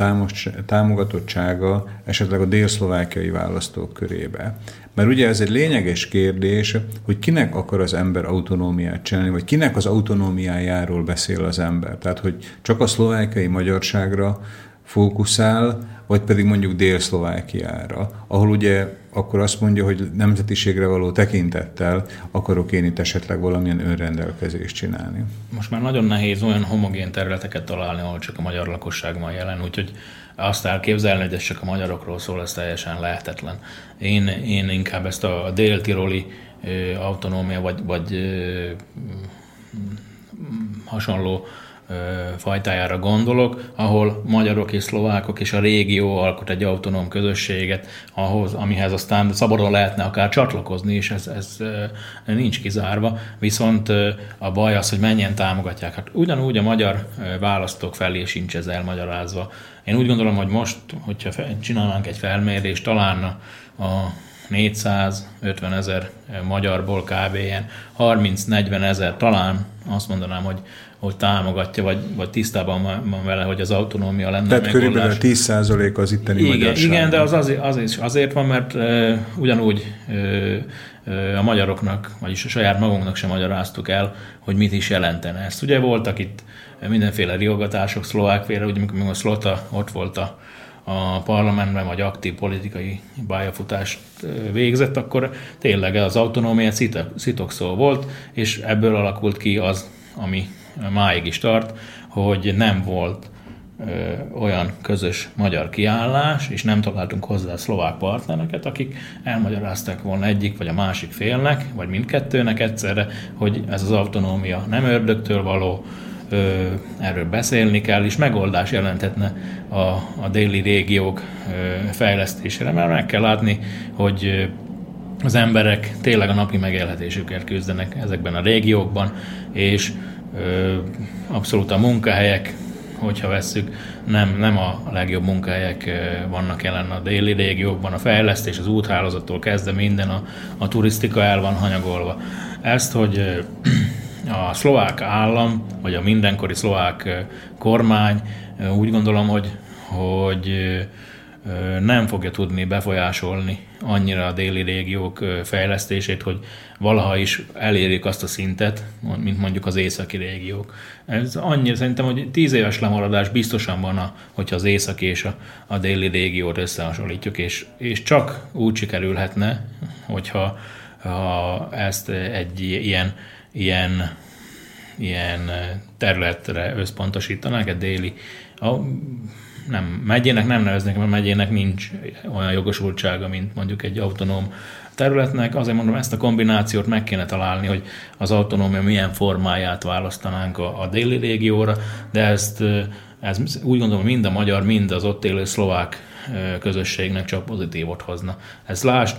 támogatottsága 0.65 1.87
esetleg 2.05 2.41
a 2.41 2.45
délszlovákiai 2.45 3.29
választók 3.29 3.93
körébe. 3.93 4.57
Mert 4.95 5.09
ugye 5.09 5.27
ez 5.27 5.41
egy 5.41 5.49
lényeges 5.49 6.07
kérdés, 6.07 6.77
hogy 7.05 7.19
kinek 7.19 7.55
akar 7.55 7.81
az 7.81 7.93
ember 7.93 8.25
autonómiát 8.25 9.03
csinálni, 9.03 9.29
vagy 9.29 9.43
kinek 9.43 9.75
az 9.75 9.85
autonómiájáról 9.85 11.03
beszél 11.03 11.43
az 11.43 11.59
ember. 11.59 11.97
Tehát, 11.97 12.19
hogy 12.19 12.35
csak 12.61 12.79
a 12.79 12.87
szlovákiai 12.87 13.47
magyarságra 13.47 14.41
fókuszál, 14.83 15.77
vagy 16.11 16.21
pedig 16.21 16.45
mondjuk 16.45 16.73
Dél-Szlovákiára, 16.73 18.25
ahol 18.27 18.49
ugye 18.49 18.87
akkor 19.13 19.39
azt 19.39 19.61
mondja, 19.61 19.83
hogy 19.83 20.11
nemzetiségre 20.13 20.85
való 20.85 21.11
tekintettel 21.11 22.05
akarok 22.31 22.71
én 22.71 22.85
itt 22.85 22.99
esetleg 22.99 23.39
valamilyen 23.39 23.79
önrendelkezést 23.79 24.75
csinálni. 24.75 25.23
Most 25.49 25.71
már 25.71 25.81
nagyon 25.81 26.03
nehéz 26.03 26.43
olyan 26.43 26.63
homogén 26.63 27.11
területeket 27.11 27.63
találni, 27.63 28.01
ahol 28.01 28.19
csak 28.19 28.37
a 28.37 28.41
magyar 28.41 28.67
lakosság 28.67 29.19
van 29.19 29.31
jelen, 29.31 29.63
úgyhogy 29.63 29.91
azt 30.35 30.65
elképzelni, 30.65 31.23
hogy 31.23 31.33
ez 31.33 31.41
csak 31.41 31.61
a 31.61 31.65
magyarokról 31.65 32.19
szól, 32.19 32.41
ez 32.41 32.53
teljesen 32.53 32.99
lehetetlen. 32.99 33.59
Én, 33.97 34.27
én 34.27 34.69
inkább 34.69 35.05
ezt 35.05 35.23
a 35.23 35.51
dél-tiroli 35.55 36.25
autonómia, 36.99 37.61
vagy, 37.61 37.83
vagy 37.83 38.15
hasonló 40.85 41.45
fajtájára 42.37 42.99
gondolok, 42.99 43.71
ahol 43.75 44.23
magyarok 44.25 44.71
és 44.71 44.83
szlovákok 44.83 45.39
és 45.39 45.53
a 45.53 45.59
régió 45.59 46.17
alkot 46.17 46.49
egy 46.49 46.63
autonóm 46.63 47.07
közösséget, 47.07 47.87
ahhoz, 48.13 48.53
amihez 48.53 48.91
aztán 48.91 49.33
szabadon 49.33 49.71
lehetne 49.71 50.03
akár 50.03 50.29
csatlakozni, 50.29 50.93
és 50.93 51.11
ez, 51.11 51.27
ez 51.27 51.57
nincs 52.25 52.61
kizárva. 52.61 53.17
Viszont 53.39 53.89
a 54.37 54.51
baj 54.51 54.75
az, 54.75 54.89
hogy 54.89 54.99
mennyien 54.99 55.35
támogatják. 55.35 55.95
Hát 55.95 56.09
ugyanúgy 56.13 56.57
a 56.57 56.61
magyar 56.61 57.07
választók 57.39 57.95
felé 57.95 58.25
sincs 58.25 58.55
ez 58.55 58.67
elmagyarázva. 58.67 59.51
Én 59.83 59.95
úgy 59.95 60.07
gondolom, 60.07 60.35
hogy 60.35 60.47
most, 60.47 60.77
hogyha 60.99 61.31
csinálnánk 61.59 62.07
egy 62.07 62.17
felmérést, 62.17 62.83
talán 62.83 63.23
a 63.79 64.13
450 64.47 65.73
ezer 65.73 66.09
magyarból 66.47 67.03
kb. 67.03 67.37
30-40 67.97 68.83
ezer, 68.83 69.17
talán 69.17 69.65
azt 69.89 70.07
mondanám, 70.07 70.43
hogy 70.43 70.59
hogy 71.01 71.15
támogatja, 71.15 71.83
vagy, 71.83 71.97
vagy 72.15 72.29
tisztában 72.29 72.83
van 73.09 73.25
vele, 73.25 73.43
hogy 73.43 73.61
az 73.61 73.71
autonómia 73.71 74.29
lenne 74.29 74.47
Tehát 74.47 74.71
körülbelül 74.71 75.15
10% 75.19 75.97
az 75.97 76.11
itteni 76.11 76.39
igen, 76.39 76.57
magyarság. 76.57 76.85
Igen, 76.85 77.09
de 77.09 77.19
az 77.19 77.33
azért, 77.33 77.63
azért, 77.63 77.97
azért 77.97 78.33
van, 78.33 78.45
mert 78.45 78.75
e, 78.75 79.25
ugyanúgy 79.37 79.93
e, 80.07 80.13
e, 81.11 81.37
a 81.37 81.41
magyaroknak, 81.41 82.11
vagyis 82.19 82.45
a 82.45 82.49
saját 82.49 82.79
magunknak 82.79 83.15
sem 83.15 83.29
magyaráztuk 83.29 83.89
el, 83.89 84.15
hogy 84.39 84.55
mit 84.55 84.73
is 84.73 84.89
jelentene 84.89 85.39
ezt. 85.39 85.61
Ugye 85.61 85.79
voltak 85.79 86.19
itt 86.19 86.43
mindenféle 86.87 87.35
riogatások 87.35 88.05
szlovák 88.05 88.43
félre, 88.43 88.65
ugye 88.65 88.79
amikor 88.79 89.09
a 89.09 89.13
Szlota 89.13 89.67
ott 89.71 89.91
volt 89.91 90.17
a, 90.17 90.39
a 90.83 91.21
parlamentben, 91.21 91.85
vagy 91.85 92.01
aktív 92.01 92.33
politikai 92.33 92.99
bályafutást 93.27 93.99
végzett, 94.51 94.97
akkor 94.97 95.31
tényleg 95.59 95.95
az 95.95 96.15
autonómia 96.15 96.71
szitokszó 97.15 97.75
volt, 97.75 98.05
és 98.31 98.57
ebből 98.57 98.95
alakult 98.95 99.37
ki 99.37 99.57
az, 99.57 99.89
ami 100.15 100.47
máig 100.89 101.25
is 101.25 101.37
tart, 101.37 101.77
hogy 102.07 102.53
nem 102.57 102.81
volt 102.85 103.29
olyan 104.33 104.71
közös 104.81 105.29
magyar 105.35 105.69
kiállás, 105.69 106.49
és 106.49 106.63
nem 106.63 106.81
találtunk 106.81 107.25
hozzá 107.25 107.55
szlovák 107.55 107.97
partnereket, 107.97 108.65
akik 108.65 108.95
elmagyarázták 109.23 110.01
volna 110.01 110.25
egyik 110.25 110.57
vagy 110.57 110.67
a 110.67 110.73
másik 110.73 111.11
félnek, 111.11 111.65
vagy 111.75 111.87
mindkettőnek 111.87 112.59
egyszerre, 112.59 113.07
hogy 113.33 113.63
ez 113.69 113.83
az 113.83 113.91
autonómia 113.91 114.65
nem 114.69 114.83
ördögtől 114.83 115.43
való, 115.43 115.85
erről 116.99 117.25
beszélni 117.25 117.81
kell, 117.81 118.03
és 118.03 118.17
megoldás 118.17 118.71
jelenthetne 118.71 119.33
a, 119.69 119.77
a 120.23 120.29
déli 120.31 120.59
régiók 120.59 121.21
fejlesztésére, 121.91 122.71
mert 122.71 122.89
meg 122.89 123.05
kell 123.05 123.21
látni, 123.21 123.59
hogy 123.93 124.49
az 125.23 125.35
emberek 125.35 125.91
tényleg 126.01 126.29
a 126.29 126.33
napi 126.33 126.57
megélhetésükért 126.57 127.43
küzdenek 127.43 127.95
ezekben 128.03 128.35
a 128.35 128.41
régiókban, 128.41 129.13
és 129.51 129.91
abszolút 131.27 131.71
a 131.71 131.77
munkahelyek, 131.77 132.53
hogyha 132.97 133.27
vesszük, 133.27 133.75
nem, 134.07 134.37
nem 134.39 134.57
a 134.57 134.81
legjobb 134.91 135.23
munkahelyek 135.23 135.91
vannak 136.29 136.63
jelen 136.63 136.91
a 136.91 136.99
déli 136.99 137.33
régiókban, 137.33 137.93
a 137.93 137.97
fejlesztés, 137.97 138.59
az 138.59 138.67
úthálózattól 138.67 139.39
kezdve 139.39 139.71
minden, 139.71 140.09
a, 140.09 140.23
a 140.57 140.67
turisztika 140.67 141.23
el 141.23 141.41
van 141.41 141.53
hanyagolva. 141.53 142.21
Ezt, 142.61 142.93
hogy 142.93 143.43
a 144.31 144.53
szlovák 144.53 145.01
állam, 145.01 145.65
vagy 145.81 145.93
a 145.93 146.01
mindenkori 146.01 146.53
szlovák 146.53 147.25
kormány 147.57 148.21
úgy 148.77 148.91
gondolom, 148.91 149.27
hogy, 149.27 149.51
hogy 149.85 150.51
nem 151.79 152.07
fogja 152.07 152.31
tudni 152.31 152.65
befolyásolni 152.65 153.59
annyira 153.79 154.25
a 154.25 154.31
déli 154.31 154.61
régiók 154.61 155.25
fejlesztését, 155.43 156.21
hogy 156.21 156.39
valaha 156.79 157.17
is 157.17 157.41
elérjék 157.53 158.05
azt 158.05 158.23
a 158.23 158.27
szintet, 158.27 158.83
mint 159.17 159.37
mondjuk 159.37 159.65
az 159.65 159.75
északi 159.75 160.17
régiók. 160.17 160.75
Ez 161.05 161.35
annyira 161.35 161.75
szerintem, 161.75 162.05
hogy 162.05 162.31
tíz 162.31 162.53
éves 162.53 162.79
lemaradás 162.79 163.29
biztosan 163.29 163.81
van, 163.81 163.97
a, 163.97 164.15
hogyha 164.31 164.55
az 164.55 164.63
északi 164.63 165.05
és 165.05 165.23
a, 165.23 165.35
a 165.67 165.77
déli 165.77 166.07
régiót 166.07 166.57
összehasonlítjuk, 166.57 167.37
és, 167.37 167.65
és 167.77 168.03
csak 168.03 168.45
úgy 168.51 168.75
sikerülhetne, 168.75 169.65
hogyha 170.05 170.57
ha 170.97 171.69
ezt 171.71 172.09
egy 172.09 172.61
ilyen, 172.61 173.15
ilyen 173.51 174.17
ilyen 174.95 175.51
területre 175.97 176.73
összpontosítanák, 176.75 177.67
egy 177.67 177.77
déli, 177.77 178.13
a, 178.55 178.75
nem, 179.71 179.83
megyének 180.05 180.47
nem 180.47 180.63
neveznek, 180.63 180.97
mert 180.97 181.09
megyének 181.09 181.49
nincs 181.49 181.91
olyan 182.35 182.51
jogosultsága, 182.51 183.27
mint 183.27 183.55
mondjuk 183.55 183.83
egy 183.83 183.97
autonóm 183.97 184.53
területnek. 184.95 185.55
Azért 185.55 185.75
mondom, 185.75 185.95
ezt 185.95 186.13
a 186.13 186.17
kombinációt 186.17 186.87
meg 186.87 187.03
kéne 187.03 187.25
találni, 187.25 187.67
hogy 187.67 187.83
az 188.17 188.31
autonómia 188.31 188.81
milyen 188.81 189.11
formáját 189.13 189.83
választanánk 189.83 190.57
a, 190.57 190.81
a 190.81 190.87
déli 190.87 191.17
régióra, 191.17 191.75
de 192.11 192.25
ezt 192.25 192.63
ez 193.19 193.59
úgy 193.63 193.79
gondolom 193.79 194.03
mind 194.03 194.25
a 194.25 194.31
magyar, 194.31 194.63
mind 194.63 194.91
az 194.91 195.03
ott 195.03 195.25
élő 195.25 195.45
szlovák 195.45 195.97
közösségnek 196.59 197.25
csak 197.25 197.45
pozitívot 197.45 198.01
hozna. 198.01 198.37
Ez 198.65 198.83
lásd, 198.83 199.17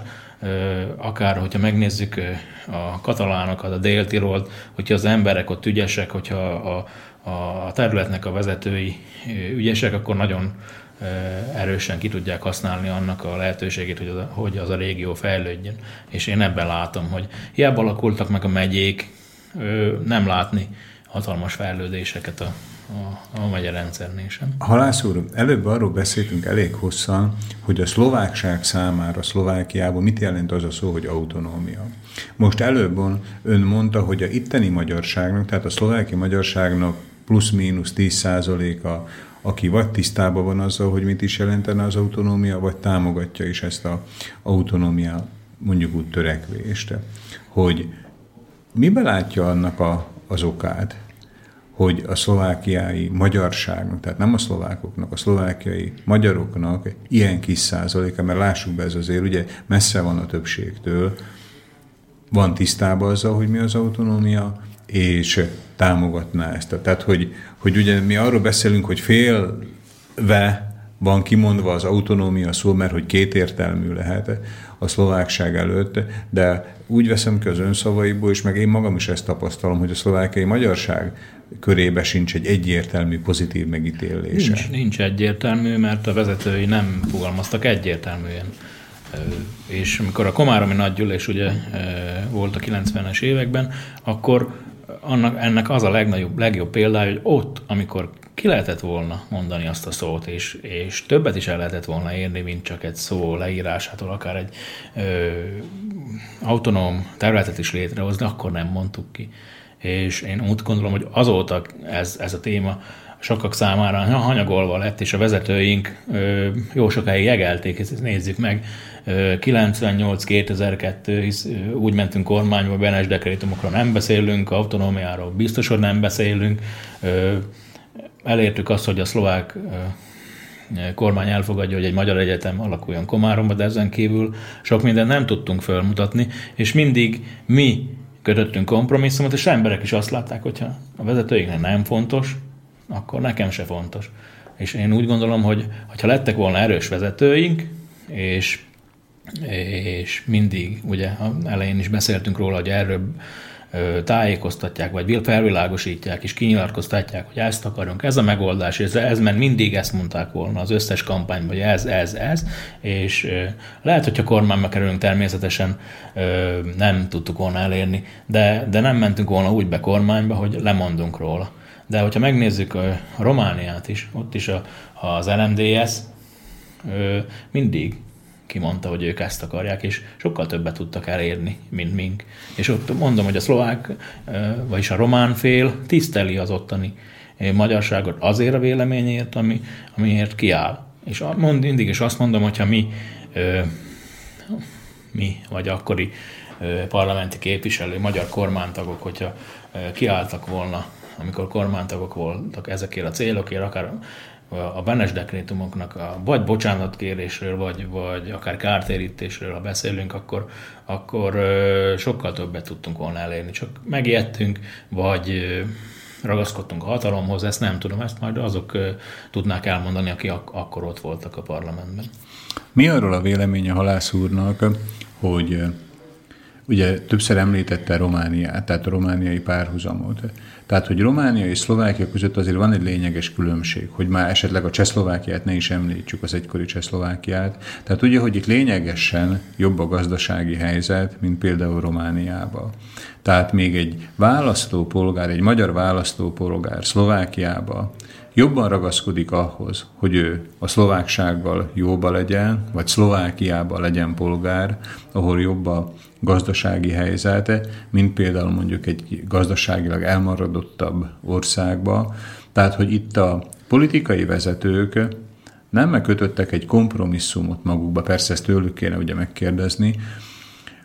akár 0.96 1.36
hogyha 1.36 1.58
megnézzük 1.58 2.20
a 2.66 3.00
katalánokat, 3.00 3.72
a 3.72 3.78
déltirolt, 3.78 4.50
hogyha 4.72 4.94
az 4.94 5.04
emberek 5.04 5.50
ott 5.50 5.66
ügyesek, 5.66 6.10
hogyha 6.10 6.36
a, 6.52 6.86
a 7.22 7.72
területnek 7.72 8.26
a 8.26 8.32
vezetői 8.32 8.96
ügyesek, 9.54 9.92
akkor 9.92 10.16
nagyon 10.16 10.52
erősen 11.54 11.98
ki 11.98 12.08
tudják 12.08 12.42
használni 12.42 12.88
annak 12.88 13.24
a 13.24 13.36
lehetőségét, 13.36 13.98
hogy 13.98 14.08
az 14.08 14.16
a, 14.16 14.30
hogy 14.32 14.58
az 14.58 14.70
a 14.70 14.76
régió 14.76 15.14
fejlődjön. 15.14 15.74
És 16.08 16.26
én 16.26 16.40
ebben 16.40 16.66
látom, 16.66 17.10
hogy 17.10 17.26
hiába 17.52 17.80
alakultak 17.80 18.28
meg 18.28 18.44
a 18.44 18.48
megyék, 18.48 19.10
nem 20.04 20.26
látni 20.26 20.68
hatalmas 21.06 21.54
fejlődéseket 21.54 22.40
a, 22.40 22.52
a, 22.92 23.40
a 23.40 23.46
magyar 23.46 23.72
rendszernél 23.72 24.28
sem. 24.28 24.54
Halász 24.58 25.04
úr, 25.04 25.24
előbb 25.34 25.66
arról 25.66 25.90
beszéltünk 25.90 26.44
elég 26.44 26.74
hosszan, 26.74 27.36
hogy 27.60 27.80
a 27.80 27.86
szlovákság 27.86 28.64
számára 28.64 29.22
Szlovákiában 29.22 30.02
mit 30.02 30.18
jelent 30.18 30.52
az 30.52 30.64
a 30.64 30.70
szó, 30.70 30.92
hogy 30.92 31.06
autonómia. 31.06 31.86
Most 32.36 32.60
előbb 32.60 32.98
ön 33.42 33.60
mondta, 33.60 34.00
hogy 34.00 34.22
a 34.22 34.26
itteni 34.26 34.68
magyarságnak, 34.68 35.46
tehát 35.46 35.64
a 35.64 35.70
szlováki 35.70 36.14
magyarságnak 36.14 36.96
plusz-mínusz 37.32 37.92
10 37.92 38.24
a 38.24 39.08
aki 39.42 39.68
vagy 39.68 39.90
tisztában 39.90 40.44
van 40.44 40.60
azzal, 40.60 40.90
hogy 40.90 41.04
mit 41.04 41.22
is 41.22 41.38
jelentene 41.38 41.82
az 41.82 41.96
autonómia, 41.96 42.58
vagy 42.58 42.76
támogatja 42.76 43.46
is 43.46 43.62
ezt 43.62 43.84
az 43.84 43.98
autonómia 44.42 45.28
mondjuk 45.58 45.94
úgy 45.94 46.10
törekvést. 46.10 46.94
Hogy 47.48 47.88
mibe 48.74 49.02
látja 49.02 49.50
annak 49.50 49.80
a, 49.80 50.06
az 50.26 50.42
okát, 50.42 50.96
hogy 51.70 52.04
a 52.06 52.14
szlovákiai 52.14 53.08
magyarságnak, 53.08 54.00
tehát 54.00 54.18
nem 54.18 54.34
a 54.34 54.38
szlovákoknak, 54.38 55.12
a 55.12 55.16
szlovákiai 55.16 55.92
magyaroknak 56.04 56.88
ilyen 57.08 57.40
kis 57.40 57.58
százaléka, 57.58 58.22
mert 58.22 58.38
lássuk 58.38 58.74
be, 58.74 58.82
ez 58.82 58.94
azért 58.94 59.22
ugye 59.22 59.46
messze 59.66 60.00
van 60.00 60.18
a 60.18 60.26
többségtől, 60.26 61.14
van 62.30 62.54
tisztában 62.54 63.10
azzal, 63.10 63.34
hogy 63.34 63.48
mi 63.48 63.58
az 63.58 63.74
autonómia, 63.74 64.60
és 64.92 65.44
támogatná 65.76 66.52
ezt. 66.52 66.76
Tehát, 66.82 67.02
hogy, 67.02 67.34
hogy 67.56 67.76
ugye 67.76 68.00
mi 68.00 68.16
arról 68.16 68.40
beszélünk, 68.40 68.84
hogy 68.84 69.00
félve 69.00 70.72
van 70.98 71.22
kimondva 71.22 71.72
az 71.72 71.84
autonómia 71.84 72.52
szó, 72.52 72.72
mert 72.72 72.92
hogy 72.92 73.06
kétértelmű 73.06 73.92
lehet 73.92 74.30
a 74.78 74.88
szlovákság 74.88 75.56
előtt, 75.56 75.98
de 76.30 76.74
úgy 76.86 77.08
veszem 77.08 77.38
ki 77.38 77.48
az 77.48 77.58
önszavaiból, 77.58 78.30
és 78.30 78.42
meg 78.42 78.56
én 78.56 78.68
magam 78.68 78.96
is 78.96 79.08
ezt 79.08 79.24
tapasztalom, 79.24 79.78
hogy 79.78 79.90
a 79.90 79.94
szlovákiai 79.94 80.44
magyarság 80.44 81.12
körébe 81.60 82.02
sincs 82.02 82.34
egy 82.34 82.46
egyértelmű 82.46 83.20
pozitív 83.20 83.66
megítélése. 83.66 84.52
Nincs, 84.52 84.70
nincs 84.70 85.00
egyértelmű, 85.00 85.76
mert 85.76 86.06
a 86.06 86.12
vezetői 86.12 86.64
nem 86.64 87.00
fogalmaztak 87.10 87.64
egyértelműen. 87.64 88.46
És 89.66 89.98
amikor 89.98 90.26
a 90.26 90.32
Komáromi 90.32 90.74
nagygyűlés 90.74 91.28
ugye 91.28 91.50
volt 92.30 92.56
a 92.56 92.58
90-es 92.58 93.22
években, 93.22 93.70
akkor 94.02 94.52
annak, 95.02 95.36
ennek 95.40 95.70
az 95.70 95.82
a 95.82 95.90
legnagyobb, 95.90 96.38
legjobb 96.38 96.70
példája, 96.70 97.10
hogy 97.10 97.20
ott, 97.22 97.62
amikor 97.66 98.10
ki 98.34 98.48
lehetett 98.48 98.80
volna 98.80 99.22
mondani 99.28 99.66
azt 99.66 99.86
a 99.86 99.90
szót, 99.90 100.26
és, 100.26 100.58
és 100.62 101.06
többet 101.06 101.36
is 101.36 101.48
el 101.48 101.56
lehetett 101.56 101.84
volna 101.84 102.14
érni, 102.14 102.40
mint 102.40 102.64
csak 102.64 102.84
egy 102.84 102.94
szó 102.94 103.36
leírásától, 103.36 104.10
akár 104.10 104.36
egy 104.36 104.54
ö, 104.96 105.30
autonóm 106.42 107.14
területet 107.16 107.58
is 107.58 107.72
létrehozni, 107.72 108.26
akkor 108.26 108.52
nem 108.52 108.66
mondtuk 108.66 109.12
ki. 109.12 109.28
És 109.78 110.20
én 110.20 110.48
úgy 110.48 110.62
gondolom, 110.62 110.90
hogy 110.90 111.06
azóta 111.10 111.62
ez, 111.90 112.16
ez 112.20 112.34
a 112.34 112.40
téma 112.40 112.82
sokak 113.18 113.54
számára 113.54 113.98
hanyagolva 113.98 114.76
lett, 114.76 115.00
és 115.00 115.12
a 115.12 115.18
vezetőink 115.18 116.02
ö, 116.12 116.48
jó 116.72 116.88
sokáig 116.88 117.24
jegelték, 117.24 117.78
ezt 117.78 118.00
nézzük 118.00 118.38
meg, 118.38 118.64
98-2002, 119.06 121.18
hisz 121.22 121.48
úgy 121.74 121.94
mentünk 121.94 122.24
kormányba, 122.24 122.76
Benes 122.76 123.06
dekrétumokról 123.06 123.70
nem 123.70 123.92
beszélünk, 123.92 124.50
autonómiáról 124.50 125.30
biztos, 125.30 125.68
hogy 125.68 125.78
nem 125.78 126.00
beszélünk. 126.00 126.60
Elértük 128.24 128.68
azt, 128.68 128.84
hogy 128.84 129.00
a 129.00 129.04
szlovák 129.04 129.54
kormány 130.94 131.28
elfogadja, 131.28 131.76
hogy 131.76 131.86
egy 131.86 131.92
magyar 131.92 132.18
egyetem 132.18 132.60
alakuljon 132.60 133.06
Komáromba, 133.06 133.54
de 133.54 133.64
ezen 133.64 133.90
kívül 133.90 134.34
sok 134.62 134.82
mindent 134.82 135.08
nem 135.08 135.26
tudtunk 135.26 135.62
felmutatni, 135.62 136.26
és 136.54 136.72
mindig 136.72 137.26
mi 137.46 137.88
kötöttünk 138.22 138.66
kompromisszumot, 138.66 139.32
és 139.32 139.46
emberek 139.46 139.82
is 139.82 139.92
azt 139.92 140.10
látták, 140.10 140.42
hogyha 140.42 140.78
a 140.96 141.04
vezetőiknek 141.04 141.60
nem 141.60 141.84
fontos, 141.84 142.36
akkor 142.88 143.20
nekem 143.20 143.50
se 143.50 143.64
fontos. 143.64 144.10
És 144.56 144.74
én 144.74 144.92
úgy 144.92 145.06
gondolom, 145.06 145.42
hogy 145.42 145.66
ha 146.00 146.06
lettek 146.06 146.36
volna 146.36 146.58
erős 146.58 146.88
vezetőink, 146.88 147.62
és 148.06 148.60
és 149.94 150.22
mindig, 150.26 150.80
ugye 150.84 151.10
elején 151.44 151.78
is 151.78 151.88
beszéltünk 151.88 152.38
róla, 152.38 152.56
hogy 152.56 152.68
erről 152.68 153.14
tájékoztatják, 154.04 154.92
vagy 154.92 155.20
felvilágosítják, 155.22 156.22
és 156.22 156.34
kinyilatkoztatják, 156.34 157.26
hogy 157.26 157.38
ezt 157.38 157.64
akarunk, 157.64 158.02
ez 158.02 158.16
a 158.16 158.22
megoldás, 158.22 158.80
ez, 158.80 158.94
ez 158.94 159.20
mert 159.20 159.36
mindig 159.36 159.74
ezt 159.74 159.92
mondták 159.92 160.32
volna 160.32 160.60
az 160.60 160.70
összes 160.70 161.02
kampányban, 161.02 161.48
hogy 161.48 161.58
ez, 161.58 161.84
ez, 161.84 162.14
ez, 162.14 162.46
és 162.80 163.28
lehet, 163.82 164.04
hogyha 164.04 164.24
kormányba 164.24 164.68
kerülünk, 164.68 164.98
természetesen 164.98 165.78
nem 166.76 167.08
tudtuk 167.08 167.38
volna 167.38 167.58
elérni, 167.58 168.04
de, 168.26 168.66
de 168.70 168.80
nem 168.80 168.96
mentünk 168.96 169.28
volna 169.28 169.52
úgy 169.52 169.66
be 169.66 169.80
kormányba, 169.80 170.34
hogy 170.34 170.56
lemondunk 170.62 171.18
róla. 171.18 171.52
De 171.86 172.00
hogyha 172.00 172.20
megnézzük 172.20 172.74
a 172.74 172.98
Romániát 173.18 173.88
is, 173.88 174.08
ott 174.12 174.34
is 174.34 174.48
a, 174.48 174.62
az 175.00 175.26
LMDS 175.26 175.96
mindig 177.50 177.96
kimondta, 178.52 178.88
hogy 178.88 179.02
ők 179.02 179.20
ezt 179.20 179.42
akarják, 179.42 179.82
és 179.82 180.00
sokkal 180.16 180.46
többet 180.46 180.74
tudtak 180.74 181.06
elérni, 181.06 181.58
mint 181.68 181.94
mink. 181.94 182.24
És 182.56 182.68
ott 182.68 182.98
mondom, 182.98 183.24
hogy 183.24 183.36
a 183.36 183.40
szlovák, 183.40 183.88
vagyis 184.66 184.90
a 184.90 184.96
román 184.96 185.34
fél 185.34 185.86
tiszteli 185.86 186.36
az 186.36 186.50
ottani 186.50 186.94
magyarságot 187.52 188.16
azért 188.18 188.54
a 188.54 188.58
véleményért, 188.58 189.34
ami, 189.34 189.60
amiért 189.96 190.34
kiáll. 190.34 190.84
És 191.04 191.24
mond, 191.36 191.62
mindig 191.62 191.88
is 191.88 192.00
azt 192.00 192.18
mondom, 192.18 192.42
hogyha 192.42 192.64
mi, 192.64 192.88
mi 195.12 195.36
vagy 195.50 195.68
akkori 195.68 196.12
parlamenti 196.88 197.38
képviselő, 197.38 197.98
magyar 197.98 198.28
kormánytagok, 198.28 199.02
hogyha 199.02 199.36
kiálltak 199.92 200.46
volna 200.46 200.86
amikor 201.18 201.48
kormánytagok 201.48 202.14
voltak 202.14 202.68
ezekért 202.68 203.06
a 203.06 203.10
célokért, 203.10 203.62
akár 203.62 203.92
a 204.74 204.82
Benes 204.82 205.12
dekrétumoknak 205.12 205.96
a, 205.96 206.20
vagy 206.24 206.44
bocsánatkérésről, 206.44 207.56
vagy, 207.56 207.88
vagy 207.88 208.30
akár 208.30 208.56
kártérítésről, 208.56 209.52
ha 209.52 209.60
beszélünk, 209.60 210.14
akkor, 210.14 210.46
akkor 210.84 211.36
sokkal 211.98 212.32
többet 212.32 212.64
tudtunk 212.64 212.98
volna 212.98 213.18
elérni. 213.18 213.50
Csak 213.50 213.68
megijedtünk, 213.84 214.58
vagy 214.88 215.44
ragaszkodtunk 216.22 216.82
a 216.82 216.86
hatalomhoz, 216.86 217.44
ezt 217.44 217.60
nem 217.60 217.78
tudom, 217.78 218.00
ezt 218.00 218.20
majd 218.20 218.36
azok 218.36 218.78
tudnák 219.30 219.66
elmondani, 219.66 220.10
akik 220.10 220.32
ak- 220.32 220.54
akkor 220.54 220.84
ott 220.84 221.00
voltak 221.00 221.36
a 221.36 221.42
parlamentben. 221.42 222.04
Mi 222.72 222.88
arról 222.88 223.12
a 223.12 223.20
véleménye 223.20 223.72
Halász 223.72 224.12
úrnak, 224.12 224.64
hogy 225.18 225.62
ugye 226.64 227.00
többször 227.00 227.36
említette 227.36 227.96
Romániát, 227.96 228.66
tehát 228.66 228.86
a 228.86 228.90
romániai 228.90 229.40
párhuzamot. 229.40 230.20
Tehát, 230.72 230.86
hogy 230.86 231.00
Románia 231.00 231.46
és 231.46 231.58
Szlovákia 231.58 232.10
között 232.10 232.36
azért 232.36 232.56
van 232.56 232.72
egy 232.72 232.82
lényeges 232.82 233.32
különbség, 233.32 233.88
hogy 233.90 234.08
már 234.08 234.30
esetleg 234.30 234.64
a 234.64 234.70
Csehszlovákiát 234.70 235.44
ne 235.44 235.54
is 235.54 235.70
említsük, 235.70 236.22
az 236.22 236.34
egykori 236.34 236.64
Csehszlovákiát. 236.64 237.64
Tehát 237.82 238.02
ugye, 238.02 238.20
hogy 238.20 238.36
itt 238.36 238.46
lényegesen 238.46 239.40
jobb 239.56 239.78
a 239.78 239.86
gazdasági 239.86 240.54
helyzet, 240.54 241.16
mint 241.20 241.38
például 241.38 241.80
Romániában. 241.80 242.70
Tehát 243.22 243.52
még 243.52 243.76
egy 243.76 244.08
választópolgár, 244.16 245.30
egy 245.30 245.40
magyar 245.40 245.72
választópolgár 245.72 246.84
Szlovákiába 246.84 247.94
jobban 248.34 248.68
ragaszkodik 248.68 249.30
ahhoz, 249.30 249.86
hogy 249.94 250.14
ő 250.14 250.46
a 250.58 250.68
szlováksággal 250.68 251.70
jóba 251.74 252.10
legyen, 252.10 252.64
vagy 252.72 252.86
Szlovákiában 252.86 253.80
legyen 253.80 254.14
polgár, 254.14 254.78
ahol 255.12 255.40
jobb 255.40 255.66
a 255.66 255.92
gazdasági 256.24 256.90
helyzete, 256.90 257.60
mint 257.90 258.12
például 258.12 258.50
mondjuk 258.50 258.86
egy 258.86 259.22
gazdaságilag 259.28 260.02
elmaradottabb 260.02 261.06
országba. 261.24 262.14
Tehát, 262.52 262.74
hogy 262.74 262.92
itt 262.92 263.16
a 263.16 263.42
politikai 263.68 264.24
vezetők 264.24 265.08
nem 265.70 265.88
megkötöttek 265.90 266.52
egy 266.52 266.66
kompromisszumot 266.66 267.64
magukba, 267.64 268.02
persze 268.02 268.32
ezt 268.32 268.44
tőlük 268.44 268.74
kéne 268.74 268.96
ugye 268.96 269.14
megkérdezni, 269.14 269.94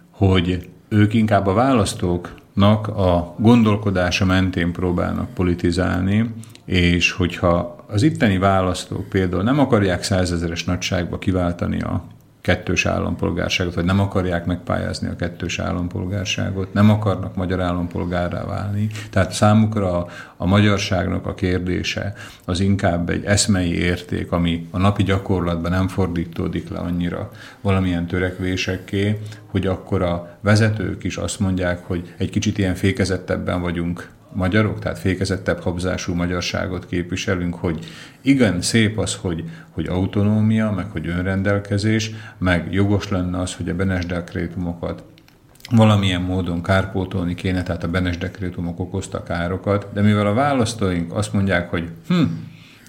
hogy 0.10 0.70
ők 0.90 1.14
inkább 1.14 1.48
a 1.48 1.54
választók 1.54 2.36
nak 2.54 2.88
a 2.88 3.36
gondolkodása 3.38 4.26
mentén 4.26 4.72
próbálnak 4.72 5.34
politizálni, 5.34 6.34
és 6.66 7.12
hogyha 7.12 7.86
az 7.88 8.04
itteni 8.04 8.38
választók 8.38 9.10
például 9.10 9.44
nem 9.44 9.60
akarják 9.60 10.04
százezeres 10.04 10.64
nagyságba 10.64 11.18
kiváltani 11.18 11.82
a 11.82 12.04
kettős 12.48 12.86
állampolgárságot, 12.86 13.74
vagy 13.74 13.86
nem 13.86 14.00
akarják 14.00 14.46
megpályázni 14.46 15.08
a 15.08 15.16
kettős 15.16 15.60
állampolgárságot, 15.60 16.74
nem 16.74 16.90
akarnak 16.90 17.36
magyar 17.36 17.62
állampolgárrá 17.62 18.46
válni. 18.46 18.88
Tehát 19.10 19.32
számukra 19.32 19.98
a, 19.98 20.08
a 20.38 20.46
magyarságnak 20.46 21.26
a 21.26 21.34
kérdése 21.34 22.14
az 22.46 22.60
inkább 22.60 23.10
egy 23.10 23.24
eszmei 23.24 23.78
érték, 23.78 24.32
ami 24.32 24.68
a 24.72 24.78
napi 24.78 25.04
gyakorlatban 25.04 25.72
nem 25.72 25.88
fordítódik 25.88 26.70
le 26.70 26.80
annyira 26.80 27.32
valamilyen 27.62 28.08
törekvésekké, 28.08 29.20
hogy 29.46 29.68
akkor 29.68 30.02
a 30.02 30.38
vezetők 30.42 31.04
is 31.04 31.18
azt 31.18 31.40
mondják, 31.40 31.86
hogy 31.86 32.14
egy 32.18 32.30
kicsit 32.30 32.58
ilyen 32.58 32.76
fékezettebben 32.76 33.62
vagyunk 33.62 34.10
magyarok, 34.38 34.80
tehát 34.80 35.00
fékezettebb 35.00 35.60
habzású 35.60 36.14
magyarságot 36.14 36.86
képviselünk, 36.86 37.56
hogy 37.56 37.86
igen, 38.22 38.62
szép 38.62 38.98
az, 38.98 39.16
hogy, 39.16 39.44
hogy 39.70 39.86
autonómia, 39.86 40.72
meg 40.72 40.86
hogy 40.92 41.08
önrendelkezés, 41.08 42.12
meg 42.38 42.68
jogos 42.72 43.10
lenne 43.10 43.40
az, 43.40 43.56
hogy 43.56 43.70
a 43.70 43.76
Benes 43.76 44.06
dekrétumokat 44.06 45.04
valamilyen 45.72 46.22
módon 46.22 46.64
kárpótolni 46.64 47.36
kéne, 47.36 47.64
tehát 47.64 47.84
a 47.84 47.88
Benes 47.88 48.18
dekrétumok 48.18 48.80
okozta 48.80 49.24
károkat, 49.24 49.88
de 49.94 50.02
mivel 50.02 50.28
a 50.28 50.34
választóink 50.34 51.14
azt 51.14 51.34
mondják, 51.34 51.70
hogy 51.70 51.90
hm, 52.08 52.24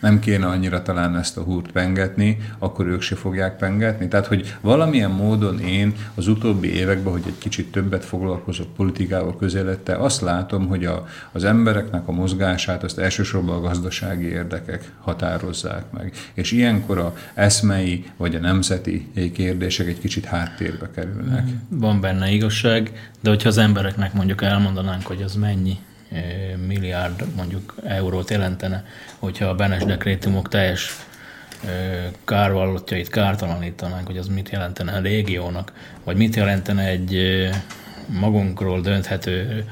nem 0.00 0.18
kéne 0.18 0.46
annyira 0.46 0.82
talán 0.82 1.16
ezt 1.16 1.36
a 1.36 1.42
húrt 1.42 1.70
pengetni, 1.72 2.38
akkor 2.58 2.86
ők 2.86 3.00
se 3.00 3.14
fogják 3.16 3.56
pengetni. 3.56 4.08
Tehát, 4.08 4.26
hogy 4.26 4.56
valamilyen 4.60 5.10
módon 5.10 5.60
én 5.60 5.94
az 6.14 6.28
utóbbi 6.28 6.74
években, 6.74 7.12
hogy 7.12 7.22
egy 7.26 7.38
kicsit 7.38 7.72
többet 7.72 8.04
foglalkozok 8.04 8.74
politikával 8.74 9.36
közelette, 9.36 9.96
azt 9.96 10.20
látom, 10.20 10.66
hogy 10.66 10.84
a, 10.84 11.06
az 11.32 11.44
embereknek 11.44 12.08
a 12.08 12.12
mozgását 12.12 12.82
azt 12.84 12.98
elsősorban 12.98 13.56
a 13.56 13.60
gazdasági 13.60 14.26
érdekek 14.26 14.92
határozzák 15.00 15.84
meg. 15.90 16.12
És 16.34 16.52
ilyenkor 16.52 16.98
a 16.98 17.14
eszmei 17.34 18.04
vagy 18.16 18.34
a 18.34 18.40
nemzeti 18.40 19.10
kérdések 19.32 19.86
egy 19.86 19.98
kicsit 19.98 20.24
háttérbe 20.24 20.90
kerülnek. 20.94 21.48
Van 21.68 22.00
benne 22.00 22.30
igazság, 22.30 23.10
de 23.20 23.28
hogyha 23.28 23.48
az 23.48 23.58
embereknek 23.58 24.12
mondjuk 24.12 24.42
elmondanánk, 24.42 25.06
hogy 25.06 25.22
az 25.22 25.34
mennyi 25.34 25.78
milliárd 26.66 27.24
mondjuk 27.36 27.74
eurót 27.84 28.30
jelentene, 28.30 28.84
hogyha 29.18 29.46
a 29.46 29.54
Benes 29.54 29.84
dekrétumok 29.84 30.48
teljes 30.48 31.06
kárvallottjait 32.24 33.08
kártalanítanánk, 33.08 34.06
hogy 34.06 34.16
az 34.16 34.28
mit 34.28 34.50
jelentene 34.50 34.92
a 34.92 35.00
régiónak, 35.00 35.72
vagy 36.04 36.16
mit 36.16 36.36
jelentene 36.36 36.86
egy 36.86 37.48
magunkról 38.06 38.80
dönthető 38.80 39.64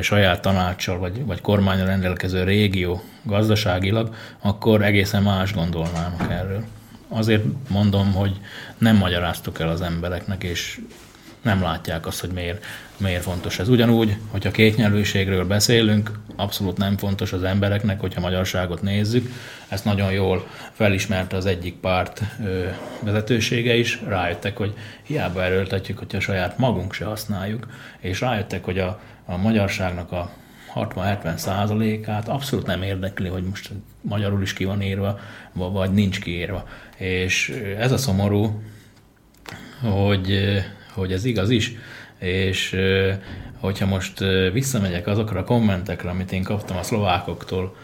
saját 0.00 0.40
tanácssal 0.40 0.98
vagy, 0.98 1.24
vagy 1.24 1.40
kormányra 1.40 1.84
rendelkező 1.84 2.44
régió 2.44 3.02
gazdaságilag, 3.22 4.14
akkor 4.38 4.82
egészen 4.82 5.22
más 5.22 5.52
gondolnának 5.52 6.30
erről. 6.30 6.64
Azért 7.08 7.44
mondom, 7.68 8.12
hogy 8.12 8.40
nem 8.78 8.96
magyaráztuk 8.96 9.60
el 9.60 9.68
az 9.68 9.80
embereknek, 9.80 10.42
és 10.42 10.80
nem 11.42 11.62
látják 11.62 12.06
azt, 12.06 12.20
hogy 12.20 12.30
miért, 12.30 12.64
miért 12.96 13.22
fontos 13.22 13.58
ez. 13.58 13.68
Ugyanúgy, 13.68 14.16
hogyha 14.28 14.50
kétnyelvűségről 14.50 15.46
beszélünk, 15.46 16.10
abszolút 16.36 16.76
nem 16.76 16.96
fontos 16.96 17.32
az 17.32 17.42
embereknek, 17.42 18.00
hogyha 18.00 18.20
magyarságot 18.20 18.82
nézzük. 18.82 19.30
Ezt 19.68 19.84
nagyon 19.84 20.12
jól 20.12 20.46
felismerte 20.72 21.36
az 21.36 21.46
egyik 21.46 21.74
párt 21.74 22.22
ö, 22.44 22.68
vezetősége 23.02 23.76
is. 23.76 24.02
Rájöttek, 24.06 24.56
hogy 24.56 24.74
hiába 25.02 25.44
erőltetjük, 25.44 25.98
hogyha 25.98 26.20
saját 26.20 26.58
magunk 26.58 26.92
se 26.92 27.04
használjuk, 27.04 27.66
és 27.98 28.20
rájöttek, 28.20 28.64
hogy 28.64 28.78
a, 28.78 29.00
a 29.24 29.36
magyarságnak 29.36 30.12
a 30.12 30.30
60-70 30.74 31.36
százalékát 31.36 32.28
abszolút 32.28 32.66
nem 32.66 32.82
érdekli, 32.82 33.28
hogy 33.28 33.42
most 33.42 33.70
magyarul 34.00 34.42
is 34.42 34.52
ki 34.52 34.64
van 34.64 34.82
írva, 34.82 35.18
vagy 35.52 35.90
nincs 35.90 36.20
kiírva. 36.20 36.68
És 36.96 37.48
ez 37.78 37.92
a 37.92 37.96
szomorú, 37.96 38.62
hogy 39.82 40.60
hogy 40.92 41.12
ez 41.12 41.24
igaz 41.24 41.50
is, 41.50 41.72
és 42.18 42.76
hogyha 43.60 43.86
most 43.86 44.18
visszamegyek 44.52 45.06
azokra 45.06 45.40
a 45.40 45.44
kommentekre, 45.44 46.10
amit 46.10 46.32
én 46.32 46.42
kaptam 46.42 46.76
a 46.76 46.82
szlovákoktól 46.82 47.76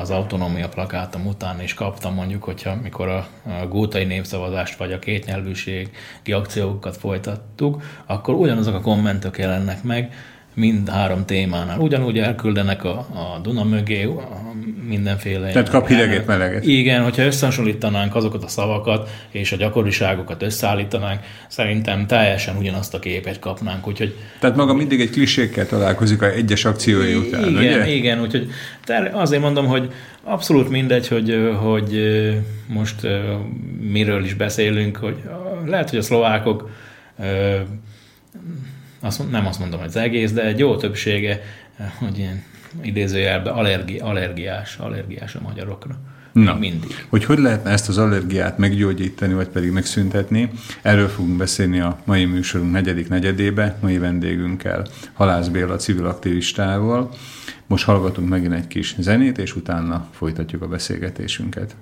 az 0.00 0.10
autonómia 0.10 0.68
plakátom 0.68 1.26
után, 1.26 1.60
és 1.60 1.74
kaptam 1.74 2.14
mondjuk, 2.14 2.44
hogyha 2.44 2.74
mikor 2.82 3.08
a, 3.08 3.26
a 3.60 3.66
gótai 3.68 4.04
népszavazást 4.04 4.76
vagy 4.76 4.92
a 4.92 4.98
kétnyelvűségi 4.98 6.32
akciókat 6.32 6.96
folytattuk, 6.96 7.82
akkor 8.06 8.34
ugyanazok 8.34 8.74
a 8.74 8.80
kommentek 8.80 9.38
jelennek 9.38 9.82
meg, 9.82 10.14
mind 10.60 10.88
három 10.88 11.24
témánál. 11.24 11.78
Ugyanúgy 11.78 12.18
elküldenek 12.18 12.84
a, 12.84 12.98
a 12.98 13.40
Duna 13.42 13.64
mögé 13.64 14.04
a 14.04 14.52
mindenféle... 14.88 15.50
Tehát 15.50 15.68
kap 15.68 15.88
hideget, 15.88 16.26
meleget. 16.26 16.66
Igen, 16.66 17.02
hogyha 17.02 17.22
összehasonlítanánk 17.22 18.14
azokat 18.14 18.44
a 18.44 18.48
szavakat 18.48 19.10
és 19.30 19.52
a 19.52 19.56
gyakoriságokat 19.56 20.42
összeállítanánk, 20.42 21.20
szerintem 21.48 22.06
teljesen 22.06 22.56
ugyanazt 22.56 22.94
a 22.94 22.98
képet 22.98 23.38
kapnánk. 23.38 23.86
Úgyhogy, 23.86 24.14
Tehát 24.40 24.56
maga 24.56 24.74
mindig 24.74 25.00
egy 25.00 25.10
klisékkel 25.10 25.66
találkozik 25.66 26.22
a 26.22 26.30
egyes 26.30 26.64
akciói 26.64 27.14
után, 27.14 27.48
Igen, 27.48 27.56
ugye? 27.56 27.88
igen, 27.88 28.20
úgyhogy 28.20 28.48
azért 29.12 29.42
mondom, 29.42 29.66
hogy 29.66 29.92
abszolút 30.24 30.68
mindegy, 30.68 31.08
hogy, 31.08 31.54
hogy 31.60 32.00
most 32.66 33.06
miről 33.80 34.24
is 34.24 34.34
beszélünk, 34.34 34.96
hogy 34.96 35.16
lehet, 35.66 35.90
hogy 35.90 35.98
a 35.98 36.02
szlovákok 36.02 36.70
azt, 39.00 39.30
nem 39.30 39.46
azt 39.46 39.58
mondom, 39.58 39.78
hogy 39.78 39.88
az 39.88 39.96
egész, 39.96 40.32
de 40.32 40.44
egy 40.44 40.58
jó 40.58 40.76
többsége, 40.76 41.40
hogy 41.98 42.18
ilyen 42.18 42.42
idézőjelben 42.82 43.52
allergi, 43.52 43.98
allergiás, 43.98 44.76
allergiás 44.76 45.34
a 45.34 45.40
magyarokra. 45.42 45.98
Na, 46.32 46.54
mindig. 46.54 47.06
Hogy 47.08 47.24
hogy 47.24 47.38
lehetne 47.38 47.70
ezt 47.70 47.88
az 47.88 47.98
allergiát 47.98 48.58
meggyógyítani, 48.58 49.34
vagy 49.34 49.48
pedig 49.48 49.70
megszüntetni, 49.70 50.50
erről 50.82 51.08
fogunk 51.08 51.36
beszélni 51.36 51.80
a 51.80 51.98
mai 52.04 52.24
műsorunk 52.24 52.72
negyedik 52.72 53.08
negyedébe, 53.08 53.76
mai 53.80 53.98
vendégünkkel, 53.98 54.86
Halász 55.12 55.48
Béla 55.48 55.76
civil 55.76 56.06
aktivistával. 56.06 57.10
Most 57.66 57.84
hallgatunk 57.84 58.28
megint 58.28 58.52
egy 58.52 58.66
kis 58.66 58.94
zenét, 58.98 59.38
és 59.38 59.56
utána 59.56 60.08
folytatjuk 60.12 60.62
a 60.62 60.68
beszélgetésünket. 60.68 61.76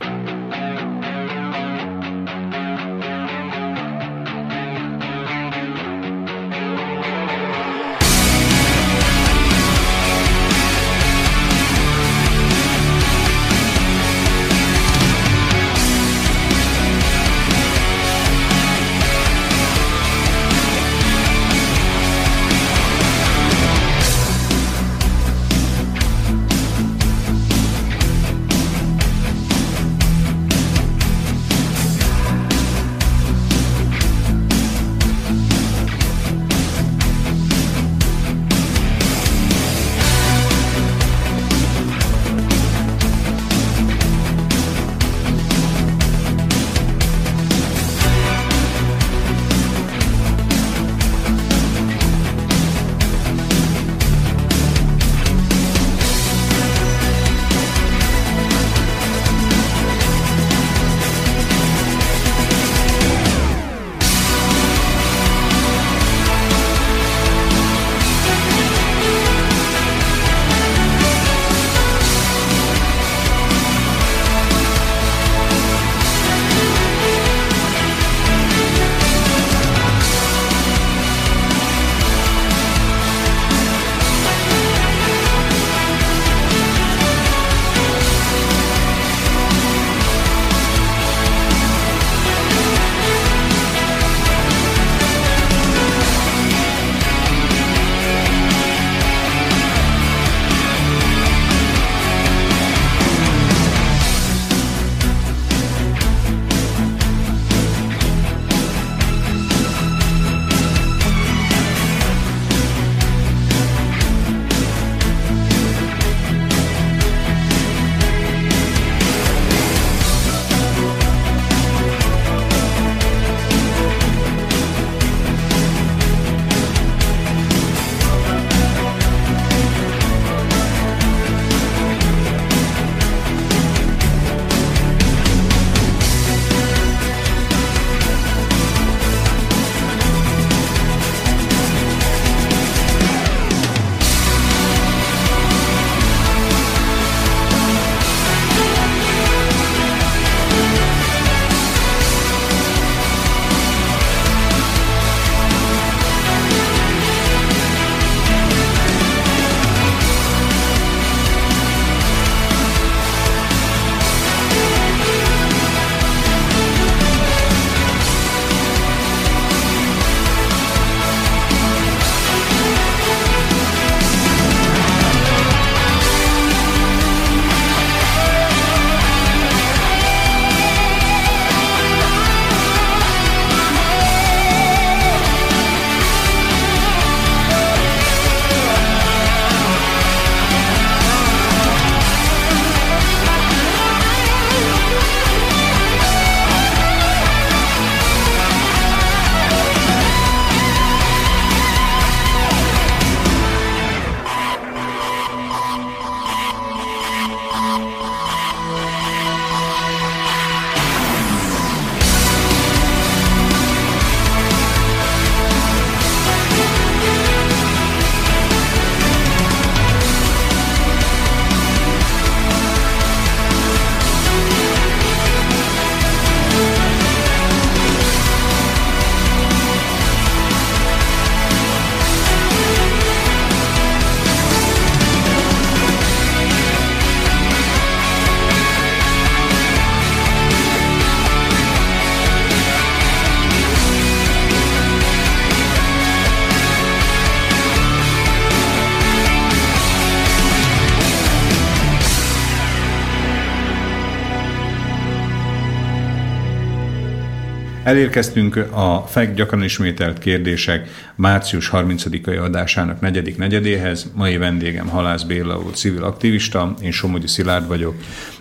Elérkeztünk 258.19 258.57
a 258.57 259.05
FEG 259.07 259.35
gyakran 259.35 259.62
ismételt 259.62 260.19
kérdések 260.19 260.89
március 261.15 261.70
30-ai 261.73 262.43
adásának 262.43 263.01
negyedik 263.01 263.36
negyedéhez. 263.36 264.11
Mai 264.15 264.36
vendégem 264.36 264.89
Halász 264.89 265.23
Béla 265.23 265.59
volt 265.59 265.77
civil 265.77 266.03
aktivista, 266.03 266.74
én 266.82 266.90
Somogyi 266.90 267.27
Szilárd 267.27 267.66
vagyok, 267.66 267.95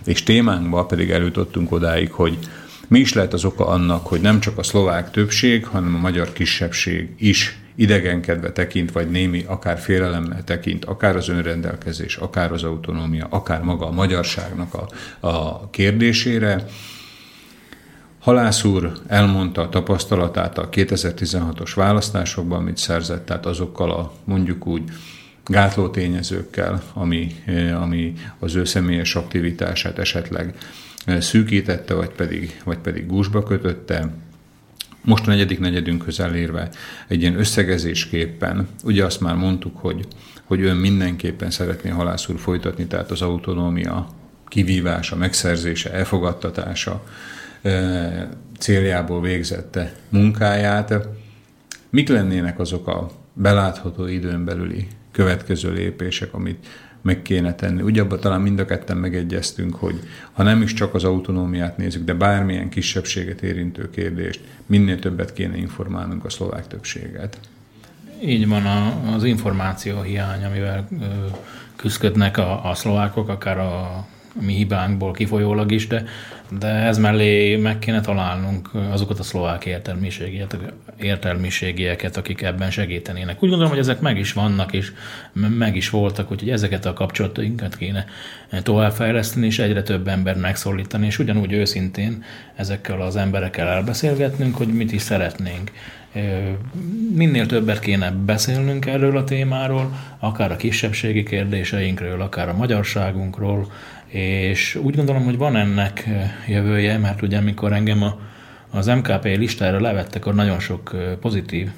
és 0.04 0.22
témánkba 0.22 0.84
pedig 0.84 1.10
eljutottunk 1.10 1.72
odáig, 1.72 2.12
hogy 2.12 2.38
mi 2.88 2.98
is 2.98 3.12
lehet 3.12 3.32
az 3.32 3.44
oka 3.44 3.66
annak, 3.66 4.06
hogy 4.06 4.20
nem 4.20 4.40
csak 4.40 4.58
a 4.58 4.62
szlovák 4.62 5.10
többség, 5.10 5.66
hanem 5.66 5.94
a 5.94 5.98
magyar 5.98 6.32
kisebbség 6.32 7.08
is 7.18 7.58
idegenkedve 7.74 8.52
tekint, 8.52 8.92
vagy 8.92 9.10
némi 9.10 9.44
akár 9.46 9.78
félelemmel 9.78 10.44
tekint, 10.44 10.84
akár 10.84 11.16
az 11.16 11.28
önrendelkezés, 11.28 12.16
akár 12.16 12.52
az 12.52 12.62
autonómia, 12.62 13.26
akár 13.30 13.62
maga 13.62 13.86
a 13.86 13.92
magyarságnak 13.92 14.74
a, 14.74 14.88
a 15.26 15.70
kérdésére. 15.70 16.64
Halász 18.28 18.64
úr 18.64 18.92
elmondta 19.06 19.60
a 19.60 19.68
tapasztalatát 19.68 20.58
a 20.58 20.68
2016-os 20.68 21.72
választásokban, 21.74 22.58
amit 22.58 22.76
szerzett, 22.76 23.26
tehát 23.26 23.46
azokkal 23.46 23.90
a 23.90 24.12
mondjuk 24.24 24.66
úgy 24.66 24.82
gátló 25.44 25.88
tényezőkkel, 25.88 26.82
ami, 26.92 27.34
ami 27.80 28.12
az 28.38 28.54
ő 28.54 28.64
személyes 28.64 29.14
aktivitását 29.14 29.98
esetleg 29.98 30.54
szűkítette, 31.18 31.94
vagy 31.94 32.08
pedig, 32.08 32.60
vagy 32.64 32.78
pedig 32.78 33.06
gúzsba 33.06 33.42
kötötte. 33.42 34.10
Most 35.02 35.26
a 35.26 35.30
negyedik 35.30 35.58
negyedünkhöz 35.58 36.20
elérve 36.20 36.68
egy 37.06 37.20
ilyen 37.20 37.38
összegezésképpen, 37.38 38.68
ugye 38.84 39.04
azt 39.04 39.20
már 39.20 39.34
mondtuk, 39.34 39.76
hogy, 39.76 40.06
hogy 40.44 40.62
ön 40.62 40.76
mindenképpen 40.76 41.50
szeretné 41.50 41.90
halász 41.90 42.28
úr 42.28 42.38
folytatni, 42.38 42.86
tehát 42.86 43.10
az 43.10 43.22
autonómia 43.22 44.08
kivívása, 44.48 45.16
megszerzése, 45.16 45.92
elfogadtatása 45.92 47.02
céljából 48.58 49.20
végzette 49.20 49.92
munkáját. 50.08 50.94
Mik 51.90 52.08
lennének 52.08 52.58
azok 52.58 52.86
a 52.86 53.10
belátható 53.32 54.06
időn 54.06 54.44
belüli 54.44 54.86
következő 55.12 55.72
lépések, 55.72 56.34
amit 56.34 56.66
meg 57.02 57.22
kéne 57.22 57.54
tenni. 57.54 57.82
Ugye 57.82 58.00
abban 58.02 58.20
talán 58.20 58.40
mind 58.40 58.58
a 58.58 58.64
ketten 58.64 58.96
megegyeztünk, 58.96 59.74
hogy 59.74 60.00
ha 60.32 60.42
nem 60.42 60.62
is 60.62 60.72
csak 60.72 60.94
az 60.94 61.04
autonómiát 61.04 61.76
nézzük, 61.76 62.04
de 62.04 62.14
bármilyen 62.14 62.68
kisebbséget 62.68 63.42
érintő 63.42 63.90
kérdést, 63.90 64.40
minél 64.66 64.98
többet 64.98 65.32
kéne 65.32 65.56
informálnunk 65.56 66.24
a 66.24 66.30
szlovák 66.30 66.66
többséget. 66.66 67.38
Így 68.22 68.48
van 68.48 68.66
az 69.14 69.24
információ 69.24 70.00
hiány, 70.00 70.44
amivel 70.44 70.88
küzdködnek 71.76 72.36
a, 72.38 72.70
a 72.70 72.74
szlovákok, 72.74 73.28
akár 73.28 73.58
a 73.58 74.06
mi 74.40 74.52
hibánkból 74.52 75.12
kifolyólag 75.12 75.72
is, 75.72 75.86
de, 75.86 76.04
de 76.58 76.66
ez 76.66 76.98
mellé 76.98 77.56
meg 77.56 77.78
kéne 77.78 78.00
találnunk 78.00 78.70
azokat 78.90 79.18
a 79.18 79.22
szlovák 79.22 79.64
értelmiségieket, 79.64 80.58
értelmiségieket, 81.00 82.16
akik 82.16 82.42
ebben 82.42 82.70
segítenének. 82.70 83.42
Úgy 83.42 83.48
gondolom, 83.48 83.70
hogy 83.70 83.80
ezek 83.80 84.00
meg 84.00 84.18
is 84.18 84.32
vannak, 84.32 84.72
és 84.72 84.92
meg 85.32 85.76
is 85.76 85.90
voltak, 85.90 86.30
úgyhogy 86.30 86.50
ezeket 86.50 86.86
a 86.86 86.92
kapcsolatainkat 86.92 87.76
kéne 87.76 88.04
továbbfejleszteni, 88.62 89.46
és 89.46 89.58
egyre 89.58 89.82
több 89.82 90.08
ember 90.08 90.36
megszólítani, 90.36 91.06
és 91.06 91.18
ugyanúgy 91.18 91.52
őszintén 91.52 92.24
ezekkel 92.54 93.00
az 93.00 93.16
emberekkel 93.16 93.68
elbeszélgetnünk, 93.68 94.56
hogy 94.56 94.68
mit 94.68 94.92
is 94.92 95.02
szeretnénk. 95.02 95.70
Minél 97.14 97.46
többet 97.46 97.78
kéne 97.78 98.10
beszélnünk 98.10 98.86
erről 98.86 99.16
a 99.16 99.24
témáról, 99.24 99.92
akár 100.18 100.52
a 100.52 100.56
kisebbségi 100.56 101.22
kérdéseinkről, 101.22 102.20
akár 102.20 102.48
a 102.48 102.56
magyarságunkról, 102.56 103.72
és 104.06 104.74
úgy 104.74 104.96
gondolom, 104.96 105.24
hogy 105.24 105.36
van 105.36 105.56
ennek 105.56 106.08
jövője, 106.46 106.98
mert 106.98 107.22
ugye 107.22 107.38
amikor 107.38 107.72
engem 107.72 108.02
a, 108.02 108.18
az 108.70 108.86
MKP 108.86 109.24
listára 109.24 109.80
levettek, 109.80 110.22
akkor 110.22 110.34
nagyon 110.34 110.60
sok 110.60 110.96
pozitív 111.20 111.70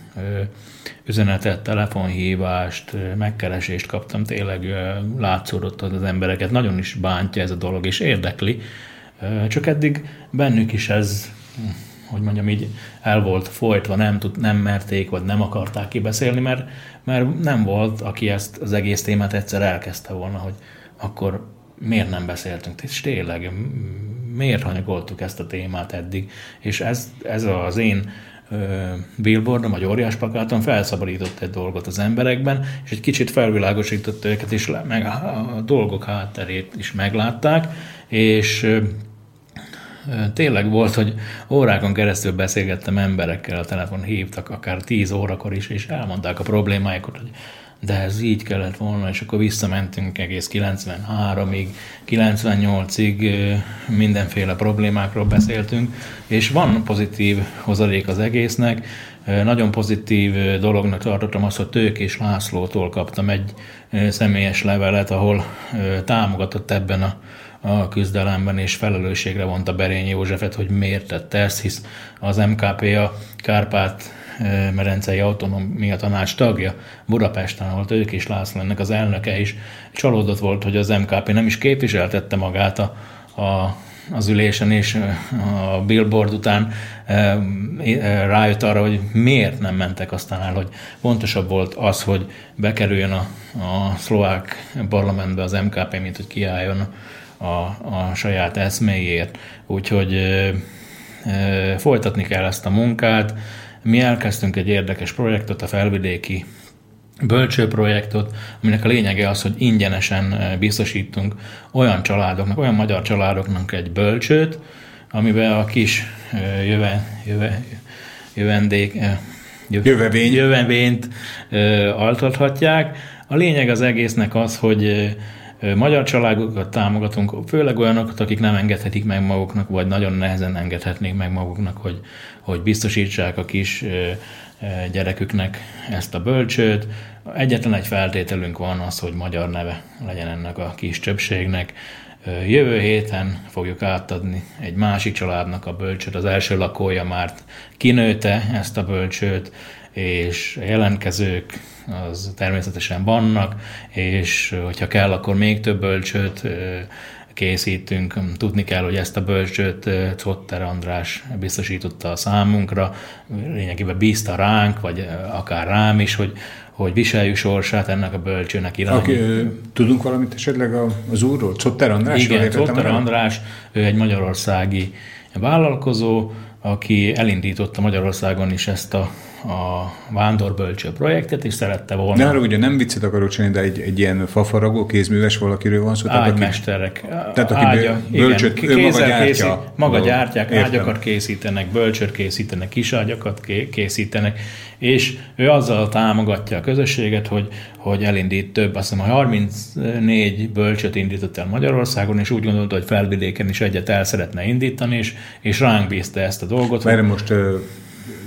üzenetet, 1.04 1.60
telefonhívást, 1.60 2.96
megkeresést 3.16 3.86
kaptam, 3.86 4.24
tényleg 4.24 4.66
látszódott 5.18 5.82
az 5.82 6.02
embereket, 6.02 6.50
nagyon 6.50 6.78
is 6.78 6.94
bántja 6.94 7.42
ez 7.42 7.50
a 7.50 7.54
dolog, 7.54 7.86
és 7.86 8.00
érdekli. 8.00 8.60
Csak 9.48 9.66
eddig 9.66 10.04
bennük 10.30 10.72
is 10.72 10.88
ez, 10.88 11.32
hogy 12.11 12.20
mondjam 12.20 12.49
így, 12.49 12.69
el 13.03 13.23
volt 13.23 13.49
folytva, 13.49 13.97
nem, 13.97 14.19
tud, 14.19 14.41
nem 14.41 14.57
merték, 14.57 15.11
vagy 15.11 15.23
nem 15.23 15.43
akarták 15.43 15.89
kibeszélni, 15.89 16.41
mert, 16.41 16.69
mert 17.05 17.39
nem 17.39 17.65
volt, 17.65 18.01
aki 18.01 18.28
ezt 18.28 18.57
az 18.57 18.73
egész 18.73 19.03
témát 19.03 19.32
egyszer 19.32 19.62
elkezdte 19.62 20.12
volna, 20.12 20.39
hogy 20.39 20.55
akkor 21.01 21.47
miért 21.78 22.11
nem 22.11 22.27
beszéltünk, 22.27 22.82
és 22.82 23.01
tényleg 23.01 23.51
miért 24.35 24.62
hanyagoltuk 24.62 25.20
ezt 25.20 25.41
a 25.41 25.47
témát 25.47 25.93
eddig, 25.93 26.31
és 26.61 26.81
ez, 26.81 27.12
ez 27.23 27.45
az 27.45 27.77
én 27.77 28.11
billboardom, 29.16 29.70
vagy 29.70 29.85
óriás 29.85 30.16
plakáton 30.16 30.61
felszabadított 30.61 31.41
egy 31.41 31.51
dolgot 31.51 31.87
az 31.87 31.99
emberekben, 31.99 32.65
és 32.85 32.91
egy 32.91 33.01
kicsit 33.01 33.31
felvilágosított 33.31 34.24
őket, 34.24 34.53
és 34.53 34.70
meg 34.89 35.07
a 35.07 35.62
dolgok 35.65 36.05
hátterét 36.05 36.74
is 36.77 36.93
meglátták, 36.93 37.69
és 38.07 38.81
tényleg 40.35 40.70
volt, 40.70 40.94
hogy 40.94 41.14
órákon 41.48 41.93
keresztül 41.93 42.32
beszélgettem 42.32 42.98
emberekkel, 42.98 43.59
a 43.59 43.64
telefon 43.64 44.02
hívtak, 44.02 44.51
akár 44.51 44.82
10 44.82 45.10
órakor 45.10 45.52
is, 45.52 45.68
és 45.68 45.86
elmondták 45.86 46.39
a 46.39 46.43
problémáikat, 46.43 47.16
hogy 47.16 47.31
de 47.82 48.01
ez 48.01 48.20
így 48.20 48.43
kellett 48.43 48.77
volna, 48.77 49.09
és 49.09 49.20
akkor 49.20 49.39
visszamentünk 49.39 50.18
egész 50.18 50.51
93-ig, 50.52 51.66
98-ig 52.09 53.55
mindenféle 53.89 54.55
problémákról 54.55 55.24
beszéltünk, 55.24 55.94
és 56.27 56.51
van 56.51 56.85
pozitív 56.85 57.39
hozadék 57.60 58.09
az 58.09 58.18
egésznek. 58.18 58.86
Nagyon 59.24 59.70
pozitív 59.70 60.59
dolognak 60.60 61.02
tartottam 61.02 61.44
azt, 61.44 61.56
hogy 61.56 61.68
Tők 61.68 61.98
és 61.98 62.18
Lászlótól 62.18 62.89
kaptam 62.89 63.28
egy 63.28 63.55
személyes 64.09 64.64
levelet, 64.64 65.10
ahol 65.10 65.44
támogatott 66.05 66.70
ebben 66.70 67.02
a 67.02 67.14
a 67.61 67.89
küzdelemben, 67.89 68.59
és 68.59 68.74
felelősségre 68.74 69.45
vonta 69.45 69.74
Berény 69.74 70.09
Józsefet, 70.09 70.55
hogy 70.55 70.69
miért 70.69 71.07
tette 71.07 71.39
ezt, 71.39 71.61
hisz 71.61 71.85
az 72.20 72.37
MKP 72.37 72.82
a 72.82 73.15
Kárpát 73.37 74.03
Merencei 74.74 75.19
Autonómia 75.19 75.97
Tanács 75.97 76.35
tagja 76.35 76.74
Budapesten 77.07 77.74
volt, 77.74 77.91
ők 77.91 78.12
is 78.12 78.27
László 78.27 78.61
ennek 78.61 78.78
az 78.78 78.91
elnöke 78.91 79.41
is. 79.41 79.55
Csalódott 79.93 80.39
volt, 80.39 80.62
hogy 80.62 80.77
az 80.77 80.89
MKP 80.89 81.32
nem 81.32 81.47
is 81.47 81.59
képviseltette 81.59 82.37
magát 82.37 82.78
a, 82.78 82.97
a 83.43 83.77
az 84.12 84.28
ülésen, 84.28 84.70
és 84.70 84.99
a 85.73 85.81
billboard 85.87 86.32
után 86.32 86.73
rájött 88.27 88.62
arra, 88.62 88.81
hogy 88.81 89.01
miért 89.12 89.61
nem 89.61 89.74
mentek 89.74 90.12
aztán 90.12 90.41
el, 90.41 90.55
hogy 90.55 90.69
fontosabb 91.01 91.49
volt 91.49 91.74
az, 91.74 92.03
hogy 92.03 92.31
bekerüljön 92.55 93.12
a, 93.12 93.27
a 93.55 93.97
szlovák 93.97 94.73
parlamentbe 94.89 95.43
az 95.43 95.53
MKP, 95.53 96.01
mint 96.01 96.16
hogy 96.16 96.27
kiálljon 96.27 96.87
a, 97.40 97.86
a 97.88 98.10
saját 98.14 98.56
eszméjét. 98.56 99.38
Úgyhogy 99.66 100.14
e, 100.14 101.78
folytatni 101.78 102.22
kell 102.22 102.44
ezt 102.44 102.66
a 102.66 102.70
munkát, 102.70 103.34
mi 103.82 104.00
elkezdtünk 104.00 104.56
egy 104.56 104.68
érdekes 104.68 105.12
projektot, 105.12 105.62
a 105.62 105.66
felvidéki 105.66 106.44
bölcsőprojektot, 107.22 108.34
aminek 108.62 108.84
a 108.84 108.88
lényege 108.88 109.28
az, 109.28 109.42
hogy 109.42 109.54
ingyenesen 109.58 110.56
biztosítunk 110.58 111.34
olyan 111.72 112.02
családoknak, 112.02 112.58
olyan 112.58 112.74
magyar 112.74 113.02
családoknak 113.02 113.72
egy 113.72 113.90
bölcsőt, 113.90 114.58
amiben 115.10 115.52
a 115.52 115.64
kis 115.64 116.06
jöve, 116.66 117.20
jöve, 117.26 117.62
jövendék, 118.34 118.96
eh, 118.96 119.18
Jövevény. 119.68 120.32
jövevényt 120.32 121.08
altathatják. 121.96 122.98
A 123.26 123.36
lényeg 123.36 123.68
az 123.68 123.80
egésznek 123.80 124.34
az, 124.34 124.56
hogy 124.56 125.16
magyar 125.74 126.03
családokat 126.03 126.70
támogatunk, 126.70 127.49
főleg 127.49 127.78
olyanokat, 127.78 128.20
akik 128.20 128.41
nem 128.41 128.55
engedhetik 128.55 129.05
meg 129.05 129.23
maguknak, 129.23 129.69
vagy 129.69 129.87
nagyon 129.87 130.12
nehezen 130.12 130.57
engedhetnék 130.57 131.15
meg 131.15 131.32
maguknak, 131.32 131.77
hogy, 131.77 132.01
hogy 132.41 132.61
biztosítsák 132.61 133.39
a 133.39 133.45
kis 133.45 133.85
gyereküknek 134.93 135.59
ezt 135.91 136.15
a 136.15 136.23
bölcsőt. 136.23 136.87
Egyetlen 137.35 137.74
egy 137.74 137.87
feltételünk 137.87 138.59
van 138.59 138.78
az, 138.78 138.99
hogy 138.99 139.12
magyar 139.12 139.51
neve 139.51 139.82
legyen 140.07 140.28
ennek 140.28 140.59
a 140.59 140.74
kis 140.77 141.01
többségnek. 141.01 141.73
Jövő 142.47 142.81
héten 142.81 143.45
fogjuk 143.49 143.82
átadni 143.82 144.43
egy 144.61 144.74
másik 144.74 145.15
családnak 145.15 145.66
a 145.66 145.77
bölcsőt. 145.77 146.15
Az 146.15 146.24
első 146.24 146.57
lakója 146.57 147.05
már 147.05 147.32
kinőte 147.77 148.43
ezt 148.53 148.77
a 148.77 148.85
bölcsőt, 148.85 149.53
és 149.93 150.59
a 150.61 150.65
jelentkezők 150.65 151.61
az 152.11 152.32
természetesen 152.36 153.05
vannak, 153.05 153.55
és 153.89 154.57
hogyha 154.65 154.86
kell, 154.86 155.12
akkor 155.12 155.35
még 155.35 155.61
több 155.61 155.81
bölcsőt 155.81 156.43
készítünk. 157.35 158.15
Tudni 158.36 158.65
kell, 158.65 158.82
hogy 158.82 158.97
ezt 158.97 159.16
a 159.16 159.24
bölcsőt 159.24 159.90
Cotter 160.23 160.62
András 160.62 161.24
biztosította 161.40 162.11
a 162.11 162.16
számunkra, 162.16 162.94
lényegében 163.47 163.98
bízta 163.98 164.35
ránk, 164.35 164.81
vagy 164.81 165.09
akár 165.32 165.66
rám 165.66 166.01
is, 166.01 166.15
hogy, 166.15 166.32
hogy 166.70 166.93
viseljük 166.93 167.36
sorsát 167.36 167.89
ennek 167.89 168.15
a 168.15 168.19
bölcsőnek. 168.19 168.74
Aki, 168.86 169.19
tudunk 169.73 170.02
valamit 170.02 170.35
esetleg 170.35 170.74
az 171.12 171.23
úrról? 171.23 171.55
Cotter 171.62 171.90
András? 171.90 172.24
Igen, 172.24 172.51
Cotter 172.51 172.86
András, 172.86 173.40
ő 173.73 173.85
egy 173.85 173.94
magyarországi 173.94 174.94
vállalkozó, 175.35 176.31
aki 176.61 177.16
elindította 177.16 177.81
Magyarországon 177.81 178.52
is 178.52 178.69
ezt 178.69 178.94
a 178.94 179.11
a 179.44 179.92
Vándorbölcső 180.10 180.92
projektet, 180.92 181.44
és 181.44 181.54
szerette 181.54 181.94
volna. 181.94 182.16
De 182.22 182.28
arra 182.28 182.38
ugye 182.38 182.56
nem 182.56 182.76
viccet 182.76 183.02
akarok 183.02 183.28
csinálni, 183.28 183.54
de 183.54 183.60
egy, 183.60 183.80
egy 183.80 183.98
ilyen 183.98 184.26
fafaragó, 184.26 184.86
kézműves 184.86 185.38
valakiről 185.38 185.82
van 185.82 185.94
szó. 185.94 186.08
Ágymesterek. 186.08 187.04
Tehát 187.08 187.50
aki 187.50 187.64
ágya, 187.64 188.00
bölcsöt, 188.10 188.62
igen, 188.62 188.78
ő 188.78 188.82
maga 188.82 188.98
gyártja. 188.98 189.26
Készít, 189.26 189.76
maga 189.76 189.98
gyártják, 189.98 190.50
értem. 190.50 190.64
ágyakat 190.64 190.98
készítenek, 190.98 191.66
bölcsöt 191.66 192.12
készítenek, 192.12 192.68
kiságyakat 192.68 193.40
készítenek, 193.70 194.40
és 194.78 195.16
ő 195.36 195.50
azzal 195.50 195.88
támogatja 195.88 196.56
a 196.56 196.60
közösséget, 196.60 197.26
hogy, 197.26 197.48
hogy 197.76 198.04
elindít 198.04 198.52
több, 198.52 198.74
azt 198.74 198.90
hiszem, 198.90 199.06
34 199.06 200.50
bölcsöt 200.50 200.94
indított 200.94 201.36
el 201.36 201.46
Magyarországon, 201.46 202.18
és 202.18 202.30
úgy 202.30 202.44
gondolta, 202.44 202.74
hogy 202.74 202.84
felvidéken 202.84 203.48
is 203.48 203.60
egyet 203.60 203.88
el 203.88 204.04
szeretne 204.04 204.44
indítani, 204.44 204.96
és, 204.96 205.14
és 205.40 205.60
ránk 205.60 205.88
bízta 205.88 206.20
ezt 206.20 206.42
a 206.42 206.46
dolgot. 206.46 206.84
Mert 206.84 207.02
most 207.02 207.32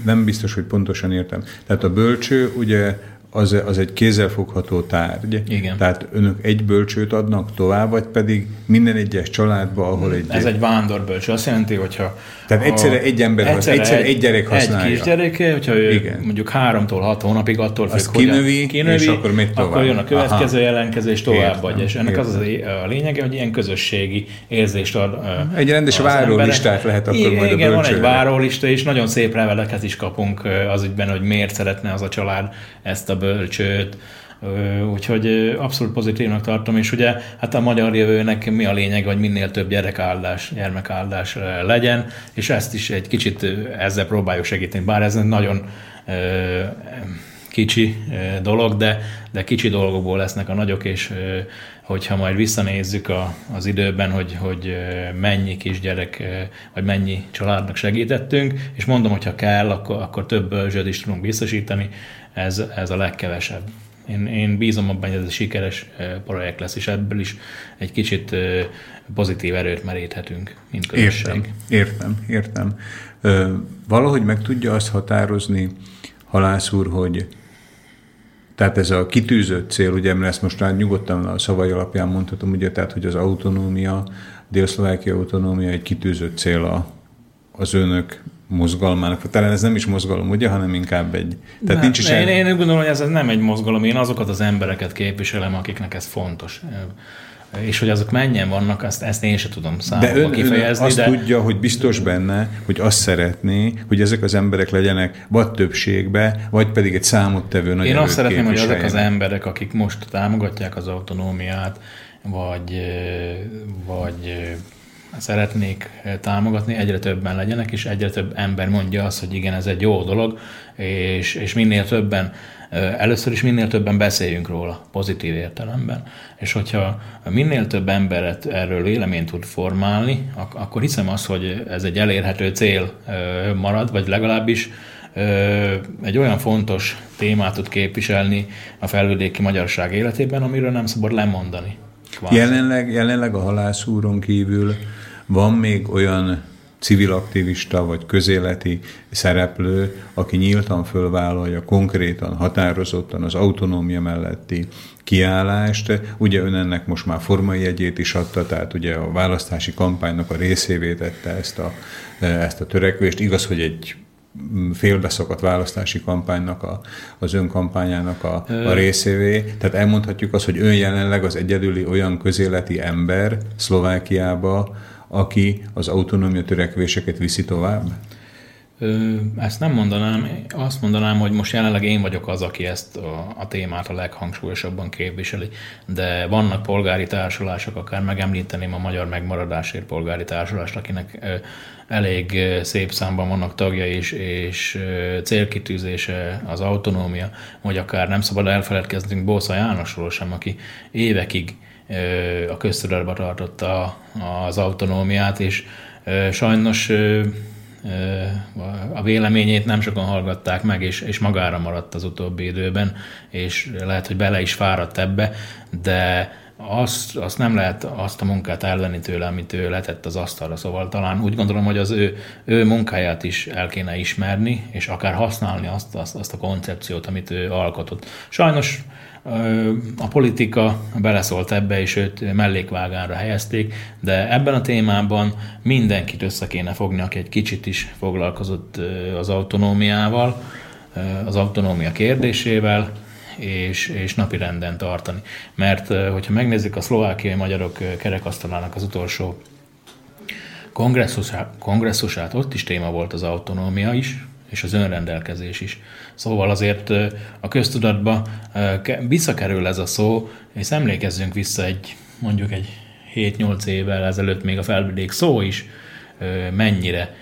nem 0.03 0.25
biztos, 0.25 0.53
hogy 0.53 0.63
pontosan 0.63 1.11
értem. 1.11 1.43
Tehát 1.65 1.83
a 1.83 1.93
bölcső 1.93 2.51
ugye 2.55 2.99
az, 3.35 3.55
az 3.65 3.77
egy 3.77 3.93
kézzelfogható 3.93 4.81
tárgy. 4.81 5.43
Igen. 5.47 5.77
Tehát 5.77 6.07
önök 6.11 6.37
egy 6.41 6.63
bölcsőt 6.63 7.13
adnak 7.13 7.53
tovább, 7.55 7.89
vagy 7.89 8.03
pedig 8.03 8.47
minden 8.65 8.95
egyes 8.95 9.29
családba, 9.29 9.87
ahol 9.87 10.13
egy... 10.13 10.25
Ez 10.27 10.45
egy 10.45 10.59
vándorbölcső. 10.59 11.31
Azt 11.31 11.45
jelenti, 11.45 11.75
hogyha... 11.75 12.17
Tehát 12.47 12.65
egyszerre 12.65 13.01
egy 13.01 13.21
ember, 13.21 13.47
egyszerre, 13.47 13.79
egyszerre 13.79 14.01
egy, 14.01 14.09
egy 14.09 14.17
gyerek 14.17 14.47
használja. 14.47 14.85
Egy 14.85 14.95
kisgyereke, 14.95 15.51
hogyha 15.51 15.75
ő 15.75 15.91
Igen. 15.91 16.19
mondjuk 16.23 16.49
háromtól 16.49 17.01
hat 17.01 17.21
hónapig 17.21 17.59
attól 17.59 17.87
függ, 17.87 17.95
Azt 17.95 18.11
kinövi, 18.11 18.67
kinövi, 18.67 18.93
és 18.93 19.07
akkor 19.07 19.33
megy 19.33 19.53
tovább. 19.53 19.71
Akkor 19.71 19.85
jön 19.85 19.97
a 19.97 20.03
következő 20.03 20.57
Aha. 20.57 20.65
jelentkezés, 20.65 21.21
tovább 21.21 21.79
És 21.85 21.95
ennek 21.95 22.09
értem. 22.09 22.25
az 22.25 22.35
a 22.83 22.87
lényege, 22.87 23.21
hogy 23.21 23.33
ilyen 23.33 23.51
közösségi 23.51 24.25
érzést 24.47 24.95
ad. 24.95 25.19
Egy 25.55 25.69
rendes 25.69 25.99
várólistát 25.99 26.83
lehet 26.83 27.07
akkor 27.07 27.19
igen, 27.19 27.33
majd 27.33 27.51
a 27.51 27.53
Igen, 27.53 27.73
van 27.73 27.85
egy 27.85 27.99
várólista, 27.99 28.67
és 28.67 28.83
nagyon 28.83 29.07
szép 29.07 29.35
leveleket 29.35 29.83
is 29.83 29.95
kapunk 29.95 30.41
az 30.73 30.83
ügyben, 30.83 31.09
hogy 31.09 31.21
miért 31.21 31.53
szeretne 31.53 31.93
az 31.93 32.01
a 32.01 32.09
család 32.09 32.49
ezt 32.83 33.09
a 33.09 33.15
bölcsőt, 33.23 33.97
Úgyhogy 34.91 35.55
abszolút 35.59 35.93
pozitívnak 35.93 36.41
tartom, 36.41 36.77
és 36.77 36.91
ugye 36.91 37.15
hát 37.39 37.53
a 37.53 37.59
magyar 37.59 37.95
jövőnek 37.95 38.51
mi 38.51 38.65
a 38.65 38.73
lényeg, 38.73 39.05
hogy 39.05 39.19
minél 39.19 39.51
több 39.51 39.69
gyerekáldás, 39.69 40.51
gyermekáldás 40.55 41.37
legyen, 41.65 42.05
és 42.33 42.49
ezt 42.49 42.73
is 42.73 42.89
egy 42.89 43.07
kicsit 43.07 43.45
ezzel 43.77 44.05
próbáljuk 44.05 44.45
segíteni, 44.45 44.85
bár 44.85 45.01
ez 45.01 45.15
nagyon 45.15 45.65
kicsi 47.49 47.95
dolog, 48.41 48.75
de, 48.77 48.99
de 49.31 49.43
kicsi 49.43 49.69
dolgokból 49.69 50.17
lesznek 50.17 50.49
a 50.49 50.53
nagyok, 50.53 50.83
és 50.83 51.13
hogyha 51.81 52.15
majd 52.15 52.35
visszanézzük 52.35 53.09
a, 53.09 53.35
az 53.55 53.65
időben, 53.65 54.11
hogy, 54.11 54.37
hogy 54.39 54.75
mennyi 55.19 55.57
kisgyerek, 55.57 56.23
vagy 56.73 56.83
mennyi 56.83 57.23
családnak 57.31 57.75
segítettünk, 57.75 58.53
és 58.73 58.85
mondom, 58.85 59.11
hogyha 59.11 59.35
kell, 59.35 59.69
akkor, 59.69 60.01
akkor 60.01 60.25
több 60.25 60.49
bölcsőt 60.49 60.87
is 60.87 60.99
tudunk 60.99 61.21
biztosítani, 61.21 61.89
ez, 62.33 62.63
ez 62.75 62.89
a 62.89 62.95
legkevesebb. 62.95 63.61
Én, 64.07 64.27
én 64.27 64.57
bízom 64.57 64.89
abban, 64.89 65.09
hogy 65.09 65.19
ez 65.19 65.25
egy 65.25 65.31
sikeres 65.31 65.89
projekt 66.25 66.59
lesz, 66.59 66.75
és 66.75 66.87
ebből 66.87 67.19
is 67.19 67.37
egy 67.77 67.91
kicsit 67.91 68.35
pozitív 69.13 69.55
erőt 69.55 69.83
meríthetünk, 69.83 70.55
mint 70.71 70.85
közösség. 70.85 71.53
Értem, 71.69 72.17
értem, 72.27 72.75
értem. 73.21 73.59
Valahogy 73.87 74.23
meg 74.23 74.41
tudja 74.41 74.73
azt 74.73 74.89
határozni, 74.89 75.69
halász 76.25 76.71
úr, 76.71 76.87
hogy 76.87 77.27
tehát 78.55 78.77
ez 78.77 78.91
a 78.91 79.05
kitűzött 79.05 79.71
cél, 79.71 79.91
ugye, 79.91 80.13
mert 80.13 80.27
ezt 80.31 80.41
most 80.41 80.59
már 80.59 80.75
nyugodtan 80.75 81.25
a 81.25 81.39
szavai 81.39 81.71
alapján 81.71 82.07
mondhatom, 82.07 82.51
ugye, 82.51 82.71
tehát, 82.71 82.91
hogy 82.91 83.05
az 83.05 83.15
autonómia, 83.15 84.07
Dél-Szlovákia 84.47 85.15
autonómia 85.15 85.69
egy 85.69 85.81
kitűzött 85.81 86.37
cél 86.37 86.63
a, 86.63 86.91
az 87.57 87.73
önök 87.73 88.21
mozgalmának. 88.47 89.29
Talán 89.29 89.51
ez 89.51 89.61
nem 89.61 89.75
is 89.75 89.85
mozgalom, 89.85 90.29
ugye, 90.29 90.47
hanem 90.49 90.73
inkább 90.73 91.15
egy... 91.15 91.37
Tehát 91.65 91.81
nincs 91.81 91.99
is 91.99 92.09
én, 92.09 92.27
én 92.27 92.45
úgy 92.45 92.57
gondolom, 92.57 92.77
hogy 92.77 92.89
ez 92.89 92.99
nem 92.99 93.29
egy 93.29 93.39
mozgalom, 93.39 93.83
én 93.83 93.95
azokat 93.95 94.29
az 94.29 94.41
embereket 94.41 94.91
képviselem, 94.91 95.55
akiknek 95.55 95.93
ez 95.93 96.05
fontos. 96.05 96.61
És 97.59 97.79
hogy 97.79 97.89
azok 97.89 98.11
mennyien 98.11 98.49
vannak, 98.49 98.83
azt, 98.83 99.01
ezt 99.01 99.23
én 99.23 99.37
sem 99.37 99.51
tudom 99.51 99.79
számomra 99.79 100.13
de 100.13 100.19
ön, 100.19 100.31
kifejezni. 100.31 100.83
Ön 100.83 100.89
azt 100.89 100.97
de... 100.97 101.03
tudja, 101.03 101.41
hogy 101.41 101.59
biztos 101.59 101.99
benne, 101.99 102.49
hogy 102.65 102.79
azt 102.79 102.99
szeretné, 102.99 103.73
hogy 103.87 104.01
ezek 104.01 104.23
az 104.23 104.33
emberek 104.33 104.69
legyenek 104.69 105.25
vagy 105.29 105.51
többségbe, 105.51 106.47
vagy 106.49 106.67
pedig 106.67 106.95
egy 106.95 107.03
számottevő 107.03 107.73
nagy 107.73 107.85
Én 107.85 107.97
azt 107.97 108.13
szeretném, 108.13 108.45
hogy 108.45 108.57
azok 108.57 108.83
az 108.83 108.93
emberek, 108.93 109.45
akik 109.45 109.73
most 109.73 110.05
támogatják 110.09 110.75
az 110.75 110.87
autonómiát, 110.87 111.79
vagy, 112.21 112.81
vagy 113.85 114.55
szeretnék 115.17 115.89
támogatni, 116.21 116.75
egyre 116.75 116.99
többen 116.99 117.35
legyenek, 117.35 117.71
és 117.71 117.85
egyre 117.85 118.09
több 118.09 118.33
ember 118.35 118.69
mondja 118.69 119.03
azt, 119.03 119.19
hogy 119.19 119.33
igen, 119.33 119.53
ez 119.53 119.65
egy 119.65 119.81
jó 119.81 120.03
dolog, 120.03 120.39
és, 120.75 121.35
és 121.35 121.53
minél 121.53 121.85
többen, 121.85 122.33
először 122.97 123.33
is 123.33 123.41
minél 123.41 123.67
többen 123.67 123.97
beszéljünk 123.97 124.47
róla, 124.47 124.81
pozitív 124.91 125.35
értelemben. 125.35 126.03
És 126.37 126.53
hogyha 126.53 127.01
minél 127.29 127.67
több 127.67 127.89
emberet 127.89 128.45
erről 128.45 128.83
véleményt 128.83 129.31
tud 129.31 129.43
formálni, 129.43 130.31
akkor 130.53 130.81
hiszem 130.81 131.09
azt, 131.09 131.25
hogy 131.25 131.63
ez 131.69 131.83
egy 131.83 131.97
elérhető 131.97 132.49
cél 132.49 132.91
marad, 133.55 133.91
vagy 133.91 134.07
legalábbis 134.07 134.69
egy 136.03 136.17
olyan 136.17 136.37
fontos 136.37 136.97
témát 137.17 137.53
tud 137.53 137.69
képviselni 137.69 138.47
a 138.79 138.87
felvidéki 138.87 139.41
magyarság 139.41 139.93
életében, 139.93 140.41
amiről 140.41 140.71
nem 140.71 140.85
szabad 140.85 141.11
lemondani. 141.11 141.77
Jelenleg, 142.31 142.91
jelenleg 142.91 143.35
a 143.35 143.39
halászúron 143.39 144.19
kívül 144.19 144.75
van 145.25 145.53
még 145.53 145.89
olyan 145.89 146.43
civil 146.79 147.11
aktivista 147.11 147.85
vagy 147.85 148.05
közéleti 148.05 148.79
szereplő, 149.11 150.03
aki 150.13 150.37
nyíltan 150.37 150.83
fölvállalja 150.83 151.63
konkrétan, 151.63 152.35
határozottan 152.35 153.23
az 153.23 153.35
autonómia 153.35 154.01
melletti 154.01 154.67
kiállást. 155.03 156.01
Ugye 156.17 156.41
ön 156.41 156.55
ennek 156.55 156.87
most 156.87 157.05
már 157.05 157.21
formai 157.21 157.61
jegyét 157.61 157.97
is 157.97 158.15
adta, 158.15 158.45
tehát 158.45 158.73
ugye 158.73 158.93
a 158.93 159.11
választási 159.11 159.73
kampánynak 159.73 160.31
a 160.31 160.35
részévé 160.35 160.93
tette 160.93 161.29
ezt 161.29 161.59
a, 161.59 161.73
ezt 162.19 162.61
a 162.61 162.65
törekvést. 162.65 163.19
Igaz, 163.19 163.45
hogy 163.45 163.61
egy 163.61 163.95
félbeszakadt 164.73 165.39
választási 165.39 166.01
kampánynak, 166.01 166.63
a, 166.63 166.81
az 167.19 167.33
ön 167.33 167.47
kampányának 167.47 168.23
a, 168.23 168.45
a 168.65 168.73
részévé. 168.73 169.55
Tehát 169.57 169.75
elmondhatjuk 169.75 170.33
azt, 170.33 170.45
hogy 170.45 170.57
ön 170.57 170.73
jelenleg 170.73 171.23
az 171.23 171.35
egyedüli 171.35 171.85
olyan 171.85 172.17
közéleti 172.17 172.81
ember 172.81 173.37
Szlovákiába, 173.55 174.75
aki 175.13 175.63
az 175.73 175.87
autonómia 175.87 176.43
törekvéseket 176.43 177.17
viszi 177.17 177.45
tovább? 177.45 177.89
Ezt 179.37 179.59
nem 179.59 179.71
mondanám, 179.71 180.45
azt 180.49 180.81
mondanám, 180.81 181.19
hogy 181.19 181.31
most 181.31 181.53
jelenleg 181.53 181.83
én 181.83 182.01
vagyok 182.01 182.27
az, 182.27 182.41
aki 182.41 182.65
ezt 182.65 182.97
a, 182.97 183.33
a 183.37 183.47
témát 183.47 183.89
a 183.89 183.93
leghangsúlyosabban 183.93 184.89
képviseli, 184.89 185.49
de 185.85 186.27
vannak 186.27 186.63
polgári 186.63 187.07
társulások, 187.07 187.75
akár 187.75 188.01
megemlíteném 188.01 188.73
a 188.73 188.77
Magyar 188.77 189.07
Megmaradásért 189.07 189.85
polgári 189.85 190.23
társulást, 190.23 190.75
akinek 190.75 191.25
elég 191.87 192.39
szép 192.61 192.91
számban 192.91 193.29
vannak 193.29 193.55
tagja 193.55 193.87
is, 193.87 194.11
és 194.11 194.83
célkitűzése 195.23 196.41
az 196.45 196.61
autonómia, 196.61 197.29
vagy 197.61 197.77
akár 197.77 198.09
nem 198.09 198.21
szabad 198.21 198.47
elfeledkeznünk 198.47 199.25
Bósza 199.25 199.55
Jánosról 199.55 200.09
sem, 200.09 200.31
aki 200.31 200.55
évekig 200.91 201.55
a 202.49 202.57
köztudatba 202.57 203.13
tartotta 203.13 203.97
az 204.47 204.57
autonómiát, 204.57 205.39
és 205.39 205.65
sajnos 206.31 206.91
a 208.93 209.03
véleményét 209.03 209.65
nem 209.65 209.81
sokan 209.81 210.05
hallgatták 210.05 210.63
meg, 210.63 210.81
és, 210.81 211.01
és 211.01 211.19
magára 211.19 211.59
maradt 211.59 211.95
az 211.95 212.03
utóbbi 212.03 212.45
időben, 212.45 212.95
és 213.29 213.71
lehet, 213.79 214.07
hogy 214.07 214.15
bele 214.15 214.41
is 214.41 214.53
fáradt 214.53 214.97
ebbe, 214.97 215.31
de 215.81 216.31
azt, 216.57 217.15
azt 217.15 217.37
nem 217.37 217.55
lehet 217.55 217.83
azt 217.83 218.21
a 218.21 218.25
munkát 218.25 218.63
ellenni 218.63 218.99
tőle, 218.99 219.27
amit 219.27 219.53
ő 219.53 219.69
letett 219.69 220.05
az 220.05 220.15
asztalra. 220.15 220.55
Szóval 220.55 220.89
talán 220.89 221.21
úgy 221.21 221.35
gondolom, 221.35 221.63
hogy 221.63 221.77
az 221.77 221.91
ő, 221.91 222.17
ő 222.45 222.65
munkáját 222.65 223.23
is 223.23 223.47
el 223.47 223.67
kéne 223.67 223.97
ismerni, 223.97 224.67
és 224.71 224.87
akár 224.87 225.13
használni 225.13 225.67
azt, 225.67 225.95
azt, 225.95 226.15
azt 226.15 226.33
a 226.33 226.37
koncepciót, 226.37 227.05
amit 227.05 227.31
ő 227.31 227.51
alkotott. 227.51 228.05
Sajnos 228.29 228.83
a 229.97 230.07
politika 230.09 230.81
beleszólt 230.95 231.51
ebbe, 231.51 231.81
és 231.81 231.95
őt 231.95 232.33
mellékvágánra 232.33 233.13
helyezték, 233.13 233.73
de 233.99 234.33
ebben 234.33 234.53
a 234.53 234.61
témában 234.61 235.33
mindenkit 235.61 236.21
össze 236.21 236.47
kéne 236.47 236.73
fogni, 236.73 237.01
aki 237.01 237.19
egy 237.19 237.29
kicsit 237.29 237.65
is 237.65 237.93
foglalkozott 237.99 238.79
az 239.17 239.29
autonómiával, 239.29 240.41
az 241.25 241.35
autonómia 241.35 241.91
kérdésével, 241.91 242.91
és, 243.37 243.87
és 243.87 244.15
napi 244.15 244.37
renden 244.37 244.77
tartani. 244.77 245.21
Mert 245.55 245.87
hogyha 246.11 246.33
megnézzük 246.33 246.75
a 246.75 246.81
szlovákiai 246.81 247.33
magyarok 247.33 247.77
kerekasztalának 247.97 248.75
az 248.75 248.83
utolsó 248.83 249.41
kongresszusát, 251.59 252.33
ott 252.33 252.53
is 252.53 252.63
téma 252.63 252.91
volt 252.91 253.13
az 253.13 253.23
autonómia 253.23 253.93
is, 253.93 254.17
és 254.49 254.63
az 254.63 254.73
önrendelkezés 254.73 255.61
is. 255.61 255.79
Szóval 256.13 256.49
azért 256.49 256.89
a 257.39 257.47
köztudatba 257.47 258.27
visszakerül 259.07 259.67
ez 259.67 259.77
a 259.77 259.85
szó, 259.85 260.29
és 260.53 260.71
emlékezzünk 260.71 261.33
vissza 261.33 261.63
egy 261.63 261.95
mondjuk 262.19 262.51
egy 262.51 262.79
7-8 263.15 263.65
évvel 263.65 264.03
ezelőtt 264.03 264.43
még 264.43 264.57
a 264.57 264.63
felvidék 264.63 265.11
szó 265.11 265.41
is 265.41 265.65
mennyire 266.51 267.15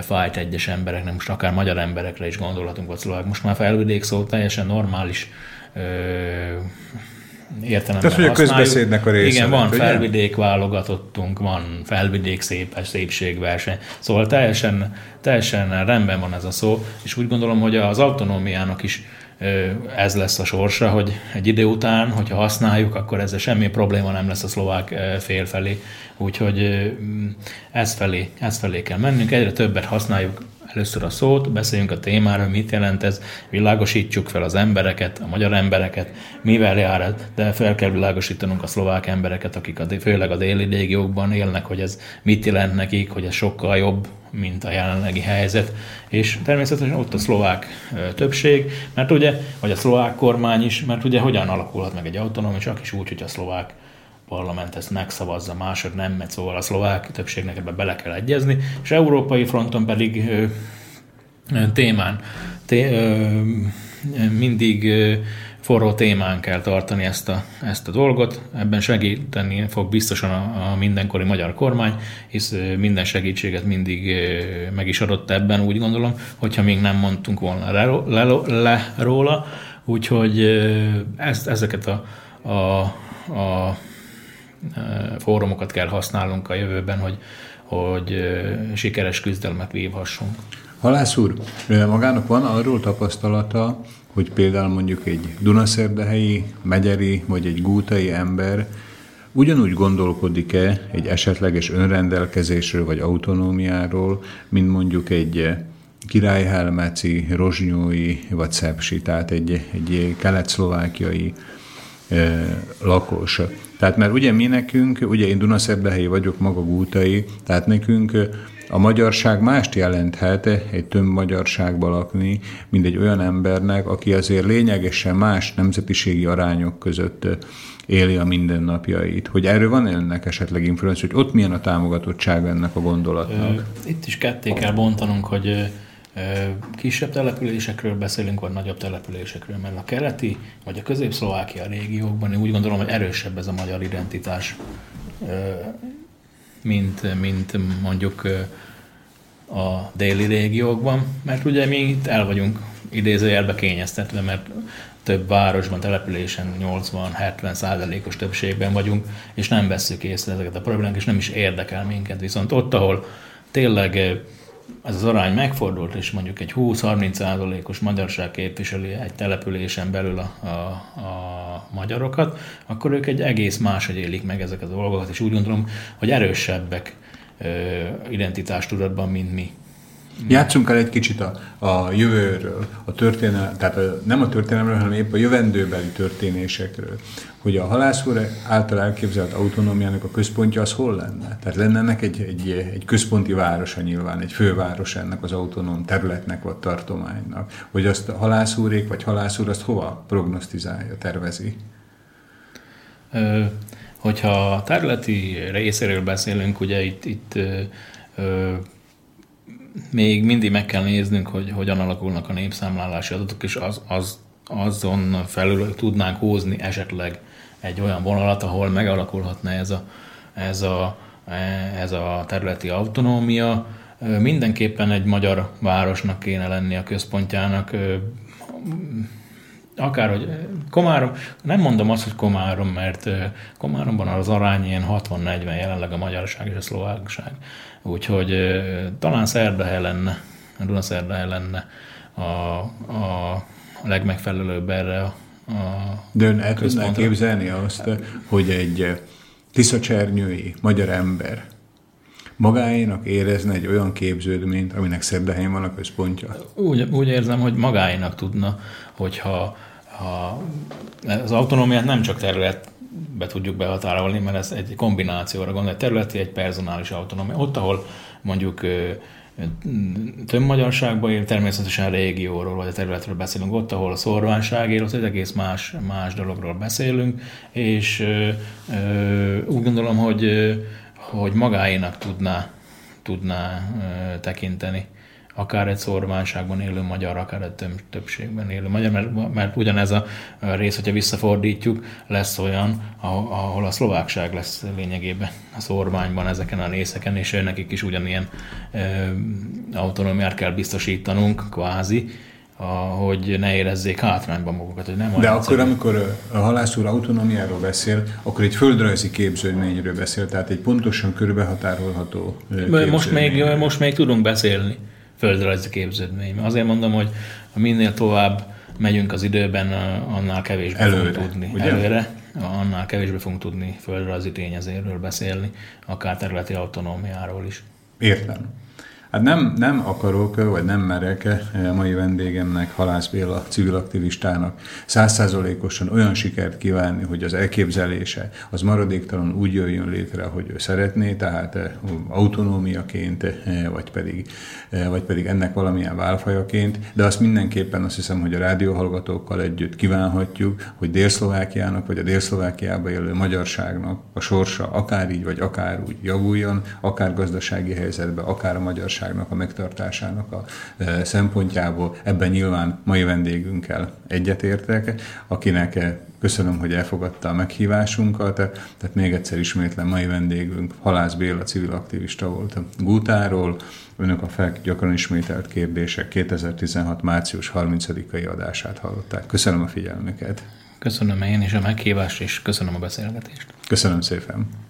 fájt 0.00 0.36
egyes 0.36 0.68
embereknek, 0.68 1.12
most 1.12 1.28
akár 1.28 1.52
magyar 1.52 1.78
emberekre 1.78 2.26
is 2.26 2.38
gondolhatunk, 2.38 2.88
vagy 2.88 2.98
szlovák. 2.98 3.24
Most 3.24 3.44
már 3.44 3.54
felvidék 3.54 4.02
szó 4.02 4.24
teljesen 4.24 4.66
normális 4.66 5.30
értelemben 7.62 8.10
Tehát, 8.10 8.14
hogy 8.14 8.24
a 8.24 8.32
közbeszédnek 8.32 9.06
a 9.06 9.10
része. 9.10 9.36
Igen, 9.36 9.50
van 9.50 9.68
ugye? 9.68 9.76
felvidék 9.76 10.36
válogatottunk, 10.36 11.38
van 11.38 11.80
felvidék 11.84 12.40
szép, 12.40 12.76
szépségverseny. 12.82 13.78
Szóval 13.98 14.26
teljesen, 14.26 14.94
teljesen 15.20 15.86
rendben 15.86 16.20
van 16.20 16.34
ez 16.34 16.44
a 16.44 16.50
szó, 16.50 16.84
és 17.02 17.16
úgy 17.16 17.28
gondolom, 17.28 17.60
hogy 17.60 17.76
az 17.76 17.98
autonómiának 17.98 18.82
is 18.82 19.02
ez 19.96 20.16
lesz 20.16 20.38
a 20.38 20.44
sorsa, 20.44 20.88
hogy 20.88 21.12
egy 21.34 21.46
idő 21.46 21.64
után, 21.64 22.10
hogyha 22.10 22.36
használjuk, 22.36 22.94
akkor 22.94 23.20
ezzel 23.20 23.38
semmi 23.38 23.68
probléma 23.68 24.10
nem 24.10 24.28
lesz 24.28 24.42
a 24.42 24.48
szlovák 24.48 24.94
fél 25.18 25.46
felé. 25.46 25.82
Úgyhogy 26.16 26.90
ez 27.70 27.94
felé, 27.94 28.30
ez 28.38 28.58
felé 28.58 28.82
kell 28.82 28.98
mennünk, 28.98 29.30
egyre 29.30 29.52
többet 29.52 29.84
használjuk 29.84 30.42
először 30.76 31.02
a 31.02 31.10
szót, 31.10 31.52
beszéljünk 31.52 31.90
a 31.90 32.00
témáról, 32.00 32.46
mit 32.46 32.70
jelent 32.70 33.02
ez, 33.02 33.20
világosítsuk 33.50 34.28
fel 34.28 34.42
az 34.42 34.54
embereket, 34.54 35.18
a 35.18 35.26
magyar 35.26 35.52
embereket, 35.52 36.08
mivel 36.42 36.78
jár 36.78 37.00
ez, 37.00 37.14
de 37.34 37.52
fel 37.52 37.74
kell 37.74 37.90
világosítanunk 37.90 38.62
a 38.62 38.66
szlovák 38.66 39.06
embereket, 39.06 39.56
akik 39.56 39.80
a, 39.80 39.86
főleg 40.00 40.30
a 40.30 40.36
déli 40.36 40.64
régiókban 40.64 41.32
élnek, 41.32 41.66
hogy 41.66 41.80
ez 41.80 42.00
mit 42.22 42.44
jelent 42.44 42.74
nekik, 42.74 43.10
hogy 43.10 43.24
ez 43.24 43.34
sokkal 43.34 43.76
jobb, 43.76 44.08
mint 44.30 44.64
a 44.64 44.70
jelenlegi 44.70 45.20
helyzet, 45.20 45.72
és 46.08 46.38
természetesen 46.44 46.94
ott 46.94 47.14
a 47.14 47.18
szlovák 47.18 47.66
többség, 48.14 48.70
mert 48.94 49.10
ugye, 49.10 49.40
vagy 49.60 49.70
a 49.70 49.76
szlovák 49.76 50.14
kormány 50.14 50.62
is, 50.62 50.84
mert 50.84 51.04
ugye 51.04 51.20
hogyan 51.20 51.48
alakulhat 51.48 51.94
meg 51.94 52.06
egy 52.06 52.16
autonóm, 52.16 52.58
csak 52.58 52.80
is 52.82 52.92
úgy, 52.92 53.08
hogy 53.08 53.22
a 53.22 53.28
szlovák 53.28 53.74
parlament 54.28 54.76
ezt 54.76 54.90
megszavazza, 54.90 55.54
másod 55.54 55.94
nem, 55.94 56.12
mert 56.12 56.30
szóval 56.30 56.56
a 56.56 56.60
szlovák 56.60 57.10
többségnek 57.10 57.56
ebbe 57.56 57.70
bele 57.70 57.96
kell 57.96 58.12
egyezni, 58.12 58.58
és 58.82 58.90
európai 58.90 59.44
fronton 59.44 59.86
pedig 59.86 60.28
ö, 60.28 60.46
témán, 61.72 62.20
té, 62.64 62.92
ö, 62.92 63.40
mindig 64.38 64.84
ö, 64.84 65.14
forró 65.60 65.92
témán 65.92 66.40
kell 66.40 66.60
tartani 66.60 67.04
ezt 67.04 67.28
a, 67.28 67.44
ezt 67.62 67.88
a 67.88 67.90
dolgot. 67.90 68.40
Ebben 68.54 68.80
segíteni 68.80 69.66
fog 69.68 69.88
biztosan 69.88 70.30
a, 70.30 70.70
a 70.72 70.76
mindenkori 70.76 71.24
magyar 71.24 71.54
kormány, 71.54 71.94
hisz 72.28 72.54
minden 72.76 73.04
segítséget 73.04 73.64
mindig 73.64 74.14
meg 74.74 74.88
is 74.88 75.00
adott 75.00 75.30
ebben, 75.30 75.60
úgy 75.60 75.78
gondolom, 75.78 76.14
hogyha 76.36 76.62
még 76.62 76.80
nem 76.80 76.96
mondtunk 76.96 77.40
volna 77.40 77.70
le, 77.70 77.84
le, 78.06 78.62
le 78.62 78.94
róla. 78.98 79.46
Úgyhogy 79.84 80.40
ezt, 81.16 81.48
ezeket 81.48 81.86
a, 81.86 82.04
a, 82.48 82.80
a 83.38 83.76
fórumokat 85.18 85.72
kell 85.72 85.86
használnunk 85.86 86.50
a 86.50 86.54
jövőben, 86.54 86.98
hogy, 86.98 87.18
hogy 87.62 88.14
sikeres 88.74 89.20
küzdelmet 89.20 89.72
vívhassunk. 89.72 90.34
Halász 90.80 91.16
úr, 91.16 91.34
magának 91.68 92.26
van 92.26 92.42
arról 92.42 92.80
tapasztalata, 92.80 93.80
hogy 94.12 94.32
például 94.32 94.68
mondjuk 94.68 95.06
egy 95.06 95.28
Dunaszerdehelyi, 95.38 96.44
megyeri 96.62 97.24
vagy 97.26 97.46
egy 97.46 97.62
gútai 97.62 98.12
ember 98.12 98.66
ugyanúgy 99.36 99.72
gondolkodik-e 99.72 100.80
egy 100.92 101.06
esetleges 101.06 101.70
önrendelkezésről 101.70 102.84
vagy 102.84 102.98
autonómiáról, 102.98 104.22
mint 104.48 104.68
mondjuk 104.68 105.10
egy 105.10 105.54
királyhelmeci, 106.08 107.26
rozsnyói 107.30 108.18
vagy 108.30 108.52
szepsi, 108.52 109.02
tehát 109.02 109.30
egy, 109.30 109.50
egy 109.72 110.16
kelet-szlovákiai 110.18 111.32
e, 112.08 112.46
lakos. 112.82 113.40
Tehát 113.78 113.96
mert 113.96 114.12
ugye 114.12 114.32
mi 114.32 114.46
nekünk, 114.46 114.98
ugye 115.02 115.26
én 115.26 115.38
Dunaszerdehelyi 115.38 116.06
vagyok, 116.06 116.38
maga 116.38 116.64
Gútai, 116.64 117.24
tehát 117.44 117.66
nekünk 117.66 118.12
a 118.68 118.78
magyarság 118.78 119.40
mást 119.40 119.74
jelenthet 119.74 120.46
egy 120.46 120.84
több 120.84 121.04
magyarságban 121.04 121.90
lakni, 121.90 122.40
mint 122.68 122.86
egy 122.86 122.96
olyan 122.96 123.20
embernek, 123.20 123.88
aki 123.88 124.12
azért 124.12 124.44
lényegesen 124.44 125.16
más 125.16 125.54
nemzetiségi 125.54 126.24
arányok 126.24 126.78
között 126.78 127.26
éli 127.86 128.16
a 128.16 128.24
mindennapjait. 128.24 129.26
Hogy 129.26 129.46
erről 129.46 129.70
van 129.70 129.86
önnek 129.86 130.26
esetleg 130.26 130.64
influencia, 130.64 131.08
hogy 131.10 131.24
ott 131.24 131.32
milyen 131.32 131.52
a 131.52 131.60
támogatottság 131.60 132.46
ennek 132.46 132.76
a 132.76 132.80
gondolatnak? 132.80 133.64
Itt 133.86 134.06
is 134.06 134.18
ketté 134.18 134.52
kell 134.52 134.72
bontanunk, 134.72 135.24
hogy 135.26 135.70
kisebb 136.76 137.10
településekről 137.10 137.94
beszélünk, 137.94 138.40
vagy 138.40 138.52
nagyobb 138.52 138.76
településekről, 138.76 139.56
mert 139.56 139.76
a 139.76 139.84
keleti 139.84 140.36
vagy 140.64 140.78
a 140.78 140.82
közép-szlovákia 140.82 141.66
régiókban 141.66 142.32
én 142.32 142.40
úgy 142.40 142.50
gondolom, 142.50 142.78
hogy 142.78 142.88
erősebb 142.88 143.38
ez 143.38 143.46
a 143.46 143.52
magyar 143.52 143.82
identitás, 143.82 144.56
mint, 146.62 147.20
mint 147.20 147.52
mondjuk 147.82 148.22
a 149.48 149.90
déli 149.92 150.24
régiókban, 150.24 151.06
mert 151.22 151.44
ugye 151.44 151.66
mi 151.66 151.76
itt 151.76 152.06
el 152.06 152.26
vagyunk 152.26 152.58
idézőjelbe 152.88 153.54
kényeztetve, 153.54 154.20
mert 154.20 154.48
több 155.02 155.28
városban, 155.28 155.80
településen 155.80 156.54
80-70 156.60 157.52
százalékos 157.52 158.16
többségben 158.16 158.72
vagyunk, 158.72 159.06
és 159.34 159.48
nem 159.48 159.68
vesszük 159.68 160.04
észre 160.04 160.32
ezeket 160.32 160.56
a 160.56 160.60
problémákat, 160.60 160.96
és 160.96 161.04
nem 161.04 161.16
is 161.16 161.28
érdekel 161.28 161.84
minket. 161.84 162.20
Viszont 162.20 162.52
ott, 162.52 162.74
ahol 162.74 163.06
tényleg 163.50 164.20
ez 164.84 164.94
az 164.94 165.04
arány 165.04 165.34
megfordult, 165.34 165.94
és 165.94 166.10
mondjuk 166.10 166.40
egy 166.40 166.52
20-30 166.56 167.12
százalékos 167.12 167.78
magyarság 167.78 168.30
képviseli 168.30 168.92
egy 168.92 169.14
településen 169.14 169.90
belül 169.90 170.18
a, 170.18 170.46
a, 170.46 170.48
a 171.00 171.68
magyarokat, 171.74 172.38
akkor 172.66 172.92
ők 172.92 173.06
egy 173.06 173.20
egész 173.20 173.56
máshogy 173.56 173.96
élik 173.96 174.22
meg 174.22 174.40
ezeket 174.40 174.68
a 174.68 174.74
dolgokat, 174.74 175.08
és 175.08 175.20
úgy 175.20 175.32
gondolom, 175.32 175.66
hogy 175.98 176.10
erősebbek 176.10 176.96
identitástudatban, 178.08 179.08
mint 179.08 179.32
mi. 179.32 179.50
Játszunk 180.28 180.70
el 180.70 180.76
egy 180.76 180.88
kicsit 180.88 181.20
a, 181.20 181.32
a 181.58 181.92
jövőről, 181.92 182.66
a 182.84 182.92
történelem, 182.92 183.56
tehát 183.56 183.76
a, 183.76 184.00
nem 184.04 184.22
a 184.22 184.28
történelemről, 184.28 184.76
hanem 184.76 184.92
épp 184.92 185.12
a 185.12 185.16
jövendőbeli 185.16 185.88
történésekről. 185.88 186.98
Hogy 187.38 187.56
a 187.56 187.66
halászúr 187.66 188.28
által 188.48 188.80
elképzelt 188.80 189.32
autonómiának 189.32 190.04
a 190.04 190.10
központja 190.10 190.60
az 190.62 190.72
hol 190.72 190.94
lenne? 190.94 191.38
Tehát 191.42 191.54
lenne 191.56 191.78
ennek 191.78 192.02
egy, 192.02 192.20
egy, 192.20 192.50
egy 192.74 192.84
központi 192.84 193.32
városa 193.32 193.80
nyilván, 193.80 194.20
egy 194.20 194.32
főváros 194.32 194.96
ennek 194.96 195.22
az 195.22 195.32
autonóm 195.32 195.84
területnek 195.84 196.42
vagy 196.42 196.56
tartománynak. 196.56 197.66
Hogy 197.70 197.86
azt 197.86 198.08
a 198.08 198.16
halászúrék 198.16 198.88
vagy 198.88 199.02
halászúr 199.02 199.48
azt 199.48 199.62
hova 199.62 200.04
prognosztizálja, 200.08 200.98
tervezi? 200.98 201.56
Ö, 203.12 203.44
hogyha 203.98 204.62
területi 204.66 205.38
részéről 205.50 206.02
beszélünk, 206.02 206.60
ugye 206.60 206.82
itt, 206.82 207.04
itt 207.04 207.34
ö, 207.34 207.60
ö, 208.16 208.54
még 209.90 210.24
mindig 210.24 210.50
meg 210.50 210.66
kell 210.66 210.82
néznünk, 210.82 211.28
hogy 211.28 211.50
hogyan 211.50 211.80
alakulnak 211.80 212.28
a 212.28 212.32
népszámlálási 212.32 213.14
adatok, 213.14 213.42
és 213.42 213.56
az, 213.56 213.80
az, 213.88 214.18
azon 214.46 215.24
felül 215.26 215.74
tudnánk 215.74 216.16
húzni 216.16 216.60
esetleg 216.60 217.20
egy 217.60 217.80
olyan 217.80 218.02
vonalat, 218.02 218.42
ahol 218.42 218.68
megalakulhatna 218.68 219.50
ez 219.50 219.70
a, 219.70 219.84
ez 220.34 220.62
a, 220.62 220.98
ez 221.80 221.92
a 221.92 222.24
területi 222.26 222.68
autonómia. 222.68 223.66
Mindenképpen 224.18 224.90
egy 224.90 225.04
magyar 225.04 225.50
városnak 225.58 226.18
kéne 226.18 226.48
lenni 226.48 226.76
a 226.76 226.82
központjának, 226.82 227.70
akárhogy 229.76 230.28
Komárom, 230.70 231.12
nem 231.42 231.60
mondom 231.60 231.90
azt, 231.90 232.04
hogy 232.04 232.14
Komárom, 232.14 232.68
mert 232.68 233.08
Komáromban 233.58 234.08
az 234.08 234.28
arány 234.28 234.64
ilyen 234.64 234.84
60-40 234.88 235.44
jelenleg 235.44 235.92
a 235.92 235.96
magyarság 235.96 236.46
és 236.46 236.56
a 236.56 236.60
szlovákság. 236.60 237.32
Úgyhogy 237.86 238.34
talán 238.98 239.26
Szerdahely 239.26 239.80
lenne, 239.80 240.20
a 240.58 240.64
Dunaszerdahely 240.64 241.28
lenne 241.28 241.68
a, 242.14 242.22
a 242.92 243.44
legmegfelelőbb 243.84 244.70
erre 244.70 245.00
a, 245.00 245.14
a 245.52 246.02
De 246.12 246.26
ön 246.26 246.40
el 246.40 246.54
tudná 246.54 246.92
képzelni 246.92 247.48
azt, 247.48 247.88
hogy 248.26 248.50
egy 248.50 249.00
Tiszacsernyői 249.52 250.54
magyar 250.62 250.88
ember 250.88 251.44
magáénak 252.36 253.06
érezne 253.06 253.52
egy 253.52 253.66
olyan 253.66 253.92
képződményt, 253.92 254.72
aminek 254.72 255.02
Szerdahelyen 255.02 255.52
van 255.52 255.64
a 255.64 255.74
központja? 255.74 256.36
Úgy, 256.54 256.82
úgy 256.82 257.08
érzem, 257.08 257.40
hogy 257.40 257.54
magáénak 257.54 258.14
tudna, 258.14 258.58
hogyha 258.92 259.56
ha 259.98 260.42
az 261.06 261.32
autonómiát 261.32 261.84
nem 261.84 262.02
csak 262.02 262.18
területbe 262.96 263.26
tudjuk 263.26 263.56
behatárolni, 263.56 264.18
mert 264.18 264.36
ez 264.36 264.52
egy 264.52 264.74
kombinációra 264.74 265.52
gondol, 265.52 265.70
egy 265.70 265.76
területi, 265.76 266.18
egy 266.18 266.30
personális 266.30 266.90
autonómia. 266.90 267.36
Ott, 267.36 267.56
ahol 267.56 267.86
mondjuk 268.22 268.60
több 270.26 270.40
magyarságban 270.40 271.10
él, 271.10 271.24
természetesen 271.24 271.90
régióról 271.90 272.54
vagy 272.54 272.66
a 272.66 272.72
területről 272.72 273.14
beszélünk, 273.14 273.52
ott, 273.52 273.72
ahol 273.72 273.92
a 273.92 273.96
szorványság 273.96 274.70
él, 274.70 274.82
ott 274.82 274.92
egy 274.92 275.04
egész 275.04 275.32
más, 275.32 275.74
más 275.86 276.14
dologról 276.14 276.54
beszélünk, 276.54 277.20
és 277.50 278.00
ö, 278.00 279.38
úgy 279.46 279.62
gondolom, 279.62 279.96
hogy, 279.96 280.54
hogy 280.94 281.32
magáénak 281.32 281.98
tudná, 281.98 282.50
tudná 283.02 283.70
ö, 283.80 284.18
tekinteni 284.18 284.86
akár 285.38 285.68
egy 285.68 285.76
szorványságban 285.76 286.60
élő 286.60 286.82
magyar, 286.82 287.16
akár 287.16 287.42
egy 287.42 287.68
többségben 287.90 288.50
élő 288.50 288.68
magyar, 288.68 288.90
mert, 288.90 289.34
mert 289.34 289.56
ugyanez 289.56 289.90
a 289.90 290.04
rész, 290.40 290.74
hogyha 290.74 290.92
visszafordítjuk, 290.92 291.84
lesz 292.06 292.38
olyan, 292.38 292.82
ahol 293.00 293.66
a 293.66 293.70
szlovákság 293.70 294.34
lesz 294.34 294.64
lényegében 294.76 295.28
a 295.56 295.60
szorványban 295.60 296.26
ezeken 296.26 296.58
a 296.58 296.68
részeken, 296.68 297.16
és 297.16 297.40
nekik 297.44 297.72
is 297.72 297.82
ugyanilyen 297.82 298.28
ö, 298.72 298.78
autonómiát 299.72 300.34
kell 300.34 300.50
biztosítanunk, 300.50 301.42
kvázi, 301.50 302.10
hogy 302.98 303.36
ne 303.38 303.56
érezzék 303.56 304.00
hátrányban 304.00 304.54
magukat. 304.54 304.86
Hogy 304.86 304.96
nem 304.96 305.14
De 305.20 305.28
akkor, 305.28 305.60
amikor 305.60 306.16
a 306.32 306.38
halász 306.38 306.76
úr 306.76 306.86
autonómiáról 306.86 307.58
beszél, 307.58 308.02
akkor 308.22 308.44
egy 308.44 308.54
földrajzi 308.54 309.10
képződményről 309.10 309.94
beszél, 309.94 310.26
tehát 310.26 310.50
egy 310.50 310.58
pontosan 310.58 311.14
körbehatárolható 311.14 312.36
Most 312.90 313.12
még, 313.12 313.44
most 313.58 313.78
még 313.78 313.94
tudunk 313.94 314.22
beszélni 314.22 314.76
földrajzi 315.16 315.68
képződmény. 315.68 316.38
Azért 316.38 316.66
mondom, 316.66 316.92
hogy 316.92 317.08
minél 317.54 317.94
tovább 317.94 318.54
megyünk 318.78 319.12
az 319.12 319.22
időben, 319.22 319.72
annál 320.02 320.42
kevésbé 320.42 320.78
Előre, 320.78 321.12
fogunk 321.12 321.30
tudni. 321.30 321.50
Ugye? 321.54 321.64
Előre, 321.64 322.08
annál 322.40 322.86
kevésbé 322.86 323.16
fogunk 323.16 323.40
tudni 323.40 323.76
földrajzi 323.80 324.32
tényezéről 324.32 324.98
beszélni, 324.98 325.50
akár 325.86 326.16
területi 326.16 326.54
autonómiáról 326.54 327.46
is. 327.46 327.62
Értem. 327.98 328.54
Hát 329.16 329.24
nem, 329.24 329.52
nem 329.56 329.82
akarok, 329.86 330.50
vagy 330.50 330.64
nem 330.64 330.80
merek 330.80 331.28
a 331.70 331.72
mai 331.72 331.92
vendégemnek, 331.92 332.72
Halász 332.74 333.06
Béla 333.06 333.44
civil 333.48 333.74
aktivistának 333.74 334.60
százszázalékosan 334.86 335.88
olyan 335.88 336.14
sikert 336.14 336.58
kívánni, 336.58 337.04
hogy 337.04 337.22
az 337.22 337.34
elképzelése 337.34 338.30
az 338.50 338.62
maradéktalan 338.62 339.32
úgy 339.32 339.52
jöjjön 339.52 339.88
létre, 339.88 340.24
hogy 340.24 340.50
ő 340.50 340.58
szeretné, 340.58 341.14
tehát 341.14 341.58
autonómiaként, 342.08 343.26
vagy 343.72 343.90
pedig, 343.90 344.26
vagy 344.88 345.02
pedig 345.02 345.26
ennek 345.26 345.54
valamilyen 345.54 345.96
válfajaként, 345.96 346.78
de 346.92 347.04
azt 347.04 347.20
mindenképpen 347.20 347.84
azt 347.84 347.96
hiszem, 347.96 348.20
hogy 348.20 348.34
a 348.34 348.38
rádióhallgatókkal 348.38 349.42
együtt 349.42 349.76
kívánhatjuk, 349.76 350.62
hogy 350.74 350.90
Dél-Szlovákiának, 350.90 351.86
vagy 351.86 351.98
a 351.98 352.02
Dél-Szlovákiába 352.02 352.90
élő 352.90 353.14
magyarságnak 353.14 354.00
a 354.12 354.20
sorsa 354.20 354.70
akár 354.70 355.10
így, 355.10 355.24
vagy 355.24 355.40
akár 355.40 355.82
úgy 355.86 355.96
javuljon, 356.02 356.62
akár 356.80 357.14
gazdasági 357.14 357.74
helyzetben, 357.74 358.24
akár 358.24 358.56
a 358.56 358.60
magyarság 358.60 359.04
gazdaságnak 359.06 359.30
a 359.30 359.34
megtartásának 359.34 360.32
a 360.32 360.44
szempontjából. 361.04 361.96
Ebben 362.02 362.30
nyilván 362.30 362.78
mai 362.84 363.04
vendégünkkel 363.04 363.92
egyetértek, 364.06 365.00
akinek 365.26 365.78
köszönöm, 366.18 366.58
hogy 366.58 366.72
elfogadta 366.72 367.28
a 367.28 367.32
meghívásunkat. 367.32 368.34
Tehát 368.34 368.94
még 368.94 369.12
egyszer 369.12 369.38
ismétlen 369.38 369.86
mai 369.86 370.06
vendégünk 370.06 370.74
Halász 370.82 371.14
Béla 371.14 371.42
civil 371.42 371.72
aktivista 371.72 372.28
volt 372.28 372.54
a 372.54 372.64
Gútáról. 372.78 373.56
Önök 373.96 374.22
a 374.22 374.28
fel 374.28 374.52
gyakran 374.62 374.92
ismételt 374.92 375.48
kérdések 375.48 376.08
2016. 376.08 377.02
március 377.02 377.52
30-ai 377.54 378.30
adását 378.30 378.78
hallották. 378.78 379.26
Köszönöm 379.26 379.62
a 379.62 379.66
figyelmüket. 379.66 380.42
Köszönöm 380.78 381.22
én 381.22 381.42
is 381.42 381.52
a 381.52 381.60
meghívást, 381.60 382.20
és 382.20 382.42
köszönöm 382.42 382.74
a 382.74 382.78
beszélgetést. 382.78 383.46
Köszönöm 383.68 384.00
szépen. 384.00 384.65